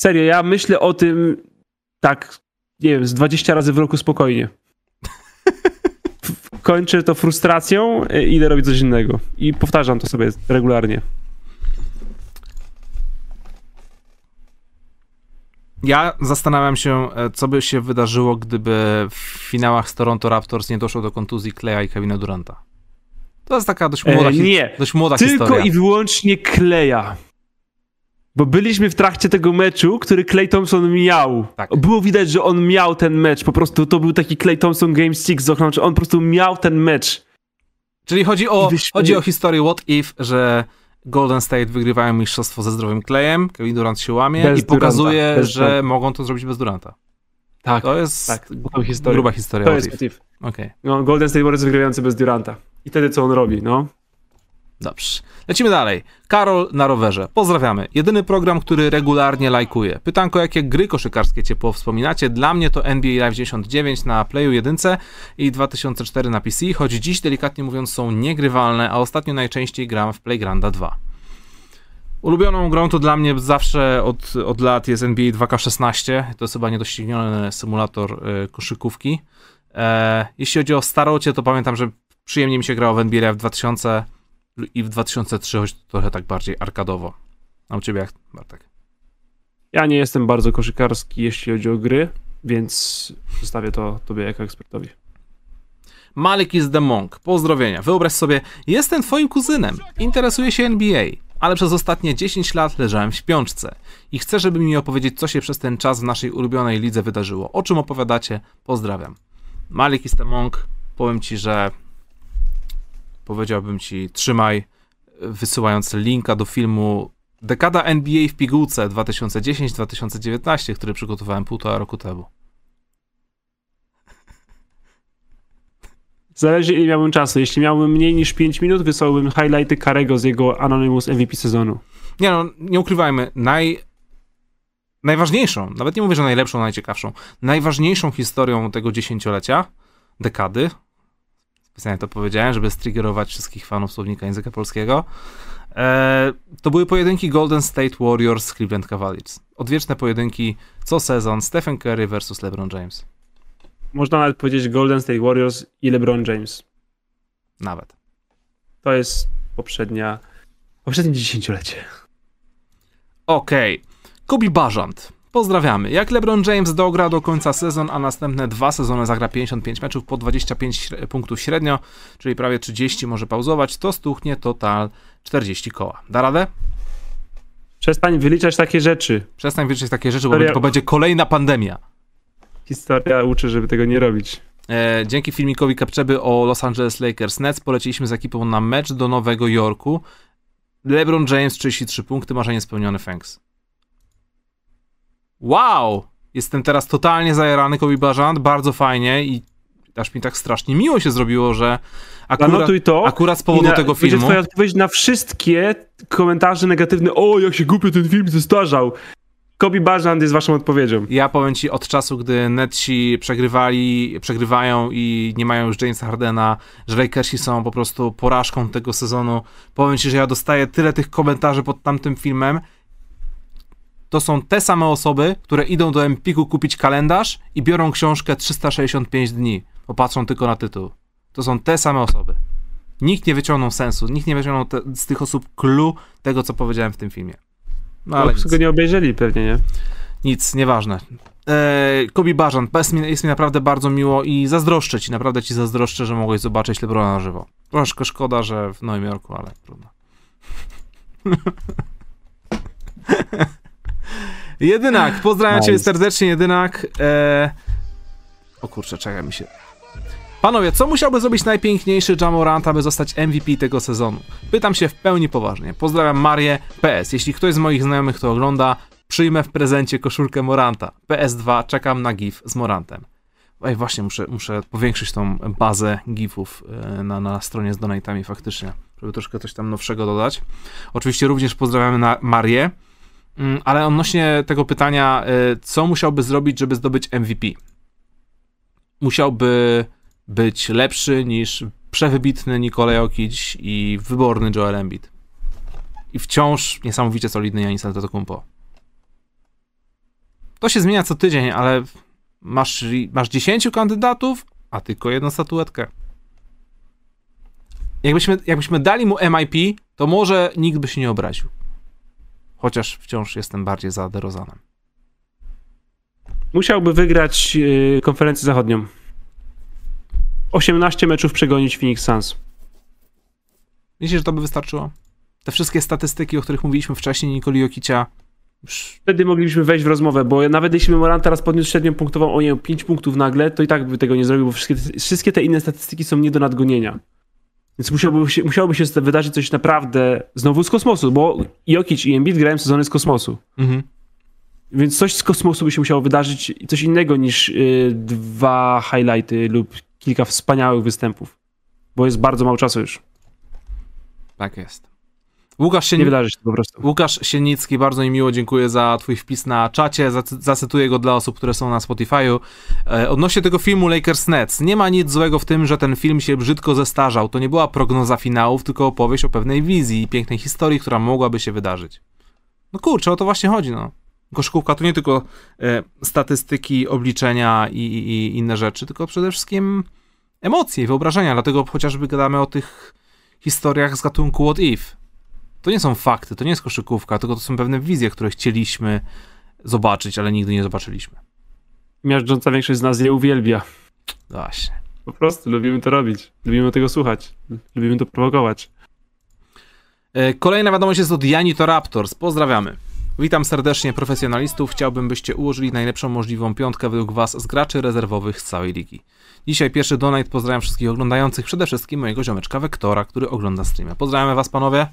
Serio, 0.00 0.22
ja 0.22 0.42
myślę 0.42 0.80
o 0.80 0.94
tym 0.94 1.36
tak, 2.00 2.38
nie 2.82 2.90
wiem, 2.90 3.06
z 3.06 3.14
20 3.14 3.54
razy 3.54 3.72
w 3.72 3.78
roku 3.78 3.96
spokojnie. 3.96 4.48
Kończę 6.62 7.02
to 7.02 7.14
frustracją, 7.14 8.04
y, 8.14 8.22
idę 8.26 8.48
robić 8.48 8.64
coś 8.66 8.80
innego. 8.80 9.20
I 9.38 9.54
powtarzam 9.54 9.98
to 9.98 10.06
sobie 10.06 10.28
regularnie. 10.48 11.00
Ja 15.82 16.12
zastanawiam 16.20 16.76
się, 16.76 17.08
e, 17.14 17.30
co 17.30 17.48
by 17.48 17.62
się 17.62 17.80
wydarzyło, 17.80 18.36
gdyby 18.36 19.06
w 19.10 19.14
finałach 19.50 19.90
z 19.90 19.94
Toronto 19.94 20.28
Raptors 20.28 20.68
nie 20.70 20.78
doszło 20.78 21.02
do 21.02 21.10
kontuzji 21.10 21.52
Kleja 21.52 21.82
i 21.82 21.88
Kevina 21.88 22.18
Duranta. 22.18 22.62
To 23.44 23.54
jest 23.54 23.66
taka 23.66 23.88
dość 23.88 24.04
młoda, 24.06 24.28
E, 24.28 24.32
nie. 24.32 24.74
dość 24.78 24.94
młoda 24.94 25.16
Tylko 25.16 25.44
historia. 25.44 25.64
i 25.64 25.70
wyłącznie 25.70 26.36
Kleja. 26.38 27.16
Bo 28.36 28.46
byliśmy 28.46 28.90
w 28.90 28.94
trakcie 28.94 29.28
tego 29.28 29.52
meczu, 29.52 29.98
który 29.98 30.24
Clay 30.24 30.48
Thompson 30.48 30.92
miał. 30.92 31.46
Tak. 31.56 31.76
Było 31.76 32.00
widać, 32.00 32.30
że 32.30 32.42
on 32.42 32.66
miał 32.66 32.94
ten 32.94 33.14
mecz. 33.14 33.44
Po 33.44 33.52
prostu 33.52 33.86
to 33.86 34.00
był 34.00 34.12
taki 34.12 34.36
Clay 34.36 34.56
Thompson 34.56 34.92
Game 34.92 35.14
6 35.14 35.40
z 35.40 35.50
Oklahoma. 35.50 35.76
On 35.86 35.94
po 35.94 35.96
prostu 36.00 36.20
miał 36.20 36.56
ten 36.56 36.76
mecz. 36.76 37.24
Czyli 38.04 38.24
chodzi 38.24 38.48
o, 38.48 38.70
chodzi 38.92 39.16
o 39.16 39.20
historię 39.22 39.62
what 39.62 39.82
if, 39.88 40.12
że 40.18 40.64
Golden 41.06 41.40
State 41.40 41.66
wygrywają 41.66 42.12
mistrzostwo 42.12 42.62
ze 42.62 42.70
zdrowym 42.70 43.02
Klejem, 43.02 43.48
Kevin 43.50 43.74
Durant 43.74 44.00
się 44.00 44.12
łamie 44.12 44.42
Bez 44.42 44.60
i 44.60 44.62
pokazuje, 44.62 45.22
Duranta, 45.22 45.42
że 45.42 45.60
Duranta. 45.64 45.82
mogą 45.88 46.12
to 46.12 46.24
zrobić 46.24 46.44
bez 46.44 46.58
Duranta. 46.58 46.94
Tak, 47.62 47.82
To 47.82 47.96
jest 47.98 48.26
tak. 48.26 48.48
Tą 48.74 48.82
historię. 48.82 49.14
gruba 49.14 49.32
historia 49.32 49.64
To 49.66 49.70
what 49.72 49.84
jest 49.84 50.02
if. 50.02 50.04
motyw. 50.06 50.20
Okej. 50.42 50.70
No, 50.84 51.02
Golden 51.02 51.28
State 51.28 51.42
Warriors 51.44 51.64
wygrywający 51.64 52.02
bez 52.02 52.14
Duranta. 52.14 52.56
I 52.84 52.90
wtedy 52.90 53.10
co 53.10 53.22
on 53.24 53.30
robi, 53.32 53.62
no? 53.62 53.86
Dobrze. 54.80 55.20
Lecimy 55.48 55.70
dalej. 55.70 56.02
Karol 56.28 56.68
na 56.72 56.86
rowerze. 56.86 57.28
Pozdrawiamy. 57.34 57.88
Jedyny 57.94 58.22
program, 58.22 58.60
który 58.60 58.90
regularnie 58.90 59.50
lajkuje. 59.50 60.00
Pytanko, 60.04 60.38
jakie 60.38 60.62
gry 60.62 60.88
koszykarskie 60.88 61.42
ciepło 61.42 61.72
wspominacie? 61.72 62.30
Dla 62.30 62.54
mnie 62.54 62.70
to 62.70 62.84
NBA 62.84 63.20
Live 63.20 63.34
99 63.34 64.04
na 64.04 64.24
Playu 64.24 64.52
1 64.52 64.76
i 65.38 65.52
2004 65.52 66.30
na 66.30 66.40
PC, 66.40 66.72
choć 66.72 66.92
dziś 66.92 67.20
delikatnie 67.20 67.64
mówiąc 67.64 67.92
są 67.92 68.10
niegrywalne, 68.10 68.90
a 68.90 68.96
ostatnio 68.96 69.34
najczęściej 69.34 69.86
gram 69.86 70.12
w 70.12 70.20
Playgrounda 70.20 70.70
2. 70.70 70.96
Ulubioną 72.22 72.70
grą 72.70 72.88
to 72.88 72.98
dla 72.98 73.16
mnie 73.16 73.38
zawsze 73.38 74.02
od, 74.04 74.36
od 74.36 74.60
lat 74.60 74.88
jest 74.88 75.02
NBA 75.02 75.30
2K16. 75.30 76.24
To 76.36 76.44
jest 76.44 76.52
chyba 76.52 76.70
niedościgniony 76.70 77.52
symulator 77.52 78.28
y, 78.28 78.48
koszykówki. 78.48 79.20
E, 79.74 80.26
jeśli 80.38 80.58
chodzi 80.58 80.74
o 80.74 80.82
starocie, 80.82 81.32
to 81.32 81.42
pamiętam, 81.42 81.76
że 81.76 81.90
przyjemnie 82.24 82.58
mi 82.58 82.64
się 82.64 82.74
grało 82.74 82.94
w 82.94 82.98
NBA 82.98 83.32
w 83.32 83.36
2000 83.36 84.04
i 84.74 84.82
w 84.82 84.88
2003, 84.88 85.58
choć 85.58 85.72
trochę 85.74 86.10
tak 86.10 86.24
bardziej 86.24 86.56
arkadowo. 86.60 87.12
A 87.68 87.76
u 87.76 87.80
ciebie 87.80 88.00
jak, 88.00 88.12
Bartek? 88.34 88.68
Ja 89.72 89.86
nie 89.86 89.96
jestem 89.96 90.26
bardzo 90.26 90.52
koszykarski, 90.52 91.22
jeśli 91.22 91.52
chodzi 91.52 91.70
o 91.70 91.76
gry, 91.76 92.08
więc 92.44 93.12
zostawię 93.40 93.72
to 93.72 94.00
tobie 94.06 94.24
jako 94.24 94.42
ekspertowi. 94.42 94.88
Malik 96.14 96.54
is 96.54 96.70
the 96.70 96.80
Monk. 96.80 97.18
Pozdrowienia. 97.18 97.82
Wyobraź 97.82 98.12
sobie, 98.12 98.40
jestem 98.66 99.02
twoim 99.02 99.28
kuzynem. 99.28 99.78
Interesuję 99.98 100.52
się 100.52 100.64
NBA, 100.64 101.04
ale 101.40 101.54
przez 101.54 101.72
ostatnie 101.72 102.14
10 102.14 102.54
lat 102.54 102.78
leżałem 102.78 103.10
w 103.10 103.16
śpiączce. 103.16 103.74
I 104.12 104.18
chcę, 104.18 104.40
żeby 104.40 104.58
mi 104.58 104.76
opowiedzieć, 104.76 105.18
co 105.18 105.26
się 105.26 105.40
przez 105.40 105.58
ten 105.58 105.78
czas 105.78 106.00
w 106.00 106.02
naszej 106.02 106.30
ulubionej 106.30 106.80
lidze 106.80 107.02
wydarzyło. 107.02 107.52
O 107.52 107.62
czym 107.62 107.78
opowiadacie? 107.78 108.40
Pozdrawiam. 108.64 109.14
Malik 109.70 110.04
is 110.04 110.16
the 110.16 110.24
Monk. 110.24 110.66
Powiem 110.96 111.20
ci, 111.20 111.36
że 111.36 111.70
powiedziałbym 113.34 113.78
ci, 113.78 114.10
trzymaj, 114.12 114.64
wysyłając 115.20 115.94
linka 115.94 116.36
do 116.36 116.44
filmu 116.44 117.10
Dekada 117.42 117.82
NBA 117.82 118.28
w 118.28 118.34
pigułce 118.34 118.88
2010-2019, 118.88 120.74
który 120.74 120.94
przygotowałem 120.94 121.44
półtora 121.44 121.78
roku 121.78 121.96
temu. 121.96 122.24
Zależy 126.34 126.74
ile 126.74 126.86
miałbym 126.86 127.12
czasu. 127.12 127.40
Jeśli 127.40 127.62
miałbym 127.62 127.90
mniej 127.90 128.14
niż 128.14 128.32
5 128.32 128.60
minut, 128.60 128.82
wysłałbym 128.82 129.30
highlighty 129.30 129.76
Karego 129.76 130.18
z 130.18 130.24
jego 130.24 130.60
Anonymous 130.60 131.08
MVP 131.08 131.36
sezonu. 131.36 131.78
Nie 132.20 132.30
no, 132.30 132.44
nie 132.58 132.80
ukrywajmy, 132.80 133.30
naj... 133.34 133.78
najważniejszą, 135.02 135.70
nawet 135.70 135.96
nie 135.96 136.02
mówię, 136.02 136.14
że 136.14 136.22
najlepszą, 136.22 136.58
najciekawszą, 136.58 137.12
najważniejszą 137.42 138.10
historią 138.10 138.70
tego 138.70 138.92
dziesięciolecia, 138.92 139.64
dekady, 140.20 140.70
specjalnie 141.80 141.98
to 141.98 142.08
powiedziałem, 142.08 142.54
żeby 142.54 142.70
striggerować 142.70 143.28
wszystkich 143.28 143.66
fanów 143.66 143.92
słownika 143.92 144.26
języka 144.26 144.50
polskiego, 144.50 145.04
e, 145.76 146.32
to 146.62 146.70
były 146.70 146.86
pojedynki 146.86 147.28
Golden 147.28 147.62
State 147.62 147.96
Warriors 148.00 148.44
z 148.44 148.54
Cleveland 148.54 148.86
Cavaliers. 148.86 149.40
Odwieczne 149.56 149.96
pojedynki 149.96 150.56
co 150.84 151.00
sezon 151.00 151.42
Stephen 151.42 151.78
Curry 151.78 152.06
versus 152.06 152.42
LeBron 152.42 152.68
James. 152.72 153.04
Można 153.92 154.18
nawet 154.18 154.36
powiedzieć 154.36 154.68
Golden 154.68 155.00
State 155.00 155.20
Warriors 155.20 155.66
i 155.82 155.90
LeBron 155.90 156.24
James. 156.26 156.62
Nawet. 157.60 157.96
To 158.82 158.92
jest 158.92 159.28
poprzednia, 159.56 160.18
poprzednie 160.84 161.12
dziesięciolecie. 161.12 161.76
Okej. 163.26 163.78
Okay. 163.78 163.90
Kobe 164.26 164.50
Barzant. 164.50 165.12
Pozdrawiamy. 165.32 165.90
Jak 165.90 166.10
LeBron 166.10 166.42
James 166.46 166.74
dogra 166.74 167.08
do 167.08 167.20
końca 167.20 167.52
sezon, 167.52 167.90
a 167.90 167.98
następne 167.98 168.48
dwa 168.48 168.72
sezony 168.72 169.06
zagra 169.06 169.28
55 169.28 169.82
meczów 169.82 170.04
po 170.04 170.16
25 170.16 170.88
punktów 171.08 171.40
średnio, 171.40 171.78
czyli 172.18 172.34
prawie 172.34 172.58
30 172.58 173.06
może 173.06 173.26
pauzować, 173.26 173.76
to 173.76 173.92
stuchnie 173.92 174.36
total 174.36 174.90
40 175.22 175.70
koła. 175.70 176.02
Da 176.08 176.22
radę? 176.22 176.46
Przestań 177.78 178.18
wyliczać 178.18 178.56
takie 178.56 178.80
rzeczy. 178.80 179.26
Przestań 179.36 179.66
wyliczać 179.66 179.90
takie 179.90 180.12
rzeczy, 180.12 180.22
Historia... 180.22 180.52
bo 180.52 180.60
będzie 180.60 180.82
kolejna 180.82 181.26
pandemia. 181.26 181.78
Historia 182.64 183.22
uczy, 183.22 183.48
żeby 183.48 183.68
tego 183.68 183.84
nie 183.84 184.00
robić. 184.00 184.40
E, 184.70 185.02
dzięki 185.06 185.32
filmikowi 185.32 185.76
Kapczeby 185.76 186.22
o 186.22 186.44
Los 186.44 186.64
Angeles 186.64 187.00
Lakers 187.00 187.40
Nets 187.40 187.60
poleciliśmy 187.60 188.06
z 188.06 188.12
ekipą 188.12 188.44
na 188.44 188.60
mecz 188.60 188.92
do 188.92 189.08
Nowego 189.08 189.48
Jorku. 189.48 190.00
LeBron 190.84 191.26
James 191.30 191.54
33 191.54 192.04
punkty, 192.04 192.34
marzenie 192.34 192.60
spełnione, 192.60 192.98
thanks. 192.98 193.40
Wow! 195.40 196.04
Jestem 196.34 196.62
teraz 196.62 196.86
totalnie 196.86 197.34
zajarany 197.34 197.78
Kobe 197.78 197.98
Bryant, 197.98 198.38
bardzo 198.38 198.72
fajnie 198.72 199.24
i 199.24 199.42
aż 199.96 200.14
mi 200.14 200.20
tak 200.20 200.36
strasznie 200.36 200.74
miło 200.74 201.00
się 201.00 201.10
zrobiło, 201.10 201.54
że 201.54 201.78
akurat, 202.28 202.70
to 202.84 203.06
akurat 203.06 203.38
z 203.38 203.42
powodu 203.42 203.68
na, 203.68 203.72
tego 203.72 203.94
filmu... 203.94 204.12
Będzie 204.12 204.26
twoja 204.26 204.40
odpowiedź 204.40 204.74
na 204.74 204.88
wszystkie 204.88 205.74
komentarze 206.08 206.66
negatywne, 206.66 207.14
o 207.14 207.38
jak 207.38 207.54
się 207.54 207.64
głupio 207.64 207.90
ten 207.90 208.08
film 208.08 208.28
zestarzał. 208.28 208.92
Kobe 209.56 209.80
Bryant 209.80 210.22
jest 210.22 210.34
waszą 210.34 210.54
odpowiedzią. 210.54 211.06
Ja 211.10 211.28
powiem 211.28 211.54
ci, 211.54 211.70
od 211.70 211.88
czasu, 211.88 212.18
gdy 212.18 212.48
Netsi 212.48 213.18
przegrywali, 213.20 214.18
przegrywają 214.20 214.88
i 214.92 215.34
nie 215.36 215.46
mają 215.46 215.66
już 215.66 215.82
Jamesa 215.82 216.06
Hardena, 216.06 216.56
że 216.88 216.96
Lakersi 216.96 217.38
są 217.38 217.64
po 217.64 217.70
prostu 217.70 218.12
porażką 218.12 218.68
tego 218.68 218.92
sezonu, 218.92 219.42
powiem 219.74 219.98
ci, 219.98 220.10
że 220.10 220.16
ja 220.16 220.26
dostaję 220.26 220.66
tyle 220.66 220.92
tych 220.92 221.10
komentarzy 221.10 221.62
pod 221.62 221.82
tamtym 221.82 222.16
filmem, 222.16 222.60
to 224.10 224.20
są 224.20 224.42
te 224.42 224.60
same 224.60 224.86
osoby, 224.86 225.36
które 225.42 225.64
idą 225.64 225.92
do 225.92 226.04
Empiku 226.04 226.46
kupić 226.46 226.76
kalendarz 226.76 227.38
i 227.54 227.62
biorą 227.62 227.90
książkę 227.90 228.36
365 228.36 229.32
dni, 229.32 229.64
popatrzą 229.86 230.26
tylko 230.26 230.46
na 230.46 230.56
tytuł. 230.56 230.90
To 231.32 231.42
są 231.42 231.58
te 231.58 231.78
same 231.78 232.00
osoby. 232.00 232.34
Nikt 233.00 233.26
nie 233.26 233.34
wyciągnął 233.34 233.70
sensu, 233.70 234.08
nikt 234.08 234.26
nie 234.26 234.34
wyciągnął 234.34 234.64
te, 234.64 234.80
z 234.94 235.06
tych 235.06 235.22
osób 235.22 235.46
clue 235.54 235.94
tego, 236.22 236.42
co 236.42 236.54
powiedziałem 236.54 236.92
w 236.92 236.96
tym 236.96 237.10
filmie. 237.10 237.34
No, 238.06 238.16
ale 238.16 238.32
no, 238.32 238.50
go 238.50 238.56
nie 238.56 238.68
obejrzeli 238.68 239.14
pewnie, 239.14 239.44
nie? 239.44 239.58
Nic, 240.24 240.54
nieważne. 240.54 240.98
Eee, 241.46 242.08
Kobi 242.08 242.34
Barzan, 242.34 242.68
jest 242.74 242.92
mi, 242.92 243.10
jest 243.10 243.24
mi 243.24 243.28
naprawdę 243.28 243.60
bardzo 243.60 243.90
miło 243.90 244.22
i 244.22 244.46
zazdroszczę 244.46 245.00
ci, 245.00 245.10
naprawdę 245.10 245.42
ci 245.42 245.54
zazdroszczę, 245.54 246.06
że 246.06 246.14
mogłeś 246.14 246.40
zobaczyć 246.40 246.82
Lebrona 246.82 247.12
na 247.12 247.20
żywo. 247.20 247.46
Troszkę 247.70 248.04
szkoda, 248.04 248.42
że 248.42 248.74
w 248.74 248.82
Nowym 248.82 249.04
Jorku, 249.04 249.34
ale 249.34 249.50
trudno. 249.64 249.88
Jedynak, 254.60 255.20
pozdrawiam 255.20 255.60
nice. 255.60 255.72
cię 255.72 255.78
serdecznie, 255.78 256.28
Jedynak. 256.28 256.86
Eee... 257.00 257.50
O 258.62 258.68
kurczę, 258.68 258.98
czekaj 258.98 259.24
mi 259.24 259.32
się. 259.32 259.44
Panowie, 260.42 260.72
co 260.72 260.86
musiałby 260.86 261.20
zrobić 261.20 261.44
najpiękniejszy 261.44 262.16
Jamorant, 262.20 262.68
aby 262.68 262.82
zostać 262.82 263.14
MVP 263.16 263.56
tego 263.56 263.80
sezonu? 263.80 264.20
Pytam 264.50 264.74
się 264.74 264.88
w 264.88 264.94
pełni 264.94 265.28
poważnie. 265.28 265.74
Pozdrawiam 265.74 266.20
Marię. 266.20 266.58
PS, 266.80 267.12
jeśli 267.12 267.34
ktoś 267.34 267.54
z 267.54 267.58
moich 267.58 267.82
znajomych 267.82 268.20
to 268.20 268.32
ogląda, 268.32 268.76
przyjmę 269.08 269.42
w 269.42 269.48
prezencie 269.48 269.98
koszulkę 269.98 270.42
Moranta. 270.42 270.92
PS2, 271.08 271.66
czekam 271.66 272.02
na 272.02 272.14
GIF 272.14 272.42
z 272.44 272.56
Morantem. 272.56 273.04
Ej, 273.64 273.76
właśnie, 273.76 274.04
muszę, 274.04 274.24
muszę 274.28 274.60
powiększyć 274.70 275.12
tą 275.12 275.38
bazę 275.38 275.98
GIFów 276.14 276.64
e, 276.98 277.02
na, 277.02 277.20
na 277.20 277.40
stronie 277.40 277.74
z 277.74 277.78
donatami 277.78 278.24
faktycznie, 278.24 278.72
żeby 279.00 279.12
troszkę 279.12 279.38
coś 279.38 279.54
tam 279.54 279.70
nowszego 279.70 280.06
dodać. 280.06 280.40
Oczywiście 280.92 281.26
również 281.26 281.54
pozdrawiamy 281.54 281.98
na 281.98 282.18
Marię. 282.20 282.70
Mm, 283.40 283.62
ale 283.64 283.86
odnośnie 283.86 284.44
tego 284.46 284.64
pytania, 284.64 285.24
y, 285.52 285.58
co 285.62 285.86
musiałby 285.86 286.22
zrobić, 286.22 286.58
żeby 286.58 286.76
zdobyć 286.76 287.08
MVP? 287.12 287.46
Musiałby 289.00 289.84
być 290.28 290.68
lepszy 290.68 291.24
niż 291.24 291.64
przewybitny 291.90 292.60
Nikola 292.60 292.92
Jokic 292.92 293.56
i 293.58 293.98
wyborny 294.02 294.50
Joel 294.56 294.74
Embiid. 294.74 295.12
I 296.12 296.18
wciąż 296.18 296.80
niesamowicie 296.84 297.28
solidny 297.28 297.60
Janis 297.60 297.84
Antetokounmpo. 297.84 298.42
To 300.58 300.68
się 300.68 300.80
zmienia 300.80 301.02
co 301.02 301.14
tydzień, 301.14 301.50
ale 301.50 301.82
masz, 302.40 302.84
masz 303.12 303.28
10 303.28 303.68
kandydatów, 303.72 304.46
a 304.70 304.80
tylko 304.80 305.10
jedną 305.10 305.30
statuetkę. 305.30 305.86
Jakbyśmy, 308.02 308.38
jakbyśmy 308.46 308.80
dali 308.80 309.06
mu 309.06 309.16
MIP, 309.30 309.80
to 309.96 310.06
może 310.06 310.52
nikt 310.56 310.78
by 310.78 310.88
się 310.88 311.00
nie 311.00 311.10
obraził. 311.10 311.59
Chociaż 312.60 312.96
wciąż 312.96 313.36
jestem 313.36 313.64
bardziej 313.64 313.90
za 313.90 314.08
DeRozanem. 314.08 314.58
Musiałby 316.52 316.92
wygrać 316.92 317.56
yy, 317.56 318.00
konferencję 318.02 318.46
zachodnią. 318.46 318.86
18 320.52 321.06
meczów 321.06 321.32
przegonić 321.32 321.78
Phoenix 321.78 322.04
Suns. 322.04 322.36
Myślisz, 324.00 324.20
że 324.20 324.24
to 324.24 324.32
by 324.32 324.40
wystarczyło? 324.40 324.90
Te 325.44 325.52
wszystkie 325.52 325.80
statystyki, 325.80 326.38
o 326.38 326.42
których 326.42 326.64
mówiliśmy 326.64 326.94
wcześniej, 326.94 327.32
Nikoli 327.32 327.60
Jokicia. 327.60 328.06
Już... 328.62 329.00
Wtedy 329.02 329.24
moglibyśmy 329.24 329.64
wejść 329.64 329.84
w 329.84 329.88
rozmowę, 329.88 330.24
bo 330.24 330.48
nawet 330.48 330.74
jeśli 330.74 330.94
Morant 330.94 331.24
teraz 331.24 331.42
podniósł 331.42 331.70
średnią 331.70 331.94
punktową 331.94 332.34
o 332.34 332.40
nie 332.40 332.56
5 332.56 332.84
punktów 332.84 333.16
nagle, 333.16 333.50
to 333.50 333.62
i 333.62 333.66
tak 333.66 333.86
by 333.86 333.98
tego 333.98 334.16
nie 334.16 334.24
zrobił, 334.24 334.46
bo 334.46 334.52
wszystkie, 334.52 334.74
wszystkie 334.98 335.32
te 335.32 335.42
inne 335.42 335.60
statystyki 335.60 336.04
są 336.04 336.16
nie 336.16 336.30
do 336.30 336.40
nadgonienia. 336.40 336.98
Więc 337.80 337.90
musiałoby 337.90 338.30
się, 338.30 338.44
musiałoby 338.44 338.74
się 338.74 338.84
wydarzyć 338.84 339.34
coś 339.34 339.52
naprawdę 339.52 340.22
znowu 340.34 340.64
z 340.64 340.70
kosmosu, 340.70 341.12
bo 341.12 341.38
Jokic 341.66 342.06
i 342.06 342.14
Embiid 342.14 342.38
grają 342.38 342.58
sezony 342.58 342.84
z 342.84 342.90
kosmosu. 342.90 343.38
Mhm. 343.58 343.82
Więc 344.72 344.98
coś 344.98 345.14
z 345.14 345.22
kosmosu 345.22 345.64
by 345.64 345.70
się 345.70 345.80
musiało 345.80 346.00
wydarzyć, 346.00 346.54
coś 346.68 346.82
innego 346.82 347.16
niż 347.16 347.48
y, 347.48 347.92
dwa 347.94 348.82
highlighty 348.90 349.48
lub 349.48 349.74
kilka 349.98 350.24
wspaniałych 350.24 350.84
występów, 350.84 351.38
bo 351.96 352.04
jest 352.04 352.18
bardzo 352.20 352.44
mało 352.44 352.56
czasu 352.56 352.80
już. 352.80 353.02
Tak 354.36 354.56
jest. 354.56 354.89
Łukasz, 355.60 355.86
się 355.86 355.98
Nie 355.98 356.04
wydarzy 356.04 356.30
się 356.30 356.38
po 356.44 356.52
prostu. 356.52 356.86
Łukasz 356.86 357.18
Sienicki, 357.22 357.78
bardzo 357.78 358.02
mi 358.02 358.10
miło 358.10 358.32
dziękuję 358.32 358.68
za 358.68 358.96
twój 359.00 359.16
wpis 359.16 359.46
na 359.46 359.68
czacie, 359.68 360.10
Zacy- 360.10 360.40
zacytuję 360.40 360.88
go 360.88 360.98
dla 360.98 361.14
osób, 361.14 361.36
które 361.36 361.54
są 361.54 361.70
na 361.70 361.78
Spotify'u. 361.78 362.40
E, 362.86 363.10
odnośnie 363.10 363.42
tego 363.42 363.58
filmu 363.58 363.88
Lakers 363.88 364.28
Nets, 364.28 364.60
nie 364.60 364.76
ma 364.76 364.88
nic 364.88 365.10
złego 365.10 365.38
w 365.38 365.44
tym, 365.44 365.66
że 365.66 365.78
ten 365.78 365.96
film 365.96 366.20
się 366.20 366.36
brzydko 366.36 366.74
zestarzał. 366.74 367.28
To 367.28 367.38
nie 367.38 367.48
była 367.48 367.68
prognoza 367.68 368.16
finałów, 368.16 368.64
tylko 368.64 368.86
opowieść 368.86 369.24
o 369.24 369.28
pewnej 369.28 369.62
wizji 369.62 370.02
i 370.02 370.08
pięknej 370.08 370.38
historii, 370.38 370.80
która 370.80 370.98
mogłaby 370.98 371.40
się 371.40 371.52
wydarzyć. 371.52 372.00
No 372.72 372.80
kurczę, 372.80 373.12
o 373.12 373.16
to 373.16 373.24
właśnie 373.24 373.50
chodzi, 373.50 373.70
no. 373.70 373.90
Koszykówka 374.34 374.74
to 374.74 374.84
nie 374.84 374.92
tylko 374.92 375.22
e, 375.60 375.82
statystyki, 376.02 376.88
obliczenia 376.88 377.68
i, 377.72 377.78
i, 377.78 378.08
i 378.08 378.38
inne 378.38 378.56
rzeczy, 378.56 378.86
tylko 378.86 379.06
przede 379.06 379.30
wszystkim 379.30 379.84
emocje 380.40 380.84
i 380.84 380.86
wyobrażenia, 380.86 381.34
dlatego 381.34 381.64
chociażby 381.64 382.08
gadamy 382.08 382.40
o 382.40 382.46
tych 382.46 382.94
historiach 383.40 383.96
z 383.96 384.02
gatunku 384.02 384.44
What 384.44 384.58
If. 384.58 384.99
To 385.62 385.70
nie 385.70 385.80
są 385.80 385.94
fakty, 385.94 386.36
to 386.36 386.44
nie 386.44 386.50
jest 386.50 386.62
koszykówka, 386.62 387.18
tylko 387.18 387.34
to 387.34 387.40
są 387.40 387.56
pewne 387.56 387.80
wizje, 387.80 388.10
które 388.10 388.30
chcieliśmy 388.30 389.00
zobaczyć, 389.64 390.18
ale 390.18 390.32
nigdy 390.32 390.52
nie 390.52 390.62
zobaczyliśmy. 390.62 391.18
Miażdżąca 392.04 392.50
większość 392.50 392.78
z 392.78 392.82
nas 392.82 393.00
je 393.00 393.12
uwielbia. 393.12 393.62
Właśnie. 394.30 394.80
Po 395.04 395.12
prostu 395.12 395.50
lubimy 395.50 395.80
to 395.80 395.90
robić. 395.90 396.32
Lubimy 396.44 396.72
tego 396.72 396.88
słuchać. 396.88 397.34
Lubimy 397.74 397.96
to 397.96 398.06
prowokować. 398.06 398.70
E, 400.12 400.34
Kolejna 400.34 400.72
wiadomość 400.72 400.98
jest 400.98 401.12
od 401.12 401.24
Jani 401.24 401.54
to 401.54 401.66
Raptors. 401.66 402.14
Pozdrawiamy. 402.14 402.76
Witam 403.18 403.44
serdecznie 403.44 403.92
profesjonalistów. 403.92 404.70
Chciałbym, 404.70 405.08
byście 405.08 405.36
ułożyli 405.36 405.72
najlepszą 405.72 406.08
możliwą 406.08 406.54
piątkę 406.54 406.88
według 406.88 407.12
Was 407.12 407.42
z 407.42 407.46
graczy 407.46 407.80
rezerwowych 407.80 408.40
z 408.40 408.44
całej 408.44 408.72
ligi. 408.72 409.02
Dzisiaj 409.48 409.70
pierwszy 409.70 409.98
donate. 409.98 410.30
Pozdrawiam 410.30 410.60
wszystkich 410.60 410.90
oglądających, 410.90 411.44
przede 411.44 411.66
wszystkim 411.66 412.00
mojego 412.00 412.24
ziomeczka 412.24 412.60
Wektora, 412.60 413.04
który 413.04 413.30
ogląda 413.30 413.64
streama. 413.64 413.94
Pozdrawiamy 413.94 414.34
Was, 414.34 414.48
panowie. 414.48 414.86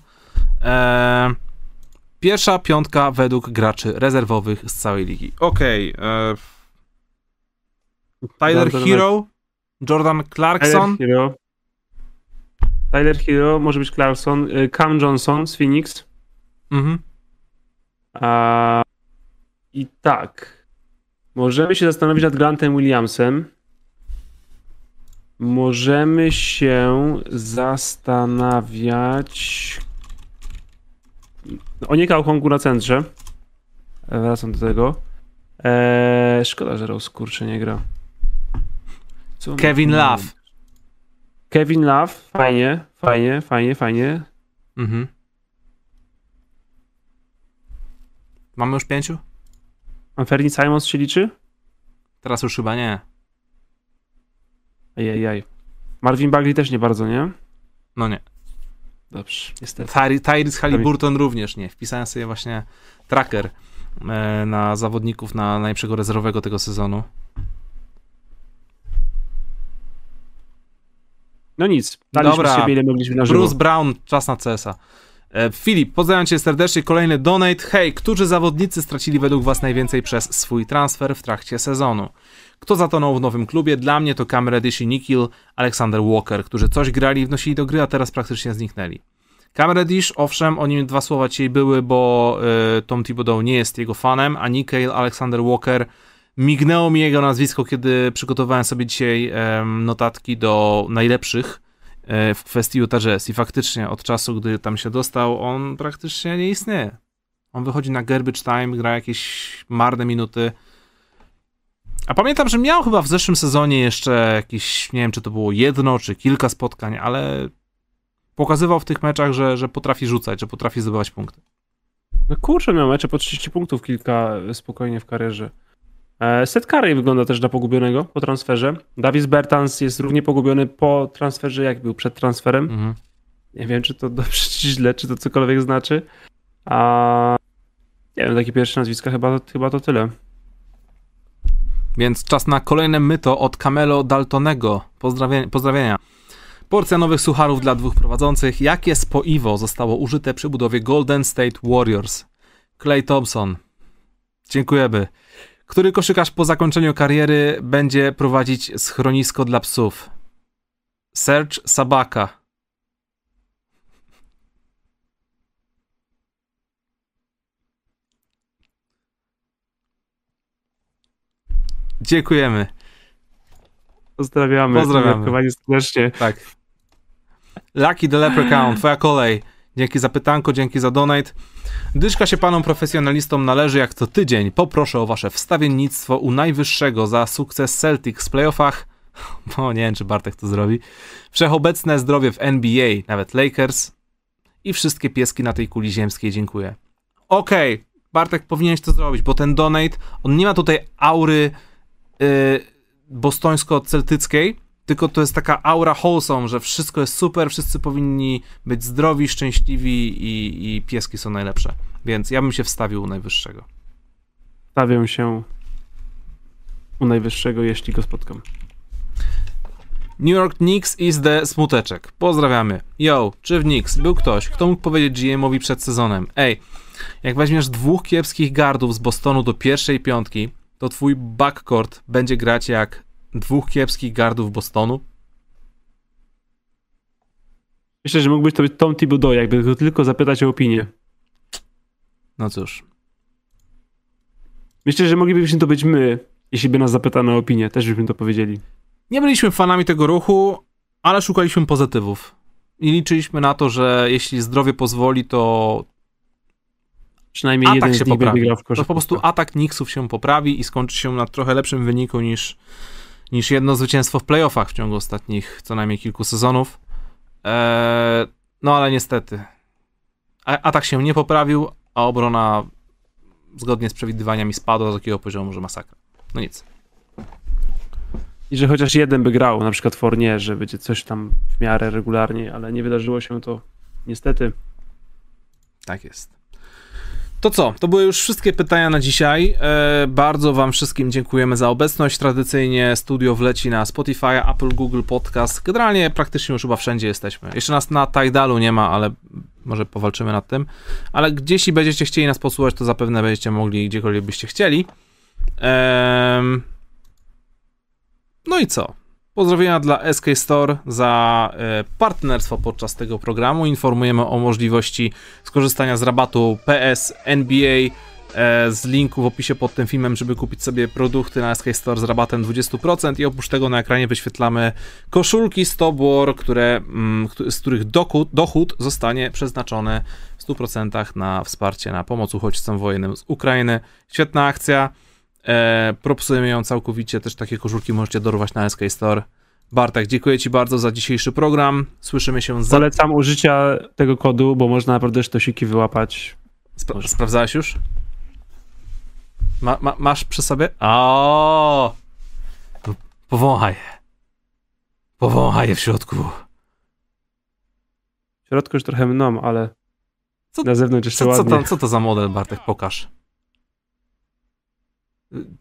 Eee, 0.62 1.36
pierwsza 2.20 2.60
piątka 2.60 3.12
według 3.12 3.50
graczy 3.50 3.94
rezerwowych 3.96 4.64
z 4.72 4.74
całej 4.74 5.06
ligi. 5.06 5.32
Okej. 5.40 5.94
e, 5.98 6.36
Tyler 8.40 8.64
Jordan 8.74 8.84
Hero, 8.90 9.26
Jordan 9.90 10.24
Clarkson. 10.36 10.98
Tyler 10.98 11.10
Hero. 11.10 11.34
Tyler 12.92 13.18
Hero, 13.18 13.60
może 13.60 13.80
być 13.80 13.92
Clarkson. 13.92 14.52
y, 14.58 14.70
Cam 14.70 15.00
Johnson 15.00 15.48
z 15.48 15.56
Phoenix. 15.56 16.06
Mhm. 16.72 17.00
A, 18.14 18.84
I 19.74 19.88
tak. 20.02 20.58
Możemy 21.36 21.76
się 21.76 21.86
zastanowić 21.86 22.24
nad 22.24 22.36
Grantem 22.36 22.78
Williamsem. 22.78 23.46
Możemy 25.40 26.32
się 26.32 27.16
zastanawiać 28.48 29.80
o 31.88 31.96
nie 31.96 32.08
Kaukongu 32.08 32.50
na 32.50 32.60
centrze. 32.60 33.04
E, 34.08 34.22
Wracam 34.22 34.52
do 34.52 34.60
tego. 34.60 35.02
Eee, 35.64 36.46
szkoda, 36.46 36.78
że 36.78 36.88
Rose 36.88 37.10
kurczę 37.10 37.46
nie 37.46 37.60
gra. 37.60 37.82
Co 39.38 39.56
Kevin 39.56 39.92
Love. 39.92 40.24
Kevin 41.50 41.82
Love, 41.86 42.14
fajnie, 42.14 42.86
fajnie, 42.96 43.42
fajnie, 43.42 43.76
fajnie. 43.76 44.22
Mhm. 44.78 45.08
Mamy 48.56 48.74
już 48.74 48.86
pięciu? 48.86 49.18
Anferni 50.16 50.50
Simons 50.50 50.86
się 50.86 50.98
liczy? 50.98 51.30
Teraz 52.22 52.44
już 52.44 52.56
chyba 52.56 52.76
nie. 52.76 53.00
Ajajaj. 54.96 55.44
Marvin 56.02 56.32
Bagley 56.32 56.54
też 56.54 56.72
nie 56.72 56.80
bardzo, 56.80 57.08
nie? 57.08 57.32
No 57.96 58.08
nie. 58.08 58.20
Dobrze, 59.12 59.54
Tyrese 60.24 60.60
Halliburton 60.60 61.16
również 61.16 61.58
nie. 61.58 61.70
Wpisałem 61.70 62.06
sobie 62.06 62.26
właśnie 62.26 62.64
tracker 63.08 63.50
e, 64.10 64.46
na 64.46 64.76
zawodników 64.76 65.36
na 65.36 65.60
najlepszego 65.60 65.96
rezerwowego 65.96 66.42
tego 66.42 66.60
sezonu. 66.60 67.04
No 71.58 71.68
nic, 71.68 71.98
daliśmy 72.14 72.38
Dobra. 72.38 72.56
siebie 72.56 72.74
ile 72.74 72.84
mogliśmy 72.84 73.16
na 73.16 73.26
żywo. 73.26 73.40
Bruce 73.40 73.56
Brown, 73.56 73.94
czas 74.06 74.28
na 74.28 74.36
CS-a. 74.36 74.76
E, 75.32 75.52
Filip, 75.52 75.94
pozdrawiam 75.94 76.26
cię 76.26 76.40
serdecznie. 76.40 76.84
Kolejny 76.84 77.18
donate. 77.18 77.64
Hej, 77.64 77.94
którzy 77.94 78.28
zawodnicy 78.28 78.82
stracili 78.82 79.20
według 79.20 79.44
was 79.44 79.62
najwięcej 79.62 80.04
przez 80.04 80.36
swój 80.36 80.66
transfer 80.66 81.16
w 81.16 81.24
trakcie 81.24 81.60
sezonu? 81.60 82.10
Kto 82.60 82.76
zatonął 82.76 83.16
w 83.16 83.22
nowym 83.22 83.46
klubie? 83.46 83.78
Dla 83.78 84.00
mnie 84.00 84.16
to 84.16 84.26
Cam 84.26 84.50
Reddish 84.50 84.82
i 84.82 84.88
Nikhil 84.88 85.28
Alexander 85.56 86.02
Walker, 86.04 86.44
którzy 86.44 86.70
coś 86.70 86.92
grali 86.92 87.26
wnosili 87.26 87.56
do 87.56 87.66
gry, 87.66 87.82
a 87.82 87.88
teraz 87.88 88.12
praktycznie 88.12 88.54
zniknęli. 88.54 89.02
Cam 89.54 89.72
Reddish, 89.72 90.14
owszem, 90.16 90.60
o 90.60 90.68
nim 90.68 90.86
dwa 90.86 91.02
słowa 91.02 91.30
dzisiaj 91.30 91.50
były, 91.50 91.82
bo 91.82 92.40
y, 92.78 92.82
Tom 92.82 93.04
Thibodeau 93.04 93.42
nie 93.42 93.54
jest 93.54 93.78
jego 93.78 93.94
fanem, 93.94 94.38
a 94.38 94.48
Nikhil 94.48 94.92
Alexander 94.92 95.44
Walker 95.44 95.86
mignęło 96.38 96.90
mi 96.90 97.00
jego 97.00 97.22
nazwisko, 97.22 97.66
kiedy 97.66 98.12
przygotowałem 98.12 98.64
sobie 98.64 98.86
dzisiaj 98.86 99.32
em, 99.34 99.86
notatki 99.86 100.38
do 100.38 100.86
najlepszych 100.90 101.62
e, 102.04 102.34
w 102.34 102.44
kwestii 102.44 102.80
Utah 102.80 103.02
Jazz 103.02 103.30
i 103.30 103.34
faktycznie 103.34 103.90
od 103.90 104.04
czasu, 104.04 104.36
gdy 104.36 104.60
tam 104.60 104.78
się 104.78 104.90
dostał, 104.90 105.42
on 105.42 105.78
praktycznie 105.78 106.38
nie 106.38 106.50
istnieje. 106.50 106.98
On 107.54 107.64
wychodzi 107.64 107.92
na 107.92 108.04
garbage 108.04 108.42
time, 108.42 108.78
gra 108.78 108.96
jakieś 108.96 109.52
marne 109.70 110.06
minuty. 110.06 110.52
A 112.08 112.14
pamiętam, 112.14 112.50
że 112.50 112.58
miał 112.58 112.84
chyba 112.84 113.02
w 113.02 113.08
zeszłym 113.08 113.36
sezonie 113.36 113.80
jeszcze 113.80 114.34
jakieś, 114.36 114.94
nie 114.94 115.02
wiem, 115.02 115.12
czy 115.12 115.22
to 115.22 115.32
było 115.32 115.52
jedno, 115.52 116.00
czy 116.00 116.16
kilka 116.16 116.50
spotkań, 116.50 116.98
ale 116.98 117.50
pokazywał 118.36 118.80
w 118.80 118.86
tych 118.86 119.04
meczach, 119.04 119.34
że, 119.34 119.58
że 119.58 119.70
potrafi 119.70 120.08
rzucać, 120.08 120.40
że 120.40 120.48
potrafi 120.48 120.82
zdobywać 120.82 121.12
punkty. 121.12 121.42
No 122.30 122.36
kurczę, 122.42 122.74
miał 122.74 122.90
mecze 122.90 123.08
po 123.08 123.18
30 123.18 123.52
punktów 123.52 123.82
kilka 123.82 124.34
spokojnie 124.54 125.00
w 125.00 125.06
karierze. 125.06 125.50
E, 126.20 126.46
Seth 126.46 126.68
Curry 126.68 126.96
wygląda 126.96 127.26
też 127.26 127.42
na 127.42 127.50
pogubionego 127.50 128.06
po 128.06 128.22
transferze. 128.22 128.74
Davis 128.98 129.26
Bertans 129.26 129.82
jest 129.82 130.00
równie 130.00 130.22
pogubiony 130.22 130.68
po 130.68 131.12
transferze, 131.14 131.64
jak 131.64 131.82
był 131.82 131.94
przed 131.94 132.16
transferem. 132.16 132.64
Mhm. 132.64 132.94
Nie 133.54 133.68
wiem, 133.68 133.82
czy 133.82 133.94
to 133.94 134.10
dobrze, 134.10 134.50
czy 134.60 134.68
źle, 134.68 134.94
czy 134.94 135.08
to 135.08 135.16
cokolwiek 135.18 135.62
znaczy. 135.62 136.02
A 136.66 137.38
nie 138.18 138.24
wiem, 138.26 138.36
takie 138.36 138.52
pierwsze 138.52 138.82
nazwiska 138.82 139.12
chyba, 139.12 139.40
chyba 139.54 139.70
to 139.70 139.80
tyle. 139.80 140.10
Więc 141.98 142.24
czas 142.24 142.48
na 142.48 142.60
kolejne 142.60 143.00
myto 143.00 143.40
od 143.40 143.58
Camelo 143.58 144.04
Daltonego. 144.04 144.82
Pozdrawienia. 145.52 145.98
Porcja 146.70 146.98
nowych 146.98 147.22
sucharów 147.22 147.62
dla 147.62 147.76
dwóch 147.76 147.96
prowadzących. 147.96 148.62
Jakie 148.62 148.96
spoiwo 148.96 149.58
zostało 149.58 149.96
użyte 149.96 150.34
przy 150.34 150.50
budowie 150.50 150.80
Golden 150.82 151.24
State 151.24 151.60
Warriors? 151.64 152.26
Clay 152.82 153.04
Thompson. 153.04 153.58
Dziękujemy. 154.50 155.08
Który 155.66 155.92
koszykarz 155.92 156.32
po 156.32 156.46
zakończeniu 156.46 156.94
kariery 156.94 157.60
będzie 157.64 158.12
prowadzić 158.12 158.72
schronisko 158.82 159.46
dla 159.46 159.60
psów? 159.60 160.10
Serge 161.16 161.60
Sabaka. 161.66 162.37
Dziękujemy. 172.02 172.68
Pozdrawiamy. 174.16 174.80
Pozdrawiamy. 174.80 175.52
Serdecznie. 175.52 176.12
Tak. 176.12 176.58
Lucky 177.76 178.10
the 178.10 178.18
Leprechaun, 178.18 178.76
twoja 178.76 178.96
kolej. 178.96 179.44
Dzięki 179.78 180.00
za 180.00 180.10
pytanko, 180.10 180.54
dzięki 180.54 180.80
za 180.80 180.92
donate. 180.92 181.32
Dyszka 181.96 182.26
się 182.26 182.38
panom 182.38 182.64
profesjonalistom 182.64 183.46
należy 183.46 183.78
jak 183.78 183.94
co 183.94 184.08
tydzień. 184.08 184.52
Poproszę 184.52 185.00
o 185.00 185.06
wasze 185.06 185.30
wstawiennictwo 185.30 186.18
u 186.18 186.32
najwyższego 186.32 187.08
za 187.08 187.28
sukces 187.28 187.78
Celtics 187.78 188.28
w 188.28 188.32
playoffach. 188.32 188.88
Bo 189.58 189.74
nie 189.74 189.82
wiem, 189.82 189.96
czy 189.96 190.06
Bartek 190.06 190.36
to 190.36 190.48
zrobi. 190.48 190.80
Wszechobecne 191.32 192.00
zdrowie 192.00 192.32
w 192.32 192.38
NBA, 192.40 192.96
nawet 193.08 193.34
Lakers. 193.34 193.92
I 194.64 194.74
wszystkie 194.74 195.10
pieski 195.10 195.44
na 195.44 195.54
tej 195.54 195.68
kuli 195.68 195.92
ziemskiej, 195.92 196.32
dziękuję. 196.32 196.76
Okej, 197.30 197.84
Bartek 198.14 198.46
powinieneś 198.46 198.82
to 198.82 198.92
zrobić, 198.92 199.22
bo 199.22 199.34
ten 199.34 199.56
donate, 199.56 199.98
on 200.24 200.36
nie 200.36 200.46
ma 200.46 200.54
tutaj 200.54 200.80
aury 200.98 201.52
bostońsko-celtyckiej, 203.10 204.56
tylko 204.86 205.08
to 205.08 205.22
jest 205.22 205.36
taka 205.36 205.64
aura 205.64 205.96
wholesome, 206.04 206.48
że 206.48 206.60
wszystko 206.60 207.02
jest 207.02 207.14
super, 207.14 207.50
wszyscy 207.50 207.80
powinni 207.80 208.44
być 208.66 208.84
zdrowi, 208.84 209.28
szczęśliwi 209.28 210.24
i, 210.24 210.76
i 210.76 210.82
pieski 210.82 211.18
są 211.18 211.30
najlepsze. 211.30 211.74
Więc 212.06 212.32
ja 212.32 212.42
bym 212.42 212.52
się 212.52 212.64
wstawił 212.64 213.04
u 213.04 213.08
najwyższego. 213.08 213.64
Stawiam 214.72 215.08
się 215.08 215.44
u 217.00 217.06
najwyższego, 217.06 217.64
jeśli 217.64 217.94
go 217.94 218.02
spotkam. 218.02 218.42
New 220.20 220.36
York 220.36 220.58
Knicks 220.58 221.00
is 221.00 221.22
the 221.22 221.46
smuteczek. 221.46 222.12
Pozdrawiamy. 222.12 222.82
Yo, 223.00 223.34
czy 223.42 223.60
w 223.60 223.64
Knicks 223.64 223.98
był 223.98 224.16
ktoś, 224.16 224.50
kto 224.50 224.68
mógł 224.68 224.82
powiedzieć 224.82 225.22
GM-owi 225.22 225.60
przed 225.60 225.84
sezonem, 225.84 226.28
ej, 226.36 226.62
jak 227.24 227.36
weźmiesz 227.36 227.70
dwóch 227.70 228.04
kiepskich 228.04 228.52
gardów 228.52 228.96
z 228.96 229.00
Bostonu 229.00 229.44
do 229.44 229.54
pierwszej 229.54 230.00
piątki, 230.00 230.50
to 230.78 230.90
twój 230.90 231.16
backcourt 231.16 232.04
będzie 232.08 232.38
grać 232.38 232.70
jak 232.70 233.04
dwóch 233.34 233.70
kiepskich 233.70 234.14
gardów 234.14 234.52
Bostonu? 234.52 235.00
Myślę, 238.06 238.22
że 238.22 238.30
mógłbyś 238.30 238.54
to 238.54 238.64
być 238.64 238.74
Tom 238.78 238.96
Thibodeau, 238.96 239.34
jakby 239.34 239.64
go 239.64 239.76
tylko 239.76 240.04
zapytać 240.06 240.44
o 240.44 240.50
opinię. 240.50 240.86
No 242.38 242.50
cóż. 242.50 242.84
Myślę, 244.86 245.08
że 245.08 245.16
moglibyśmy 245.16 245.60
to 245.60 245.68
być 245.68 245.84
my, 245.84 246.20
jeśli 246.52 246.70
by 246.70 246.80
nas 246.80 246.92
zapytano 246.92 247.32
o 247.32 247.38
opinię. 247.38 247.70
Też 247.70 247.90
byśmy 247.90 248.06
to 248.06 248.14
powiedzieli. 248.14 248.60
Nie 249.12 249.22
byliśmy 249.22 249.52
fanami 249.52 249.86
tego 249.86 250.08
ruchu, 250.08 250.58
ale 251.02 251.22
szukaliśmy 251.22 251.66
pozytywów. 251.66 252.36
I 252.80 252.92
liczyliśmy 252.92 253.42
na 253.42 253.54
to, 253.54 253.70
że 253.70 254.08
jeśli 254.10 254.42
zdrowie 254.42 254.74
pozwoli, 254.74 255.26
to 255.26 255.86
Przynajmniej 257.38 257.68
atak 257.72 257.76
jeden 257.76 257.94
się 257.94 258.06
z 258.06 258.08
nich 258.08 258.20
poprawi. 258.20 258.42
w 258.42 258.44
koszykówkę. 258.44 258.86
po 258.86 258.94
prostu 258.94 259.20
atak 259.22 259.52
Knicksów 259.52 259.92
się 259.92 260.08
poprawi 260.08 260.60
i 260.60 260.64
skończy 260.64 260.98
się 260.98 261.14
na 261.14 261.26
trochę 261.26 261.54
lepszym 261.54 261.86
wyniku 261.86 262.22
niż, 262.22 262.58
niż 263.32 263.52
jedno 263.52 263.76
zwycięstwo 263.76 264.20
w 264.20 264.24
playoffach 264.24 264.70
w 264.70 264.74
ciągu 264.74 264.96
ostatnich 264.96 265.62
co 265.64 265.76
najmniej 265.76 266.00
kilku 266.00 266.24
sezonów. 266.24 266.80
Eee, 267.44 268.28
no 268.62 268.78
ale 268.78 268.92
niestety. 268.92 269.44
A, 270.46 270.62
atak 270.62 270.86
się 270.86 271.04
nie 271.04 271.14
poprawił, 271.14 271.68
a 271.96 272.06
obrona 272.06 272.64
zgodnie 273.58 273.90
z 273.90 273.94
przewidywaniami 273.94 274.54
spadła 274.54 274.88
do 274.88 274.94
takiego 274.94 275.20
poziomu, 275.20 275.54
że 275.54 275.62
masakra. 275.62 275.98
No 276.34 276.42
nic. 276.42 276.64
I 278.52 278.58
że 278.58 278.68
chociaż 278.68 278.96
jeden 278.96 279.24
by 279.24 279.32
grał, 279.32 279.60
na 279.60 279.72
przykład 279.72 279.96
Fournier, 279.96 280.40
że 280.40 280.56
będzie 280.56 280.78
coś 280.78 281.04
tam 281.04 281.32
w 281.58 281.62
miarę 281.62 281.90
regularnie, 281.90 282.54
ale 282.54 282.74
nie 282.74 282.84
wydarzyło 282.84 283.22
się 283.22 283.42
to 283.42 283.62
niestety. 284.08 284.52
Tak 285.86 286.04
jest. 286.04 286.37
To 287.42 287.50
co? 287.50 287.74
To 287.80 287.88
były 287.88 288.04
już 288.04 288.22
wszystkie 288.22 288.54
pytania 288.54 288.90
na 288.90 289.00
dzisiaj. 289.00 289.56
E, 289.60 290.08
bardzo 290.08 290.54
Wam 290.54 290.72
wszystkim 290.72 291.12
dziękujemy 291.12 291.58
za 291.58 291.70
obecność. 291.70 292.18
Tradycyjnie 292.18 292.96
studio 292.96 293.36
wleci 293.36 293.70
na 293.70 293.86
Spotify, 293.86 294.46
Apple, 294.50 294.70
Google 294.70 295.02
Podcast. 295.02 295.64
Generalnie 295.64 296.10
praktycznie 296.10 296.54
już 296.54 296.62
chyba 296.62 296.76
wszędzie 296.76 297.08
jesteśmy. 297.08 297.50
Jeszcze 297.56 297.74
nas 297.74 297.92
na 297.92 298.08
Tidalu 298.08 298.58
nie 298.58 298.72
ma, 298.72 298.90
ale 298.90 299.12
może 299.66 299.86
powalczymy 299.86 300.32
nad 300.32 300.48
tym. 300.48 300.66
Ale 301.14 301.32
gdzieś 301.32 301.68
i 301.68 301.74
będziecie 301.74 302.06
chcieli 302.06 302.28
nas 302.28 302.40
posłuchać, 302.40 302.76
to 302.76 302.86
zapewne 302.86 303.22
będziecie 303.22 303.52
mogli 303.52 303.90
gdziekolwiek 303.90 304.24
byście 304.24 304.48
chcieli. 304.48 304.86
Em, 305.58 306.62
no 308.48 308.60
i 308.60 308.68
co? 308.68 308.94
Pozdrowienia 309.38 309.80
dla 309.80 310.14
SK 310.14 310.26
Store 310.36 310.78
za 310.88 311.52
e, 311.54 311.84
partnerstwo 311.98 312.58
podczas 312.58 312.96
tego 312.96 313.20
programu. 313.20 313.66
Informujemy 313.66 314.26
o 314.26 314.40
możliwości 314.40 315.14
skorzystania 315.44 315.98
z 315.98 316.02
rabatu 316.02 316.58
PS 316.66 317.14
NBA 317.26 317.78
e, 318.36 318.72
z 318.72 318.86
linku 318.86 319.22
w 319.22 319.26
opisie 319.26 319.56
pod 319.56 319.74
tym 319.74 319.88
filmem, 319.88 320.16
żeby 320.16 320.36
kupić 320.36 320.64
sobie 320.64 320.88
produkty 320.88 321.42
na 321.42 321.56
SK 321.56 321.66
Store 321.74 322.00
z 322.00 322.04
rabatem 322.04 322.44
20% 322.44 323.20
i 323.20 323.26
oprócz 323.26 323.48
tego 323.50 323.70
na 323.70 323.80
ekranie 323.80 324.08
wyświetlamy 324.08 324.72
koszulki 325.10 325.66
Stop 325.66 325.98
War, 325.98 326.36
które, 326.36 326.76
mm, 326.76 327.30
z 327.50 327.60
których 327.60 327.84
dochód, 327.84 328.30
dochód 328.34 328.76
zostanie 328.80 329.32
przeznaczony 329.32 330.02
w 330.38 330.44
100% 330.44 331.16
na 331.16 331.44
wsparcie, 331.44 331.92
na 331.92 332.04
pomoc 332.04 332.36
uchodźcom 332.36 332.78
wojennym 332.78 333.18
z 333.18 333.24
Ukrainy. 333.28 333.80
Świetna 334.08 334.46
akcja. 334.46 334.90
E, 335.48 335.94
propsujemy 336.02 336.48
ją 336.48 336.64
całkowicie, 336.64 337.20
też 337.20 337.36
takie 337.36 337.58
koszulki 337.58 337.94
możecie 337.94 338.20
dorwać 338.20 338.54
na 338.54 338.70
SK 338.70 338.80
Store. 338.90 339.24
Bartek, 339.72 340.08
dziękuję 340.08 340.40
Ci 340.40 340.50
bardzo 340.50 340.78
za 340.80 340.92
dzisiejszy 340.92 341.32
program. 341.32 341.86
Słyszymy 342.02 342.42
się 342.42 342.64
za... 342.64 342.78
Polecam 342.78 343.14
użycia 343.14 343.78
tego 343.96 344.18
kodu, 344.18 344.56
bo 344.56 344.68
można 344.68 344.94
naprawdę 344.94 345.24
sztosiki 345.24 345.66
wyłapać. 345.66 346.38
Spra- 346.80 347.08
sprawdzałeś 347.08 347.56
już? 347.56 347.76
Ma, 349.62 349.78
ma, 349.82 349.96
masz 349.98 350.24
przy 350.24 350.42
sobie? 350.42 350.70
O! 350.80 351.96
Powąchaj. 353.30 353.76
Powąchaj 355.18 355.70
je 355.70 355.76
w 355.76 355.80
środku. 355.80 356.16
W 358.44 358.48
środku 358.48 358.76
już 358.78 358.84
trochę 358.84 359.06
mną, 359.06 359.42
ale 359.42 359.70
Co- 360.52 360.64
na 360.64 360.76
zewnątrz 360.76 361.06
jeszcze 361.06 361.26
Co, 361.26 361.32
co, 361.32 361.38
ładnie. 361.38 361.58
to, 361.58 361.64
co 361.64 361.78
to 361.78 361.88
za 361.88 362.00
model, 362.00 362.30
Bartek? 362.30 362.60
Pokaż. 362.66 363.08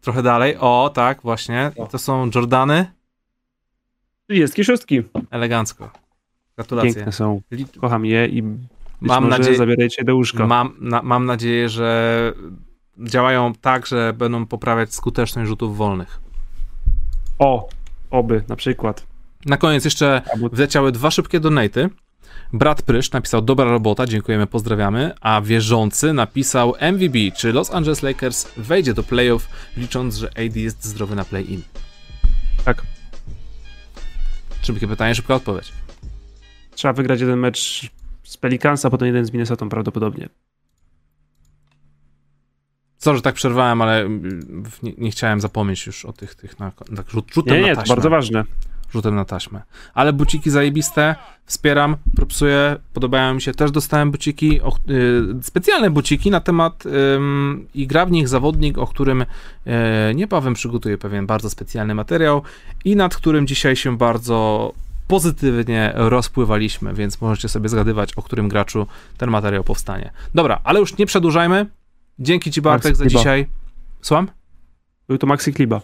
Trochę 0.01 0.23
dalej. 0.23 0.57
O, 0.59 0.91
tak, 0.93 1.21
właśnie. 1.21 1.71
I 1.85 1.87
to 1.91 1.97
są 1.97 2.29
Jordany. 2.35 2.85
36. 4.29 4.83
Elegancko. 5.31 5.89
Gratulacje. 6.55 6.93
Piękne 6.93 7.11
są. 7.11 7.41
Kocham 7.81 8.05
je 8.05 8.27
i 8.27 8.43
Mam 9.01 9.23
może 9.23 9.37
nadzieję- 9.37 9.57
zabierajcie 9.57 10.03
do 10.03 10.15
łóżka. 10.15 10.47
Mam, 10.47 10.73
na, 10.79 11.01
mam 11.01 11.25
nadzieję, 11.25 11.69
że 11.69 12.33
działają 12.99 13.53
tak, 13.61 13.85
że 13.87 14.13
będą 14.17 14.45
poprawiać 14.45 14.93
skuteczność 14.93 15.47
rzutów 15.49 15.77
wolnych. 15.77 16.19
O, 17.39 17.69
oby 18.09 18.43
na 18.47 18.55
przykład. 18.55 19.07
Na 19.45 19.57
koniec 19.57 19.85
jeszcze 19.85 20.21
wleciały 20.51 20.91
dwa 20.91 21.11
szybkie 21.11 21.39
donaty. 21.39 21.89
Brat 22.53 22.81
Prysz 22.81 23.11
napisał 23.11 23.41
dobra 23.41 23.65
robota, 23.65 24.05
dziękujemy, 24.05 24.47
pozdrawiamy, 24.47 25.13
a 25.21 25.41
wierzący 25.41 26.13
napisał 26.13 26.73
MVB, 26.79 27.15
czy 27.35 27.53
Los 27.53 27.73
Angeles 27.73 28.01
Lakers 28.01 28.47
wejdzie 28.57 28.93
do 28.93 29.03
playoff, 29.03 29.49
licząc, 29.77 30.15
że 30.15 30.27
AD 30.27 30.55
jest 30.55 30.85
zdrowy 30.85 31.15
na 31.15 31.25
play-in. 31.25 31.61
tak. 32.65 32.81
Szybkie 34.61 34.87
pytanie, 34.87 35.15
szybka 35.15 35.35
odpowiedź. 35.35 35.73
Trzeba 36.75 36.93
wygrać 36.93 37.21
jeden 37.21 37.39
mecz 37.39 37.89
z 38.23 38.37
Pelicansa, 38.37 38.89
potem 38.89 39.05
jeden 39.05 39.25
z 39.25 39.31
Minnesotą 39.31 39.69
prawdopodobnie. 39.69 40.29
Sorry, 42.97 43.17
że 43.17 43.21
tak 43.21 43.35
przerwałem, 43.35 43.81
ale 43.81 44.01
mm, 44.01 44.63
nie, 44.83 44.93
nie 44.97 45.11
chciałem 45.11 45.41
zapomnieć 45.41 45.87
już 45.87 46.05
o 46.05 46.13
tych, 46.13 46.35
tych 46.35 46.59
na, 46.59 46.71
tak 46.71 47.09
rzut, 47.09 47.33
rzutem 47.33 47.57
Nie, 47.57 47.63
nie, 47.63 47.75
to 47.75 47.83
bardzo 47.83 48.09
ważne. 48.09 48.43
Rzutem 48.93 49.15
na 49.15 49.25
taśmę. 49.25 49.61
Ale 49.93 50.13
buciki 50.13 50.49
zajebiste, 50.49 51.15
wspieram, 51.45 51.97
propsuję, 52.15 52.75
podobają 52.93 53.33
mi 53.33 53.41
się. 53.41 53.53
Też 53.53 53.71
dostałem 53.71 54.11
buciki, 54.11 54.61
o, 54.61 54.77
y, 54.89 55.43
specjalne 55.43 55.89
buciki 55.89 56.31
na 56.31 56.39
temat 56.39 56.83
ym, 56.85 57.67
i 57.73 57.87
gra 57.87 58.05
w 58.05 58.11
nich 58.11 58.27
zawodnik, 58.27 58.77
o 58.77 58.87
którym 58.87 59.21
y, 59.21 59.25
niebawem 60.15 60.53
przygotuję 60.53 60.97
pewien 60.97 61.25
bardzo 61.25 61.49
specjalny 61.49 61.95
materiał 61.95 62.41
i 62.85 62.95
nad 62.95 63.15
którym 63.15 63.47
dzisiaj 63.47 63.75
się 63.75 63.97
bardzo 63.97 64.73
pozytywnie 65.07 65.91
rozpływaliśmy, 65.95 66.93
więc 66.93 67.21
możecie 67.21 67.49
sobie 67.49 67.69
zgadywać, 67.69 68.13
o 68.13 68.21
którym 68.21 68.47
graczu 68.47 68.87
ten 69.17 69.29
materiał 69.29 69.63
powstanie. 69.63 70.11
Dobra, 70.35 70.59
ale 70.63 70.79
już 70.79 70.97
nie 70.97 71.05
przedłużajmy. 71.05 71.65
Dzięki 72.19 72.51
Ci 72.51 72.61
Bartek 72.61 72.95
za 72.95 73.03
Chyba. 73.03 73.17
dzisiaj. 73.17 73.47
Słucham? 74.01 74.27
Był 75.07 75.17
to 75.17 75.27
Maxi 75.27 75.53
Kliba. 75.53 75.81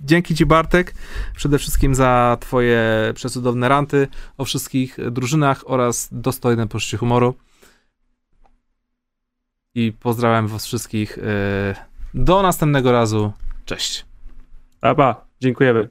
Dzięki 0.00 0.34
Ci, 0.34 0.46
Bartek, 0.46 0.94
przede 1.36 1.58
wszystkim 1.58 1.94
za 1.94 2.36
Twoje 2.40 2.82
przecudowne 3.14 3.68
ranty 3.68 4.08
o 4.38 4.44
wszystkich 4.44 4.96
drużynach 5.10 5.62
oraz 5.66 6.08
dostojne 6.12 6.68
poczucie 6.68 6.96
humoru. 6.96 7.34
I 9.74 9.92
pozdrawiam 10.00 10.48
Was 10.48 10.66
wszystkich. 10.66 11.18
e, 11.18 11.22
Do 12.14 12.42
następnego 12.42 12.92
razu. 12.92 13.32
Cześć. 13.64 14.06
Pa, 14.80 14.94
pa. 14.94 15.24
Dziękujemy. 15.40 15.88